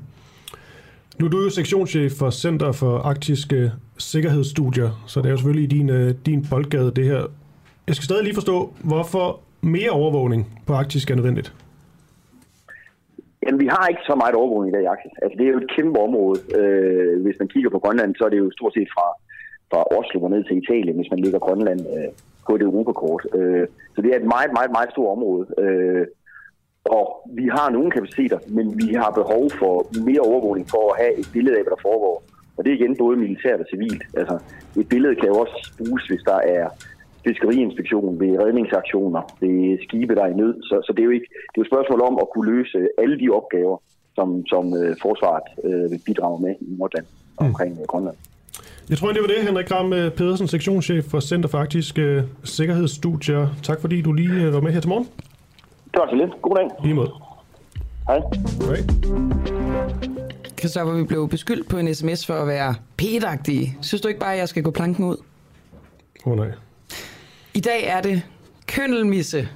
Nu 1.20 1.26
er 1.26 1.30
du 1.30 1.40
jo 1.44 1.50
sektionschef 1.50 2.12
for 2.20 2.30
Center 2.30 2.72
for 2.72 2.98
Arktiske 2.98 3.72
Sikkerhedsstudier, 3.98 4.90
så 5.08 5.20
det 5.20 5.26
er 5.26 5.32
jo 5.32 5.38
selvfølgelig 5.38 5.64
i 5.64 5.78
din, 5.78 5.90
øh, 5.90 6.16
din 6.26 6.46
boldgade 6.50 6.92
det 6.92 7.06
her. 7.06 7.22
Jeg 7.88 7.96
skal 7.96 8.06
stadig 8.06 8.24
lige 8.24 8.34
forstå, 8.34 8.74
hvorfor 8.84 9.40
mere 9.62 9.90
overvågning 9.90 10.62
på 10.68 10.74
Arktisk 10.74 11.12
er 11.12 11.16
nødvendigt? 11.16 11.54
Jamen, 13.46 13.60
vi 13.64 13.70
har 13.76 13.88
ikke 13.88 14.10
så 14.10 14.16
meget 14.16 14.36
overvågning 14.36 14.70
i 14.72 14.76
dag 14.78 14.86
Axel. 14.94 15.12
Altså, 15.24 15.36
det 15.38 15.46
er 15.46 15.54
jo 15.54 15.64
et 15.64 15.74
kæmpe 15.76 16.00
område. 16.08 16.40
Øh, 16.60 17.22
hvis 17.24 17.40
man 17.40 17.48
kigger 17.54 17.70
på 17.70 17.80
Grønland, 17.84 18.16
så 18.16 18.24
er 18.26 18.30
det 18.30 18.40
jo 18.44 18.52
stort 18.52 18.74
set 18.74 18.90
fra, 18.96 19.08
fra 19.72 19.80
Oslo 19.98 20.18
og 20.24 20.32
ned 20.32 20.44
til 20.44 20.58
Italien, 20.64 20.96
hvis 20.96 21.12
man 21.12 21.20
ligger 21.20 21.40
Grønland 21.40 21.82
øh, 21.96 22.10
på 22.48 22.56
et 22.56 22.62
europakort. 22.62 23.24
Øh, 23.38 23.68
så 23.96 24.02
det 24.02 24.10
er 24.12 24.20
et 24.20 24.32
meget, 24.36 24.52
meget, 24.58 24.72
meget 24.78 24.90
stort 24.92 25.12
område. 25.18 25.46
Øh, 25.64 26.06
og 26.86 27.06
vi 27.40 27.46
har 27.58 27.68
nogle 27.70 27.92
kapaciteter, 27.92 28.40
men 28.48 28.66
vi 28.82 28.94
har 28.94 29.12
behov 29.12 29.44
for 29.60 29.74
mere 30.08 30.24
overvågning 30.30 30.68
for 30.74 30.84
at 30.92 31.00
have 31.02 31.14
et 31.22 31.30
billede 31.34 31.56
af, 31.58 31.64
hvad 31.64 31.74
der 31.76 31.88
foregår. 31.90 32.24
Og 32.58 32.60
det 32.64 32.70
er 32.70 32.78
igen 32.78 32.98
både 32.98 33.18
militært 33.18 33.60
og 33.60 33.66
civilt. 33.74 34.04
Altså, 34.20 34.36
et 34.82 34.90
billede 34.90 35.16
kan 35.16 35.28
jo 35.28 35.36
også 35.44 35.74
bruges, 35.78 36.04
hvis 36.08 36.24
der 36.32 36.40
er 36.58 36.66
fiskeriinspektion, 37.28 38.20
ved 38.20 38.32
redningsaktioner, 38.44 39.22
ved 39.42 39.78
skibe, 39.84 40.16
der 40.16 40.24
er 40.24 40.32
i 40.34 40.34
nød. 40.34 40.56
Så, 40.64 40.76
så 40.86 40.94
det, 40.94 41.00
er 41.00 41.08
jo 41.10 41.16
ikke, 41.18 41.30
det 41.30 41.58
er 41.58 41.62
jo 41.62 41.68
et 41.68 41.74
spørgsmål 41.74 42.02
om 42.02 42.16
at 42.22 42.28
kunne 42.34 42.48
løse 42.56 42.78
alle 42.98 43.20
de 43.20 43.30
opgaver, 43.30 43.78
som, 44.16 44.46
som 44.46 44.64
uh, 44.66 44.94
forsvaret 45.02 45.48
vil 45.92 46.02
bidrage 46.06 46.42
med 46.42 46.54
i 46.62 46.76
Nordland 46.80 47.06
mm. 47.40 47.46
omkring 47.46 47.72
uh, 47.80 47.86
Grønland. 47.86 48.18
Jeg 48.90 48.98
tror, 48.98 49.12
det 49.12 49.22
var 49.22 49.28
det, 49.28 49.40
Henrik 49.48 49.68
Gram 49.68 49.90
Pedersen, 49.90 50.48
sektionschef 50.48 51.06
for 51.06 51.20
Center 51.20 51.50
for 51.50 51.58
Arktiske 51.58 52.24
Sikkerhedsstudier. 52.44 53.48
Tak 53.64 53.82
fordi 53.82 54.02
du 54.02 54.12
lige 54.12 54.54
var 54.54 54.62
med 54.62 54.72
her 54.72 54.80
til 54.80 54.90
morgen. 54.90 55.08
Det 55.92 56.00
var 56.02 56.08
så 56.10 56.16
lidt. 56.16 56.42
God 56.42 56.56
dag. 56.56 56.68
Lige 56.84 56.94
måde. 56.94 57.12
Hej. 58.08 58.20
Hej. 58.68 58.78
Christoffer, 60.60 60.94
vi 60.94 61.04
blev 61.04 61.30
beskyldt 61.30 61.70
på 61.70 61.78
en 61.78 61.96
sms 61.96 62.26
for 62.28 62.34
at 62.34 62.48
være 62.48 62.76
pædagtige. 62.98 63.78
Synes 63.82 64.02
du 64.02 64.08
ikke 64.08 64.20
bare, 64.20 64.34
at 64.34 64.40
jeg 64.40 64.50
skal 64.50 64.64
gå 64.64 64.72
planken 64.72 65.06
ud? 65.06 65.18
Åh 66.26 66.32
oh, 66.32 66.38
nej. 66.38 66.52
I 67.54 67.60
dag 67.60 67.84
er 67.88 68.02
det 68.02 68.22
køndelmisse. 68.68 69.50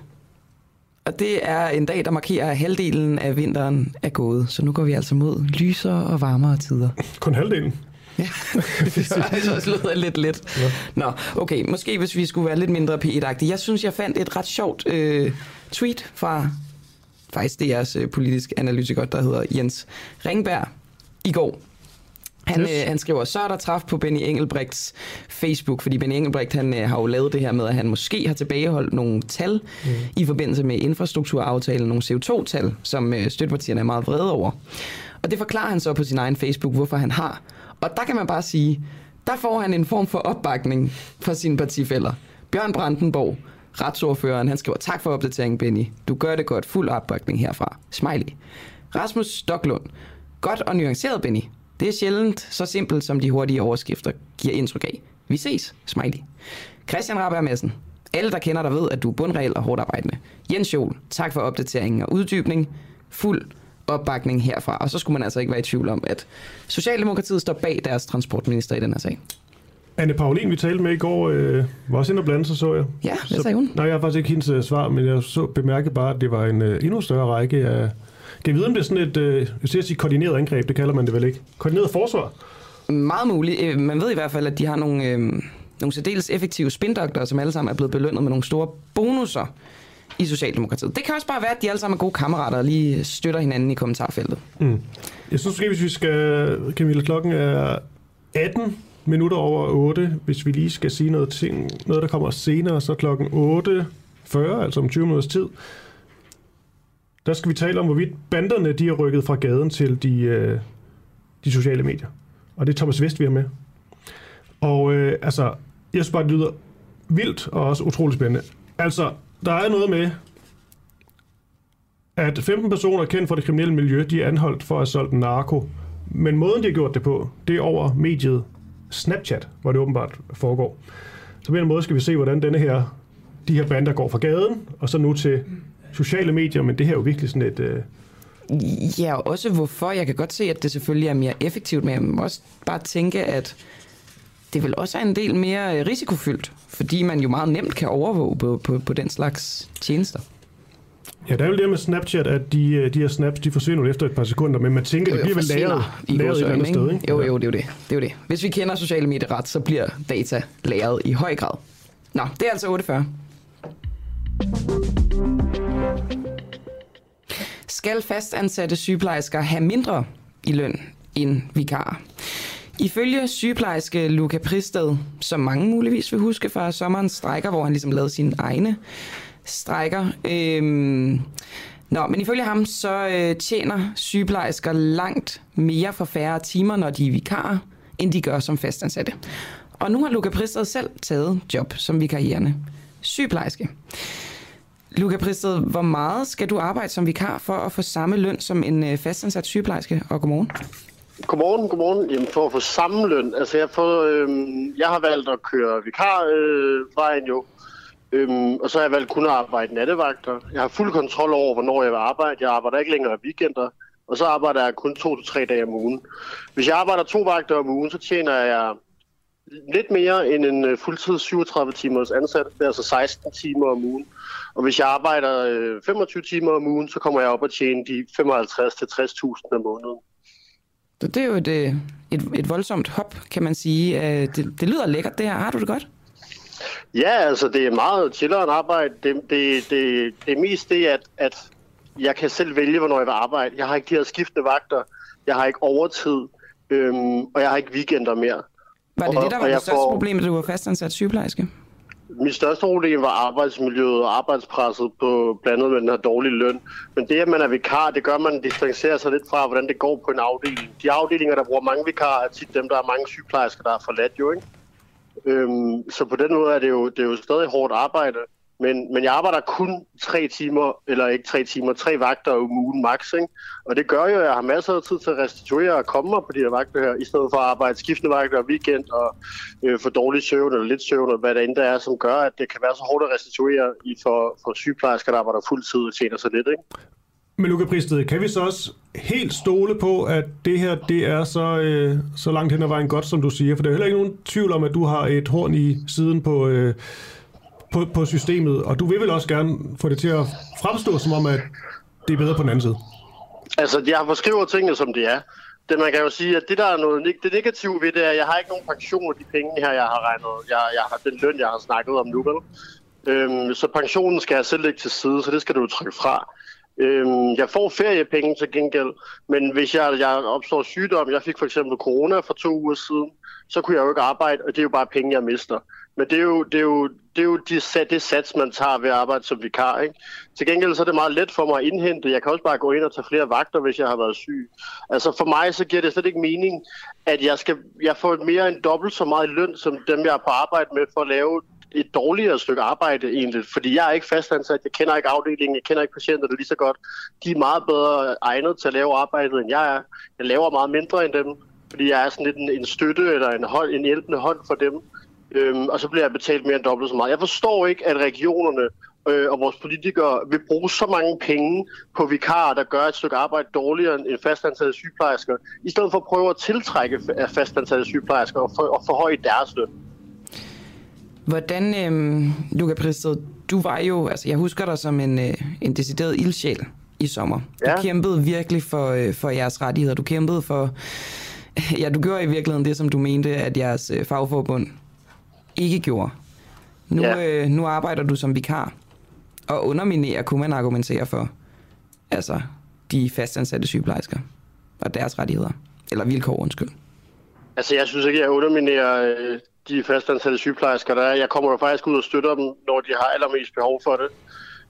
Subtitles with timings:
[1.05, 4.49] Og det er en dag, der markerer, at halvdelen af vinteren er gået.
[4.49, 6.89] Så nu går vi altså mod lysere og varmere tider.
[7.19, 7.73] Kun halvdelen?
[8.19, 8.27] Ja,
[8.83, 9.11] det synes
[9.45, 10.41] jeg også lyder lidt let.
[10.57, 10.71] Ja.
[10.95, 13.05] Nå, okay, måske hvis vi skulle være lidt mindre p
[13.41, 15.31] Jeg synes, jeg fandt et ret sjovt øh,
[15.71, 16.49] tweet fra
[17.33, 19.87] faktisk DR's øh, politisk analytiker, der hedder Jens
[20.25, 20.67] Ringberg,
[21.23, 21.59] i går.
[22.47, 22.69] Han, yes.
[22.69, 24.93] øh, han skriver, så er der træf på Benny Engelbrechts
[25.29, 28.27] Facebook, fordi Benny Engelbrecht han, øh, har jo lavet det her med, at han måske
[28.27, 29.89] har tilbageholdt nogle tal mm.
[30.15, 34.51] i forbindelse med infrastrukturaftalen, nogle CO2-tal, som øh, støttepartierne er meget vrede over.
[35.21, 37.41] Og det forklarer han så på sin egen Facebook, hvorfor han har.
[37.81, 38.81] Og der kan man bare sige,
[39.27, 42.11] der får han en form for opbakning fra sine partifælder.
[42.51, 43.37] Bjørn Brandenborg,
[43.81, 45.85] retsordføreren, han skriver, tak for opdateringen, Benny.
[46.07, 46.65] Du gør det godt.
[46.65, 47.77] Fuld opbakning herfra.
[47.91, 48.27] Smiley.
[48.95, 49.81] Rasmus Stoklund.
[50.41, 51.41] Godt og nuanceret, Benny.
[51.79, 55.01] Det er sjældent så simpelt, som de hurtige overskrifter giver indtryk af.
[55.27, 56.19] Vi ses, smiley.
[56.89, 57.73] Christian Rabær Madsen.
[58.13, 60.17] Alle, der kender dig, ved, at du er bundregel og hårdt arbejdende.
[60.53, 62.69] Jens Jol, tak for opdateringen og uddybning.
[63.09, 63.41] Fuld
[63.87, 64.77] opbakning herfra.
[64.77, 66.27] Og så skulle man altså ikke være i tvivl om, at
[66.67, 69.19] Socialdemokratiet står bag deres transportminister i den her sag.
[69.97, 72.75] Anne Paulin, vi talte med i går, øh, var også inde og blande sig, så
[72.75, 72.85] jeg.
[73.03, 73.71] Ja, hvad sagde hun?
[73.75, 76.31] Nej, jeg har faktisk ikke hendes uh, svar, men jeg så bemærkede bare, at det
[76.31, 77.89] var en uh, endnu større række af
[78.45, 80.93] kan vi vide, om det er sådan et, øh, jeg siger koordineret angreb, det kalder
[80.93, 81.39] man det vel ikke?
[81.57, 82.33] Koordineret forsvar?
[82.91, 83.61] Meget muligt.
[83.61, 85.19] Øh, man ved i hvert fald, at de har nogle, øh,
[85.81, 89.53] nogle særdeles effektive spindoktorer, som alle sammen er blevet belønnet med nogle store bonusser
[90.19, 90.95] i Socialdemokratiet.
[90.95, 93.39] Det kan også bare være, at de alle sammen er gode kammerater og lige støtter
[93.39, 94.37] hinanden i kommentarfeltet.
[94.59, 94.81] Mm.
[95.31, 96.57] Jeg synes måske, hvis vi skal...
[96.71, 97.77] Camilla, klokken er
[98.33, 100.15] 18 minutter over 8.
[100.25, 103.85] Hvis vi lige skal sige noget, ting, noget der kommer senere, så klokken 8
[104.25, 105.45] 40, altså om 20 minutters tid,
[107.27, 110.59] der skal vi tale om, hvorvidt banderne de er rykket fra gaden til de, øh,
[111.45, 112.07] de sociale medier.
[112.55, 113.43] Og det er Thomas Vest, vi har med.
[114.61, 115.43] Og øh, altså,
[115.93, 116.49] jeg synes bare, det lyder
[117.09, 118.41] vildt og også utrolig spændende.
[118.77, 119.11] Altså,
[119.45, 120.09] der er noget med,
[122.15, 125.13] at 15 personer kendt fra det kriminelle miljø, de er anholdt for at have solgt
[125.13, 125.69] narko.
[126.11, 128.43] Men måden, de har gjort det på, det er over mediet
[128.89, 130.77] Snapchat, hvor det åbenbart foregår.
[131.41, 132.97] Så på en måde skal vi se, hvordan denne her,
[133.47, 135.43] de her bander går fra gaden, og så nu til
[135.93, 137.59] sociale medier, men det her er jo virkelig sådan et...
[137.59, 137.79] Øh...
[138.99, 139.91] Ja, og også hvorfor.
[139.91, 142.79] Jeg kan godt se, at det selvfølgelig er mere effektivt, men jeg må også bare
[142.79, 143.55] tænke, at
[144.53, 147.87] det vil også er en del mere øh, risikofyldt, fordi man jo meget nemt kan
[147.87, 150.19] overvåge på, på, på den slags tjenester.
[151.29, 153.89] Ja, der er jo det med Snapchat, at de, øh, de her snaps, de forsvinder
[153.89, 156.37] efter et par sekunder, men man tænker, jo, jo, det bliver vel lavet, lavet et
[156.37, 157.05] eller andet sted, ikke?
[157.09, 157.65] Jo, jo, det er jo det.
[157.89, 158.11] det er jo det.
[158.27, 161.57] Hvis vi kender sociale medier ret, så bliver data lagret i høj grad.
[162.13, 163.05] Nå, det er altså 48.
[167.67, 170.05] Skal fastansatte sygeplejersker have mindre
[170.43, 170.79] i løn
[171.15, 172.01] end vikarer?
[172.79, 177.91] Ifølge sygeplejerske Luca Pristed, som mange muligvis vil huske fra sommerens strækker, hvor han ligesom
[177.91, 178.75] lavede sine egne
[179.45, 180.07] strækker.
[180.25, 181.21] Øhm,
[181.89, 187.07] Nå, men ifølge ham, så øh, tjener sygeplejersker langt mere for færre timer, når de
[187.07, 187.57] er vikarer,
[187.97, 189.13] end de gør som fastansatte.
[189.73, 192.55] Og nu har Luca Pristed selv taget job som vikarierende
[193.01, 193.69] sygeplejerske.
[194.97, 198.63] Luca Pristed, hvor meget skal du arbejde som vikar for at få samme løn som
[198.63, 200.01] en øh, fastansat sygeplejerske?
[200.09, 200.51] Og godmorgen.
[201.27, 202.09] Godmorgen, godmorgen.
[202.09, 203.33] Jamen for at få samme løn.
[203.35, 207.45] Altså jeg, får, øhm, jeg har valgt at køre vikarvejen øh, jo.
[208.11, 210.39] Øhm, og så har jeg valgt kun at arbejde nattevagter.
[210.53, 212.37] Jeg har fuld kontrol over, hvornår jeg vil arbejde.
[212.39, 213.69] Jeg arbejder ikke længere weekender.
[214.07, 216.01] Og så arbejder jeg kun to til tre dage om ugen.
[216.53, 218.73] Hvis jeg arbejder to vagter om ugen, så tjener jeg
[219.73, 222.45] lidt mere end en øh, fuldtids fuldtid 37 timers ansat.
[222.45, 224.05] Det er altså 16 timer om ugen.
[224.57, 227.85] Og hvis jeg arbejder 25 øh, timer om ugen, så kommer jeg op og tjene
[227.85, 229.99] de 55-60.000 om måneden.
[231.01, 231.73] Så det er jo et, øh,
[232.11, 234.01] et, et voldsomt hop, kan man sige.
[234.27, 235.33] Det, det lyder lækkert, det her.
[235.33, 235.87] Har du det godt?
[236.93, 238.93] Ja, altså det er meget chillere arbejde.
[239.03, 241.49] Det, det, det, det er mest det, at, at
[241.99, 243.55] jeg kan selv vælge, hvornår jeg vil arbejde.
[243.57, 244.83] Jeg har ikke de her skiftende vagter.
[245.27, 246.27] Jeg har ikke overtid.
[246.69, 248.41] Øhm, og jeg har ikke weekender mere.
[248.97, 249.91] Var det og, det, der var det største får...
[249.91, 251.47] problem, at du var fastansat sygeplejerske?
[252.09, 256.61] Min største problem var arbejdsmiljøet og arbejdspresset på blandet med den her dårlige løn.
[256.95, 259.67] Men det, at man er vikar, det gør, at man distancerer sig lidt fra, hvordan
[259.67, 260.69] det går på en afdeling.
[260.81, 263.79] De afdelinger, der bruger mange vikarer, er tit dem, der er mange sygeplejersker, der er
[263.85, 264.47] forladt jo, ikke?
[265.25, 268.19] Øhm, så på den måde er det jo, det er jo stadig hårdt arbejde.
[268.59, 272.81] Men, men jeg arbejder kun tre timer, eller ikke tre timer, tre vagter om ugen
[272.81, 273.13] max.
[273.13, 273.27] Ikke?
[273.65, 276.09] Og det gør jo, at jeg har masser af tid til at restituere og komme
[276.09, 278.85] mig på de her vagter her, i stedet for at arbejde skiftende vagter og weekend
[278.91, 279.15] og
[279.63, 282.15] øh, for dårlig søvn eller lidt søvn, og hvad der end der er, som gør,
[282.15, 285.63] at det kan være så hårdt at restituere i for, for sygeplejersker, der arbejder fuld
[285.71, 286.47] tid og tjener så lidt.
[286.47, 286.63] Ikke?
[287.39, 291.23] Men Luca Pristed, kan vi så også helt stole på, at det her det er
[291.23, 293.55] så, øh, så langt hen ad vejen godt, som du siger?
[293.55, 296.21] For der er heller ikke nogen tvivl om, at du har et horn i siden
[296.21, 296.75] på, øh,
[297.73, 300.25] på, på systemet, og du vil vel også gerne få det til at
[300.61, 301.39] fremstå som om, at
[302.07, 302.77] det er bedre på den anden side?
[303.57, 305.19] Altså, jeg beskriver tingene, som de er.
[305.69, 308.09] Det, man kan jo sige, at det, der er noget, det negative ved det, er,
[308.09, 310.49] at jeg har ikke nogen pension af de penge her, jeg har regnet.
[310.49, 312.39] Jeg, jeg har den løn, jeg har snakket om nu, vel?
[313.07, 316.33] Øhm, så pensionen skal jeg selv lægge til side, så det skal du trykke fra.
[316.77, 318.93] Øhm, jeg får feriepenge til gengæld,
[319.29, 323.11] men hvis jeg, jeg opstår sygdom, jeg fik for eksempel corona for to uger siden,
[323.49, 325.59] så kunne jeg jo ikke arbejde, og det er jo bare penge, jeg mister.
[325.97, 327.59] Men det er jo, det er jo, det er jo de,
[327.89, 329.79] det sats, man tager ved at arbejde som vikar.
[329.79, 329.95] Ikke?
[330.37, 332.11] Til gengæld så er det meget let for mig at indhente.
[332.11, 334.49] Jeg kan også bare gå ind og tage flere vagter, hvis jeg har været syg.
[334.89, 336.65] Altså for mig så giver det slet ikke mening,
[337.05, 340.17] at jeg, skal, jeg får mere end dobbelt så meget løn, som dem, jeg er
[340.17, 341.41] på arbejde med, for at lave
[341.71, 345.63] et dårligere stykke arbejde egentlig, fordi jeg er ikke fastansat, jeg kender ikke afdelingen, jeg
[345.63, 346.77] kender ikke patienterne lige så godt.
[347.23, 349.81] De er meget bedre egnet til at lave arbejdet, end jeg er.
[350.17, 351.35] Jeg laver meget mindre end dem,
[351.69, 354.55] fordi jeg er sådan lidt en, en støtte eller en, hold, en hjælpende hånd for
[354.55, 354.73] dem.
[355.31, 357.09] Øhm, og så bliver jeg betalt mere end dobbelt så meget.
[357.09, 358.67] Jeg forstår ikke, at regionerne
[359.09, 361.65] øh, og vores politikere vil bruge så mange penge
[361.97, 366.03] på vikarer, der gør et stykke arbejde dårligere end fastansatte sygeplejersker, i stedet for at
[366.03, 369.67] prøve at tiltrække fastansatte sygeplejersker og, for, og forhøje deres løn.
[371.25, 373.15] Hvordan, øh, Luca Pristed,
[373.51, 376.65] du var jo, altså jeg husker dig som en, øh, en decideret ildsjæl
[376.99, 377.39] i sommer.
[377.65, 377.75] Ja.
[377.75, 379.95] Du kæmpede virkelig for, øh, for jeres rettigheder.
[379.95, 380.69] Du kæmpede for,
[381.81, 384.67] ja, du gjorde i virkeligheden det, som du mente, at jeres øh, fagforbund
[385.57, 386.11] ikke gjorde.
[386.89, 387.27] Nu, ja.
[387.27, 388.73] øh, nu arbejder du som vikar,
[389.47, 391.29] og underminerer, kunne man argumentere for,
[392.11, 392.41] altså
[392.91, 394.17] de fastansatte sygeplejersker
[394.81, 395.49] og deres rettigheder.
[395.91, 396.69] Eller vilkår, undskyld.
[397.57, 401.15] Altså, jeg synes ikke, jeg underminerer øh, de fastansatte sygeplejersker, der er.
[401.15, 404.07] Jeg kommer jo faktisk ud og støtter dem, når de har allermest behov for det.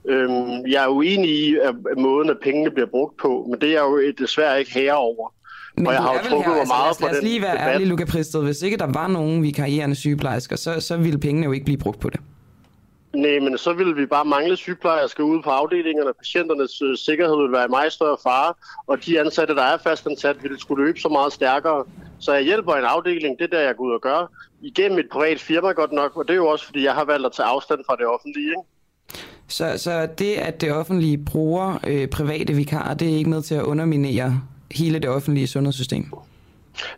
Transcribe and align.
Øhm, 0.04 0.66
jeg 0.66 0.84
er 0.84 0.88
uenig 0.88 1.30
i 1.30 1.56
at 1.56 1.74
måden, 1.96 2.30
at 2.30 2.36
pengene 2.42 2.70
bliver 2.70 2.86
brugt 2.86 3.16
på, 3.16 3.46
men 3.50 3.60
det 3.60 3.68
er 3.68 3.72
jeg 3.72 3.80
jo 3.80 4.12
desværre 4.18 4.58
ikke 4.58 4.72
herre 4.72 4.96
over. 4.96 5.32
Men 5.78 5.86
og 5.86 5.92
jeg 5.92 6.02
har 6.02 6.12
jo 6.12 6.18
trukket 6.30 6.52
her, 6.54 6.60
altså, 6.60 6.74
meget 6.74 6.96
på 6.96 7.04
lad 7.04 7.10
os 7.10 7.16
den 7.16 7.26
lige 7.26 7.42
være 7.42 7.52
debat. 7.52 7.74
ærlige, 7.74 7.88
Luca 7.88 8.04
Pristed. 8.04 8.42
Hvis 8.42 8.62
ikke 8.62 8.76
der 8.76 8.86
var 8.92 9.08
nogen 9.08 9.42
vikarierende 9.42 9.96
sygeplejersker, 9.96 10.56
så, 10.56 10.80
så 10.80 10.96
ville 10.96 11.18
pengene 11.18 11.44
jo 11.44 11.52
ikke 11.52 11.64
blive 11.64 11.78
brugt 11.78 12.00
på 12.00 12.10
det. 12.10 12.20
Nej, 13.14 13.38
men 13.38 13.58
så 13.58 13.72
ville 13.72 13.94
vi 13.94 14.06
bare 14.06 14.24
mangle 14.24 14.56
sygeplejersker 14.56 15.24
ude 15.24 15.42
på 15.42 15.50
afdelingerne. 15.50 16.10
Patienternes 16.18 16.82
øh, 16.82 16.96
sikkerhed 16.96 17.36
ville 17.36 17.52
være 17.52 17.64
i 17.64 17.68
meget 17.68 17.92
større 17.92 18.16
fare, 18.22 18.54
og 18.86 19.04
de 19.06 19.20
ansatte, 19.20 19.54
der 19.54 19.62
er 19.62 19.78
fastansat, 19.78 20.42
ville 20.42 20.60
skulle 20.60 20.84
løbe 20.84 21.00
så 21.00 21.08
meget 21.08 21.32
stærkere. 21.32 21.84
Så 22.18 22.32
jeg 22.32 22.42
hjælper 22.42 22.74
en 22.74 22.84
afdeling, 22.84 23.38
det 23.38 23.44
er 23.44 23.56
der, 23.56 23.60
jeg 23.60 23.76
går 23.76 23.84
ud 23.84 23.92
og 23.92 24.00
gør, 24.00 24.32
igennem 24.62 24.98
et 24.98 25.08
privat 25.12 25.40
firma 25.40 25.72
godt 25.72 25.92
nok, 25.92 26.16
og 26.16 26.24
det 26.28 26.32
er 26.32 26.36
jo 26.36 26.46
også, 26.46 26.66
fordi 26.66 26.84
jeg 26.84 26.94
har 26.94 27.04
valgt 27.04 27.26
at 27.26 27.32
tage 27.32 27.46
afstand 27.46 27.80
fra 27.86 27.96
det 27.96 28.06
offentlige. 28.06 28.46
Ikke? 28.46 28.62
Så, 29.48 29.78
så 29.78 30.08
det, 30.18 30.34
at 30.34 30.60
det 30.60 30.72
offentlige 30.72 31.18
bruger 31.18 31.78
øh, 31.86 32.08
private 32.08 32.52
vikarer, 32.52 32.94
det 32.94 33.12
er 33.12 33.16
ikke 33.16 33.30
med 33.30 33.42
til 33.42 33.54
at 33.54 33.62
underminere 33.62 34.42
hele 34.72 34.98
det 34.98 35.10
offentlige 35.10 35.46
sundhedssystem? 35.46 36.12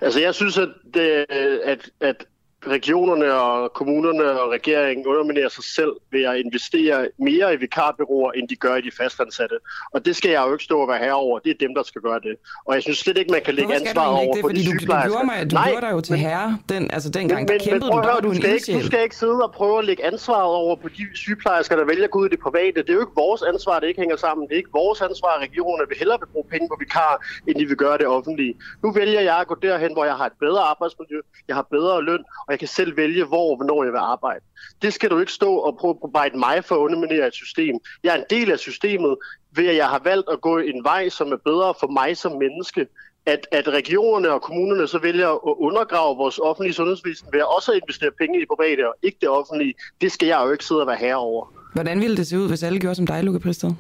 Altså 0.01 0.21
jeg 0.21 0.35
synes, 0.35 0.59
at, 0.59 0.69
det, 0.95 1.27
at, 1.65 1.91
at 2.01 2.25
regionerne 2.67 3.33
og 3.35 3.73
kommunerne 3.73 4.41
og 4.41 4.51
regeringen 4.51 5.07
underminerer 5.07 5.49
sig 5.49 5.65
selv 5.65 5.93
ved 6.13 6.23
at 6.25 6.37
investere 6.37 7.09
mere 7.19 7.55
i 7.55 7.57
vikarbyråer, 7.57 8.33
end 8.33 8.49
de 8.49 8.57
gør 8.57 8.77
i 8.77 8.81
de 8.81 8.91
fastansatte. 9.01 9.57
Og 9.95 10.05
det 10.05 10.17
skal 10.17 10.31
jeg 10.31 10.43
jo 10.47 10.53
ikke 10.53 10.65
stå 10.65 10.81
og 10.81 10.89
være 10.89 10.99
herover. 10.99 11.39
Det 11.39 11.51
er 11.51 11.55
dem, 11.61 11.75
der 11.75 11.83
skal 11.83 12.01
gøre 12.03 12.21
det. 12.21 12.35
Og 12.67 12.75
jeg 12.75 12.83
synes 12.83 12.99
slet 12.99 13.19
ikke, 13.19 13.33
man 13.33 13.43
kan 13.43 13.55
lægge 13.55 13.69
du 13.75 13.79
ansvaret 13.81 14.09
over 14.23 14.35
det? 14.35 14.43
på 14.43 14.49
Fordi 14.49 14.61
de 14.61 14.67
du, 14.67 14.73
du 14.73 14.79
sygeplejersker. 14.79 15.11
gjorde, 15.13 15.27
mig, 15.27 15.51
du 15.51 15.55
Nej, 15.55 15.71
gjorde 15.71 15.87
dig 15.87 15.93
jo 15.93 16.01
til 16.01 16.13
men- 16.13 16.21
herre, 16.21 16.59
den, 16.69 16.91
altså 16.97 17.11
dengang, 17.11 17.41
men, 17.41 17.49
der 17.49 17.55
men, 17.55 17.61
kæmpede 17.61 17.91
men 17.91 17.93
prøv 17.93 18.03
du, 18.03 18.09
høre, 18.09 18.21
du 18.21 18.29
du 18.29 18.35
skal, 18.35 18.53
ikke, 18.55 18.73
du 18.81 18.87
skal 18.91 19.03
ikke 19.07 19.17
sidde 19.17 19.39
og 19.49 19.53
prøve 19.53 19.79
at 19.79 19.85
lægge 19.91 20.03
ansvaret 20.13 20.55
over 20.63 20.77
på 20.77 20.89
de 20.89 21.03
sygeplejersker, 21.15 21.77
der 21.77 21.85
vælger 21.85 22.05
at 22.05 22.11
gå 22.11 22.19
ud 22.23 22.27
i 22.27 22.33
det 22.35 22.41
private. 22.47 22.77
Det 22.85 22.91
er 22.91 22.95
jo 22.95 23.05
ikke 23.07 23.19
vores 23.25 23.43
ansvar, 23.53 23.81
det 23.81 23.87
ikke 23.89 24.01
hænger 24.01 24.17
sammen. 24.17 24.43
Det 24.49 24.53
er 24.55 24.61
ikke 24.65 24.75
vores 24.83 25.01
ansvar, 25.09 25.29
at 25.37 25.41
regionerne 25.47 25.85
vil 25.89 25.99
hellere 25.99 26.19
vil 26.23 26.27
bruge 26.35 26.47
penge 26.55 26.69
på 26.69 26.77
vikar, 26.81 27.13
end 27.49 27.55
de 27.61 27.65
vil 27.71 27.77
gøre 27.85 27.99
det 27.99 28.07
offentlige. 28.07 28.55
Nu 28.83 28.89
vælger 29.01 29.21
jeg 29.31 29.37
at 29.43 29.47
gå 29.47 29.57
derhen, 29.63 29.93
hvor 29.93 30.05
jeg 30.05 30.15
har 30.21 30.27
et 30.27 30.37
bedre 30.41 30.61
arbejdsmiljø, 30.73 31.21
jeg 31.49 31.57
har 31.57 31.67
bedre 31.77 32.03
løn, 32.03 32.25
og 32.51 32.53
jeg 32.53 32.59
kan 32.59 32.69
selv 32.69 32.97
vælge, 32.97 33.25
hvor 33.25 33.51
og 33.51 33.57
hvornår 33.57 33.85
jeg 33.85 33.93
vil 33.93 33.99
arbejde. 33.99 34.45
Det 34.83 34.95
skal 34.95 35.11
du 35.11 35.19
ikke 35.19 35.33
stå 35.33 35.55
og 35.57 35.77
prøve 35.77 35.91
at 35.91 35.99
arbejde 36.05 36.39
mig 36.39 36.65
for 36.65 36.75
at 36.75 36.79
underminere 36.79 37.27
et 37.27 37.35
system. 37.35 37.79
Jeg 38.05 38.11
er 38.15 38.19
en 38.19 38.25
del 38.31 38.51
af 38.51 38.59
systemet, 38.59 39.17
ved 39.53 39.67
at 39.67 39.77
jeg 39.77 39.89
har 39.89 40.01
valgt 40.05 40.29
at 40.33 40.41
gå 40.41 40.59
en 40.59 40.85
vej, 40.85 41.09
som 41.09 41.33
er 41.33 41.37
bedre 41.37 41.75
for 41.81 41.87
mig 41.87 42.17
som 42.17 42.33
menneske. 42.33 42.87
At, 43.27 43.47
at 43.53 43.69
regionerne 43.69 44.31
og 44.31 44.43
kommunerne 44.43 44.89
så 44.89 44.99
vælger 44.99 45.29
at 45.29 45.55
undergrave 45.59 46.17
vores 46.17 46.39
offentlige 46.39 46.75
sundhedsvæsen 46.75 47.29
ved 47.33 47.41
at 47.41 47.57
også 47.57 47.73
investere 47.73 48.11
penge 48.19 48.39
i 48.39 48.41
det 48.41 48.49
private 48.49 48.89
og 48.89 48.95
ikke 49.03 49.19
det 49.21 49.29
offentlige, 49.29 49.75
det 50.01 50.13
skal 50.13 50.29
jeg 50.29 50.41
jo 50.45 50.53
ikke 50.53 50.65
sidde 50.65 50.81
og 50.81 50.87
være 50.87 50.97
herre 50.97 51.17
over. 51.17 51.53
Hvordan 51.73 52.01
ville 52.01 52.17
det 52.17 52.27
se 52.27 52.39
ud, 52.39 52.49
hvis 52.49 52.63
alle 52.63 52.81
gjorde 52.81 52.95
som 52.95 53.07
dig, 53.07 53.25
Luca 53.25 53.39
Pristed? 53.39 53.71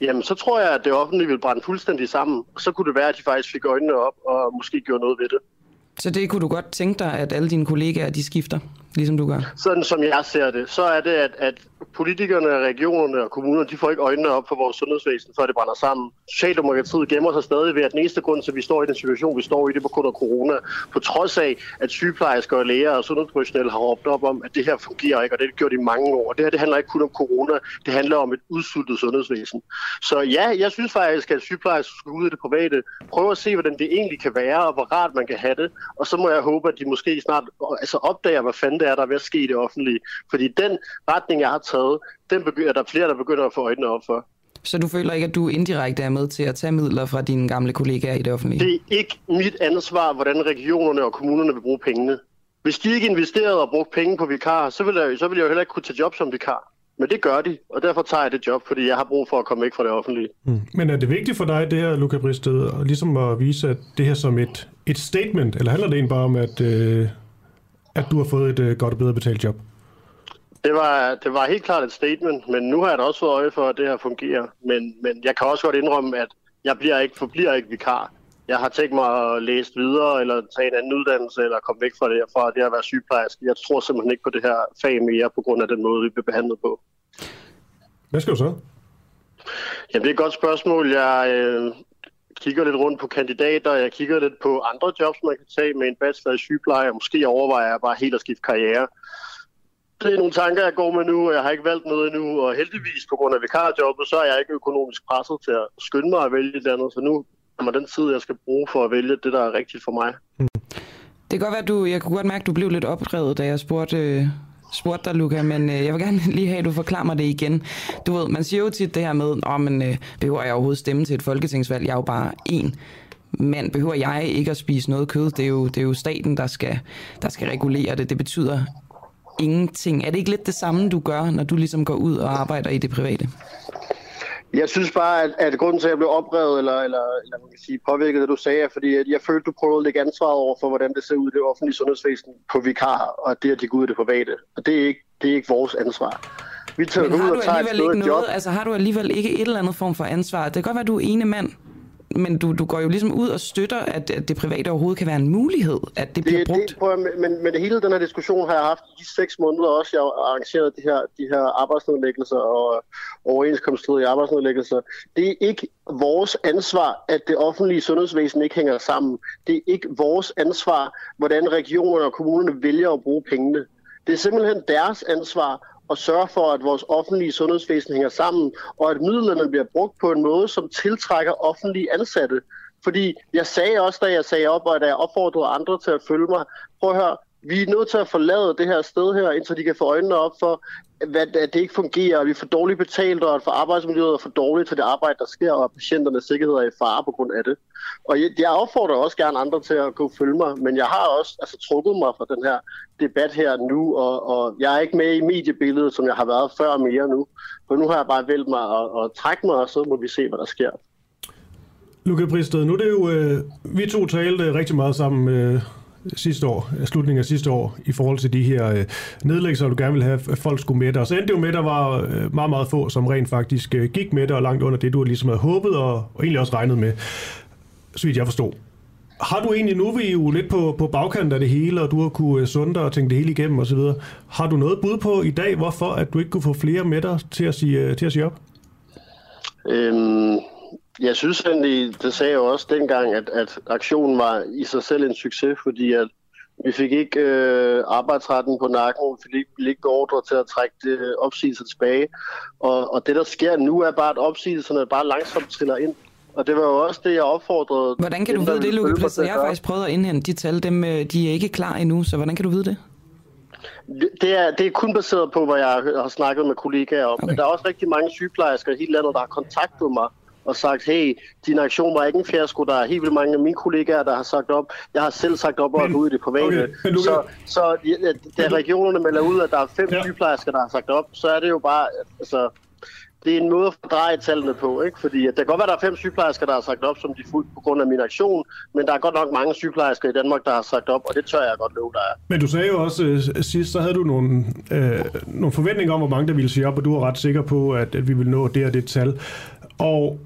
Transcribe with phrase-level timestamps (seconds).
[0.00, 2.44] Jamen, så tror jeg, at det offentlige vil brænde fuldstændig sammen.
[2.58, 5.28] Så kunne det være, at de faktisk fik øjnene op og måske gjorde noget ved
[5.28, 5.38] det.
[5.98, 8.58] Så det kunne du godt tænke dig, at alle dine kollegaer, de skifter,
[8.96, 9.52] ligesom du gør?
[9.56, 11.54] Sådan som jeg ser det, så er det, at, at
[11.94, 15.74] politikerne, regionerne og kommunerne, de får ikke øjnene op for vores sundhedsvæsen, før det brænder
[15.74, 16.10] sammen.
[16.30, 18.94] Socialdemokratiet gemmer sig stadig ved, at den eneste grund til, at vi står i den
[18.94, 20.54] situation, vi står i, det er på grund af corona.
[20.92, 24.64] På trods af, at sygeplejersker og læger og sundhedsprofessionelle har råbt op om, at det
[24.64, 26.32] her fungerer ikke, og det har det gjort i mange år.
[26.32, 29.62] Det her det handler ikke kun om corona, det handler om et udsultet sundhedsvæsen.
[30.02, 33.54] Så ja, jeg synes faktisk, at sygeplejersker skal ud i det private, Prøv at se,
[33.56, 35.70] hvordan det egentlig kan være, og hvor rart man kan have det.
[35.96, 37.44] Og så må jeg håbe, at de måske snart
[37.80, 40.00] altså opdager, hvad fanden det er, der er ved at ske i det offentlige.
[40.30, 40.78] Fordi den
[41.08, 41.98] retning, jeg har taget,
[42.30, 44.26] den begynder, er der flere, der begynder at få øjnene op for.
[44.62, 47.48] Så du føler ikke, at du indirekte er med til at tage midler fra dine
[47.48, 48.64] gamle kollegaer i det offentlige?
[48.64, 52.18] Det er ikke mit ansvar, hvordan regionerne og kommunerne vil bruge pengene.
[52.62, 55.44] Hvis de ikke investerede og brugte penge på vikar, så ville, jeg, så ville jeg
[55.44, 56.72] jo heller ikke kunne tage job som vikar.
[56.98, 59.38] Men det gør de, og derfor tager jeg det job, fordi jeg har brug for
[59.38, 60.28] at komme væk fra det offentlige.
[60.44, 60.60] Mm.
[60.74, 63.76] Men er det vigtigt for dig, det her, Luca Bristed, og ligesom at vise at
[63.96, 67.08] det her som et, et statement, eller handler det egentlig bare om, at, øh,
[67.94, 69.56] at du har fået et øh, godt og bedre betalt job?
[70.64, 73.30] Det var, det var helt klart et statement, men nu har jeg da også fået
[73.30, 74.46] øje for, at det her fungerer.
[74.64, 76.28] Men, men jeg kan også godt indrømme, at
[76.64, 78.12] jeg bliver ikke, forbliver ikke vikar.
[78.48, 81.92] Jeg har tænkt mig at læse videre, eller tage en anden uddannelse, eller komme væk
[81.98, 83.44] fra det, fra det at være sygeplejerske.
[83.44, 86.08] Jeg tror simpelthen ikke på det her fag mere, på grund af den måde, vi
[86.08, 86.80] bliver behandlet på.
[88.10, 88.54] Hvad skal du så?
[89.94, 90.90] Jamen, det er et godt spørgsmål.
[90.92, 91.72] Jeg øh,
[92.40, 95.88] kigger lidt rundt på kandidater, jeg kigger lidt på andre jobs, man kan tage med
[95.88, 98.86] en bachelor i sygepleje, og måske overvejer jeg bare helt at skifte karriere.
[100.02, 102.40] Det er nogle tanker, jeg går med nu, og jeg har ikke valgt noget endnu,
[102.40, 106.10] og heldigvis på grund af vikarjobbet, så er jeg ikke økonomisk presset til at skynde
[106.10, 107.24] mig at vælge et andet, så nu
[107.58, 109.92] er mig den tid, jeg skal bruge for at vælge det, der er rigtigt for
[110.00, 110.10] mig.
[110.36, 110.48] Hmm.
[111.30, 113.38] Det kan godt være, at du, jeg kunne godt mærke, at du blev lidt opdrevet,
[113.38, 114.26] da jeg spurgte, øh,
[114.72, 117.24] spurgte dig, Luca, men øh, jeg vil gerne lige have, at du forklarer mig det
[117.24, 117.62] igen.
[118.06, 120.78] Du ved, man siger jo tit det her med, åh, men øh, behøver jeg overhovedet
[120.78, 121.84] stemme til et folketingsvalg?
[121.86, 122.70] Jeg er jo bare én
[123.32, 123.70] mand.
[123.70, 125.30] Behøver jeg ikke at spise noget kød?
[125.30, 126.78] Det er jo, det er jo staten, der skal,
[127.22, 128.10] der skal regulere det.
[128.10, 128.64] Det betyder
[129.42, 130.04] ingenting.
[130.04, 132.70] Er det ikke lidt det samme, du gør, når du ligesom går ud og arbejder
[132.70, 133.28] i det private?
[134.54, 137.50] Jeg synes bare, at, at grunden til, at jeg blev oprevet, eller, eller, eller man
[137.50, 140.00] kan sige, påvirket, det du sagde, er, fordi at jeg følte, du prøvede at lægge
[140.00, 143.50] ansvaret over for, hvordan det ser ud i det offentlige sundhedsvæsen på vikar, og det,
[143.52, 144.36] at de går ud i det private.
[144.56, 146.14] Og det er ikke, det er ikke vores ansvar.
[146.76, 148.06] Vi tager ud og tager et ikke et job.
[148.06, 150.44] noget, altså har du alligevel ikke et eller andet form for ansvar?
[150.44, 151.50] Det kan godt være, at du er ene mand,
[152.16, 155.06] men du, du går jo ligesom ud og støtter, at, at det private overhovedet kan
[155.06, 156.68] være en mulighed, at det bliver det, brugt.
[156.68, 159.68] det, prøv, men, men hele den her diskussion har jeg haft i de seks måneder
[159.68, 159.90] også.
[159.92, 162.84] Jeg har arrangeret de her, de her arbejdsnedlæggelser og
[163.24, 164.80] overenskomststridige arbejdsnedlæggelser.
[165.16, 169.18] Det er ikke vores ansvar, at det offentlige sundhedsvæsen ikke hænger sammen.
[169.46, 173.66] Det er ikke vores ansvar, hvordan regionerne og kommunerne vælger at bruge pengene.
[174.06, 178.90] Det er simpelthen deres ansvar at sørge for, at vores offentlige sundhedsvæsen hænger sammen, og
[178.90, 182.40] at midlerne bliver brugt på en måde, som tiltrækker offentlige ansatte.
[182.84, 186.02] Fordi jeg sagde også, da jeg sagde op, og da jeg opfordrede andre til at
[186.08, 186.44] følge mig,
[186.80, 189.64] prøv at høre, vi er nødt til at forlade det her sted her, indtil de
[189.64, 190.62] kan få øjnene op for,
[191.06, 194.12] hvad, at det ikke fungerer, og vi er for dårligt betalt, og at for arbejdsmiljøet
[194.12, 197.10] er for dårligt til det arbejde, der sker, og patienternes sikkerhed er i fare på
[197.10, 197.56] grund af det.
[198.08, 201.06] Og jeg, jeg opfordrer også gerne andre til at gå følge mig, men jeg har
[201.18, 202.58] også altså, trukket mig fra den her
[203.00, 206.50] debat her nu, og, og jeg er ikke med i mediebilledet, som jeg har været
[206.58, 207.26] før mere nu.
[207.68, 210.08] For nu har jeg bare vælt mig at, at trække mig, og så må vi
[210.08, 210.70] se, hvad der sker.
[212.04, 215.62] Luca Pristed, nu er det jo, øh, vi to talte rigtig meget sammen øh,
[216.16, 218.84] sidste år, slutningen af sidste år, i forhold til de her øh,
[219.24, 221.00] nedlæggelser, du gerne vil have, at folk skulle med dig.
[221.00, 223.28] Og så endte det jo med, at der var øh, meget, meget få, som rent
[223.28, 226.22] faktisk øh, gik med dig, og langt under det, du ligesom havde håbet, og, og
[226.22, 226.92] egentlig også regnet med,
[227.96, 228.52] så vidt jeg forstod.
[229.20, 231.90] Har du egentlig, nu er vi jo lidt på, på bagkanten af det hele, og
[231.90, 233.78] du har kunne øh, sunde dig og tænke det hele igennem osv.
[234.28, 237.02] Har du noget bud på i dag, hvorfor at du ikke kunne få flere med
[237.02, 238.40] dig til at sige, øh, til at sige op?
[239.68, 240.38] Øhm,
[241.00, 244.82] jeg synes egentlig, det sagde jeg jo også dengang, at, at aktionen var i sig
[244.82, 246.08] selv en succes, fordi at
[246.64, 250.74] vi fik ikke øh, arbejdsretten på nakken, vi fik ikke, ikke ordre til at trække
[250.82, 252.08] det opsigelser tilbage.
[252.60, 255.94] Og, og det, der sker nu, er bare, at opsigelserne bare langsomt triller ind.
[256.34, 257.94] Og det var jo også det, jeg opfordrede.
[257.98, 259.24] Hvordan kan du vide det, Luke Pladsen?
[259.24, 260.62] Jeg har faktisk prøvet at indhente de tal.
[260.62, 262.76] Dem, øh, de er ikke klar endnu, så hvordan kan du vide det?
[264.20, 265.68] Det er, det er kun baseret på, hvad jeg
[266.02, 267.12] har snakket med kollegaer om.
[267.12, 267.26] Okay.
[267.26, 270.08] Men der er også rigtig mange sygeplejersker i hele landet, der har kontaktet mig
[270.50, 272.64] og sagt, hey, din aktion var ikke en fiasko.
[272.64, 274.66] Der er helt vildt mange af mine kollegaer, der har sagt op.
[274.94, 276.62] Jeg har selv sagt op og men, ud i det private.
[276.62, 277.76] Okay, men så, så
[278.36, 280.02] da regionerne melder ud, at der er fem ja.
[280.02, 281.86] sygeplejersker, der har sagt op, så er det jo bare,
[282.18, 282.48] altså,
[283.24, 285.00] det er en måde at fordreje tallene på, ikke?
[285.00, 286.98] Fordi at det kan godt være, at der er fem sygeplejersker, der har sagt op,
[286.98, 288.44] som de fuldt på grund af min aktion,
[288.74, 291.26] men der er godt nok mange sygeplejersker i Danmark, der har sagt op, og det
[291.26, 292.14] tør jeg godt love, der er.
[292.28, 296.00] Men du sagde jo også øh, sidst, så havde du nogle, øh, nogle forventninger om,
[296.00, 298.12] hvor mange der ville sige op, og du var ret sikker på, at, at vi
[298.12, 299.20] ville nå det og det tal.
[299.78, 300.18] Og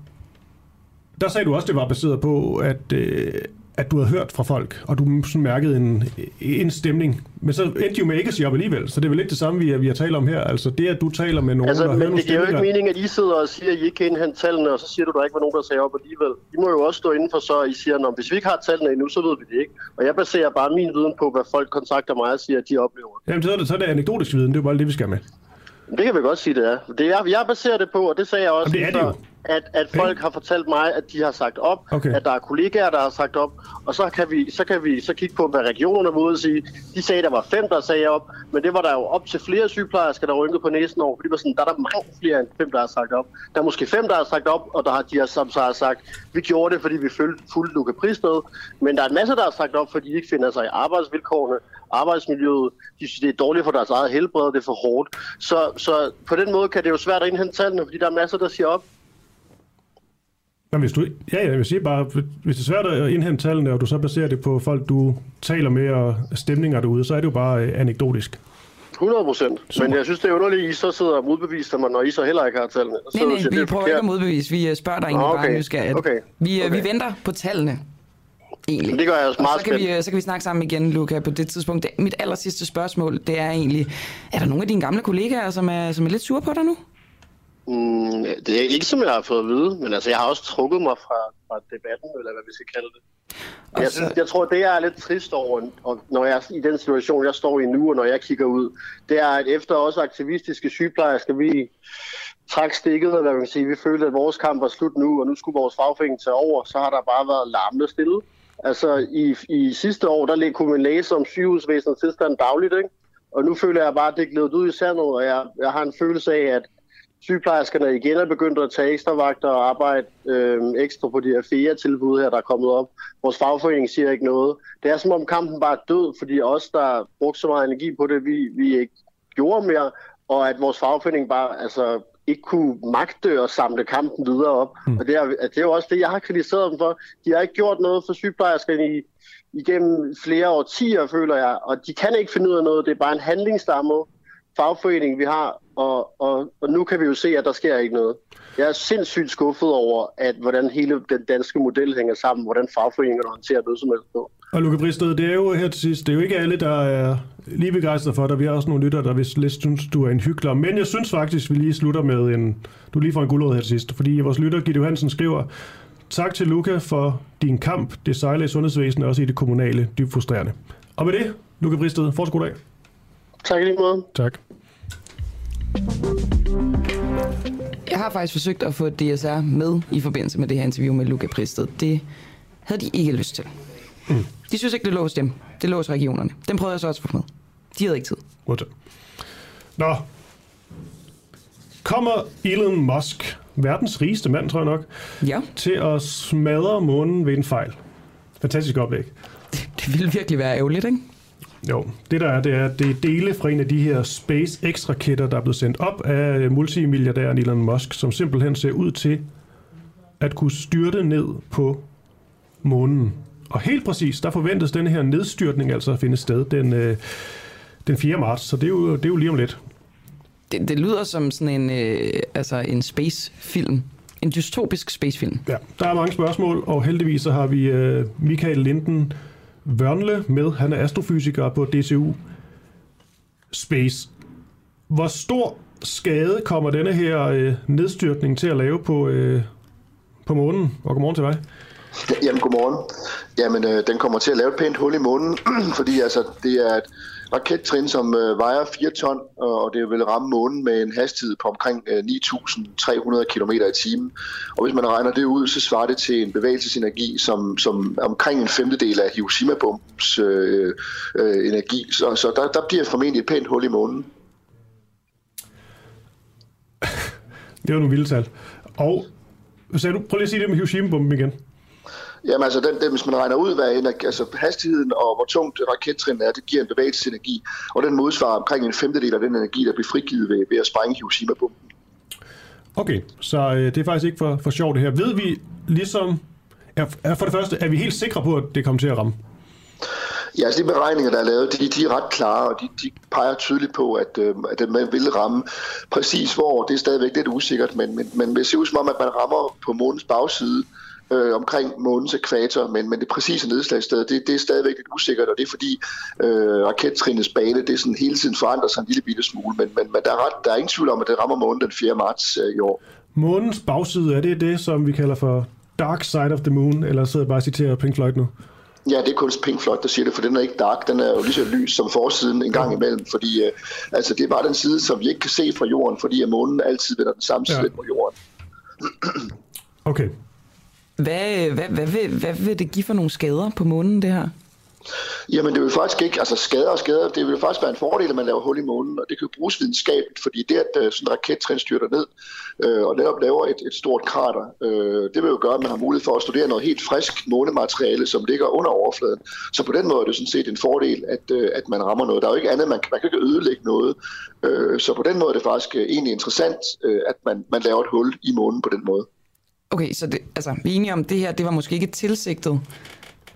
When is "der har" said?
32.91-33.11, 42.71-42.87, 44.09-44.25, 44.85-45.03, 49.37-49.55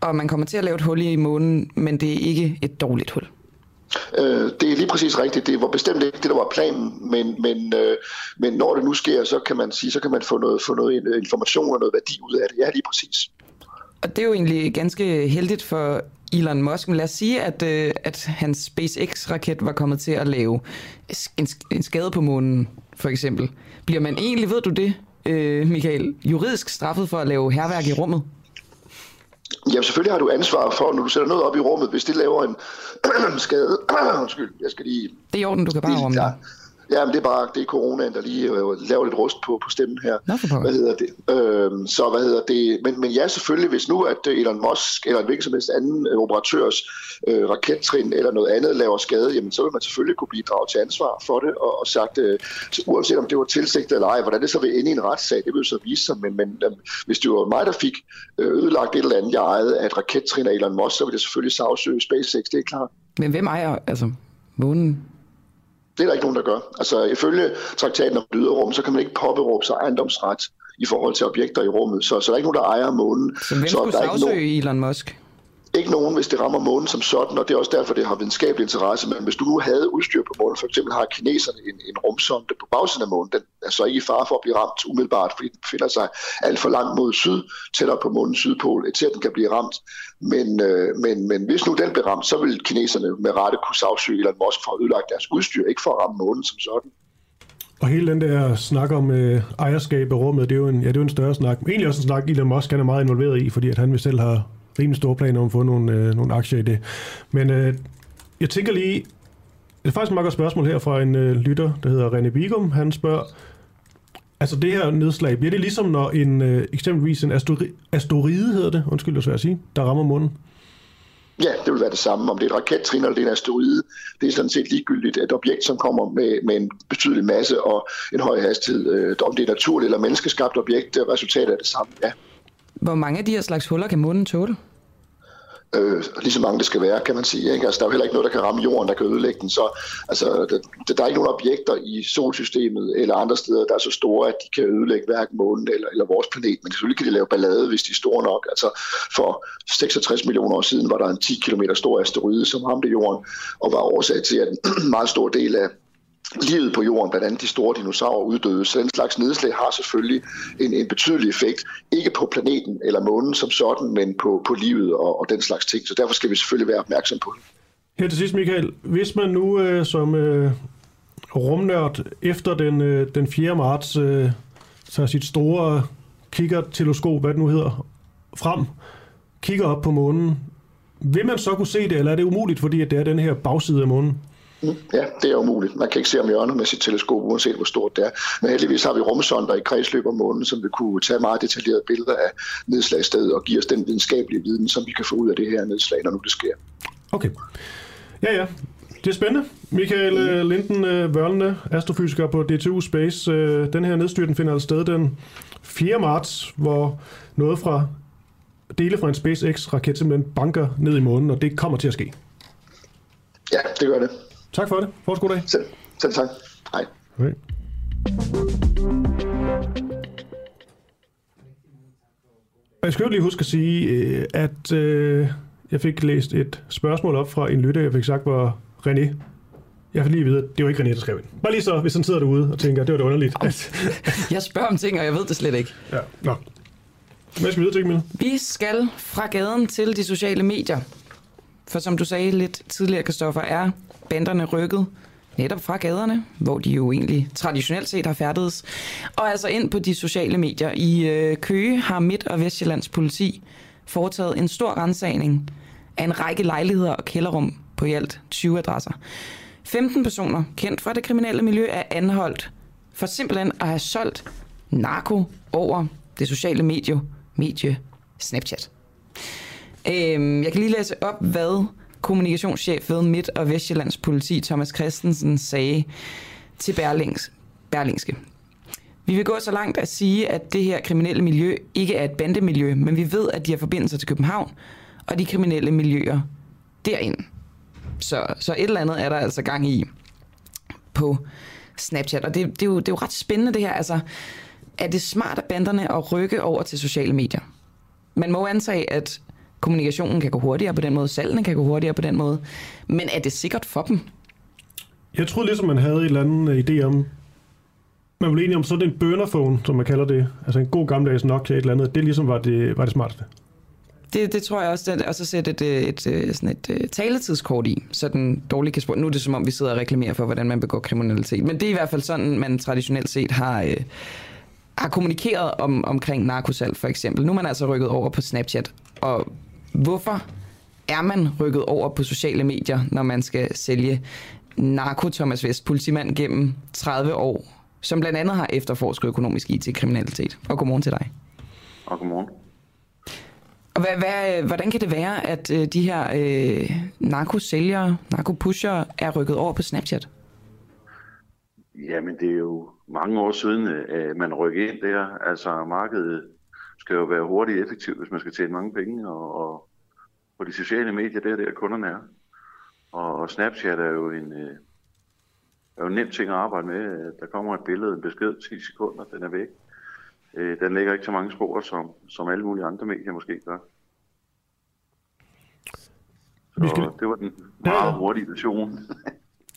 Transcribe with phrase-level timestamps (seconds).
[0.00, 2.80] og man kommer til at lave et hul i månen, men det er ikke et
[2.80, 3.26] dårligt hul.
[4.18, 5.46] Øh, det er lige præcis rigtigt.
[5.46, 7.96] Det var bestemt ikke det, der var planen, men, men, øh,
[8.38, 10.74] men når det nu sker, så kan man sige, så kan man få noget, få
[10.74, 12.58] noget information og noget værdi ud af det.
[12.58, 13.30] Ja, lige præcis.
[14.02, 16.02] Og det er jo egentlig ganske heldigt for
[16.32, 16.88] Elon Musk.
[16.88, 20.60] Men lad os sige, at, øh, at hans SpaceX-raket var kommet til at lave
[21.36, 23.50] en, en skade på månen, for eksempel.
[23.86, 24.94] Bliver man egentlig, ved du det,
[25.28, 28.22] øh, Michael, juridisk straffet for at lave herværk i rummet?
[29.72, 32.16] Jamen selvfølgelig har du ansvar for, når du sætter noget op i rummet, hvis det
[32.16, 32.56] laver en
[33.46, 33.78] skade.
[34.22, 35.08] Undskyld, jeg skal lige...
[35.32, 36.20] Det er i orden, du kan bare rumme.
[36.90, 39.58] Ja, men det er bare det er coronaen, der lige øh, laver lidt rust på,
[39.64, 40.18] på stemmen her.
[40.60, 41.10] Hvad hedder det?
[41.30, 42.80] Øhm, så hvad hedder det?
[42.84, 46.06] Men, men ja, selvfølgelig, hvis nu at Elon Musk eller en hvilken som helst anden
[46.06, 46.76] øh, operatørs
[47.28, 50.68] øh, rakettrin eller noget andet laver skade, jamen så vil man selvfølgelig kunne blive draget
[50.68, 52.38] til ansvar for det, og, og sagt, øh,
[52.86, 55.42] uanset om det var tilsigtet eller ej, hvordan det så vil ende i en retssag,
[55.44, 56.72] det vil så vise sig, men, men øh,
[57.06, 57.94] hvis det var mig, der fik
[58.38, 61.12] øh, ødelagt et eller andet, jeg ejede af et rakettrin af Elon Musk, så vil
[61.12, 62.90] det selvfølgelig sagsøge SpaceX, det er klart.
[63.18, 64.10] Men hvem ejer, altså
[64.56, 65.04] månen?
[65.98, 66.60] Det er der ikke nogen, der gør.
[66.78, 70.42] Altså ifølge traktaten om yderrum, så kan man ikke påberåbe sig ejendomsret
[70.78, 72.04] i forhold til objekter i rummet.
[72.04, 73.36] Så, så der er ikke nogen, der ejer månen.
[73.48, 74.58] Så hvem så skulle der sagsøge nogen...
[74.58, 75.18] Elon Musk?
[75.78, 78.14] Ikke nogen, hvis det rammer månen som sådan, og det er også derfor, det har
[78.14, 79.08] videnskabelig interesse.
[79.08, 82.66] Men hvis du havde udstyr på månen, for eksempel har kineserne en, en rumsonde på
[82.74, 85.48] bagsiden af månen, den er så ikke i fare for at blive ramt umiddelbart, fordi
[85.54, 86.06] den befinder sig
[86.48, 87.38] alt for langt mod syd,
[87.76, 89.76] tættere på månens sydpol, et den kan blive ramt.
[90.32, 93.78] Men, øh, men, men hvis nu den bliver ramt, så vil kineserne med rette kunne
[93.82, 96.90] sagsøge Elon Musk for at ødelægge deres udstyr, ikke for at ramme månen som sådan.
[97.82, 100.88] Og hele den der snak om øh, ejerskab af rummet, det er, jo en, ja,
[100.88, 101.56] det er jo en større snak.
[101.62, 103.92] Men egentlig også en snak, Elon Musk han er meget involveret i, fordi at han
[103.92, 104.42] vil selv have
[104.78, 106.78] rimelig store planer om at få nogle, øh, nogle aktier i det.
[107.30, 107.74] Men øh,
[108.40, 109.04] jeg tænker lige,
[109.82, 112.28] det er faktisk et meget godt spørgsmål her fra en øh, lytter, der hedder René
[112.28, 112.70] Bigum.
[112.70, 113.22] Han spørger,
[114.40, 118.70] altså det her nedslag, bliver det ligesom når en, øh, eksempelvis en astori- asteroide hedder
[118.70, 120.30] det, undskyld, det er svært at sige, der rammer månen?
[121.42, 122.32] Ja, det vil være det samme.
[122.32, 123.82] Om det er et rakettrin eller det er en asteroide,
[124.20, 125.16] det er sådan set ligegyldigt.
[125.16, 129.34] Et objekt, som kommer med, med en betydelig masse og en høj hastighed, øh, om
[129.36, 132.12] det er naturligt eller menneskeskabt objekt, resultatet er det samme, ja.
[132.80, 134.56] Hvor mange af de her slags huller kan månen tåle?
[135.74, 137.52] øh, lige så mange det skal være, kan man sige.
[137.52, 137.66] Ikke?
[137.66, 139.50] Altså, der er jo heller ikke noget, der kan ramme jorden, der kan ødelægge den.
[139.50, 139.78] Så
[140.08, 143.90] altså, der, der er ikke nogen objekter i solsystemet eller andre steder, der er så
[143.90, 146.58] store, at de kan ødelægge hverken månen eller, eller vores planet.
[146.62, 148.46] Men selvfølgelig kan de lave ballade, hvis de er store nok.
[148.50, 148.68] Altså,
[149.16, 153.24] for 66 millioner år siden var der en 10 km stor asteroide, som ramte jorden,
[153.60, 155.68] og var årsag til, at en meget stor del af
[156.42, 158.64] livet på jorden, blandt andet de store dinosaurer, uddøde.
[158.64, 160.22] Så den slags nedslag har selvfølgelig
[160.60, 164.94] en, en betydelig effekt, ikke på planeten eller månen som sådan, men på, på livet
[164.94, 165.88] og, og den slags ting.
[165.88, 167.44] Så derfor skal vi selvfølgelig være opmærksom på det.
[167.98, 168.72] Her til sidst, Michael.
[168.82, 170.52] Hvis man nu øh, som øh,
[171.36, 173.56] rumnørd efter den, øh, den 4.
[173.56, 174.30] marts øh,
[174.90, 175.82] tager sit store
[176.30, 177.86] kikkerteleskop, hvad det nu hedder,
[178.36, 178.64] frem,
[179.42, 180.38] kigger op på månen,
[181.00, 183.18] vil man så kunne se det, eller er det umuligt, fordi at det er den
[183.18, 184.18] her bagside af månen?
[184.62, 185.76] Mm, ja, det er umuligt.
[185.76, 188.10] Man kan ikke se om hjørnet med sit teleskop, uanset hvor stort det er.
[188.42, 191.82] Men heldigvis har vi rumsonder i kredsløb om månen, som vil kunne tage meget detaljerede
[191.86, 192.30] billeder af
[192.66, 195.64] nedslagsstedet og give os den videnskabelige viden, som vi kan få ud af det her
[195.64, 196.52] nedslag, når nu det sker.
[197.12, 197.30] Okay.
[198.22, 198.46] Ja, ja.
[199.04, 199.48] Det er spændende.
[199.70, 200.48] Michael mm.
[200.48, 203.30] Linden øh, Vørlende, astrofysiker på DTU Space.
[203.30, 205.18] Øh, den her nedstyrten finder altså sted den
[205.62, 205.98] 4.
[205.98, 207.00] marts, hvor
[207.36, 207.86] noget fra
[208.78, 212.12] dele fra en SpaceX-raket simpelthen banker ned i månen, og det kommer til at ske.
[213.52, 214.10] Ja, det gør det.
[214.52, 214.88] Tak for det.
[215.04, 215.42] Fortsat god dag.
[215.46, 215.64] Selv,
[215.98, 216.28] selv tak.
[216.72, 216.84] Hej.
[217.18, 217.32] Okay.
[222.82, 225.28] Jeg skal jo lige huske at sige, øh, at øh,
[225.70, 229.14] jeg fik læst et spørgsmål op fra en lytter, jeg fik sagt var René.
[229.94, 231.26] Jeg fik lige vide, at det var ikke René, der skrev ind.
[231.42, 233.34] Bare lige så, hvis han sidder derude og tænker, det var det underligt.
[233.40, 233.72] At...
[234.30, 235.74] jeg spørger om ting, og jeg ved det slet ikke.
[235.92, 236.34] Ja, nå.
[237.40, 240.80] Hvad skal vi videre til, Vi skal fra gaden til de sociale medier.
[241.68, 243.70] For som du sagde lidt tidligere, Kristoffer, er
[244.10, 244.86] banderne rykket
[245.38, 248.64] netop fra gaderne, hvor de jo egentlig traditionelt set har færdedes,
[249.16, 250.72] og altså ind på de sociale medier.
[250.74, 253.42] I øh, Køge har Midt- og Vestjyllands politi
[253.86, 255.50] foretaget en stor rensagning
[255.96, 258.90] af en række lejligheder og kælderrum på i alt 20 adresser.
[259.64, 262.50] 15 personer, kendt fra det kriminelle miljø, er anholdt
[262.92, 264.24] for simpelthen at have solgt
[264.70, 265.86] narko over
[266.18, 267.00] det sociale medie,
[267.36, 267.78] medie
[268.18, 268.70] Snapchat.
[269.88, 271.64] Øhm, jeg kan lige læse op, hvad
[272.00, 275.84] kommunikationschef ved Midt- og Vestjyllands politi, Thomas Christensen, sagde
[276.58, 277.32] til Berlings,
[277.70, 278.16] Berlingske.
[279.06, 282.10] Vi vil gå så langt at sige, at det her kriminelle miljø ikke er et
[282.10, 284.52] bandemiljø, men vi ved, at de har forbindelser til København
[285.06, 286.20] og de kriminelle miljøer
[286.84, 287.16] derind.
[288.00, 289.84] Så, så et eller andet er der altså gang i
[290.94, 291.16] på
[291.76, 292.24] Snapchat.
[292.24, 293.72] Og det, det, er, jo, det er jo ret spændende det her.
[293.72, 294.00] Altså,
[294.78, 297.40] er det smart af banderne at rykke over til sociale medier?
[298.14, 299.20] Man må antage, at
[299.60, 302.38] kommunikationen kan gå hurtigere på den måde, salgene kan gå hurtigere på den måde.
[302.86, 304.00] Men er det sikkert for dem?
[305.18, 307.06] Jeg troede ligesom, man havde en eller anden øh, idé om,
[308.20, 311.24] man var enig om sådan en burnerphone, som man kalder det, altså en god gammeldags
[311.24, 313.24] Nokia et eller andet, det ligesom var det, var det smarteste.
[314.12, 316.90] Det, det tror jeg også, at, og så sætte et, et, et, sådan et, et
[316.90, 318.98] taletidskort i, så den dårligt kan spore.
[318.98, 321.44] Nu er det som om, vi sidder og reklamerer for, hvordan man begår kriminalitet.
[321.44, 323.76] Men det er i hvert fald sådan, man traditionelt set har, øh,
[324.78, 327.26] har kommunikeret om, omkring narkosalg for eksempel.
[327.26, 329.32] Nu er man altså rykket over på Snapchat, og
[329.82, 330.22] Hvorfor
[330.88, 334.06] er man rykket over på sociale medier, når man skal sælge
[334.56, 337.44] narko Thomas Vest, politimand gennem 30 år,
[337.80, 340.38] som blandt andet har efterforsket økonomisk IT-kriminalitet?
[340.48, 341.12] Og godmorgen til dig.
[341.86, 342.28] Og godmorgen.
[343.74, 349.10] Og hvad, hvad, hvordan kan det være, at øh, de her øh, narkosælgere, narkopusher er
[349.10, 350.08] rykket over på Snapchat?
[351.74, 355.06] Jamen, det er jo mange år siden, øh, man rykker ind der.
[355.30, 356.22] Altså, markedet
[356.88, 359.68] skal jo være hurtigt og effektivt, hvis man skal tjene mange penge, og, og
[360.38, 361.98] på de sociale medier, det er der kunderne er.
[362.92, 364.56] Og, og Snapchat er jo en, øh,
[365.76, 367.12] er jo en nem ting at arbejde med.
[367.20, 369.48] Der kommer et billede, en besked, 10 sekunder, den er væk.
[370.34, 373.58] Øh, den lægger ikke så mange spor, som, som alle mulige andre medier måske gør.
[376.54, 376.82] Så vi skal...
[377.00, 377.32] det var den
[377.64, 378.78] meget hurtige version.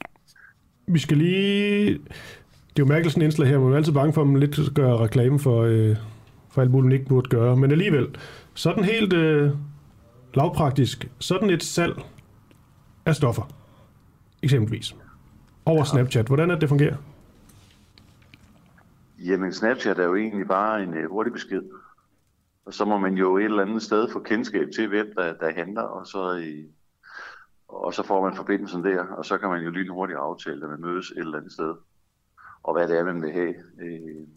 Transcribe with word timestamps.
vi 0.96 1.00
skal 1.00 1.18
lige... 1.18 1.94
Det 2.70 2.80
er 2.80 2.86
jo 2.86 2.86
mærkeligt 2.86 3.14
sådan 3.14 3.22
en 3.22 3.26
indslag 3.26 3.48
her, 3.48 3.60
man 3.60 3.74
er 3.74 3.78
altid 3.78 3.94
bange 3.94 4.14
for, 4.14 4.22
at 4.22 4.28
man 4.28 4.40
lidt 4.40 4.76
gøre 4.76 4.98
reklame 4.98 5.40
for, 5.40 5.62
øh, 5.62 5.98
for 6.52 6.62
alt 6.62 6.72
muligt, 6.72 6.86
man 6.86 6.94
ikke 6.94 7.06
burde 7.06 7.30
gøre. 7.30 7.56
Men 7.56 7.72
alligevel, 7.72 8.18
sådan 8.54 8.84
helt 8.84 9.14
øh, 9.14 9.52
lavpraktisk, 10.34 11.10
sådan 11.20 11.50
et 11.50 11.64
salg 11.64 12.04
af 13.06 13.16
stoffer, 13.16 13.44
eksempelvis, 14.44 14.96
over 15.66 15.78
ja. 15.78 15.84
Snapchat, 15.84 16.28
hvordan 16.28 16.50
er 16.50 16.54
det, 16.54 16.62
det 16.62 16.70
fungerer? 16.70 16.96
Jamen, 19.20 19.54
Snapchat 19.54 20.00
er 20.00 20.04
jo 20.04 20.16
egentlig 20.16 20.48
bare 20.48 20.84
en 20.84 20.90
uh, 20.90 21.12
hurtig 21.12 21.34
besked. 21.34 21.62
Og 22.66 22.74
så 22.74 22.86
må 22.86 22.98
man 22.98 23.14
jo 23.14 23.38
et 23.38 23.44
eller 23.44 23.62
andet 23.62 23.82
sted 23.82 24.08
få 24.12 24.20
kendskab 24.20 24.68
til, 24.76 24.88
hvem 24.88 25.08
der, 25.18 25.34
der 25.34 25.54
handler, 25.54 25.82
og 25.82 26.08
så, 26.08 26.34
i, 26.34 26.66
og 27.68 27.94
så 27.94 28.04
får 28.04 28.22
man 28.22 28.36
forbindelsen 28.36 28.84
der, 28.84 29.04
og 29.04 29.26
så 29.26 29.38
kan 29.38 29.50
man 29.50 29.64
jo 29.64 29.70
lynhurtigt 29.70 30.20
aftale, 30.20 30.64
at 30.64 30.70
man 30.70 30.82
mødes 30.82 31.12
et 31.12 31.18
eller 31.18 31.38
andet 31.38 31.52
sted, 31.52 31.74
og 32.64 32.74
hvad 32.74 32.88
det 32.88 33.00
er, 33.00 33.04
man 33.04 33.22
vil 33.22 33.32
have. 33.32 33.54
Øh, 33.82 34.28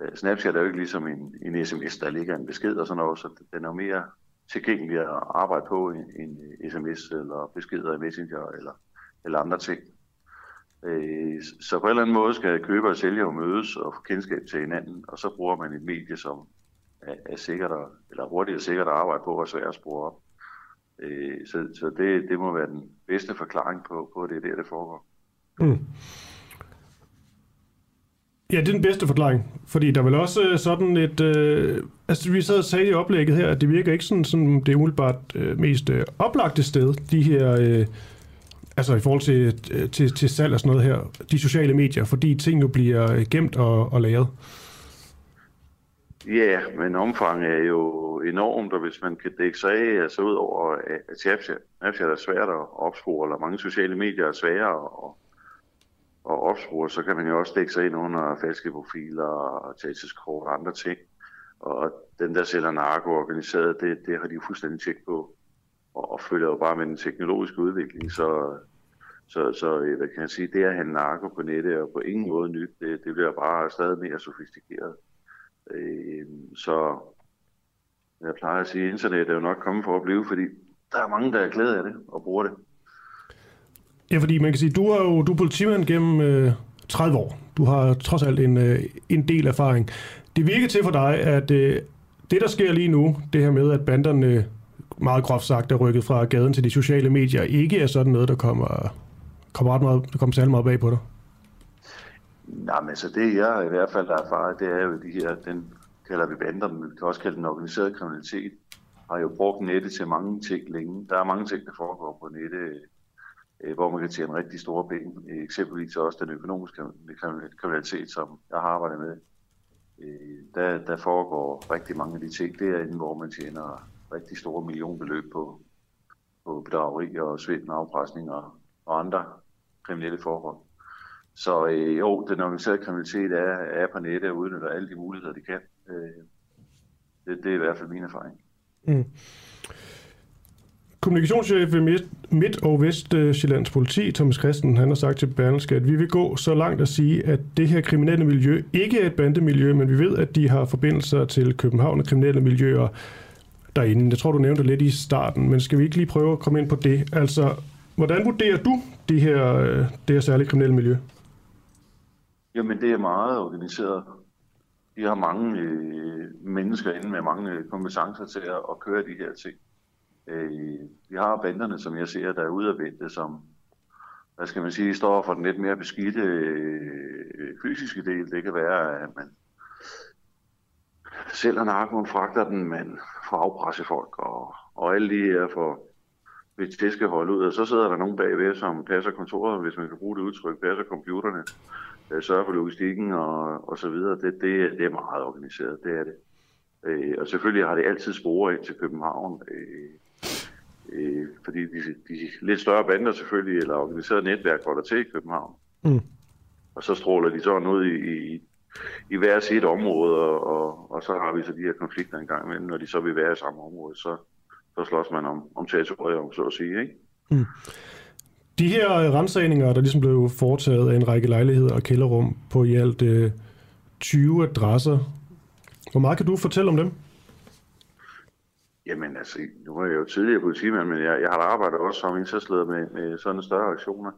Øh, 0.00 0.16
Snapchat 0.16 0.56
er 0.56 0.60
jo 0.60 0.66
ikke 0.66 0.78
ligesom 0.78 1.06
en, 1.06 1.34
en 1.42 1.66
sms, 1.66 1.98
der 1.98 2.10
ligger 2.10 2.36
en 2.36 2.46
besked 2.46 2.76
og 2.76 2.86
sådan 2.86 3.02
noget, 3.02 3.18
så 3.18 3.28
den 3.52 3.64
er 3.64 3.72
mere 3.72 4.04
tilgængelig 4.52 5.00
at 5.00 5.22
arbejde 5.34 5.66
på 5.68 5.90
en, 5.90 6.04
en 6.16 6.38
sms 6.70 7.10
eller 7.10 7.52
beskeder 7.54 7.94
i 7.94 7.98
Messenger 7.98 8.46
eller, 8.46 8.72
eller 9.24 9.38
andre 9.38 9.58
ting. 9.58 9.80
Øh, 10.84 11.42
så 11.60 11.78
på 11.78 11.86
en 11.86 11.90
eller 11.90 12.02
anden 12.02 12.14
måde 12.14 12.34
skal 12.34 12.64
køber 12.64 12.88
og 12.88 12.96
sælger 12.96 13.20
jo 13.20 13.30
mødes 13.30 13.76
og 13.76 13.94
få 13.94 14.00
kendskab 14.00 14.42
til 14.50 14.60
hinanden, 14.60 15.04
og 15.08 15.18
så 15.18 15.36
bruger 15.36 15.56
man 15.56 15.72
et 15.72 15.82
medie, 15.82 16.16
som 16.16 16.46
er, 17.00 17.14
er 17.26 17.36
sikkert 17.36 17.72
at, 17.72 17.86
eller 18.10 18.26
hurtigt 18.26 18.56
og 18.56 18.62
sikkert 18.62 18.88
at 18.88 18.94
arbejde 18.94 19.22
på 19.24 19.40
og 19.40 19.48
svært 19.48 19.68
at 19.68 19.74
spore 19.74 20.06
op. 20.06 20.18
Øh, 20.98 21.46
så 21.46 21.68
så 21.74 21.90
det, 21.96 22.28
det 22.28 22.38
må 22.38 22.52
være 22.52 22.66
den 22.66 22.90
bedste 23.06 23.34
forklaring 23.34 23.84
på, 23.84 24.10
på 24.14 24.26
det, 24.26 24.42
der 24.42 24.56
det 24.56 24.66
foregår. 24.66 25.06
Mm. 25.60 25.78
Ja, 28.52 28.60
det 28.60 28.68
er 28.68 28.72
den 28.72 28.82
bedste 28.82 29.06
forklaring. 29.06 29.60
Fordi 29.66 29.90
der 29.90 30.00
er 30.00 30.04
vel 30.04 30.14
også 30.14 30.42
øh, 30.42 30.58
sådan 30.58 30.96
et... 30.96 31.20
Øh, 31.20 31.82
altså, 32.08 32.32
vi 32.32 32.42
sad 32.42 32.58
og 32.58 32.64
sagde 32.64 32.86
i 32.86 32.92
oplægget 32.92 33.36
her, 33.36 33.48
at 33.48 33.60
det 33.60 33.68
virker 33.68 33.92
ikke 33.92 34.04
sådan, 34.04 34.24
som 34.24 34.62
det 34.64 34.74
umiddelbart 34.74 35.16
øh, 35.34 35.58
mest 35.58 35.90
øh, 35.90 36.04
oplagte 36.18 36.62
sted, 36.62 36.94
de 37.10 37.22
her... 37.22 37.56
Øh, 37.60 37.86
altså 38.76 38.94
i 38.96 39.00
forhold 39.00 39.20
til, 39.20 39.60
øh, 39.72 39.90
til, 39.90 40.14
til 40.14 40.28
salg 40.28 40.54
og 40.54 40.60
sådan 40.60 40.76
noget 40.76 40.88
her, 40.88 41.10
de 41.30 41.38
sociale 41.38 41.74
medier, 41.74 42.04
fordi 42.04 42.34
ting 42.34 42.60
jo 42.60 42.68
bliver 42.68 43.12
øh, 43.12 43.26
gemt 43.30 43.56
og, 43.56 43.92
og 43.92 44.00
lagret. 44.00 44.26
Ja, 46.26 46.60
men 46.78 46.96
omfanget 46.96 47.50
er 47.50 47.64
jo 47.64 48.20
enormt, 48.20 48.72
og 48.72 48.80
hvis 48.80 49.02
man 49.02 49.16
kan 49.16 49.30
dække 49.38 49.58
sig 49.58 49.70
af, 49.70 50.02
altså 50.02 50.22
ud 50.22 50.34
over, 50.34 50.72
at 50.72 51.18
Snapchat, 51.18 51.58
Snapchat 51.78 52.08
er 52.08 52.16
svært 52.16 52.48
at 52.48 52.66
opspore, 52.72 53.26
eller 53.26 53.38
mange 53.38 53.58
sociale 53.58 53.96
medier 53.96 54.26
er 54.26 54.32
svære 54.32 54.70
at, 54.70 55.10
og 56.24 56.42
opspore, 56.42 56.90
så 56.90 57.02
kan 57.02 57.16
man 57.16 57.26
jo 57.26 57.38
også 57.38 57.52
dække 57.56 57.72
sig 57.72 57.86
ind 57.86 57.96
under 57.96 58.36
falske 58.40 58.70
profiler 58.70 59.24
og 59.24 59.78
tagelseskort 59.80 60.46
og 60.46 60.54
andre 60.54 60.72
ting. 60.72 60.98
Og 61.60 61.92
den, 62.18 62.34
der 62.34 62.44
sælger 62.44 62.70
narko 62.70 63.10
organiseret, 63.10 63.80
det, 63.80 63.98
det 64.06 64.18
har 64.20 64.26
de 64.26 64.34
jo 64.34 64.40
fuldstændig 64.46 64.80
tjek 64.80 65.04
på, 65.06 65.34
og, 65.94 66.12
og 66.12 66.20
følger 66.20 66.48
jo 66.48 66.56
bare 66.56 66.76
med 66.76 66.86
den 66.86 66.96
teknologiske 66.96 67.58
udvikling, 67.58 68.12
så, 68.12 68.58
så, 69.26 69.52
så 69.52 69.80
øh, 69.80 69.96
hvad 69.96 70.08
kan 70.08 70.20
jeg 70.20 70.30
sige, 70.30 70.48
det 70.48 70.64
at 70.64 70.74
have 70.74 70.92
narko 70.92 71.28
på 71.28 71.42
nettet 71.42 71.74
er 71.74 71.86
på 71.86 71.98
ingen 71.98 72.28
måde 72.28 72.48
nyt, 72.48 72.70
det, 72.80 73.04
det 73.04 73.14
bliver 73.14 73.32
bare 73.32 73.70
stadig 73.70 73.98
mere 73.98 74.18
sofistikeret. 74.18 74.96
Øh, 75.70 76.26
så 76.56 76.98
jeg 78.20 78.34
plejer 78.34 78.60
at 78.60 78.66
sige, 78.66 78.84
at 78.84 78.92
internet 78.92 79.28
er 79.28 79.34
jo 79.34 79.40
nok 79.40 79.56
kommet 79.56 79.84
for 79.84 79.96
at 79.96 80.02
blive, 80.02 80.24
fordi 80.24 80.42
der 80.92 81.02
er 81.02 81.08
mange, 81.08 81.32
der 81.32 81.38
er 81.40 81.48
glade 81.48 81.78
af 81.78 81.84
det 81.84 81.94
og 82.08 82.22
bruger 82.22 82.42
det. 82.42 82.52
Ja, 84.10 84.18
fordi 84.18 84.38
man 84.38 84.52
kan 84.52 84.58
sige, 84.58 84.70
du 84.70 84.86
er 84.86 85.02
jo 85.02 85.22
du 85.22 85.32
er 85.32 85.36
politimand 85.36 85.84
gennem 85.86 86.20
øh, 86.20 86.52
30 86.88 87.16
år. 87.18 87.38
Du 87.56 87.64
har 87.64 87.94
trods 87.94 88.22
alt 88.22 88.40
en, 88.40 88.56
øh, 88.56 88.78
en 89.08 89.28
del 89.28 89.46
erfaring. 89.46 89.90
Det 90.36 90.46
virker 90.46 90.68
til 90.68 90.84
for 90.84 90.90
dig, 90.90 91.20
at 91.20 91.50
øh, 91.50 91.82
det, 92.30 92.40
der 92.40 92.48
sker 92.48 92.72
lige 92.72 92.88
nu, 92.88 93.16
det 93.32 93.42
her 93.42 93.50
med, 93.50 93.72
at 93.72 93.84
banderne 93.84 94.46
meget 94.98 95.24
groft 95.24 95.44
sagt 95.44 95.72
er 95.72 95.76
rykket 95.76 96.04
fra 96.04 96.24
gaden 96.24 96.52
til 96.52 96.64
de 96.64 96.70
sociale 96.70 97.10
medier, 97.10 97.42
ikke 97.42 97.80
er 97.80 97.86
sådan 97.86 98.12
noget, 98.12 98.28
der 98.28 98.34
kommer, 98.34 98.94
kommer 99.52 99.74
ret 99.74 99.82
meget, 99.82 100.12
der 100.12 100.18
kommer 100.18 100.32
særlig 100.32 100.50
meget 100.50 100.64
bag 100.64 100.80
på 100.80 100.90
dig? 100.90 100.98
Nej, 102.46 102.80
men 102.80 102.96
så 102.96 103.06
altså, 103.06 103.20
det 103.20 103.36
jeg 103.36 103.66
i 103.66 103.68
hvert 103.68 103.90
fald 103.92 104.06
har 104.06 104.16
erfaret, 104.16 104.60
det 104.60 104.68
er 104.68 104.82
jo 104.82 104.92
de 104.92 105.10
her, 105.12 105.34
den 105.34 105.64
kalder 106.08 106.26
vi 106.26 106.34
bander, 106.34 106.68
men 106.68 106.90
vi 106.90 106.96
kan 106.98 107.06
også 107.08 107.20
kalde 107.20 107.36
den 107.36 107.44
organiseret 107.44 107.96
kriminalitet, 107.96 108.52
har 109.10 109.18
jo 109.18 109.28
brugt 109.36 109.66
nettet 109.66 109.92
til 109.92 110.06
mange 110.06 110.40
ting 110.40 110.62
længe. 110.68 111.06
Der 111.08 111.18
er 111.18 111.24
mange 111.24 111.46
ting, 111.46 111.66
der 111.66 111.72
foregår 111.76 112.18
på 112.20 112.28
nettet, 112.28 112.82
Øh, 113.64 113.74
hvor 113.74 113.90
man 113.90 114.00
kan 114.00 114.08
tjene 114.08 114.34
rigtig 114.34 114.60
store 114.60 114.88
penge. 114.88 115.12
Øh, 115.30 115.42
eksempelvis 115.42 115.96
også 115.96 116.18
den 116.24 116.30
økonomiske 116.30 116.82
kriminalitet, 117.56 118.10
som 118.10 118.38
jeg 118.50 118.58
har 118.58 118.68
arbejdet 118.68 118.98
med. 118.98 119.16
Øh, 119.98 120.38
der, 120.54 120.78
der 120.84 120.96
foregår 120.96 121.72
rigtig 121.74 121.96
mange 121.96 122.14
af 122.14 122.20
de 122.20 122.28
ting 122.28 122.58
derinde, 122.58 122.96
hvor 122.96 123.14
man 123.14 123.30
tjener 123.30 123.90
rigtig 124.12 124.38
store 124.38 124.66
millionbeløb 124.66 125.32
på, 125.32 125.60
på 126.44 126.60
bedrageri 126.60 127.16
og 127.18 127.40
svindel, 127.40 127.70
afpresning 127.70 128.30
og, 128.30 128.52
og 128.86 129.00
andre 129.00 129.24
kriminelle 129.82 130.18
forhold. 130.18 130.56
Så 131.34 131.66
øh, 131.66 131.98
jo, 131.98 132.26
den 132.28 132.40
organiserede 132.40 132.84
kriminalitet 132.84 133.32
er, 133.32 133.56
er 133.82 133.86
på 133.92 133.98
nettet 133.98 134.30
og 134.30 134.36
udnytter 134.36 134.68
alle 134.68 134.88
de 134.88 134.94
muligheder, 134.94 135.32
de 135.32 135.40
kan. 135.40 135.60
Øh, 135.88 136.24
det, 137.26 137.44
det 137.44 137.50
er 137.50 137.54
i 137.54 137.58
hvert 137.58 137.78
fald 137.78 137.88
min 137.88 138.02
erfaring. 138.02 138.40
Mm. 138.82 139.04
Kommunikationschef 141.02 141.72
ved 141.72 141.80
Midt- 142.30 142.62
og 142.62 142.82
Vestjyllands 142.82 143.70
politi, 143.70 144.12
Thomas 144.12 144.36
Christen, 144.36 144.76
han 144.76 144.88
har 144.88 144.94
sagt 144.94 145.18
til 145.18 145.26
Berlingske, 145.26 145.76
at 145.76 145.88
vi 145.88 145.96
vil 145.96 146.08
gå 146.08 146.36
så 146.36 146.54
langt 146.54 146.80
at 146.80 146.88
sige, 146.88 147.26
at 147.26 147.40
det 147.56 147.68
her 147.68 147.80
kriminelle 147.80 148.24
miljø 148.24 148.62
ikke 148.72 149.00
er 149.00 149.06
et 149.06 149.14
bandemiljø, 149.14 149.74
men 149.74 149.88
vi 149.88 149.98
ved, 149.98 150.18
at 150.18 150.36
de 150.36 150.48
har 150.48 150.64
forbindelser 150.64 151.24
til 151.24 151.56
København 151.56 152.00
og 152.00 152.06
kriminelle 152.06 152.40
miljøer 152.40 152.88
derinde. 153.76 154.10
Jeg 154.10 154.18
tror, 154.18 154.32
du 154.32 154.38
nævnte 154.38 154.62
det 154.62 154.66
lidt 154.66 154.82
i 154.82 154.90
starten, 154.90 155.50
men 155.50 155.60
skal 155.60 155.78
vi 155.78 155.84
ikke 155.84 155.96
lige 155.96 156.06
prøve 156.06 156.32
at 156.32 156.38
komme 156.38 156.58
ind 156.58 156.68
på 156.68 156.76
det? 156.76 157.08
Altså, 157.12 157.54
hvordan 157.96 158.24
vurderer 158.24 158.56
du 158.56 158.82
det 159.08 159.20
her, 159.20 159.54
øh, 159.54 159.78
det 159.78 160.16
her 160.16 160.20
særlige 160.20 160.48
kriminelle 160.48 160.74
miljø? 160.74 160.96
Jamen, 162.54 162.80
det 162.80 162.90
er 162.90 162.98
meget 162.98 163.38
organiseret. 163.38 164.04
De 164.96 165.02
har 165.02 165.14
mange 165.14 165.60
øh, 165.60 166.24
mennesker 166.44 166.92
inde 166.92 167.08
med 167.08 167.22
mange 167.22 167.50
kompetencer 167.70 168.24
til 168.24 168.40
at, 168.40 168.60
at 168.70 168.80
køre 168.80 169.02
de 169.02 169.14
her 169.18 169.32
ting. 169.42 169.54
Øh, 170.30 170.78
vi 171.08 171.16
har 171.16 171.36
banderne, 171.42 171.78
som 171.78 171.96
jeg 171.96 172.08
ser, 172.08 172.32
der 172.32 172.42
er 172.42 172.48
udadvendte, 172.48 173.10
som 173.10 173.40
hvad 174.36 174.46
skal 174.46 174.62
man 174.62 174.72
sige, 174.72 174.94
står 174.94 175.22
for 175.22 175.34
den 175.34 175.42
lidt 175.42 175.58
mere 175.58 175.76
beskidte 175.76 176.20
øh, 176.20 177.54
fysiske 177.62 178.04
del. 178.04 178.30
Det 178.30 178.42
kan 178.42 178.54
være, 178.54 179.00
at 179.00 179.16
man 179.16 179.30
sælger 181.32 181.64
narkoen, 181.64 182.06
fragter 182.06 182.48
den, 182.48 182.64
men 182.64 182.98
får 183.30 183.36
afpresse 183.36 183.84
folk, 183.84 184.18
og, 184.18 184.54
og 184.74 184.94
alle 184.94 185.10
de 185.10 185.32
her 185.32 185.48
for 185.54 185.80
hvis 186.54 186.76
det 186.76 186.92
skal 186.92 187.08
holde 187.08 187.32
ud. 187.32 187.44
Og 187.44 187.52
så 187.52 187.64
sidder 187.64 187.88
der 187.88 187.96
nogen 187.96 188.16
bagved, 188.16 188.54
som 188.54 188.84
passer 188.84 189.10
kontoret, 189.10 189.60
hvis 189.60 189.76
man 189.76 189.88
kan 189.88 189.98
bruge 189.98 190.16
det 190.16 190.22
udtryk, 190.22 190.60
passer 190.60 190.84
computerne, 190.84 191.44
øh, 192.10 192.22
sørger 192.22 192.44
for 192.44 192.52
logistikken 192.52 193.12
og, 193.12 193.68
og 193.68 193.78
så 193.78 193.90
videre. 193.90 194.20
Det, 194.20 194.34
det, 194.40 194.78
det 194.78 194.84
er 194.86 194.90
meget 194.90 195.22
organiseret, 195.22 195.78
det 195.84 195.98
er 195.98 196.04
det. 196.04 196.14
Øh, 196.84 197.14
og 197.18 197.28
selvfølgelig 197.28 197.66
har 197.66 197.74
det 197.74 197.84
altid 197.84 198.12
spore 198.12 198.54
ind 198.54 198.64
til 198.64 198.74
København. 198.74 199.42
Øh, 199.50 199.90
øh, 200.92 201.26
fordi 201.44 201.60
de, 201.60 201.80
de 202.08 202.14
lidt 202.42 202.60
større 202.60 202.84
bander 202.84 203.12
selvfølgelig, 203.12 203.58
eller 203.58 203.74
organiseret 203.74 204.24
netværk 204.24 204.64
holder 204.64 204.82
til 204.82 204.98
i 204.98 205.10
København. 205.12 205.54
Mm. 205.84 206.00
Og 206.74 206.82
så 206.82 206.94
stråler 206.94 207.30
de 207.30 207.42
sådan 207.42 207.68
ud 207.68 207.84
i, 207.84 207.94
i, 208.14 208.40
i 209.10 209.16
hver 209.16 209.40
sit 209.40 209.64
område, 209.64 210.14
og, 210.14 210.46
og, 210.46 210.92
og 210.92 211.02
så 211.02 211.12
har 211.12 211.36
vi 211.36 211.42
så 211.42 211.52
de 211.52 211.62
her 211.62 211.72
konflikter 211.72 212.18
en 212.18 212.26
gang 212.26 212.44
imellem, 212.44 212.66
når 212.66 212.76
de 212.76 212.86
så 212.86 213.00
vil 213.00 213.16
være 213.16 213.32
i 213.32 213.36
samme 213.36 213.62
område, 213.62 213.96
så, 213.96 214.16
så 214.74 214.84
slås 214.84 215.06
man 215.12 215.26
om, 215.26 215.42
om 215.56 215.66
territoriet, 215.66 216.34
så 216.34 216.42
at 216.42 216.52
sige. 216.52 216.80
Ikke? 216.80 216.94
Mm. 217.30 217.44
De 218.58 218.68
her 218.68 218.88
rensagninger, 218.88 219.72
der 219.72 219.80
ligesom 219.80 220.00
blev 220.00 220.28
foretaget 220.38 220.90
af 220.90 220.96
en 220.96 221.08
række 221.08 221.28
lejligheder 221.28 221.74
og 221.74 221.82
kælderrum 221.82 222.36
på 222.50 222.64
i 222.64 222.74
alt 222.74 223.02
øh, 223.02 223.30
20 224.00 224.42
adresser, 224.42 224.98
hvor 225.92 226.00
meget 226.00 226.16
kan 226.16 226.26
du 226.26 226.36
fortælle 226.36 226.70
om 226.70 226.76
dem? 226.76 226.92
Jamen 228.90 229.16
altså, 229.16 229.38
nu 229.66 229.74
var 229.74 229.86
jeg 229.86 229.94
jo 229.94 230.04
tidligere 230.04 230.40
politimand, 230.40 230.88
men 230.88 230.98
jeg, 230.98 231.20
jeg 231.20 231.30
har 231.30 231.38
arbejdet 231.38 231.78
også 231.78 232.00
som 232.00 232.16
indsatsleder 232.16 232.64
med, 232.64 232.90
med 232.90 233.18
sådan 233.18 233.42
større 233.42 233.72
aktioner. 233.72 234.12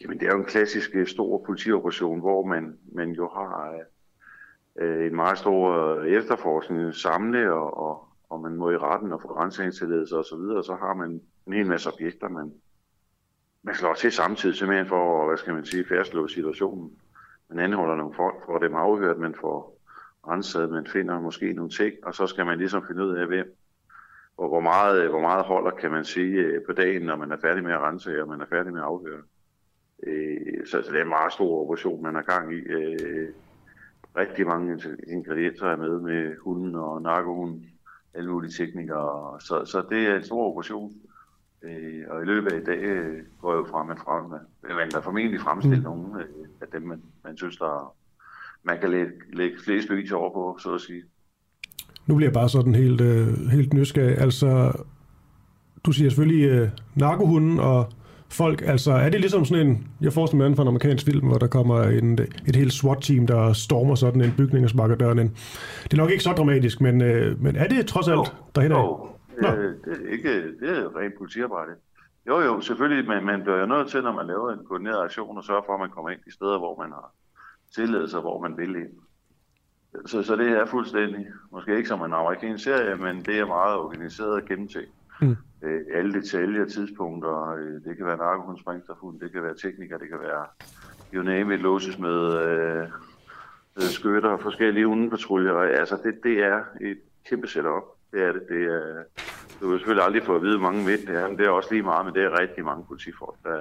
Jamen 0.00 0.20
det 0.20 0.28
er 0.28 0.32
jo 0.32 0.38
en 0.38 0.44
klassisk 0.44 0.90
øh, 0.94 1.06
stor 1.06 1.44
politioperation, 1.46 2.20
hvor 2.20 2.46
man, 2.46 2.78
man 2.94 3.10
jo 3.10 3.28
har 3.28 3.72
øh, 3.72 5.00
øh 5.00 5.06
en 5.06 5.16
meget 5.16 5.38
stor 5.38 5.60
øh, 5.72 6.06
efterforskning 6.06 6.94
samle, 6.94 7.52
og, 7.52 7.76
og, 7.76 8.08
og 8.30 8.40
man 8.40 8.56
må 8.56 8.70
i 8.70 8.76
retten 8.76 9.12
og 9.12 9.22
få 9.22 9.28
rensningstilladelse 9.28 10.16
og 10.16 10.24
så 10.24 10.36
videre, 10.36 10.58
og 10.58 10.64
så 10.64 10.74
har 10.74 10.94
man 10.94 11.20
en 11.46 11.52
hel 11.52 11.66
masse 11.66 11.92
objekter, 11.92 12.28
man, 12.28 12.52
man 13.62 13.74
slår 13.74 13.94
til 13.94 14.12
samtidig 14.12 14.56
simpelthen 14.56 14.88
for, 14.88 15.26
hvad 15.26 15.36
skal 15.36 15.54
man 15.54 15.64
sige, 15.64 15.84
færdstlå 15.88 16.28
situationen. 16.28 16.90
Man 17.48 17.58
anholder 17.58 17.96
nogle 17.96 18.14
folk, 18.14 18.44
for 18.46 18.58
dem 18.58 18.74
afhørt, 18.74 19.18
man 19.18 19.34
får 19.40 19.80
renset, 20.28 20.70
man 20.70 20.86
finder 20.86 21.20
måske 21.20 21.52
nogle 21.52 21.70
ting, 21.70 21.94
og 22.02 22.14
så 22.14 22.26
skal 22.26 22.46
man 22.46 22.58
ligesom 22.58 22.86
finde 22.86 23.04
ud 23.04 23.16
af, 23.16 23.26
hvem, 23.26 23.56
og 24.40 24.48
hvor 24.48 24.60
meget, 24.60 25.10
hvor 25.10 25.20
meget 25.20 25.44
holder, 25.44 25.70
kan 25.70 25.90
man 25.90 26.04
sige, 26.04 26.32
øh, 26.32 26.62
på 26.66 26.72
dagen, 26.72 27.02
når 27.02 27.16
man 27.16 27.32
er 27.32 27.36
færdig 27.36 27.62
med 27.64 27.72
at 27.72 27.80
rense, 27.80 28.22
og 28.22 28.28
man 28.28 28.40
er 28.40 28.46
færdig 28.46 28.72
med 28.72 28.80
at 28.80 28.86
afhøre. 28.86 29.22
Øh, 30.02 30.66
så, 30.66 30.82
så 30.82 30.92
det 30.92 30.98
er 30.98 31.02
en 31.02 31.08
meget 31.08 31.32
stor 31.32 31.62
operation, 31.62 32.02
man 32.02 32.14
har 32.14 32.22
gang 32.22 32.54
i. 32.54 32.56
Øh, 32.56 33.28
rigtig 34.16 34.46
mange 34.46 34.82
ingredienser 35.08 35.66
er 35.66 35.76
med, 35.76 36.00
med 36.00 36.36
hunden 36.44 36.74
og 36.74 37.02
narkohunden, 37.02 37.70
alle 38.14 38.30
mulige 38.30 38.52
teknikere. 38.52 39.40
Så, 39.40 39.64
så 39.64 39.84
det 39.90 40.06
er 40.06 40.16
en 40.16 40.24
stor 40.24 40.50
operation. 40.50 40.92
og 42.10 42.22
i 42.22 42.24
løbet 42.24 42.52
af 42.52 42.60
i 42.60 42.64
dag 42.64 42.80
går 43.40 43.52
jeg 43.52 43.58
jo 43.58 43.64
frem, 43.64 43.90
at 43.90 43.98
frem 43.98 44.24
med. 44.30 44.40
Men 44.62 44.90
der 44.90 45.00
formentlig 45.00 45.40
fremstille 45.40 45.76
mm. 45.76 45.84
nogle 45.84 46.26
af 46.60 46.68
dem, 46.72 46.82
man, 46.82 47.02
man 47.24 47.36
synes, 47.36 47.56
der 47.56 47.96
man 48.62 48.80
kan 48.80 48.90
lægge, 48.90 49.12
lægge 49.32 49.58
flest 49.64 49.88
beviser 49.88 50.16
over 50.16 50.32
på, 50.32 50.58
så 50.58 50.74
at 50.74 50.80
sige. 50.80 51.04
Nu 52.06 52.16
bliver 52.16 52.28
jeg 52.28 52.34
bare 52.34 52.48
sådan 52.48 52.74
helt, 52.74 53.00
øh, 53.00 53.48
helt 53.48 53.72
nysgerrig. 53.74 54.18
Altså, 54.18 54.72
du 55.84 55.92
siger 55.92 56.10
selvfølgelig 56.10 56.44
øh, 56.44 56.68
narkohunden 56.94 57.58
og 57.58 57.88
folk. 58.28 58.62
Altså, 58.66 58.92
er 58.92 59.08
det 59.08 59.20
ligesom 59.20 59.44
sådan 59.44 59.66
en, 59.66 59.88
jeg 60.00 60.12
forestiller 60.12 60.48
mig 60.48 60.56
fra 60.56 60.62
en 60.62 60.68
amerikansk 60.68 61.04
film, 61.06 61.26
hvor 61.26 61.38
der 61.38 61.46
kommer 61.46 61.82
en, 61.82 62.18
et 62.48 62.56
helt 62.56 62.72
SWAT-team, 62.72 63.26
der 63.26 63.52
stormer 63.52 63.94
sådan 63.94 64.20
en 64.20 64.34
bygning 64.36 64.64
og 64.64 64.70
sparker 64.70 64.94
døren 64.94 65.18
ind. 65.18 65.30
Det 65.84 65.92
er 65.92 65.96
nok 65.96 66.10
ikke 66.10 66.22
så 66.22 66.32
dramatisk, 66.32 66.80
men, 66.80 67.02
øh, 67.02 67.42
men 67.42 67.56
er 67.56 67.68
det 67.68 67.86
trods 67.86 68.08
alt 68.08 68.34
derhen 68.54 68.72
af? 68.72 68.76
Jo, 68.76 69.08
Det, 69.40 69.48
er, 69.48 69.54
det, 69.54 69.92
er 70.08 70.12
ikke, 70.12 70.32
det 70.60 70.68
er 70.78 70.96
rent 70.98 71.14
politiarbejde. 71.18 71.72
Jo, 72.28 72.40
jo, 72.40 72.60
selvfølgelig, 72.60 73.08
men 73.08 73.26
man 73.26 73.42
bliver 73.42 73.58
jo 73.60 73.66
nødt 73.66 73.88
til, 73.88 74.02
når 74.02 74.12
man 74.12 74.26
laver 74.26 74.50
en 74.52 74.58
koordineret 74.68 75.04
aktion, 75.04 75.36
og 75.36 75.44
sørge 75.44 75.62
for, 75.66 75.74
at 75.74 75.80
man 75.80 75.90
kommer 75.90 76.10
ind 76.10 76.20
i 76.26 76.30
steder, 76.30 76.58
hvor 76.58 76.82
man 76.82 76.90
har 76.90 77.12
tilladelse, 77.76 78.18
hvor 78.18 78.40
man 78.40 78.56
vil 78.56 78.76
ind. 78.76 78.94
Så, 80.06 80.22
så 80.22 80.36
det 80.36 80.48
er 80.48 80.66
fuldstændig, 80.66 81.26
måske 81.52 81.76
ikke 81.76 81.88
som 81.88 82.02
en 82.02 82.12
amerikansk 82.12 82.64
serie, 82.64 82.96
men 82.96 83.22
det 83.22 83.38
er 83.38 83.46
meget 83.46 83.76
organiseret 83.76 84.30
og 84.30 84.44
gennemtænkt. 84.48 84.92
Mm. 85.20 85.36
Øh, 85.62 85.80
alle 85.94 86.12
detaljer, 86.12 86.64
tidspunkter, 86.64 87.50
øh, 87.50 87.84
det 87.84 87.96
kan 87.96 88.06
være 88.06 88.16
narkohund, 88.16 88.58
springstofhund, 88.58 89.20
det 89.20 89.32
kan 89.32 89.42
være 89.42 89.54
tekniker, 89.54 89.98
det 89.98 90.08
kan 90.08 90.18
være 90.20 90.44
you 91.14 91.22
name 91.22 91.54
it, 91.54 91.60
låses 91.60 91.98
med 91.98 92.18
øh, 92.44 92.88
skytter 93.82 94.28
og 94.28 94.40
forskellige 94.40 94.86
hundepatruljer. 94.86 95.54
Altså 95.54 95.98
det, 96.04 96.14
det 96.22 96.38
er 96.38 96.60
et 96.80 96.98
kæmpe 97.28 97.48
setup. 97.48 97.82
Det 98.12 98.22
er 98.22 98.32
det. 98.32 98.42
det 98.48 98.64
er, 98.64 99.02
du 99.60 99.70
vil 99.70 99.78
selvfølgelig 99.78 100.04
aldrig 100.04 100.22
få 100.22 100.36
at 100.36 100.42
vide, 100.42 100.58
hvor 100.58 100.70
mange 100.70 100.86
ved 100.86 100.98
det 100.98 101.16
er, 101.16 101.28
men 101.28 101.38
det 101.38 101.46
er 101.46 101.50
også 101.50 101.68
lige 101.70 101.82
meget, 101.82 102.06
men 102.06 102.14
det 102.14 102.22
er 102.24 102.40
rigtig 102.40 102.64
mange 102.64 102.84
politifolk, 102.88 103.36
der, 103.44 103.58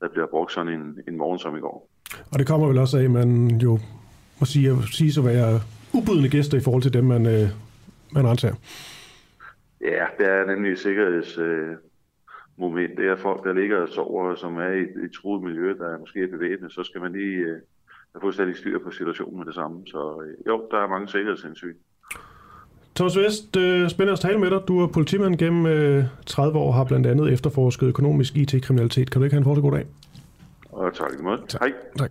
der 0.00 0.08
bliver 0.08 0.26
brugt 0.26 0.52
sådan 0.52 0.72
en, 0.72 0.98
en 1.08 1.16
morgen 1.16 1.38
som 1.38 1.56
i 1.56 1.60
går. 1.60 1.88
Og 2.32 2.38
det 2.38 2.46
kommer 2.46 2.66
vel 2.66 2.78
også 2.78 2.98
af, 2.98 3.02
at 3.02 3.10
man 3.10 3.46
jo 3.46 3.78
må 4.40 4.46
sige, 4.46 4.76
sige 4.92 5.12
så 5.12 5.22
være 5.22 5.60
ubudne 5.92 6.28
gæster 6.28 6.58
i 6.58 6.60
forhold 6.60 6.82
til 6.82 6.92
dem, 6.92 7.04
man, 7.04 7.26
øh, 7.26 7.48
man 8.12 8.26
antager. 8.26 8.54
Ja, 9.80 10.06
det 10.18 10.28
er 10.28 10.46
nemlig 10.46 10.72
et 10.72 10.78
sikkerhedsmoment. 10.78 12.90
Øh, 12.90 12.96
det 12.96 13.06
er 13.06 13.16
folk, 13.16 13.44
der 13.44 13.52
ligger 13.52 13.76
og 13.76 13.88
sover, 13.88 14.34
som 14.34 14.56
er 14.56 14.68
i 14.68 14.80
et 14.80 15.10
truet 15.14 15.42
miljø, 15.42 15.68
der 15.68 15.98
måske 15.98 16.22
er 16.22 16.30
bevæbnet, 16.30 16.72
så 16.72 16.82
skal 16.82 17.00
man 17.00 17.12
lige 17.12 17.36
øh, 17.36 17.56
have 18.12 18.20
fuldstændig 18.20 18.56
styr 18.56 18.78
på 18.78 18.90
situationen 18.90 19.38
med 19.38 19.46
det 19.46 19.54
samme. 19.54 19.82
Så 19.86 20.22
øh, 20.24 20.34
jo, 20.46 20.68
der 20.70 20.78
er 20.78 20.88
mange 20.88 21.08
sikkerhedshensyn. 21.08 21.74
Thomas 22.94 23.16
Vest, 23.16 23.56
øh, 23.56 23.90
spændende 23.90 24.12
at 24.12 24.20
tale 24.20 24.38
med 24.38 24.50
dig. 24.50 24.60
Du 24.68 24.80
er 24.80 24.86
politimand 24.86 25.36
gennem 25.36 25.66
øh, 25.66 26.04
30 26.26 26.58
år 26.58 26.66
og 26.66 26.74
har 26.74 26.84
blandt 26.84 27.06
andet 27.06 27.32
efterforsket 27.32 27.86
økonomisk 27.86 28.36
IT-kriminalitet. 28.36 29.10
Kan 29.10 29.20
du 29.20 29.24
ikke 29.24 29.34
have 29.34 29.38
en 29.38 29.44
fortsat 29.44 29.62
god 29.62 29.72
dag? 29.72 29.86
Og 30.72 30.94
tak 30.94 31.12
i 31.20 31.22
måde. 31.22 31.42
Tak. 31.48 31.60
Hej. 31.60 31.72
Tak. 31.98 32.10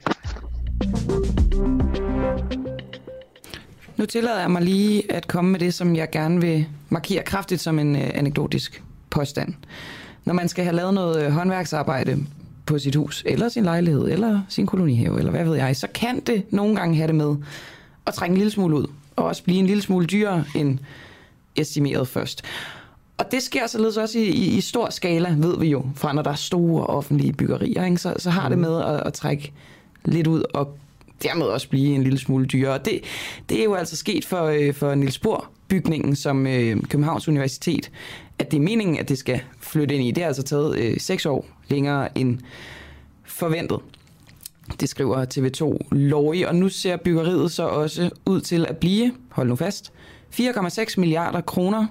Nu 3.97 4.05
tillader 4.05 4.39
jeg 4.39 4.51
mig 4.51 4.61
lige 4.61 5.11
at 5.11 5.27
komme 5.27 5.51
med 5.51 5.59
det, 5.59 5.73
som 5.73 5.95
jeg 5.95 6.09
gerne 6.11 6.41
vil 6.41 6.65
markere 6.89 7.23
kraftigt 7.23 7.61
som 7.61 7.79
en 7.79 7.95
øh, 7.95 8.09
anekdotisk 8.13 8.83
påstand. 9.09 9.53
Når 10.25 10.33
man 10.33 10.49
skal 10.49 10.63
have 10.63 10.75
lavet 10.75 10.93
noget 10.93 11.25
øh, 11.25 11.31
håndværksarbejde 11.31 12.17
på 12.65 12.79
sit 12.79 12.95
hus, 12.95 13.23
eller 13.25 13.49
sin 13.49 13.63
lejlighed, 13.63 14.09
eller 14.09 14.41
sin 14.49 14.65
kolonihave, 14.65 15.19
eller 15.19 15.31
hvad 15.31 15.45
ved 15.45 15.55
jeg, 15.55 15.75
så 15.75 15.87
kan 15.93 16.19
det 16.19 16.43
nogle 16.49 16.75
gange 16.75 16.95
have 16.95 17.07
det 17.07 17.15
med 17.15 17.35
at 18.07 18.13
trænge 18.13 18.33
en 18.33 18.37
lille 18.37 18.51
smule 18.51 18.75
ud, 18.75 18.85
og 19.15 19.25
også 19.25 19.43
blive 19.43 19.59
en 19.59 19.67
lille 19.67 19.81
smule 19.81 20.05
dyrere 20.05 20.43
end 20.55 20.79
estimeret 21.55 22.07
først. 22.07 22.41
Og 23.17 23.31
det 23.31 23.43
sker 23.43 23.67
således 23.67 23.97
også 23.97 24.19
i, 24.19 24.23
i, 24.23 24.57
i 24.57 24.61
stor 24.61 24.89
skala, 24.89 25.35
ved 25.37 25.59
vi 25.59 25.67
jo, 25.67 25.85
fra 25.95 26.13
når 26.13 26.21
der 26.21 26.31
er 26.31 26.35
store 26.35 26.85
offentlige 26.85 27.33
byggerier, 27.33 27.85
ikke? 27.85 27.97
Så, 27.97 28.13
så 28.17 28.29
har 28.29 28.49
det 28.49 28.57
mm. 28.57 28.61
med 28.61 28.81
at, 28.81 29.07
at 29.07 29.13
trække 29.13 29.51
lidt 30.05 30.27
ud 30.27 30.43
og 30.53 30.77
dermed 31.23 31.45
også 31.45 31.69
blive 31.69 31.95
en 31.95 32.03
lille 32.03 32.19
smule 32.19 32.45
dyrere. 32.45 32.77
Det, 32.77 33.01
det 33.49 33.59
er 33.59 33.63
jo 33.63 33.73
altså 33.73 33.95
sket 33.95 34.25
for, 34.25 34.43
øh, 34.43 34.73
for 34.73 34.95
Niels 34.95 35.19
Bohr 35.19 35.51
bygningen 35.67 36.15
som 36.15 36.47
øh, 36.47 36.77
Københavns 36.89 37.27
Universitet, 37.27 37.91
at 38.39 38.51
det 38.51 38.57
er 38.57 38.61
meningen, 38.61 38.97
at 38.97 39.09
det 39.09 39.17
skal 39.17 39.41
flytte 39.59 39.95
ind 39.95 40.03
i. 40.03 40.11
Det 40.11 40.23
har 40.23 40.27
altså 40.27 40.43
taget 40.43 40.77
øh, 40.79 40.99
seks 40.99 41.25
år 41.25 41.45
længere 41.67 42.17
end 42.17 42.39
forventet. 43.25 43.79
Det 44.79 44.89
skriver 44.89 45.25
TV2 45.25 45.87
Lorge, 45.91 46.47
og 46.47 46.55
nu 46.55 46.69
ser 46.69 46.97
byggeriet 46.97 47.51
så 47.51 47.63
også 47.63 48.09
ud 48.25 48.41
til 48.41 48.65
at 48.65 48.77
blive, 48.77 49.13
hold 49.29 49.47
nu 49.47 49.55
fast, 49.55 49.93
4,6 50.39 50.93
milliarder 50.97 51.41
kroner. 51.41 51.85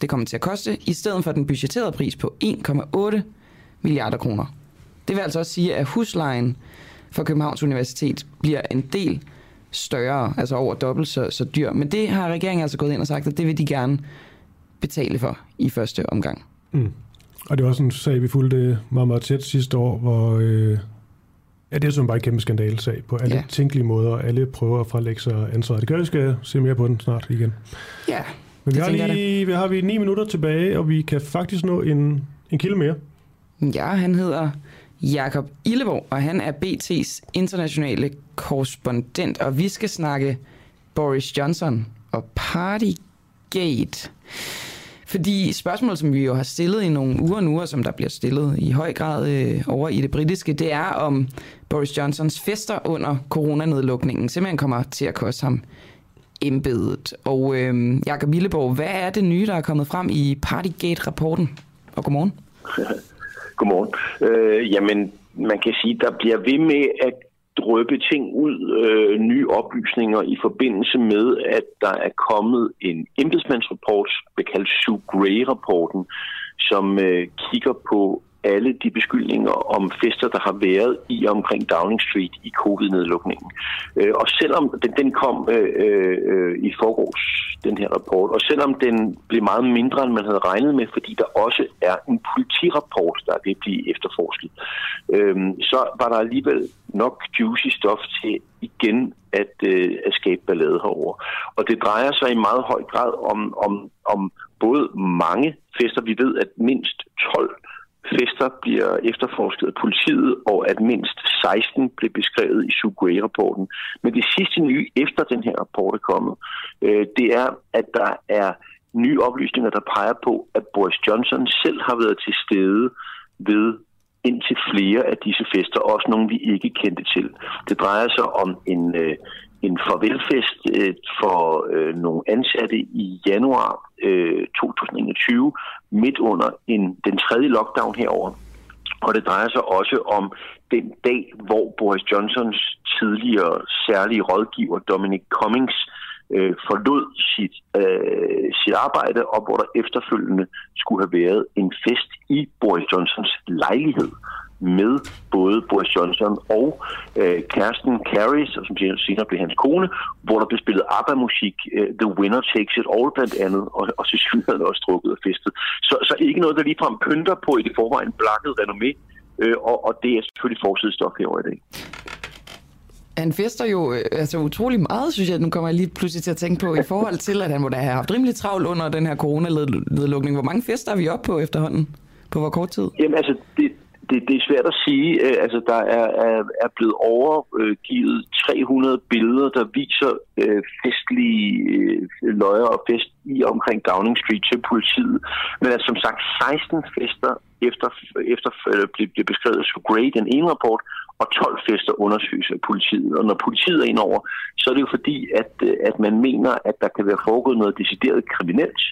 Det 0.00 0.08
kommer 0.08 0.26
til 0.26 0.36
at 0.36 0.40
koste, 0.40 0.78
i 0.86 0.92
stedet 0.92 1.24
for 1.24 1.32
den 1.32 1.46
budgetterede 1.46 1.92
pris 1.92 2.16
på 2.16 2.34
1,8 2.44 3.20
milliarder 3.82 4.18
kroner. 4.18 4.54
Det 5.08 5.16
vil 5.16 5.22
altså 5.22 5.38
også 5.38 5.52
sige, 5.52 5.74
at 5.74 5.86
huslejen 5.86 6.56
for 7.12 7.24
Københavns 7.24 7.62
Universitet 7.62 8.26
bliver 8.40 8.60
en 8.70 8.80
del 8.80 9.22
større, 9.70 10.34
altså 10.36 10.56
over 10.56 10.74
dobbelt 10.74 11.08
så, 11.08 11.30
så 11.30 11.44
dyr. 11.44 11.72
Men 11.72 11.90
det 11.90 12.08
har 12.08 12.28
regeringen 12.28 12.62
altså 12.62 12.78
gået 12.78 12.92
ind 12.92 13.00
og 13.00 13.06
sagt, 13.06 13.26
at 13.26 13.38
det 13.38 13.46
vil 13.46 13.58
de 13.58 13.66
gerne 13.66 13.98
betale 14.80 15.18
for 15.18 15.38
i 15.58 15.70
første 15.70 16.10
omgang. 16.10 16.44
Mm. 16.72 16.92
Og 17.50 17.58
det 17.58 17.64
var 17.64 17.70
også 17.70 17.82
en 17.82 17.90
sag, 17.90 18.22
vi 18.22 18.28
fulgte 18.28 18.78
meget, 18.90 19.08
meget 19.08 19.22
tæt 19.22 19.44
sidste 19.44 19.76
år, 19.76 19.98
hvor 19.98 20.38
øh, 20.38 20.78
ja, 21.72 21.78
det 21.78 21.84
er 21.84 21.90
sådan 21.90 22.06
bare 22.06 22.16
en 22.16 22.22
kæmpe 22.22 22.40
skandalsag 22.40 23.02
på 23.08 23.16
alle 23.16 23.36
ja. 23.36 23.42
tænkelige 23.48 23.84
måder. 23.84 24.16
Alle 24.16 24.46
prøver 24.46 24.80
at 24.80 24.86
frelægge 24.86 25.20
sig 25.20 25.48
ansvar. 25.52 25.76
Det 25.76 25.88
gør, 25.88 25.98
vi 25.98 26.04
skal 26.04 26.36
se 26.42 26.60
mere 26.60 26.74
på 26.74 26.88
den 26.88 27.00
snart 27.00 27.26
igen. 27.30 27.52
Ja, 28.08 28.20
Men 28.64 28.74
vi 28.74 28.80
har, 28.80 29.06
lige, 29.06 29.46
vi 29.46 29.52
har 29.52 29.68
vi 29.68 29.80
ni 29.80 29.98
minutter 29.98 30.24
tilbage, 30.24 30.78
og 30.78 30.88
vi 30.88 31.02
kan 31.02 31.20
faktisk 31.20 31.64
nå 31.64 31.80
en, 31.80 32.24
en 32.50 32.58
kilde 32.58 32.76
mere. 32.76 32.94
Ja, 33.74 33.86
han 33.86 34.14
hedder 34.14 34.50
Jakob 35.02 35.50
Illeborg, 35.64 36.06
og 36.10 36.22
han 36.22 36.40
er 36.40 36.52
BT's 36.52 37.20
internationale 37.32 38.10
korrespondent, 38.36 39.38
og 39.38 39.58
vi 39.58 39.68
skal 39.68 39.88
snakke 39.88 40.38
Boris 40.94 41.38
Johnson 41.38 41.86
og 42.12 42.24
Partygate. 42.34 44.10
Fordi 45.06 45.52
spørgsmål, 45.52 45.96
som 45.96 46.12
vi 46.12 46.24
jo 46.24 46.34
har 46.34 46.42
stillet 46.42 46.82
i 46.82 46.88
nogle 46.88 47.22
uger 47.22 47.40
nu, 47.40 47.60
og 47.60 47.68
som 47.68 47.82
der 47.82 47.90
bliver 47.90 48.08
stillet 48.08 48.58
i 48.58 48.70
høj 48.70 48.92
grad 48.92 49.28
øh, 49.28 49.62
over 49.66 49.88
i 49.88 50.00
det 50.00 50.10
britiske, 50.10 50.52
det 50.52 50.72
er 50.72 50.84
om 50.84 51.28
Boris 51.68 51.98
Johnsons 51.98 52.40
fester 52.40 52.78
under 52.84 53.16
coronanedlukningen 53.28 54.28
simpelthen 54.28 54.56
kommer 54.56 54.82
til 54.82 55.04
at 55.04 55.14
koste 55.14 55.44
ham 55.44 55.62
embedet. 56.40 57.14
Og 57.24 57.56
øh, 57.56 58.00
Jakob 58.06 58.34
Illeborg, 58.34 58.74
hvad 58.74 58.90
er 58.90 59.10
det 59.10 59.24
nye, 59.24 59.46
der 59.46 59.54
er 59.54 59.60
kommet 59.60 59.86
frem 59.86 60.08
i 60.10 60.38
Partygate-rapporten? 60.42 61.58
Og 61.96 62.04
godmorgen. 62.04 62.32
Godmorgen. 63.62 63.92
Øh, 64.26 64.72
jamen, 64.72 64.98
man 65.34 65.58
kan 65.64 65.74
sige, 65.80 65.94
der 66.04 66.10
bliver 66.20 66.38
ved 66.48 66.58
med 66.58 66.84
at 67.06 67.14
drøbe 67.60 67.96
ting 68.10 68.34
ud, 68.44 68.56
øh, 68.84 69.20
nye 69.20 69.46
oplysninger 69.48 70.22
i 70.22 70.36
forbindelse 70.42 70.98
med, 70.98 71.26
at 71.58 71.66
der 71.80 71.94
er 72.06 72.12
kommet 72.30 72.72
en 72.80 73.06
embedsmandsrapport, 73.22 74.10
kaldt 74.52 74.68
Sue 74.80 75.00
Gray-rapporten, 75.06 76.02
som 76.58 76.98
øh, 76.98 77.28
kigger 77.44 77.74
på 77.90 78.22
alle 78.44 78.72
de 78.82 78.90
beskyldninger 78.90 79.54
om 79.76 79.90
fester, 80.04 80.28
der 80.28 80.40
har 80.40 80.52
været 80.52 80.98
i 81.08 81.26
omkring 81.26 81.70
Downing 81.70 82.00
Street 82.00 82.34
i 82.42 82.50
covid-nedlukningen. 82.62 83.50
Øh, 83.96 84.12
og 84.14 84.26
selvom 84.28 84.64
den, 84.82 84.92
den 85.00 85.12
kom 85.12 85.48
øh, 85.50 85.68
øh, 85.84 86.54
i 86.68 86.72
forgårs, 86.82 87.22
den 87.64 87.78
her 87.78 87.88
rapport, 87.88 88.30
og 88.30 88.40
selvom 88.40 88.74
den 88.74 89.18
blev 89.28 89.42
meget 89.42 89.64
mindre, 89.64 90.04
end 90.04 90.12
man 90.12 90.24
havde 90.24 90.46
regnet 90.50 90.74
med, 90.74 90.86
fordi 90.92 91.14
der 91.18 91.28
også 91.44 91.66
er 91.82 91.96
en 92.08 92.20
politirapport, 92.34 93.22
der 93.26 93.36
vil 93.44 93.54
blive 93.54 93.90
efterforsket, 93.92 94.50
øh, 95.14 95.36
så 95.60 95.78
var 96.00 96.08
der 96.08 96.16
alligevel 96.16 96.68
nok 96.88 97.24
juicy 97.40 97.68
stof 97.68 98.02
til 98.20 98.38
igen 98.60 99.14
at, 99.32 99.54
øh, 99.66 99.96
at 100.06 100.12
skabe 100.14 100.42
ballade 100.46 100.80
herover. 100.84 101.24
Og 101.56 101.68
det 101.68 101.82
drejer 101.82 102.12
sig 102.12 102.30
i 102.30 102.44
meget 102.48 102.62
høj 102.72 102.82
grad 102.82 103.12
om, 103.32 103.54
om, 103.66 103.90
om 104.04 104.32
både 104.60 104.82
mange 105.22 105.56
fester. 105.80 106.02
Vi 106.02 106.14
ved, 106.18 106.38
at 106.38 106.48
mindst 106.56 106.98
12 107.34 107.61
fester 108.10 108.48
bliver 108.62 108.90
efterforsket 109.10 109.66
af 109.66 109.76
politiet, 109.82 110.36
og 110.46 110.70
at 110.70 110.80
mindst 110.80 111.18
16 111.42 111.90
blev 111.98 112.10
beskrevet 112.10 112.62
i 112.70 112.72
Sugway-rapporten. 112.78 113.68
Men 114.02 114.14
det 114.14 114.24
sidste 114.36 114.60
nye, 114.60 114.86
efter 114.96 115.22
den 115.24 115.42
her 115.42 115.56
rapport 115.62 115.94
er 115.94 116.04
kommet, 116.12 116.34
øh, 116.82 117.06
det 117.18 117.28
er, 117.42 117.48
at 117.72 117.86
der 117.94 118.12
er 118.28 118.52
nye 118.92 119.20
oplysninger, 119.20 119.70
der 119.70 119.88
peger 119.94 120.16
på, 120.24 120.48
at 120.54 120.64
Boris 120.74 120.98
Johnson 121.06 121.46
selv 121.46 121.80
har 121.88 121.96
været 122.02 122.18
til 122.24 122.34
stede 122.44 122.90
ved 123.38 123.66
indtil 124.24 124.56
flere 124.72 125.02
af 125.12 125.16
disse 125.26 125.44
fester, 125.54 125.80
også 125.80 126.06
nogle 126.10 126.28
vi 126.28 126.38
ikke 126.54 126.70
kendte 126.70 127.04
til. 127.14 127.26
Det 127.68 127.80
drejer 127.80 128.08
sig 128.16 128.26
om 128.42 128.50
en, 128.66 128.82
øh, 129.02 129.16
en 129.62 129.78
farvelfest 129.86 130.60
øh, 130.76 130.94
for 131.20 131.38
øh, 131.74 131.94
nogle 131.94 132.22
ansatte 132.26 132.76
i 132.76 133.20
januar 133.26 133.90
øh, 134.02 134.46
2021, 134.60 135.52
midt 135.90 136.18
under 136.18 136.50
en, 136.66 136.82
den 137.06 137.16
tredje 137.18 137.48
lockdown 137.48 137.94
herover. 137.94 138.30
Og 139.06 139.14
det 139.14 139.26
drejer 139.26 139.48
sig 139.48 139.64
også 139.78 139.96
om 140.18 140.32
den 140.70 140.92
dag, 141.04 141.32
hvor 141.48 141.74
Boris 141.78 142.04
Johnsons 142.12 142.78
tidligere 142.98 143.60
særlige 143.86 144.22
rådgiver 144.22 144.78
Dominic 144.78 145.22
Cummings 145.28 145.76
øh, 146.34 146.54
forlod 146.66 147.04
sit, 147.32 147.54
øh, 147.80 148.48
sit 148.60 148.74
arbejde, 148.86 149.20
og 149.34 149.40
hvor 149.44 149.56
der 149.62 149.68
efterfølgende 149.82 150.46
skulle 150.76 151.02
have 151.04 151.16
været 151.22 151.46
en 151.56 151.72
fest 151.84 152.10
i 152.28 152.48
Boris 152.60 152.86
Johnsons 152.92 153.32
lejlighed 153.46 154.10
med 154.62 154.92
både 155.36 155.56
Boris 155.70 155.96
Johnson 155.96 156.34
og 156.58 156.66
øh, 157.20 157.38
kæresten 157.54 157.92
Carrie, 158.10 158.46
som 158.46 158.64
senere 159.06 159.26
blev 159.28 159.40
hans 159.44 159.56
kone, 159.64 159.86
hvor 160.26 160.38
der 160.38 160.46
blev 160.50 160.58
spillet 160.64 160.84
ABBA-musik, 160.98 161.56
øh, 161.76 161.88
The 162.00 162.08
Winner 162.18 162.42
Takes 162.52 162.74
It 162.80 162.88
All 162.94 163.08
blandt 163.16 163.34
andet, 163.46 163.64
og, 163.78 163.84
og 163.98 164.04
så 164.10 164.16
synligheden 164.26 164.62
også 164.70 164.82
drukket 164.86 165.10
og 165.16 165.20
festet. 165.26 165.52
Så, 165.88 165.94
så 166.08 166.14
ikke 166.26 166.40
noget, 166.40 166.56
der 166.56 166.62
ligefrem 166.62 166.94
pynter 167.06 167.36
på 167.46 167.52
i 167.60 167.62
det 167.66 167.72
forvejen 167.78 168.12
blakket 168.22 168.52
renommé, 168.60 168.90
øh, 169.42 169.56
og, 169.70 169.76
og 169.86 169.92
det 170.02 170.10
er 170.16 170.22
selvfølgelig 170.26 170.60
forsidestof 170.66 171.12
herovre 171.18 171.40
i 171.44 171.48
dag. 171.50 171.58
Han 173.18 173.32
fester 173.32 173.64
jo 173.64 173.92
øh, 173.92 174.04
altså 174.12 174.38
utrolig 174.38 174.80
meget, 174.80 175.12
synes 175.14 175.30
jeg. 175.30 175.38
Nu 175.38 175.50
kommer 175.50 175.68
jeg 175.68 175.76
lige 175.76 175.90
pludselig 175.98 176.22
til 176.22 176.30
at 176.30 176.36
tænke 176.36 176.60
på, 176.66 176.74
i 176.74 176.82
forhold 176.82 177.18
til, 177.18 177.42
at 177.42 177.50
han 177.50 177.60
må 177.60 177.68
da 177.68 177.76
have 177.76 177.92
haft 177.92 178.10
rimelig 178.10 178.34
travlt 178.34 178.66
under 178.66 178.88
den 178.88 179.06
her 179.06 179.16
coronanedlukning. 179.16 180.36
Hvor 180.36 180.42
mange 180.42 180.62
fester 180.62 180.92
er 180.92 180.96
vi 180.96 181.08
oppe 181.08 181.26
på 181.26 181.38
efterhånden? 181.38 181.96
På 182.30 182.38
hvor 182.38 182.50
kort 182.50 182.70
tid? 182.70 182.88
Jamen 182.98 183.14
altså, 183.14 183.34
det, 183.56 183.72
det, 184.12 184.20
det 184.28 184.34
er 184.36 184.46
svært 184.48 184.66
at 184.72 184.78
sige. 184.84 185.08
Øh, 185.24 185.36
altså, 185.44 185.58
der 185.70 185.80
er, 185.98 186.06
er, 186.26 186.38
er 186.64 186.70
blevet 186.76 186.96
overgivet 187.14 188.18
300 188.46 188.98
billeder, 189.12 189.48
der 189.58 189.64
viser 189.80 190.12
øh, 190.42 190.62
festlige 190.82 191.46
øh, 191.74 192.00
løjer 192.42 192.68
og 192.74 192.80
fest 192.90 193.10
i 193.36 193.44
omkring 193.44 193.78
Downing 193.88 194.16
Street 194.22 194.44
til 194.50 194.60
politiet. 194.70 195.16
Men 195.60 195.68
altså, 195.72 195.86
som 195.90 195.98
sagt, 196.04 196.18
16 196.42 196.84
fester 196.96 197.32
efter, 197.68 197.88
efter 198.34 198.50
øh, 198.72 198.86
blev, 198.94 199.06
blev 199.14 199.24
beskrevet 199.32 199.64
så 199.72 199.80
great 199.88 200.12
den 200.20 200.28
ene 200.36 200.46
rapport, 200.54 200.82
og 201.20 201.26
12 201.32 201.58
fester 201.68 201.94
undersøges 202.04 202.48
af 202.56 202.60
politiet. 202.68 203.12
Og 203.18 203.24
når 203.28 203.36
politiet 203.46 203.80
er 203.80 203.90
indover, 203.92 204.20
så 204.60 204.64
er 204.70 204.74
det 204.74 204.84
jo 204.86 204.94
fordi, 204.96 205.16
at, 205.42 205.52
øh, 205.68 205.74
at 205.88 205.96
man 206.06 206.14
mener, 206.26 206.52
at 206.68 206.76
der 206.82 206.90
kan 206.96 207.06
være 207.10 207.24
foregået 207.28 207.58
noget 207.58 207.78
decideret 207.82 208.28
kriminelt, 208.34 208.82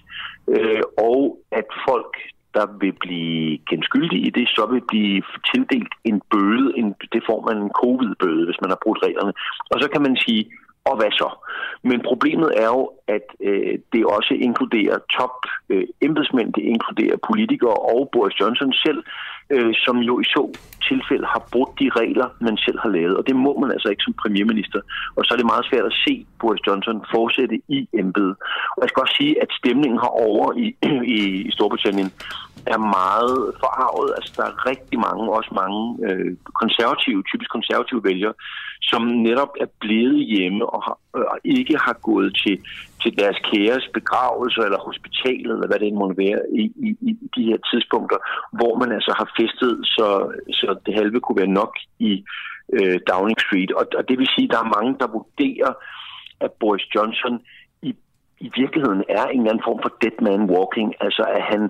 øh, 0.55 0.83
og 1.11 1.21
at 1.61 1.69
folk, 1.89 2.13
der 2.55 2.67
vil 2.81 2.95
blive 3.05 3.59
genskyldige 3.71 4.27
i 4.29 4.31
det, 4.31 4.49
så 4.49 4.63
vil 4.73 4.83
blive 4.93 5.23
tildelt 5.49 5.95
en 6.05 6.23
bøde. 6.31 6.67
En, 6.79 6.95
det 7.13 7.23
får 7.29 7.41
man 7.49 7.57
en 7.63 7.73
covid-bøde, 7.83 8.45
hvis 8.47 8.61
man 8.61 8.71
har 8.71 8.81
brudt 8.85 9.03
reglerne. 9.07 9.33
Og 9.71 9.77
så 9.83 9.89
kan 9.93 10.03
man 10.03 10.17
sige, 10.17 10.43
og 10.85 10.97
hvad 10.97 11.11
så? 11.11 11.29
Men 11.83 12.01
problemet 12.11 12.51
er 12.57 12.69
jo, 12.77 12.91
at 13.09 13.27
øh, 13.49 13.79
det 13.93 14.07
også 14.17 14.35
inkluderer 14.35 14.99
top 15.19 15.37
øh, 15.69 15.87
embedsmænd, 16.01 16.53
det 16.53 16.63
inkluderer 16.75 17.17
politikere 17.31 17.79
og 17.93 18.09
Boris 18.13 18.41
Johnson 18.41 18.73
selv, 18.73 19.01
øh, 19.51 19.73
som 19.85 19.97
jo 19.99 20.21
i 20.21 20.25
så 20.25 20.43
tilfælde 20.89 21.27
har 21.35 21.43
brudt 21.53 21.73
de 21.81 21.89
regler, 22.01 22.29
man 22.41 22.57
selv 22.57 22.79
har 22.85 22.91
lavet. 22.99 23.17
Og 23.17 23.27
det 23.29 23.37
må 23.37 23.53
man 23.63 23.71
altså 23.71 23.89
ikke 23.89 24.07
som 24.07 24.21
premierminister. 24.23 24.81
Og 25.17 25.25
så 25.25 25.31
er 25.35 25.39
det 25.39 25.53
meget 25.53 25.67
svært 25.71 25.87
at 25.91 25.99
se 26.05 26.27
Boris 26.41 26.67
Johnson 26.67 26.99
fortsætte 27.15 27.57
i 27.69 27.89
embedet. 27.93 28.35
Og 28.77 28.81
jeg 28.83 28.89
skal 28.89 29.03
også 29.05 29.17
sige, 29.21 29.43
at 29.43 29.51
stemningen 29.61 29.99
herovre 30.05 30.51
i, 30.65 30.67
i 31.49 31.51
Storbritannien 31.57 32.11
er 32.75 32.81
meget 33.01 33.39
forarvet. 33.63 34.11
Altså, 34.17 34.31
der 34.37 34.45
er 34.51 34.67
rigtig 34.73 34.99
mange, 35.07 35.23
også 35.39 35.53
mange 35.63 35.81
øh, 36.09 36.31
konservative, 36.63 37.23
typisk 37.31 37.51
konservative 37.51 38.05
vælgere, 38.05 38.35
som 38.83 39.03
netop 39.29 39.53
er 39.61 39.69
blevet 39.81 40.27
hjemme 40.27 40.67
og, 40.75 40.81
har, 40.87 40.99
øh, 41.17 41.25
ikke 41.45 41.77
har 41.87 41.97
gået 42.09 42.31
til, 42.43 42.57
til 43.03 43.13
deres 43.19 43.39
kæres 43.51 43.87
begravelse 43.99 44.61
eller 44.67 44.87
hospitalet, 44.89 45.53
eller 45.55 45.69
hvad 45.71 45.81
det 45.85 45.93
må 46.03 46.07
være, 46.25 46.41
i, 46.63 46.65
i, 46.87 46.89
i 47.09 47.13
de 47.37 47.43
her 47.51 47.59
tidspunkter, 47.71 48.19
hvor 48.59 48.73
man 48.81 48.91
altså 48.97 49.13
har 49.21 49.29
festet, 49.41 49.73
så, 49.95 50.09
så 50.59 50.69
det 50.87 50.95
halve 50.95 51.21
kunne 51.21 51.41
være 51.43 51.59
nok 51.61 51.73
i 51.99 52.13
øh, 52.77 52.99
Downing 53.11 53.41
Street. 53.47 53.73
Og, 53.73 53.85
og 53.99 54.09
det 54.09 54.19
vil 54.19 54.29
sige, 54.35 54.49
at 54.49 54.53
der 54.55 54.61
er 54.63 54.75
mange, 54.77 54.93
der 55.01 55.15
vurderer, 55.19 55.73
at 56.41 56.53
Boris 56.61 56.87
Johnson 56.95 57.35
i, 57.83 57.91
i 58.47 58.49
virkeligheden 58.61 59.03
er 59.09 59.25
en 59.25 59.41
eller 59.41 59.51
anden 59.51 59.69
form 59.69 59.81
for 59.83 59.93
dead 60.03 60.17
man 60.29 60.51
walking, 60.55 60.95
altså 61.01 61.23
at 61.37 61.43
han 61.53 61.63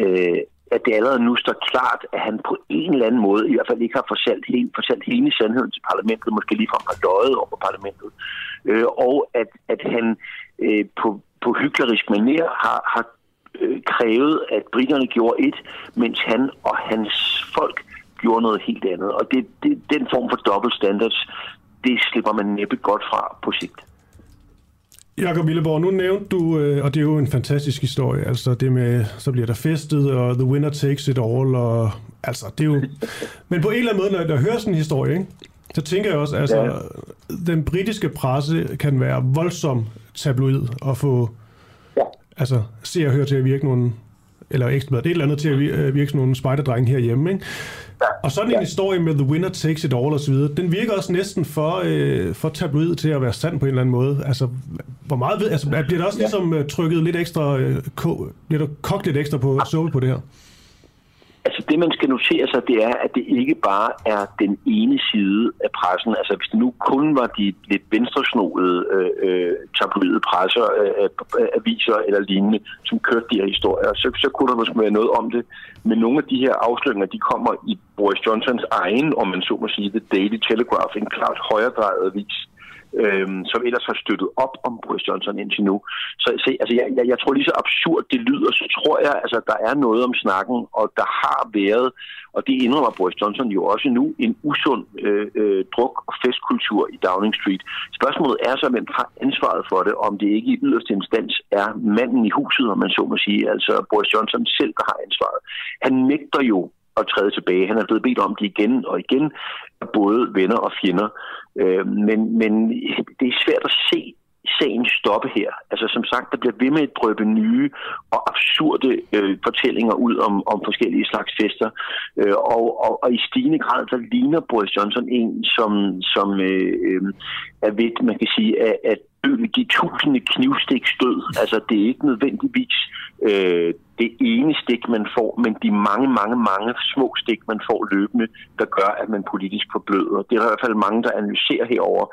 øh, 0.00 0.40
at 0.74 0.80
det 0.86 0.94
allerede 0.94 1.24
nu 1.28 1.36
står 1.36 1.56
klart, 1.70 2.02
at 2.12 2.20
han 2.20 2.40
på 2.48 2.56
en 2.68 2.92
eller 2.92 3.06
anden 3.06 3.20
måde 3.20 3.50
i 3.50 3.54
hvert 3.54 3.70
fald 3.70 3.82
ikke 3.82 3.98
har 4.00 4.08
fortalt 4.08 4.44
hele, 4.48 4.70
fortalt 4.74 5.04
hele 5.12 5.32
sandheden 5.38 5.70
til 5.70 5.82
parlamentet, 5.90 6.32
måske 6.32 6.54
lige 6.54 6.70
fra 6.72 6.80
har 6.90 6.98
løjet 7.06 7.34
over 7.42 7.56
parlamentet, 7.68 8.10
øh, 8.70 8.88
og 9.08 9.16
at, 9.40 9.50
at 9.68 9.80
han 9.94 10.06
øh, 10.64 10.84
på, 11.00 11.08
på 11.44 11.48
hyklerisk 11.62 12.04
manér 12.14 12.44
har, 12.64 12.78
har 12.94 13.04
øh, 13.60 13.78
krævet, 13.92 14.36
at 14.56 14.62
britterne 14.72 15.06
gjorde 15.06 15.36
et, 15.48 15.58
mens 15.94 16.18
han 16.30 16.50
og 16.68 16.76
hans 16.76 17.12
folk 17.56 17.78
gjorde 18.20 18.42
noget 18.42 18.62
helt 18.62 18.84
andet. 18.84 19.12
Og 19.12 19.24
det, 19.32 19.46
det, 19.62 19.82
den 19.90 20.06
form 20.12 20.30
for 20.30 20.36
dobbeltstandards, 20.36 21.28
det 21.84 21.98
slipper 22.10 22.32
man 22.32 22.46
næppe 22.46 22.76
godt 22.76 23.04
fra 23.10 23.36
på 23.42 23.52
sigt. 23.52 23.80
Jakob 25.20 25.46
Willeborg, 25.46 25.80
nu 25.80 25.90
nævnte 25.90 26.26
du, 26.28 26.58
øh, 26.58 26.84
og 26.84 26.94
det 26.94 27.00
er 27.00 27.04
jo 27.04 27.18
en 27.18 27.26
fantastisk 27.26 27.80
historie, 27.80 28.28
altså 28.28 28.54
det 28.54 28.72
med, 28.72 29.04
så 29.18 29.32
bliver 29.32 29.46
der 29.46 29.54
festet, 29.54 30.10
og 30.10 30.34
the 30.34 30.44
winner 30.44 30.70
takes 30.70 31.08
it 31.08 31.18
all, 31.18 31.54
og 31.54 31.90
altså 32.22 32.46
det 32.58 32.64
er 32.64 32.68
jo... 32.68 32.82
Men 33.48 33.62
på 33.62 33.68
en 33.68 33.78
eller 33.78 33.92
anden 33.92 34.02
måde, 34.02 34.26
når 34.26 34.34
jeg 34.34 34.42
hører 34.42 34.58
sådan 34.58 34.72
en 34.72 34.78
historie, 34.78 35.12
ikke, 35.12 35.26
så 35.74 35.80
tænker 35.80 36.10
jeg 36.10 36.18
også, 36.18 36.36
altså 36.36 36.62
ja. 36.62 36.72
den 37.46 37.64
britiske 37.64 38.08
presse 38.08 38.68
kan 38.78 39.00
være 39.00 39.24
voldsom 39.24 39.86
tabloid 40.14 40.60
og 40.80 40.96
få 40.96 41.30
ja. 41.96 42.02
altså 42.36 42.62
se 42.82 43.06
og 43.06 43.12
høre 43.12 43.26
til 43.26 43.36
at 43.36 43.44
virke 43.44 43.64
nogle 43.64 43.92
eller 44.50 44.68
ekstra 44.68 44.96
det 44.96 45.06
er 45.06 45.10
et 45.10 45.10
eller 45.10 45.24
andet 45.24 45.38
til 45.38 45.48
at 45.48 45.94
virke 45.94 46.10
som 46.10 46.20
nogle 46.20 46.36
spejderdrenge 46.36 46.90
herhjemme, 46.90 47.32
ikke? 47.32 47.44
Og 48.22 48.32
sådan 48.32 48.50
en 48.50 48.54
ja. 48.54 48.60
historie 48.60 49.00
med 49.00 49.14
The 49.14 49.22
Winner 49.22 49.48
Takes 49.48 49.84
It 49.84 49.94
All 49.94 50.14
osv., 50.14 50.34
den 50.34 50.72
virker 50.72 50.92
også 50.92 51.12
næsten 51.12 51.44
for, 51.44 51.82
øh, 51.84 52.34
for 52.34 52.48
tabloid 52.48 52.94
til 52.94 53.08
at 53.08 53.22
være 53.22 53.32
sand 53.32 53.60
på 53.60 53.66
en 53.66 53.68
eller 53.68 53.80
anden 53.80 53.92
måde. 53.92 54.22
Altså, 54.26 54.48
hvor 55.06 55.16
meget 55.16 55.40
ved, 55.40 55.50
altså, 55.50 55.68
bliver 55.68 55.98
der 55.98 56.04
også 56.04 56.18
ja. 56.18 56.24
ligesom 56.24 56.52
uh, 56.52 56.66
trykket 56.66 57.02
lidt 57.02 57.16
ekstra, 57.16 57.58
øh, 57.58 57.82
ko, 57.96 58.28
bliver 58.48 58.66
der 58.66 58.72
kogt 58.82 59.06
lidt 59.06 59.16
ekstra 59.16 59.38
på 59.38 59.60
suppe 59.70 59.90
på 59.90 60.00
det 60.00 60.08
her? 60.08 60.18
Altså 61.46 61.60
det, 61.68 61.78
man 61.78 61.92
skal 61.92 62.08
notere 62.08 62.46
sig, 62.52 62.62
det 62.70 62.76
er, 62.88 62.94
at 63.04 63.10
det 63.14 63.24
ikke 63.40 63.54
bare 63.70 63.90
er 64.14 64.22
den 64.42 64.58
ene 64.66 64.98
side 65.10 65.52
af 65.64 65.70
pressen. 65.78 66.14
Altså 66.20 66.32
hvis 66.36 66.50
det 66.52 66.58
nu 66.64 66.68
kun 66.90 67.16
var 67.20 67.26
de 67.38 67.46
lidt 67.70 67.84
venstresnodede 67.90 68.78
øh, 68.94 69.10
øh, 69.26 69.54
tabloide 69.78 70.20
presser, 70.30 70.66
øh, 70.80 70.92
øh, 71.02 71.10
øh, 71.40 71.48
aviser 71.58 71.98
eller 72.06 72.20
lignende, 72.20 72.60
som 72.88 72.98
kørte 72.98 73.26
de 73.30 73.38
her 73.40 73.48
historier, 73.54 73.92
så, 73.94 74.08
så 74.22 74.28
kunne 74.34 74.48
der 74.50 74.60
måske 74.60 74.80
være 74.84 74.98
noget 74.98 75.10
om 75.10 75.30
det. 75.30 75.42
Men 75.88 75.98
nogle 75.98 76.18
af 76.22 76.26
de 76.32 76.38
her 76.44 76.54
afsløringer, 76.68 77.06
de 77.06 77.18
kommer 77.30 77.52
i 77.72 77.78
Boris 77.96 78.26
Johnsons 78.26 78.64
egen, 78.70 79.08
om 79.20 79.26
man 79.28 79.42
så 79.42 79.54
må 79.60 79.68
sige, 79.68 79.90
The 79.90 80.04
Daily 80.14 80.38
Telegraph, 80.48 80.92
en 80.96 81.10
klart 81.16 81.38
højredrejet 81.50 82.00
avis 82.10 82.47
øhm, 83.02 83.40
som 83.50 83.60
ellers 83.66 83.86
har 83.90 83.96
støttet 84.04 84.28
op 84.44 84.54
om 84.66 84.72
Boris 84.84 85.08
Johnson 85.08 85.38
indtil 85.38 85.64
nu. 85.70 85.76
Så 86.22 86.28
se, 86.44 86.50
altså, 86.60 86.74
jeg, 86.80 86.86
jeg, 86.96 87.04
jeg 87.12 87.18
tror 87.18 87.32
lige 87.32 87.50
så 87.50 87.56
absurd 87.62 88.02
det 88.12 88.20
lyder, 88.28 88.50
så 88.60 88.64
tror 88.76 88.96
jeg, 89.06 89.14
altså, 89.24 89.38
der 89.50 89.58
er 89.68 89.74
noget 89.86 90.00
om 90.08 90.14
snakken, 90.14 90.58
og 90.80 90.86
der 90.98 91.08
har 91.22 91.42
været, 91.60 91.88
og 92.36 92.40
det 92.46 92.54
indrømmer 92.64 92.98
Boris 92.98 93.20
Johnson 93.20 93.48
jo 93.56 93.62
også 93.72 93.88
nu, 93.98 94.04
en 94.24 94.32
usund 94.50 94.84
øh, 95.06 95.26
øh, 95.40 95.64
druk- 95.74 96.02
og 96.08 96.14
festkultur 96.24 96.82
i 96.94 96.96
Downing 97.06 97.34
Street. 97.40 97.62
Spørgsmålet 97.98 98.36
er 98.48 98.54
så, 98.56 98.66
hvem 98.74 98.86
har 98.98 99.08
ansvaret 99.26 99.62
for 99.70 99.80
det, 99.86 99.94
om 100.06 100.12
det 100.20 100.28
ikke 100.36 100.50
i 100.52 100.60
yderste 100.66 100.92
instans 100.98 101.34
er 101.60 101.68
manden 101.96 102.22
i 102.28 102.34
huset, 102.38 102.66
om 102.72 102.78
man 102.84 102.90
så 102.96 103.02
må 103.10 103.16
sige, 103.26 103.50
altså 103.54 103.72
Boris 103.90 104.12
Johnson 104.14 104.46
selv, 104.58 104.72
der 104.78 104.84
har 104.90 104.98
ansvaret. 105.06 105.40
Han 105.84 105.94
nægter 106.12 106.42
jo 106.52 106.70
at 107.00 107.08
træde 107.12 107.30
tilbage. 107.36 107.68
Han 107.70 107.78
er 107.78 107.86
blevet 107.88 108.06
bedt 108.06 108.20
om 108.26 108.34
det 108.38 108.46
igen 108.52 108.74
og 108.90 108.96
igen 109.04 109.24
af 109.82 109.88
både 109.98 110.20
venner 110.38 110.58
og 110.66 110.72
fjender. 110.80 111.08
Øh, 111.60 111.86
men, 111.86 112.38
men 112.38 112.52
det 113.20 113.26
er 113.28 113.42
svært 113.44 113.64
at 113.64 113.76
se 113.92 114.14
sagen 114.60 114.86
stoppe 115.00 115.28
her. 115.36 115.50
Altså 115.70 115.86
som 115.94 116.04
sagt, 116.04 116.32
der 116.32 116.38
bliver 116.38 116.56
ved 116.62 116.70
med 116.70 116.82
at 116.82 116.96
drøbe 117.00 117.24
nye 117.24 117.70
og 118.10 118.20
absurde 118.30 118.90
øh, 119.16 119.38
fortællinger 119.46 119.94
ud 119.94 120.16
om, 120.16 120.34
om 120.52 120.58
forskellige 120.64 121.06
slags 121.12 121.32
fester. 121.40 121.70
Øh, 122.16 122.36
og, 122.54 122.64
og, 122.84 122.92
og 123.02 123.12
i 123.12 123.20
stigende 123.28 123.58
grad, 123.58 123.86
der 123.92 123.98
ligner 124.12 124.40
Boris 124.40 124.76
Johnson 124.76 125.08
en, 125.08 125.44
som, 125.44 126.02
som 126.14 126.28
øh, 126.40 126.72
øh, 126.88 127.02
er 127.62 127.70
ved, 127.70 127.90
man 128.02 128.18
kan 128.18 128.28
sige, 128.36 128.52
at, 128.68 128.76
at 128.84 128.98
de 129.56 129.64
tusinde 129.74 130.20
knivstik 130.20 130.86
stød. 130.86 131.18
Altså 131.42 131.60
det 131.68 131.76
er 131.80 131.86
ikke 131.86 132.06
nødvendigvis 132.06 132.76
øh, 133.28 133.74
det 134.00 134.10
ene 134.20 134.54
stik, 134.62 134.82
man 134.88 135.06
får, 135.16 135.30
men 135.44 135.52
de 135.62 135.70
mange, 135.88 136.08
mange, 136.20 136.36
mange 136.50 136.72
små 136.94 137.08
stik, 137.22 137.40
man 137.50 137.60
får 137.70 137.80
løbende, 137.94 138.26
der 138.58 138.64
gør, 138.78 138.90
at 139.02 139.08
man 139.08 139.30
politisk 139.32 139.66
forbløder. 139.74 140.20
Det 140.26 140.34
er 140.34 140.42
i 140.42 140.48
hvert 140.48 140.64
fald 140.64 140.84
mange, 140.86 141.02
der 141.02 141.18
analyserer 141.20 141.66
herover, 141.72 142.04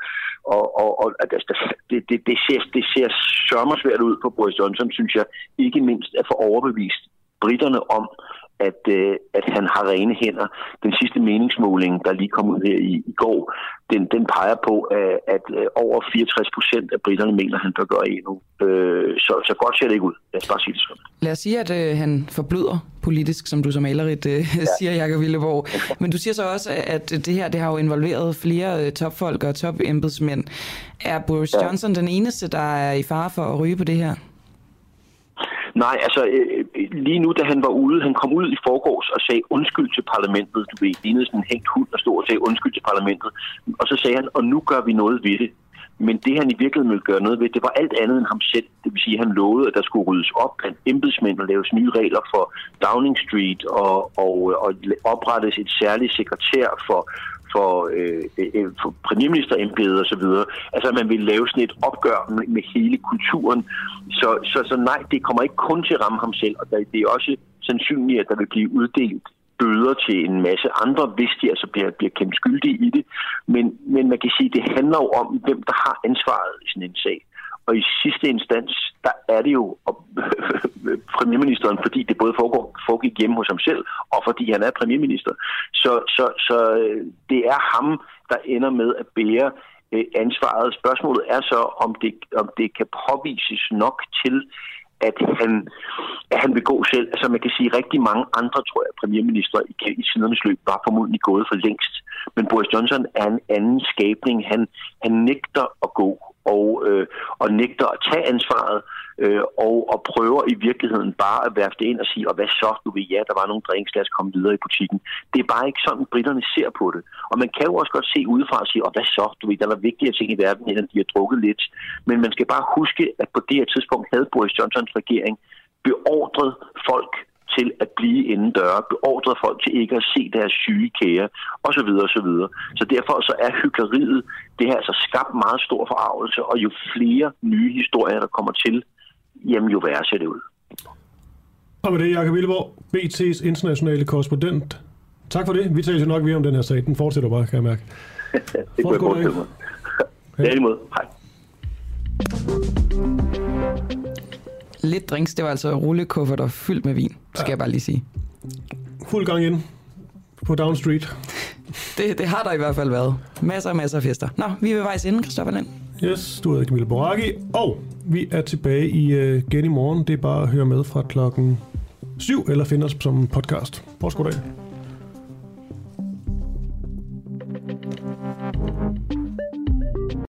og, 0.56 0.64
og, 0.82 0.90
og 1.02 1.08
altså, 1.20 1.56
det, 1.90 2.00
det, 2.10 2.20
det, 2.30 2.38
ser, 2.46 2.60
det 2.76 2.84
ser 2.94 3.08
sørmersvært 3.50 4.02
ud 4.08 4.16
på 4.22 4.30
Boris 4.30 4.60
Johnson, 4.60 4.92
synes 4.92 5.14
jeg, 5.16 5.26
ikke 5.58 5.82
mindst 5.90 6.12
at 6.20 6.28
få 6.30 6.36
overbevist 6.50 7.04
britterne 7.44 7.82
om, 7.98 8.04
at, 8.60 8.82
øh, 8.98 9.16
at 9.34 9.46
han 9.56 9.66
har 9.74 9.84
rene 9.92 10.16
hænder. 10.22 10.48
Den 10.84 10.94
sidste 11.00 11.20
meningsmåling, 11.20 12.06
der 12.06 12.14
lige 12.14 12.30
kom 12.38 12.50
ud 12.50 12.62
her 12.68 12.78
i, 12.92 12.94
i 13.12 13.14
går, 13.24 13.54
den, 13.92 14.02
den 14.14 14.24
peger 14.36 14.58
på, 14.68 14.76
at, 14.82 15.20
at 15.36 15.46
øh, 15.58 15.66
over 15.76 15.98
64 16.14 16.50
procent 16.56 16.88
af 16.96 17.00
britterne 17.06 17.34
mener, 17.40 17.56
at 17.56 17.62
han 17.62 17.74
bør 17.78 17.88
gøre 17.94 18.10
endnu. 18.10 18.34
Øh, 18.66 19.14
så, 19.26 19.34
så 19.48 19.54
godt 19.64 19.76
ser 19.78 19.88
det 19.88 19.94
ikke 19.94 20.10
ud. 20.12 20.18
Lad 20.34 20.42
os 20.42 20.48
bare 20.48 20.60
sige 20.60 20.74
det 20.74 20.82
sådan. 20.82 21.04
Lad 21.22 21.32
os 21.32 21.40
sige, 21.40 21.60
at 21.60 21.72
øh, 21.80 21.98
han 21.98 22.12
forbløder 22.32 22.78
politisk, 23.04 23.48
som 23.48 23.64
du 23.64 23.72
som 23.72 23.84
malerigt 23.84 24.26
øh, 24.26 24.32
ja. 24.62 24.66
siger, 24.80 24.92
Jakob 24.92 25.22
Villeborg. 25.22 25.68
Men 26.02 26.12
du 26.12 26.18
siger 26.18 26.34
så 26.34 26.44
også, 26.56 26.70
at 26.88 27.10
det 27.10 27.34
her 27.34 27.48
det 27.48 27.62
har 27.62 27.72
jo 27.72 27.78
involveret 27.78 28.36
flere 28.36 28.86
øh, 28.86 28.92
topfolk 28.92 29.44
og 29.44 29.56
topembedsmænd. 29.56 30.44
Er 31.06 31.20
Boris 31.20 31.54
ja. 31.54 31.66
Johnson 31.66 31.96
den 31.96 32.08
eneste, 32.08 32.48
der 32.48 32.76
er 32.76 32.94
i 32.94 33.04
fare 33.04 33.30
for 33.30 33.42
at 33.42 33.60
ryge 33.60 33.78
på 33.78 33.84
det 33.84 33.96
her? 33.96 34.16
Nej, 35.84 35.98
altså 36.06 36.22
øh, 36.36 36.66
øh, 36.76 36.88
lige 37.08 37.20
nu, 37.20 37.30
da 37.40 37.44
han 37.44 37.62
var 37.66 37.74
ude, 37.84 38.02
han 38.02 38.14
kom 38.14 38.34
ud 38.34 38.48
i 38.52 38.58
forgårs 38.68 39.10
og 39.16 39.20
sagde 39.28 39.42
undskyld 39.50 39.90
til 39.96 40.04
parlamentet. 40.14 40.62
Du 40.72 40.76
ved, 40.82 40.94
lignede 41.04 41.26
sådan 41.26 41.40
en 41.40 41.52
hængt 41.52 41.68
hund, 41.74 41.88
og 41.94 42.00
stod 42.00 42.18
og 42.22 42.26
sagde 42.28 42.46
undskyld 42.48 42.74
til 42.74 42.88
parlamentet. 42.90 43.32
Og 43.80 43.86
så 43.88 43.96
sagde 44.02 44.16
han, 44.16 44.28
og 44.34 44.44
nu 44.44 44.60
gør 44.60 44.82
vi 44.88 44.94
noget 44.94 45.24
ved 45.24 45.38
det. 45.44 45.52
Men 45.98 46.18
det, 46.26 46.34
han 46.40 46.52
i 46.52 46.60
virkeligheden 46.64 46.94
ville 46.94 47.10
gøre 47.12 47.26
noget 47.26 47.40
ved, 47.40 47.50
det 47.50 47.64
var 47.64 47.74
alt 47.82 47.94
andet 48.02 48.18
end 48.18 48.28
ham 48.34 48.42
selv. 48.42 48.68
Det 48.84 48.94
vil 48.94 49.02
sige, 49.02 49.18
at 49.18 49.26
han 49.26 49.36
lovede, 49.42 49.68
at 49.68 49.74
der 49.78 49.84
skulle 49.86 50.08
ryddes 50.10 50.32
op 50.44 50.58
blandt 50.58 50.78
embedsmænd 50.86 51.40
og 51.40 51.48
laves 51.48 51.74
nye 51.74 51.90
regler 51.90 52.24
for 52.34 52.44
Downing 52.86 53.18
Street 53.26 53.66
og, 53.66 54.12
og, 54.26 54.36
og 54.64 54.70
oprettes 55.04 55.56
et 55.58 55.72
særligt 55.82 56.14
sekretær 56.20 56.68
for 56.88 57.00
for, 57.56 57.72
øh, 58.00 58.24
øh, 58.40 58.50
øh, 58.58 58.70
for 58.82 58.90
premierministerembedet 59.08 59.98
osv. 60.04 60.26
Altså, 60.76 60.90
man 61.00 61.10
vil 61.10 61.22
lave 61.32 61.48
sådan 61.48 61.68
et 61.68 61.76
opgør 61.90 62.20
med, 62.36 62.46
med 62.56 62.64
hele 62.74 62.98
kulturen. 63.10 63.62
Så, 64.20 64.30
så, 64.52 64.60
så 64.70 64.76
nej, 64.90 65.00
det 65.12 65.24
kommer 65.24 65.42
ikke 65.44 65.62
kun 65.70 65.84
til 65.84 65.94
at 65.94 66.04
ramme 66.06 66.20
ham 66.26 66.34
selv, 66.34 66.56
og 66.60 66.66
det 66.92 67.00
er 67.02 67.14
også 67.16 67.32
sandsynligt, 67.70 68.20
at 68.22 68.30
der 68.30 68.38
vil 68.42 68.54
blive 68.56 68.72
uddelt 68.80 69.26
bøder 69.60 69.94
til 70.06 70.18
en 70.30 70.38
masse 70.50 70.68
andre, 70.84 71.06
hvis 71.16 71.34
de 71.42 71.50
altså 71.54 71.68
bliver, 71.74 71.92
bliver 72.00 72.14
kendt 72.20 72.36
skyldige 72.36 72.78
i 72.88 72.90
det. 72.96 73.06
Men, 73.54 73.66
men 73.96 74.04
man 74.12 74.20
kan 74.24 74.32
sige, 74.38 74.50
at 74.50 74.56
det 74.58 74.74
handler 74.78 75.00
jo 75.04 75.10
om, 75.22 75.28
hvem 75.46 75.60
der 75.70 75.76
har 75.86 75.96
ansvaret 76.10 76.56
i 76.64 76.66
sådan 76.70 76.90
en 76.90 76.96
sag. 77.06 77.20
Og 77.68 77.78
i 77.78 77.84
sidste 78.02 78.28
instans, 78.28 78.94
der 79.04 79.16
er 79.36 79.42
det 79.42 79.54
jo 79.60 79.78
premierministeren, 81.18 81.78
fordi 81.86 82.04
det 82.04 82.18
både 82.18 82.34
foregår, 82.40 82.64
foregik 82.90 83.20
hjemme 83.20 83.36
hos 83.36 83.48
ham 83.48 83.60
selv, 83.60 83.82
og 84.14 84.22
fordi 84.28 84.52
han 84.52 84.64
er 84.64 84.78
premierminister. 84.80 85.34
Så, 85.74 85.92
så, 86.16 86.26
så 86.48 86.58
øh, 86.84 87.06
det 87.30 87.42
er 87.54 87.60
ham, 87.74 88.02
der 88.30 88.38
ender 88.46 88.70
med 88.70 88.96
at 89.02 89.08
bære 89.16 89.52
øh, 89.92 90.06
ansvaret. 90.24 90.76
Spørgsmålet 90.82 91.24
er 91.36 91.42
så, 91.42 91.62
om 91.86 91.96
det, 92.02 92.14
om 92.42 92.50
det 92.58 92.78
kan 92.78 92.88
påvises 93.08 93.64
nok 93.72 93.98
til, 94.22 94.36
at 95.02 95.18
han, 95.40 95.68
at 96.32 96.40
han 96.44 96.52
vil 96.56 96.64
gå 96.64 96.84
selv. 96.94 97.08
Altså 97.14 97.28
man 97.30 97.40
kan 97.40 97.52
sige, 97.58 97.76
rigtig 97.80 98.02
mange 98.02 98.26
andre, 98.40 98.60
tror 98.70 98.82
jeg, 98.86 98.94
premierminister 99.02 99.60
i, 99.70 99.74
i 100.02 100.04
tidernes 100.10 100.46
løb 100.46 100.60
var 100.66 100.82
formodentlig 100.88 101.22
gået 101.22 101.46
for 101.50 101.56
længst. 101.66 101.94
Men 102.36 102.48
Boris 102.48 102.74
Johnson 102.74 103.06
er 103.16 103.28
en 103.28 103.40
anden 103.50 103.80
skabning. 103.92 104.38
Han, 104.52 104.68
han 105.04 105.12
nægter 105.12 105.66
at 105.86 105.90
gå 106.02 106.10
og, 106.46 106.84
øh, 106.88 107.08
og 107.40 107.48
nægter 107.62 107.88
at 107.88 108.02
tage 108.10 108.28
ansvaret 108.34 108.82
øh, 109.24 109.44
og, 109.66 109.76
og 109.94 110.00
prøver 110.12 110.42
i 110.54 110.56
virkeligheden 110.68 111.12
bare 111.26 111.42
at 111.48 111.56
værfte 111.60 111.84
ind 111.90 112.00
og 112.04 112.08
sige, 112.12 112.30
og 112.30 112.36
hvad 112.36 112.50
så, 112.62 112.70
du 112.86 112.90
ved, 112.96 113.06
ja, 113.14 113.22
der 113.30 113.36
var 113.40 113.46
nogle 113.48 113.68
drinks, 113.68 113.96
lad 113.96 114.06
os 114.06 114.16
komme 114.16 114.32
videre 114.36 114.54
i 114.56 114.64
butikken. 114.66 115.00
Det 115.32 115.40
er 115.42 115.54
bare 115.54 115.68
ikke 115.70 115.86
sådan, 115.88 116.12
britterne 116.14 116.44
ser 116.56 116.70
på 116.80 116.86
det. 116.96 117.02
Og 117.32 117.36
man 117.42 117.50
kan 117.56 117.66
jo 117.70 117.76
også 117.82 117.92
godt 117.98 118.08
se 118.14 118.22
udefra 118.34 118.58
og 118.64 118.70
sige, 118.72 118.86
og 118.88 118.92
hvad 118.96 119.08
så, 119.16 119.26
du 119.40 119.44
ved, 119.48 119.58
der 119.64 119.74
var 119.74 119.86
vigtige 119.90 120.12
ting 120.18 120.30
i 120.32 120.42
verden, 120.46 120.64
end 120.70 120.80
at 120.82 120.92
de 120.92 121.02
har 121.02 121.10
drukket 121.14 121.40
lidt. 121.48 121.62
Men 122.08 122.18
man 122.24 122.32
skal 122.36 122.48
bare 122.54 122.66
huske, 122.78 123.04
at 123.22 123.28
på 123.36 123.40
det 123.48 123.56
her 123.60 123.68
tidspunkt 123.74 124.06
havde 124.14 124.32
Boris 124.34 124.58
Johnsons 124.58 124.94
regering 125.00 125.36
beordret 125.88 126.52
folk 126.90 127.14
til 127.56 127.68
at 127.84 127.90
blive 128.00 128.22
indendøre, 128.34 128.80
beordret 128.94 129.38
folk 129.46 129.58
til 129.64 129.74
ikke 129.82 129.96
at 130.02 130.08
se 130.14 130.22
deres 130.38 130.54
syge 130.64 130.90
kære, 131.00 131.28
osv. 131.68 131.90
osv. 132.06 132.30
Så 132.80 132.84
derfor 132.96 133.16
så 133.30 133.34
er 133.46 133.52
hyggeleriet, 133.62 134.22
det 134.60 134.66
har 134.68 134.76
altså 134.82 134.96
skabt 135.08 135.34
meget 135.46 135.62
stor 135.68 135.84
forarvelse, 135.92 136.40
og 136.52 136.56
jo 136.66 136.70
flere 136.94 137.28
nye 137.54 137.72
historier, 137.82 138.20
der 138.20 138.36
kommer 138.38 138.54
til, 138.66 138.76
jamen 139.44 139.70
jo 139.70 139.78
værre 139.78 140.06
ser 140.06 140.18
det 140.18 140.28
ud. 140.28 140.40
Og 141.82 141.92
med 141.94 142.00
det, 142.00 142.12
Jakob 142.12 142.34
Villeborg, 142.34 142.84
BT's 142.98 143.48
internationale 143.48 144.06
korrespondent. 144.06 144.82
Tak 145.30 145.46
for 145.46 145.54
det. 145.54 145.76
Vi 145.76 145.84
taler 145.84 146.00
jo 146.00 146.06
nok 146.06 146.24
videre 146.24 146.38
om 146.38 146.44
den 146.44 146.56
her 146.56 146.62
sag. 146.62 146.86
Den 146.86 146.96
fortsætter 146.96 147.30
bare, 147.30 147.48
kan 147.48 147.56
jeg 147.56 147.64
mærke. 147.64 147.82
det 148.78 148.86
kunne 148.86 148.94
jeg 148.94 149.00
forestille 149.00 149.36
mig. 149.36 149.46
Ja, 150.40 150.56
imod. 150.56 150.78
Hej. 150.94 151.06
Lidt 154.84 155.10
drinks, 155.10 155.34
det 155.36 155.46
var 155.46 155.52
altså 155.52 155.76
rullekufferter 155.76 156.48
fyldt 156.48 156.86
med 156.86 156.94
vin, 156.94 157.16
skal 157.36 157.46
ja. 157.46 157.50
jeg 157.50 157.58
bare 157.58 157.70
lige 157.70 157.82
sige. 157.82 158.04
Fuld 159.08 159.26
gang 159.26 159.46
ind 159.46 159.62
på 160.46 160.56
Down 160.56 160.76
Street. 160.76 161.08
Det, 161.98 162.18
det 162.18 162.28
har 162.28 162.44
der 162.44 162.52
i 162.52 162.58
hvert 162.58 162.76
fald 162.76 162.90
været. 162.90 163.16
Masser 163.42 163.70
og 163.70 163.76
masser 163.76 163.98
af 163.98 164.04
fester. 164.04 164.28
Nå, 164.38 164.46
vi 164.62 164.72
er 164.72 164.76
ved 164.76 164.84
vejs 164.84 165.06
inden, 165.06 165.24
Christoffer 165.24 165.54
Lind. 165.54 165.68
Yes, 166.04 166.42
du 166.44 166.52
hedder 166.52 166.66
Camilla 166.66 166.86
Boraki, 166.86 167.32
og 167.54 167.78
vi 168.06 168.28
er 168.32 168.42
tilbage 168.42 168.90
i, 168.90 169.14
uh, 169.14 169.38
igen 169.38 169.66
i 169.66 169.68
morgen. 169.68 170.04
Det 170.04 170.14
er 170.14 170.18
bare 170.18 170.44
at 170.44 170.50
høre 170.50 170.66
med 170.66 170.84
fra 170.84 171.02
klokken 171.02 171.58
7, 172.20 172.46
eller 172.50 172.66
finde 172.66 172.86
os 172.86 172.98
som 173.00 173.28
podcast. 173.28 173.84
Vores 174.02 174.16
goddag. 174.16 174.34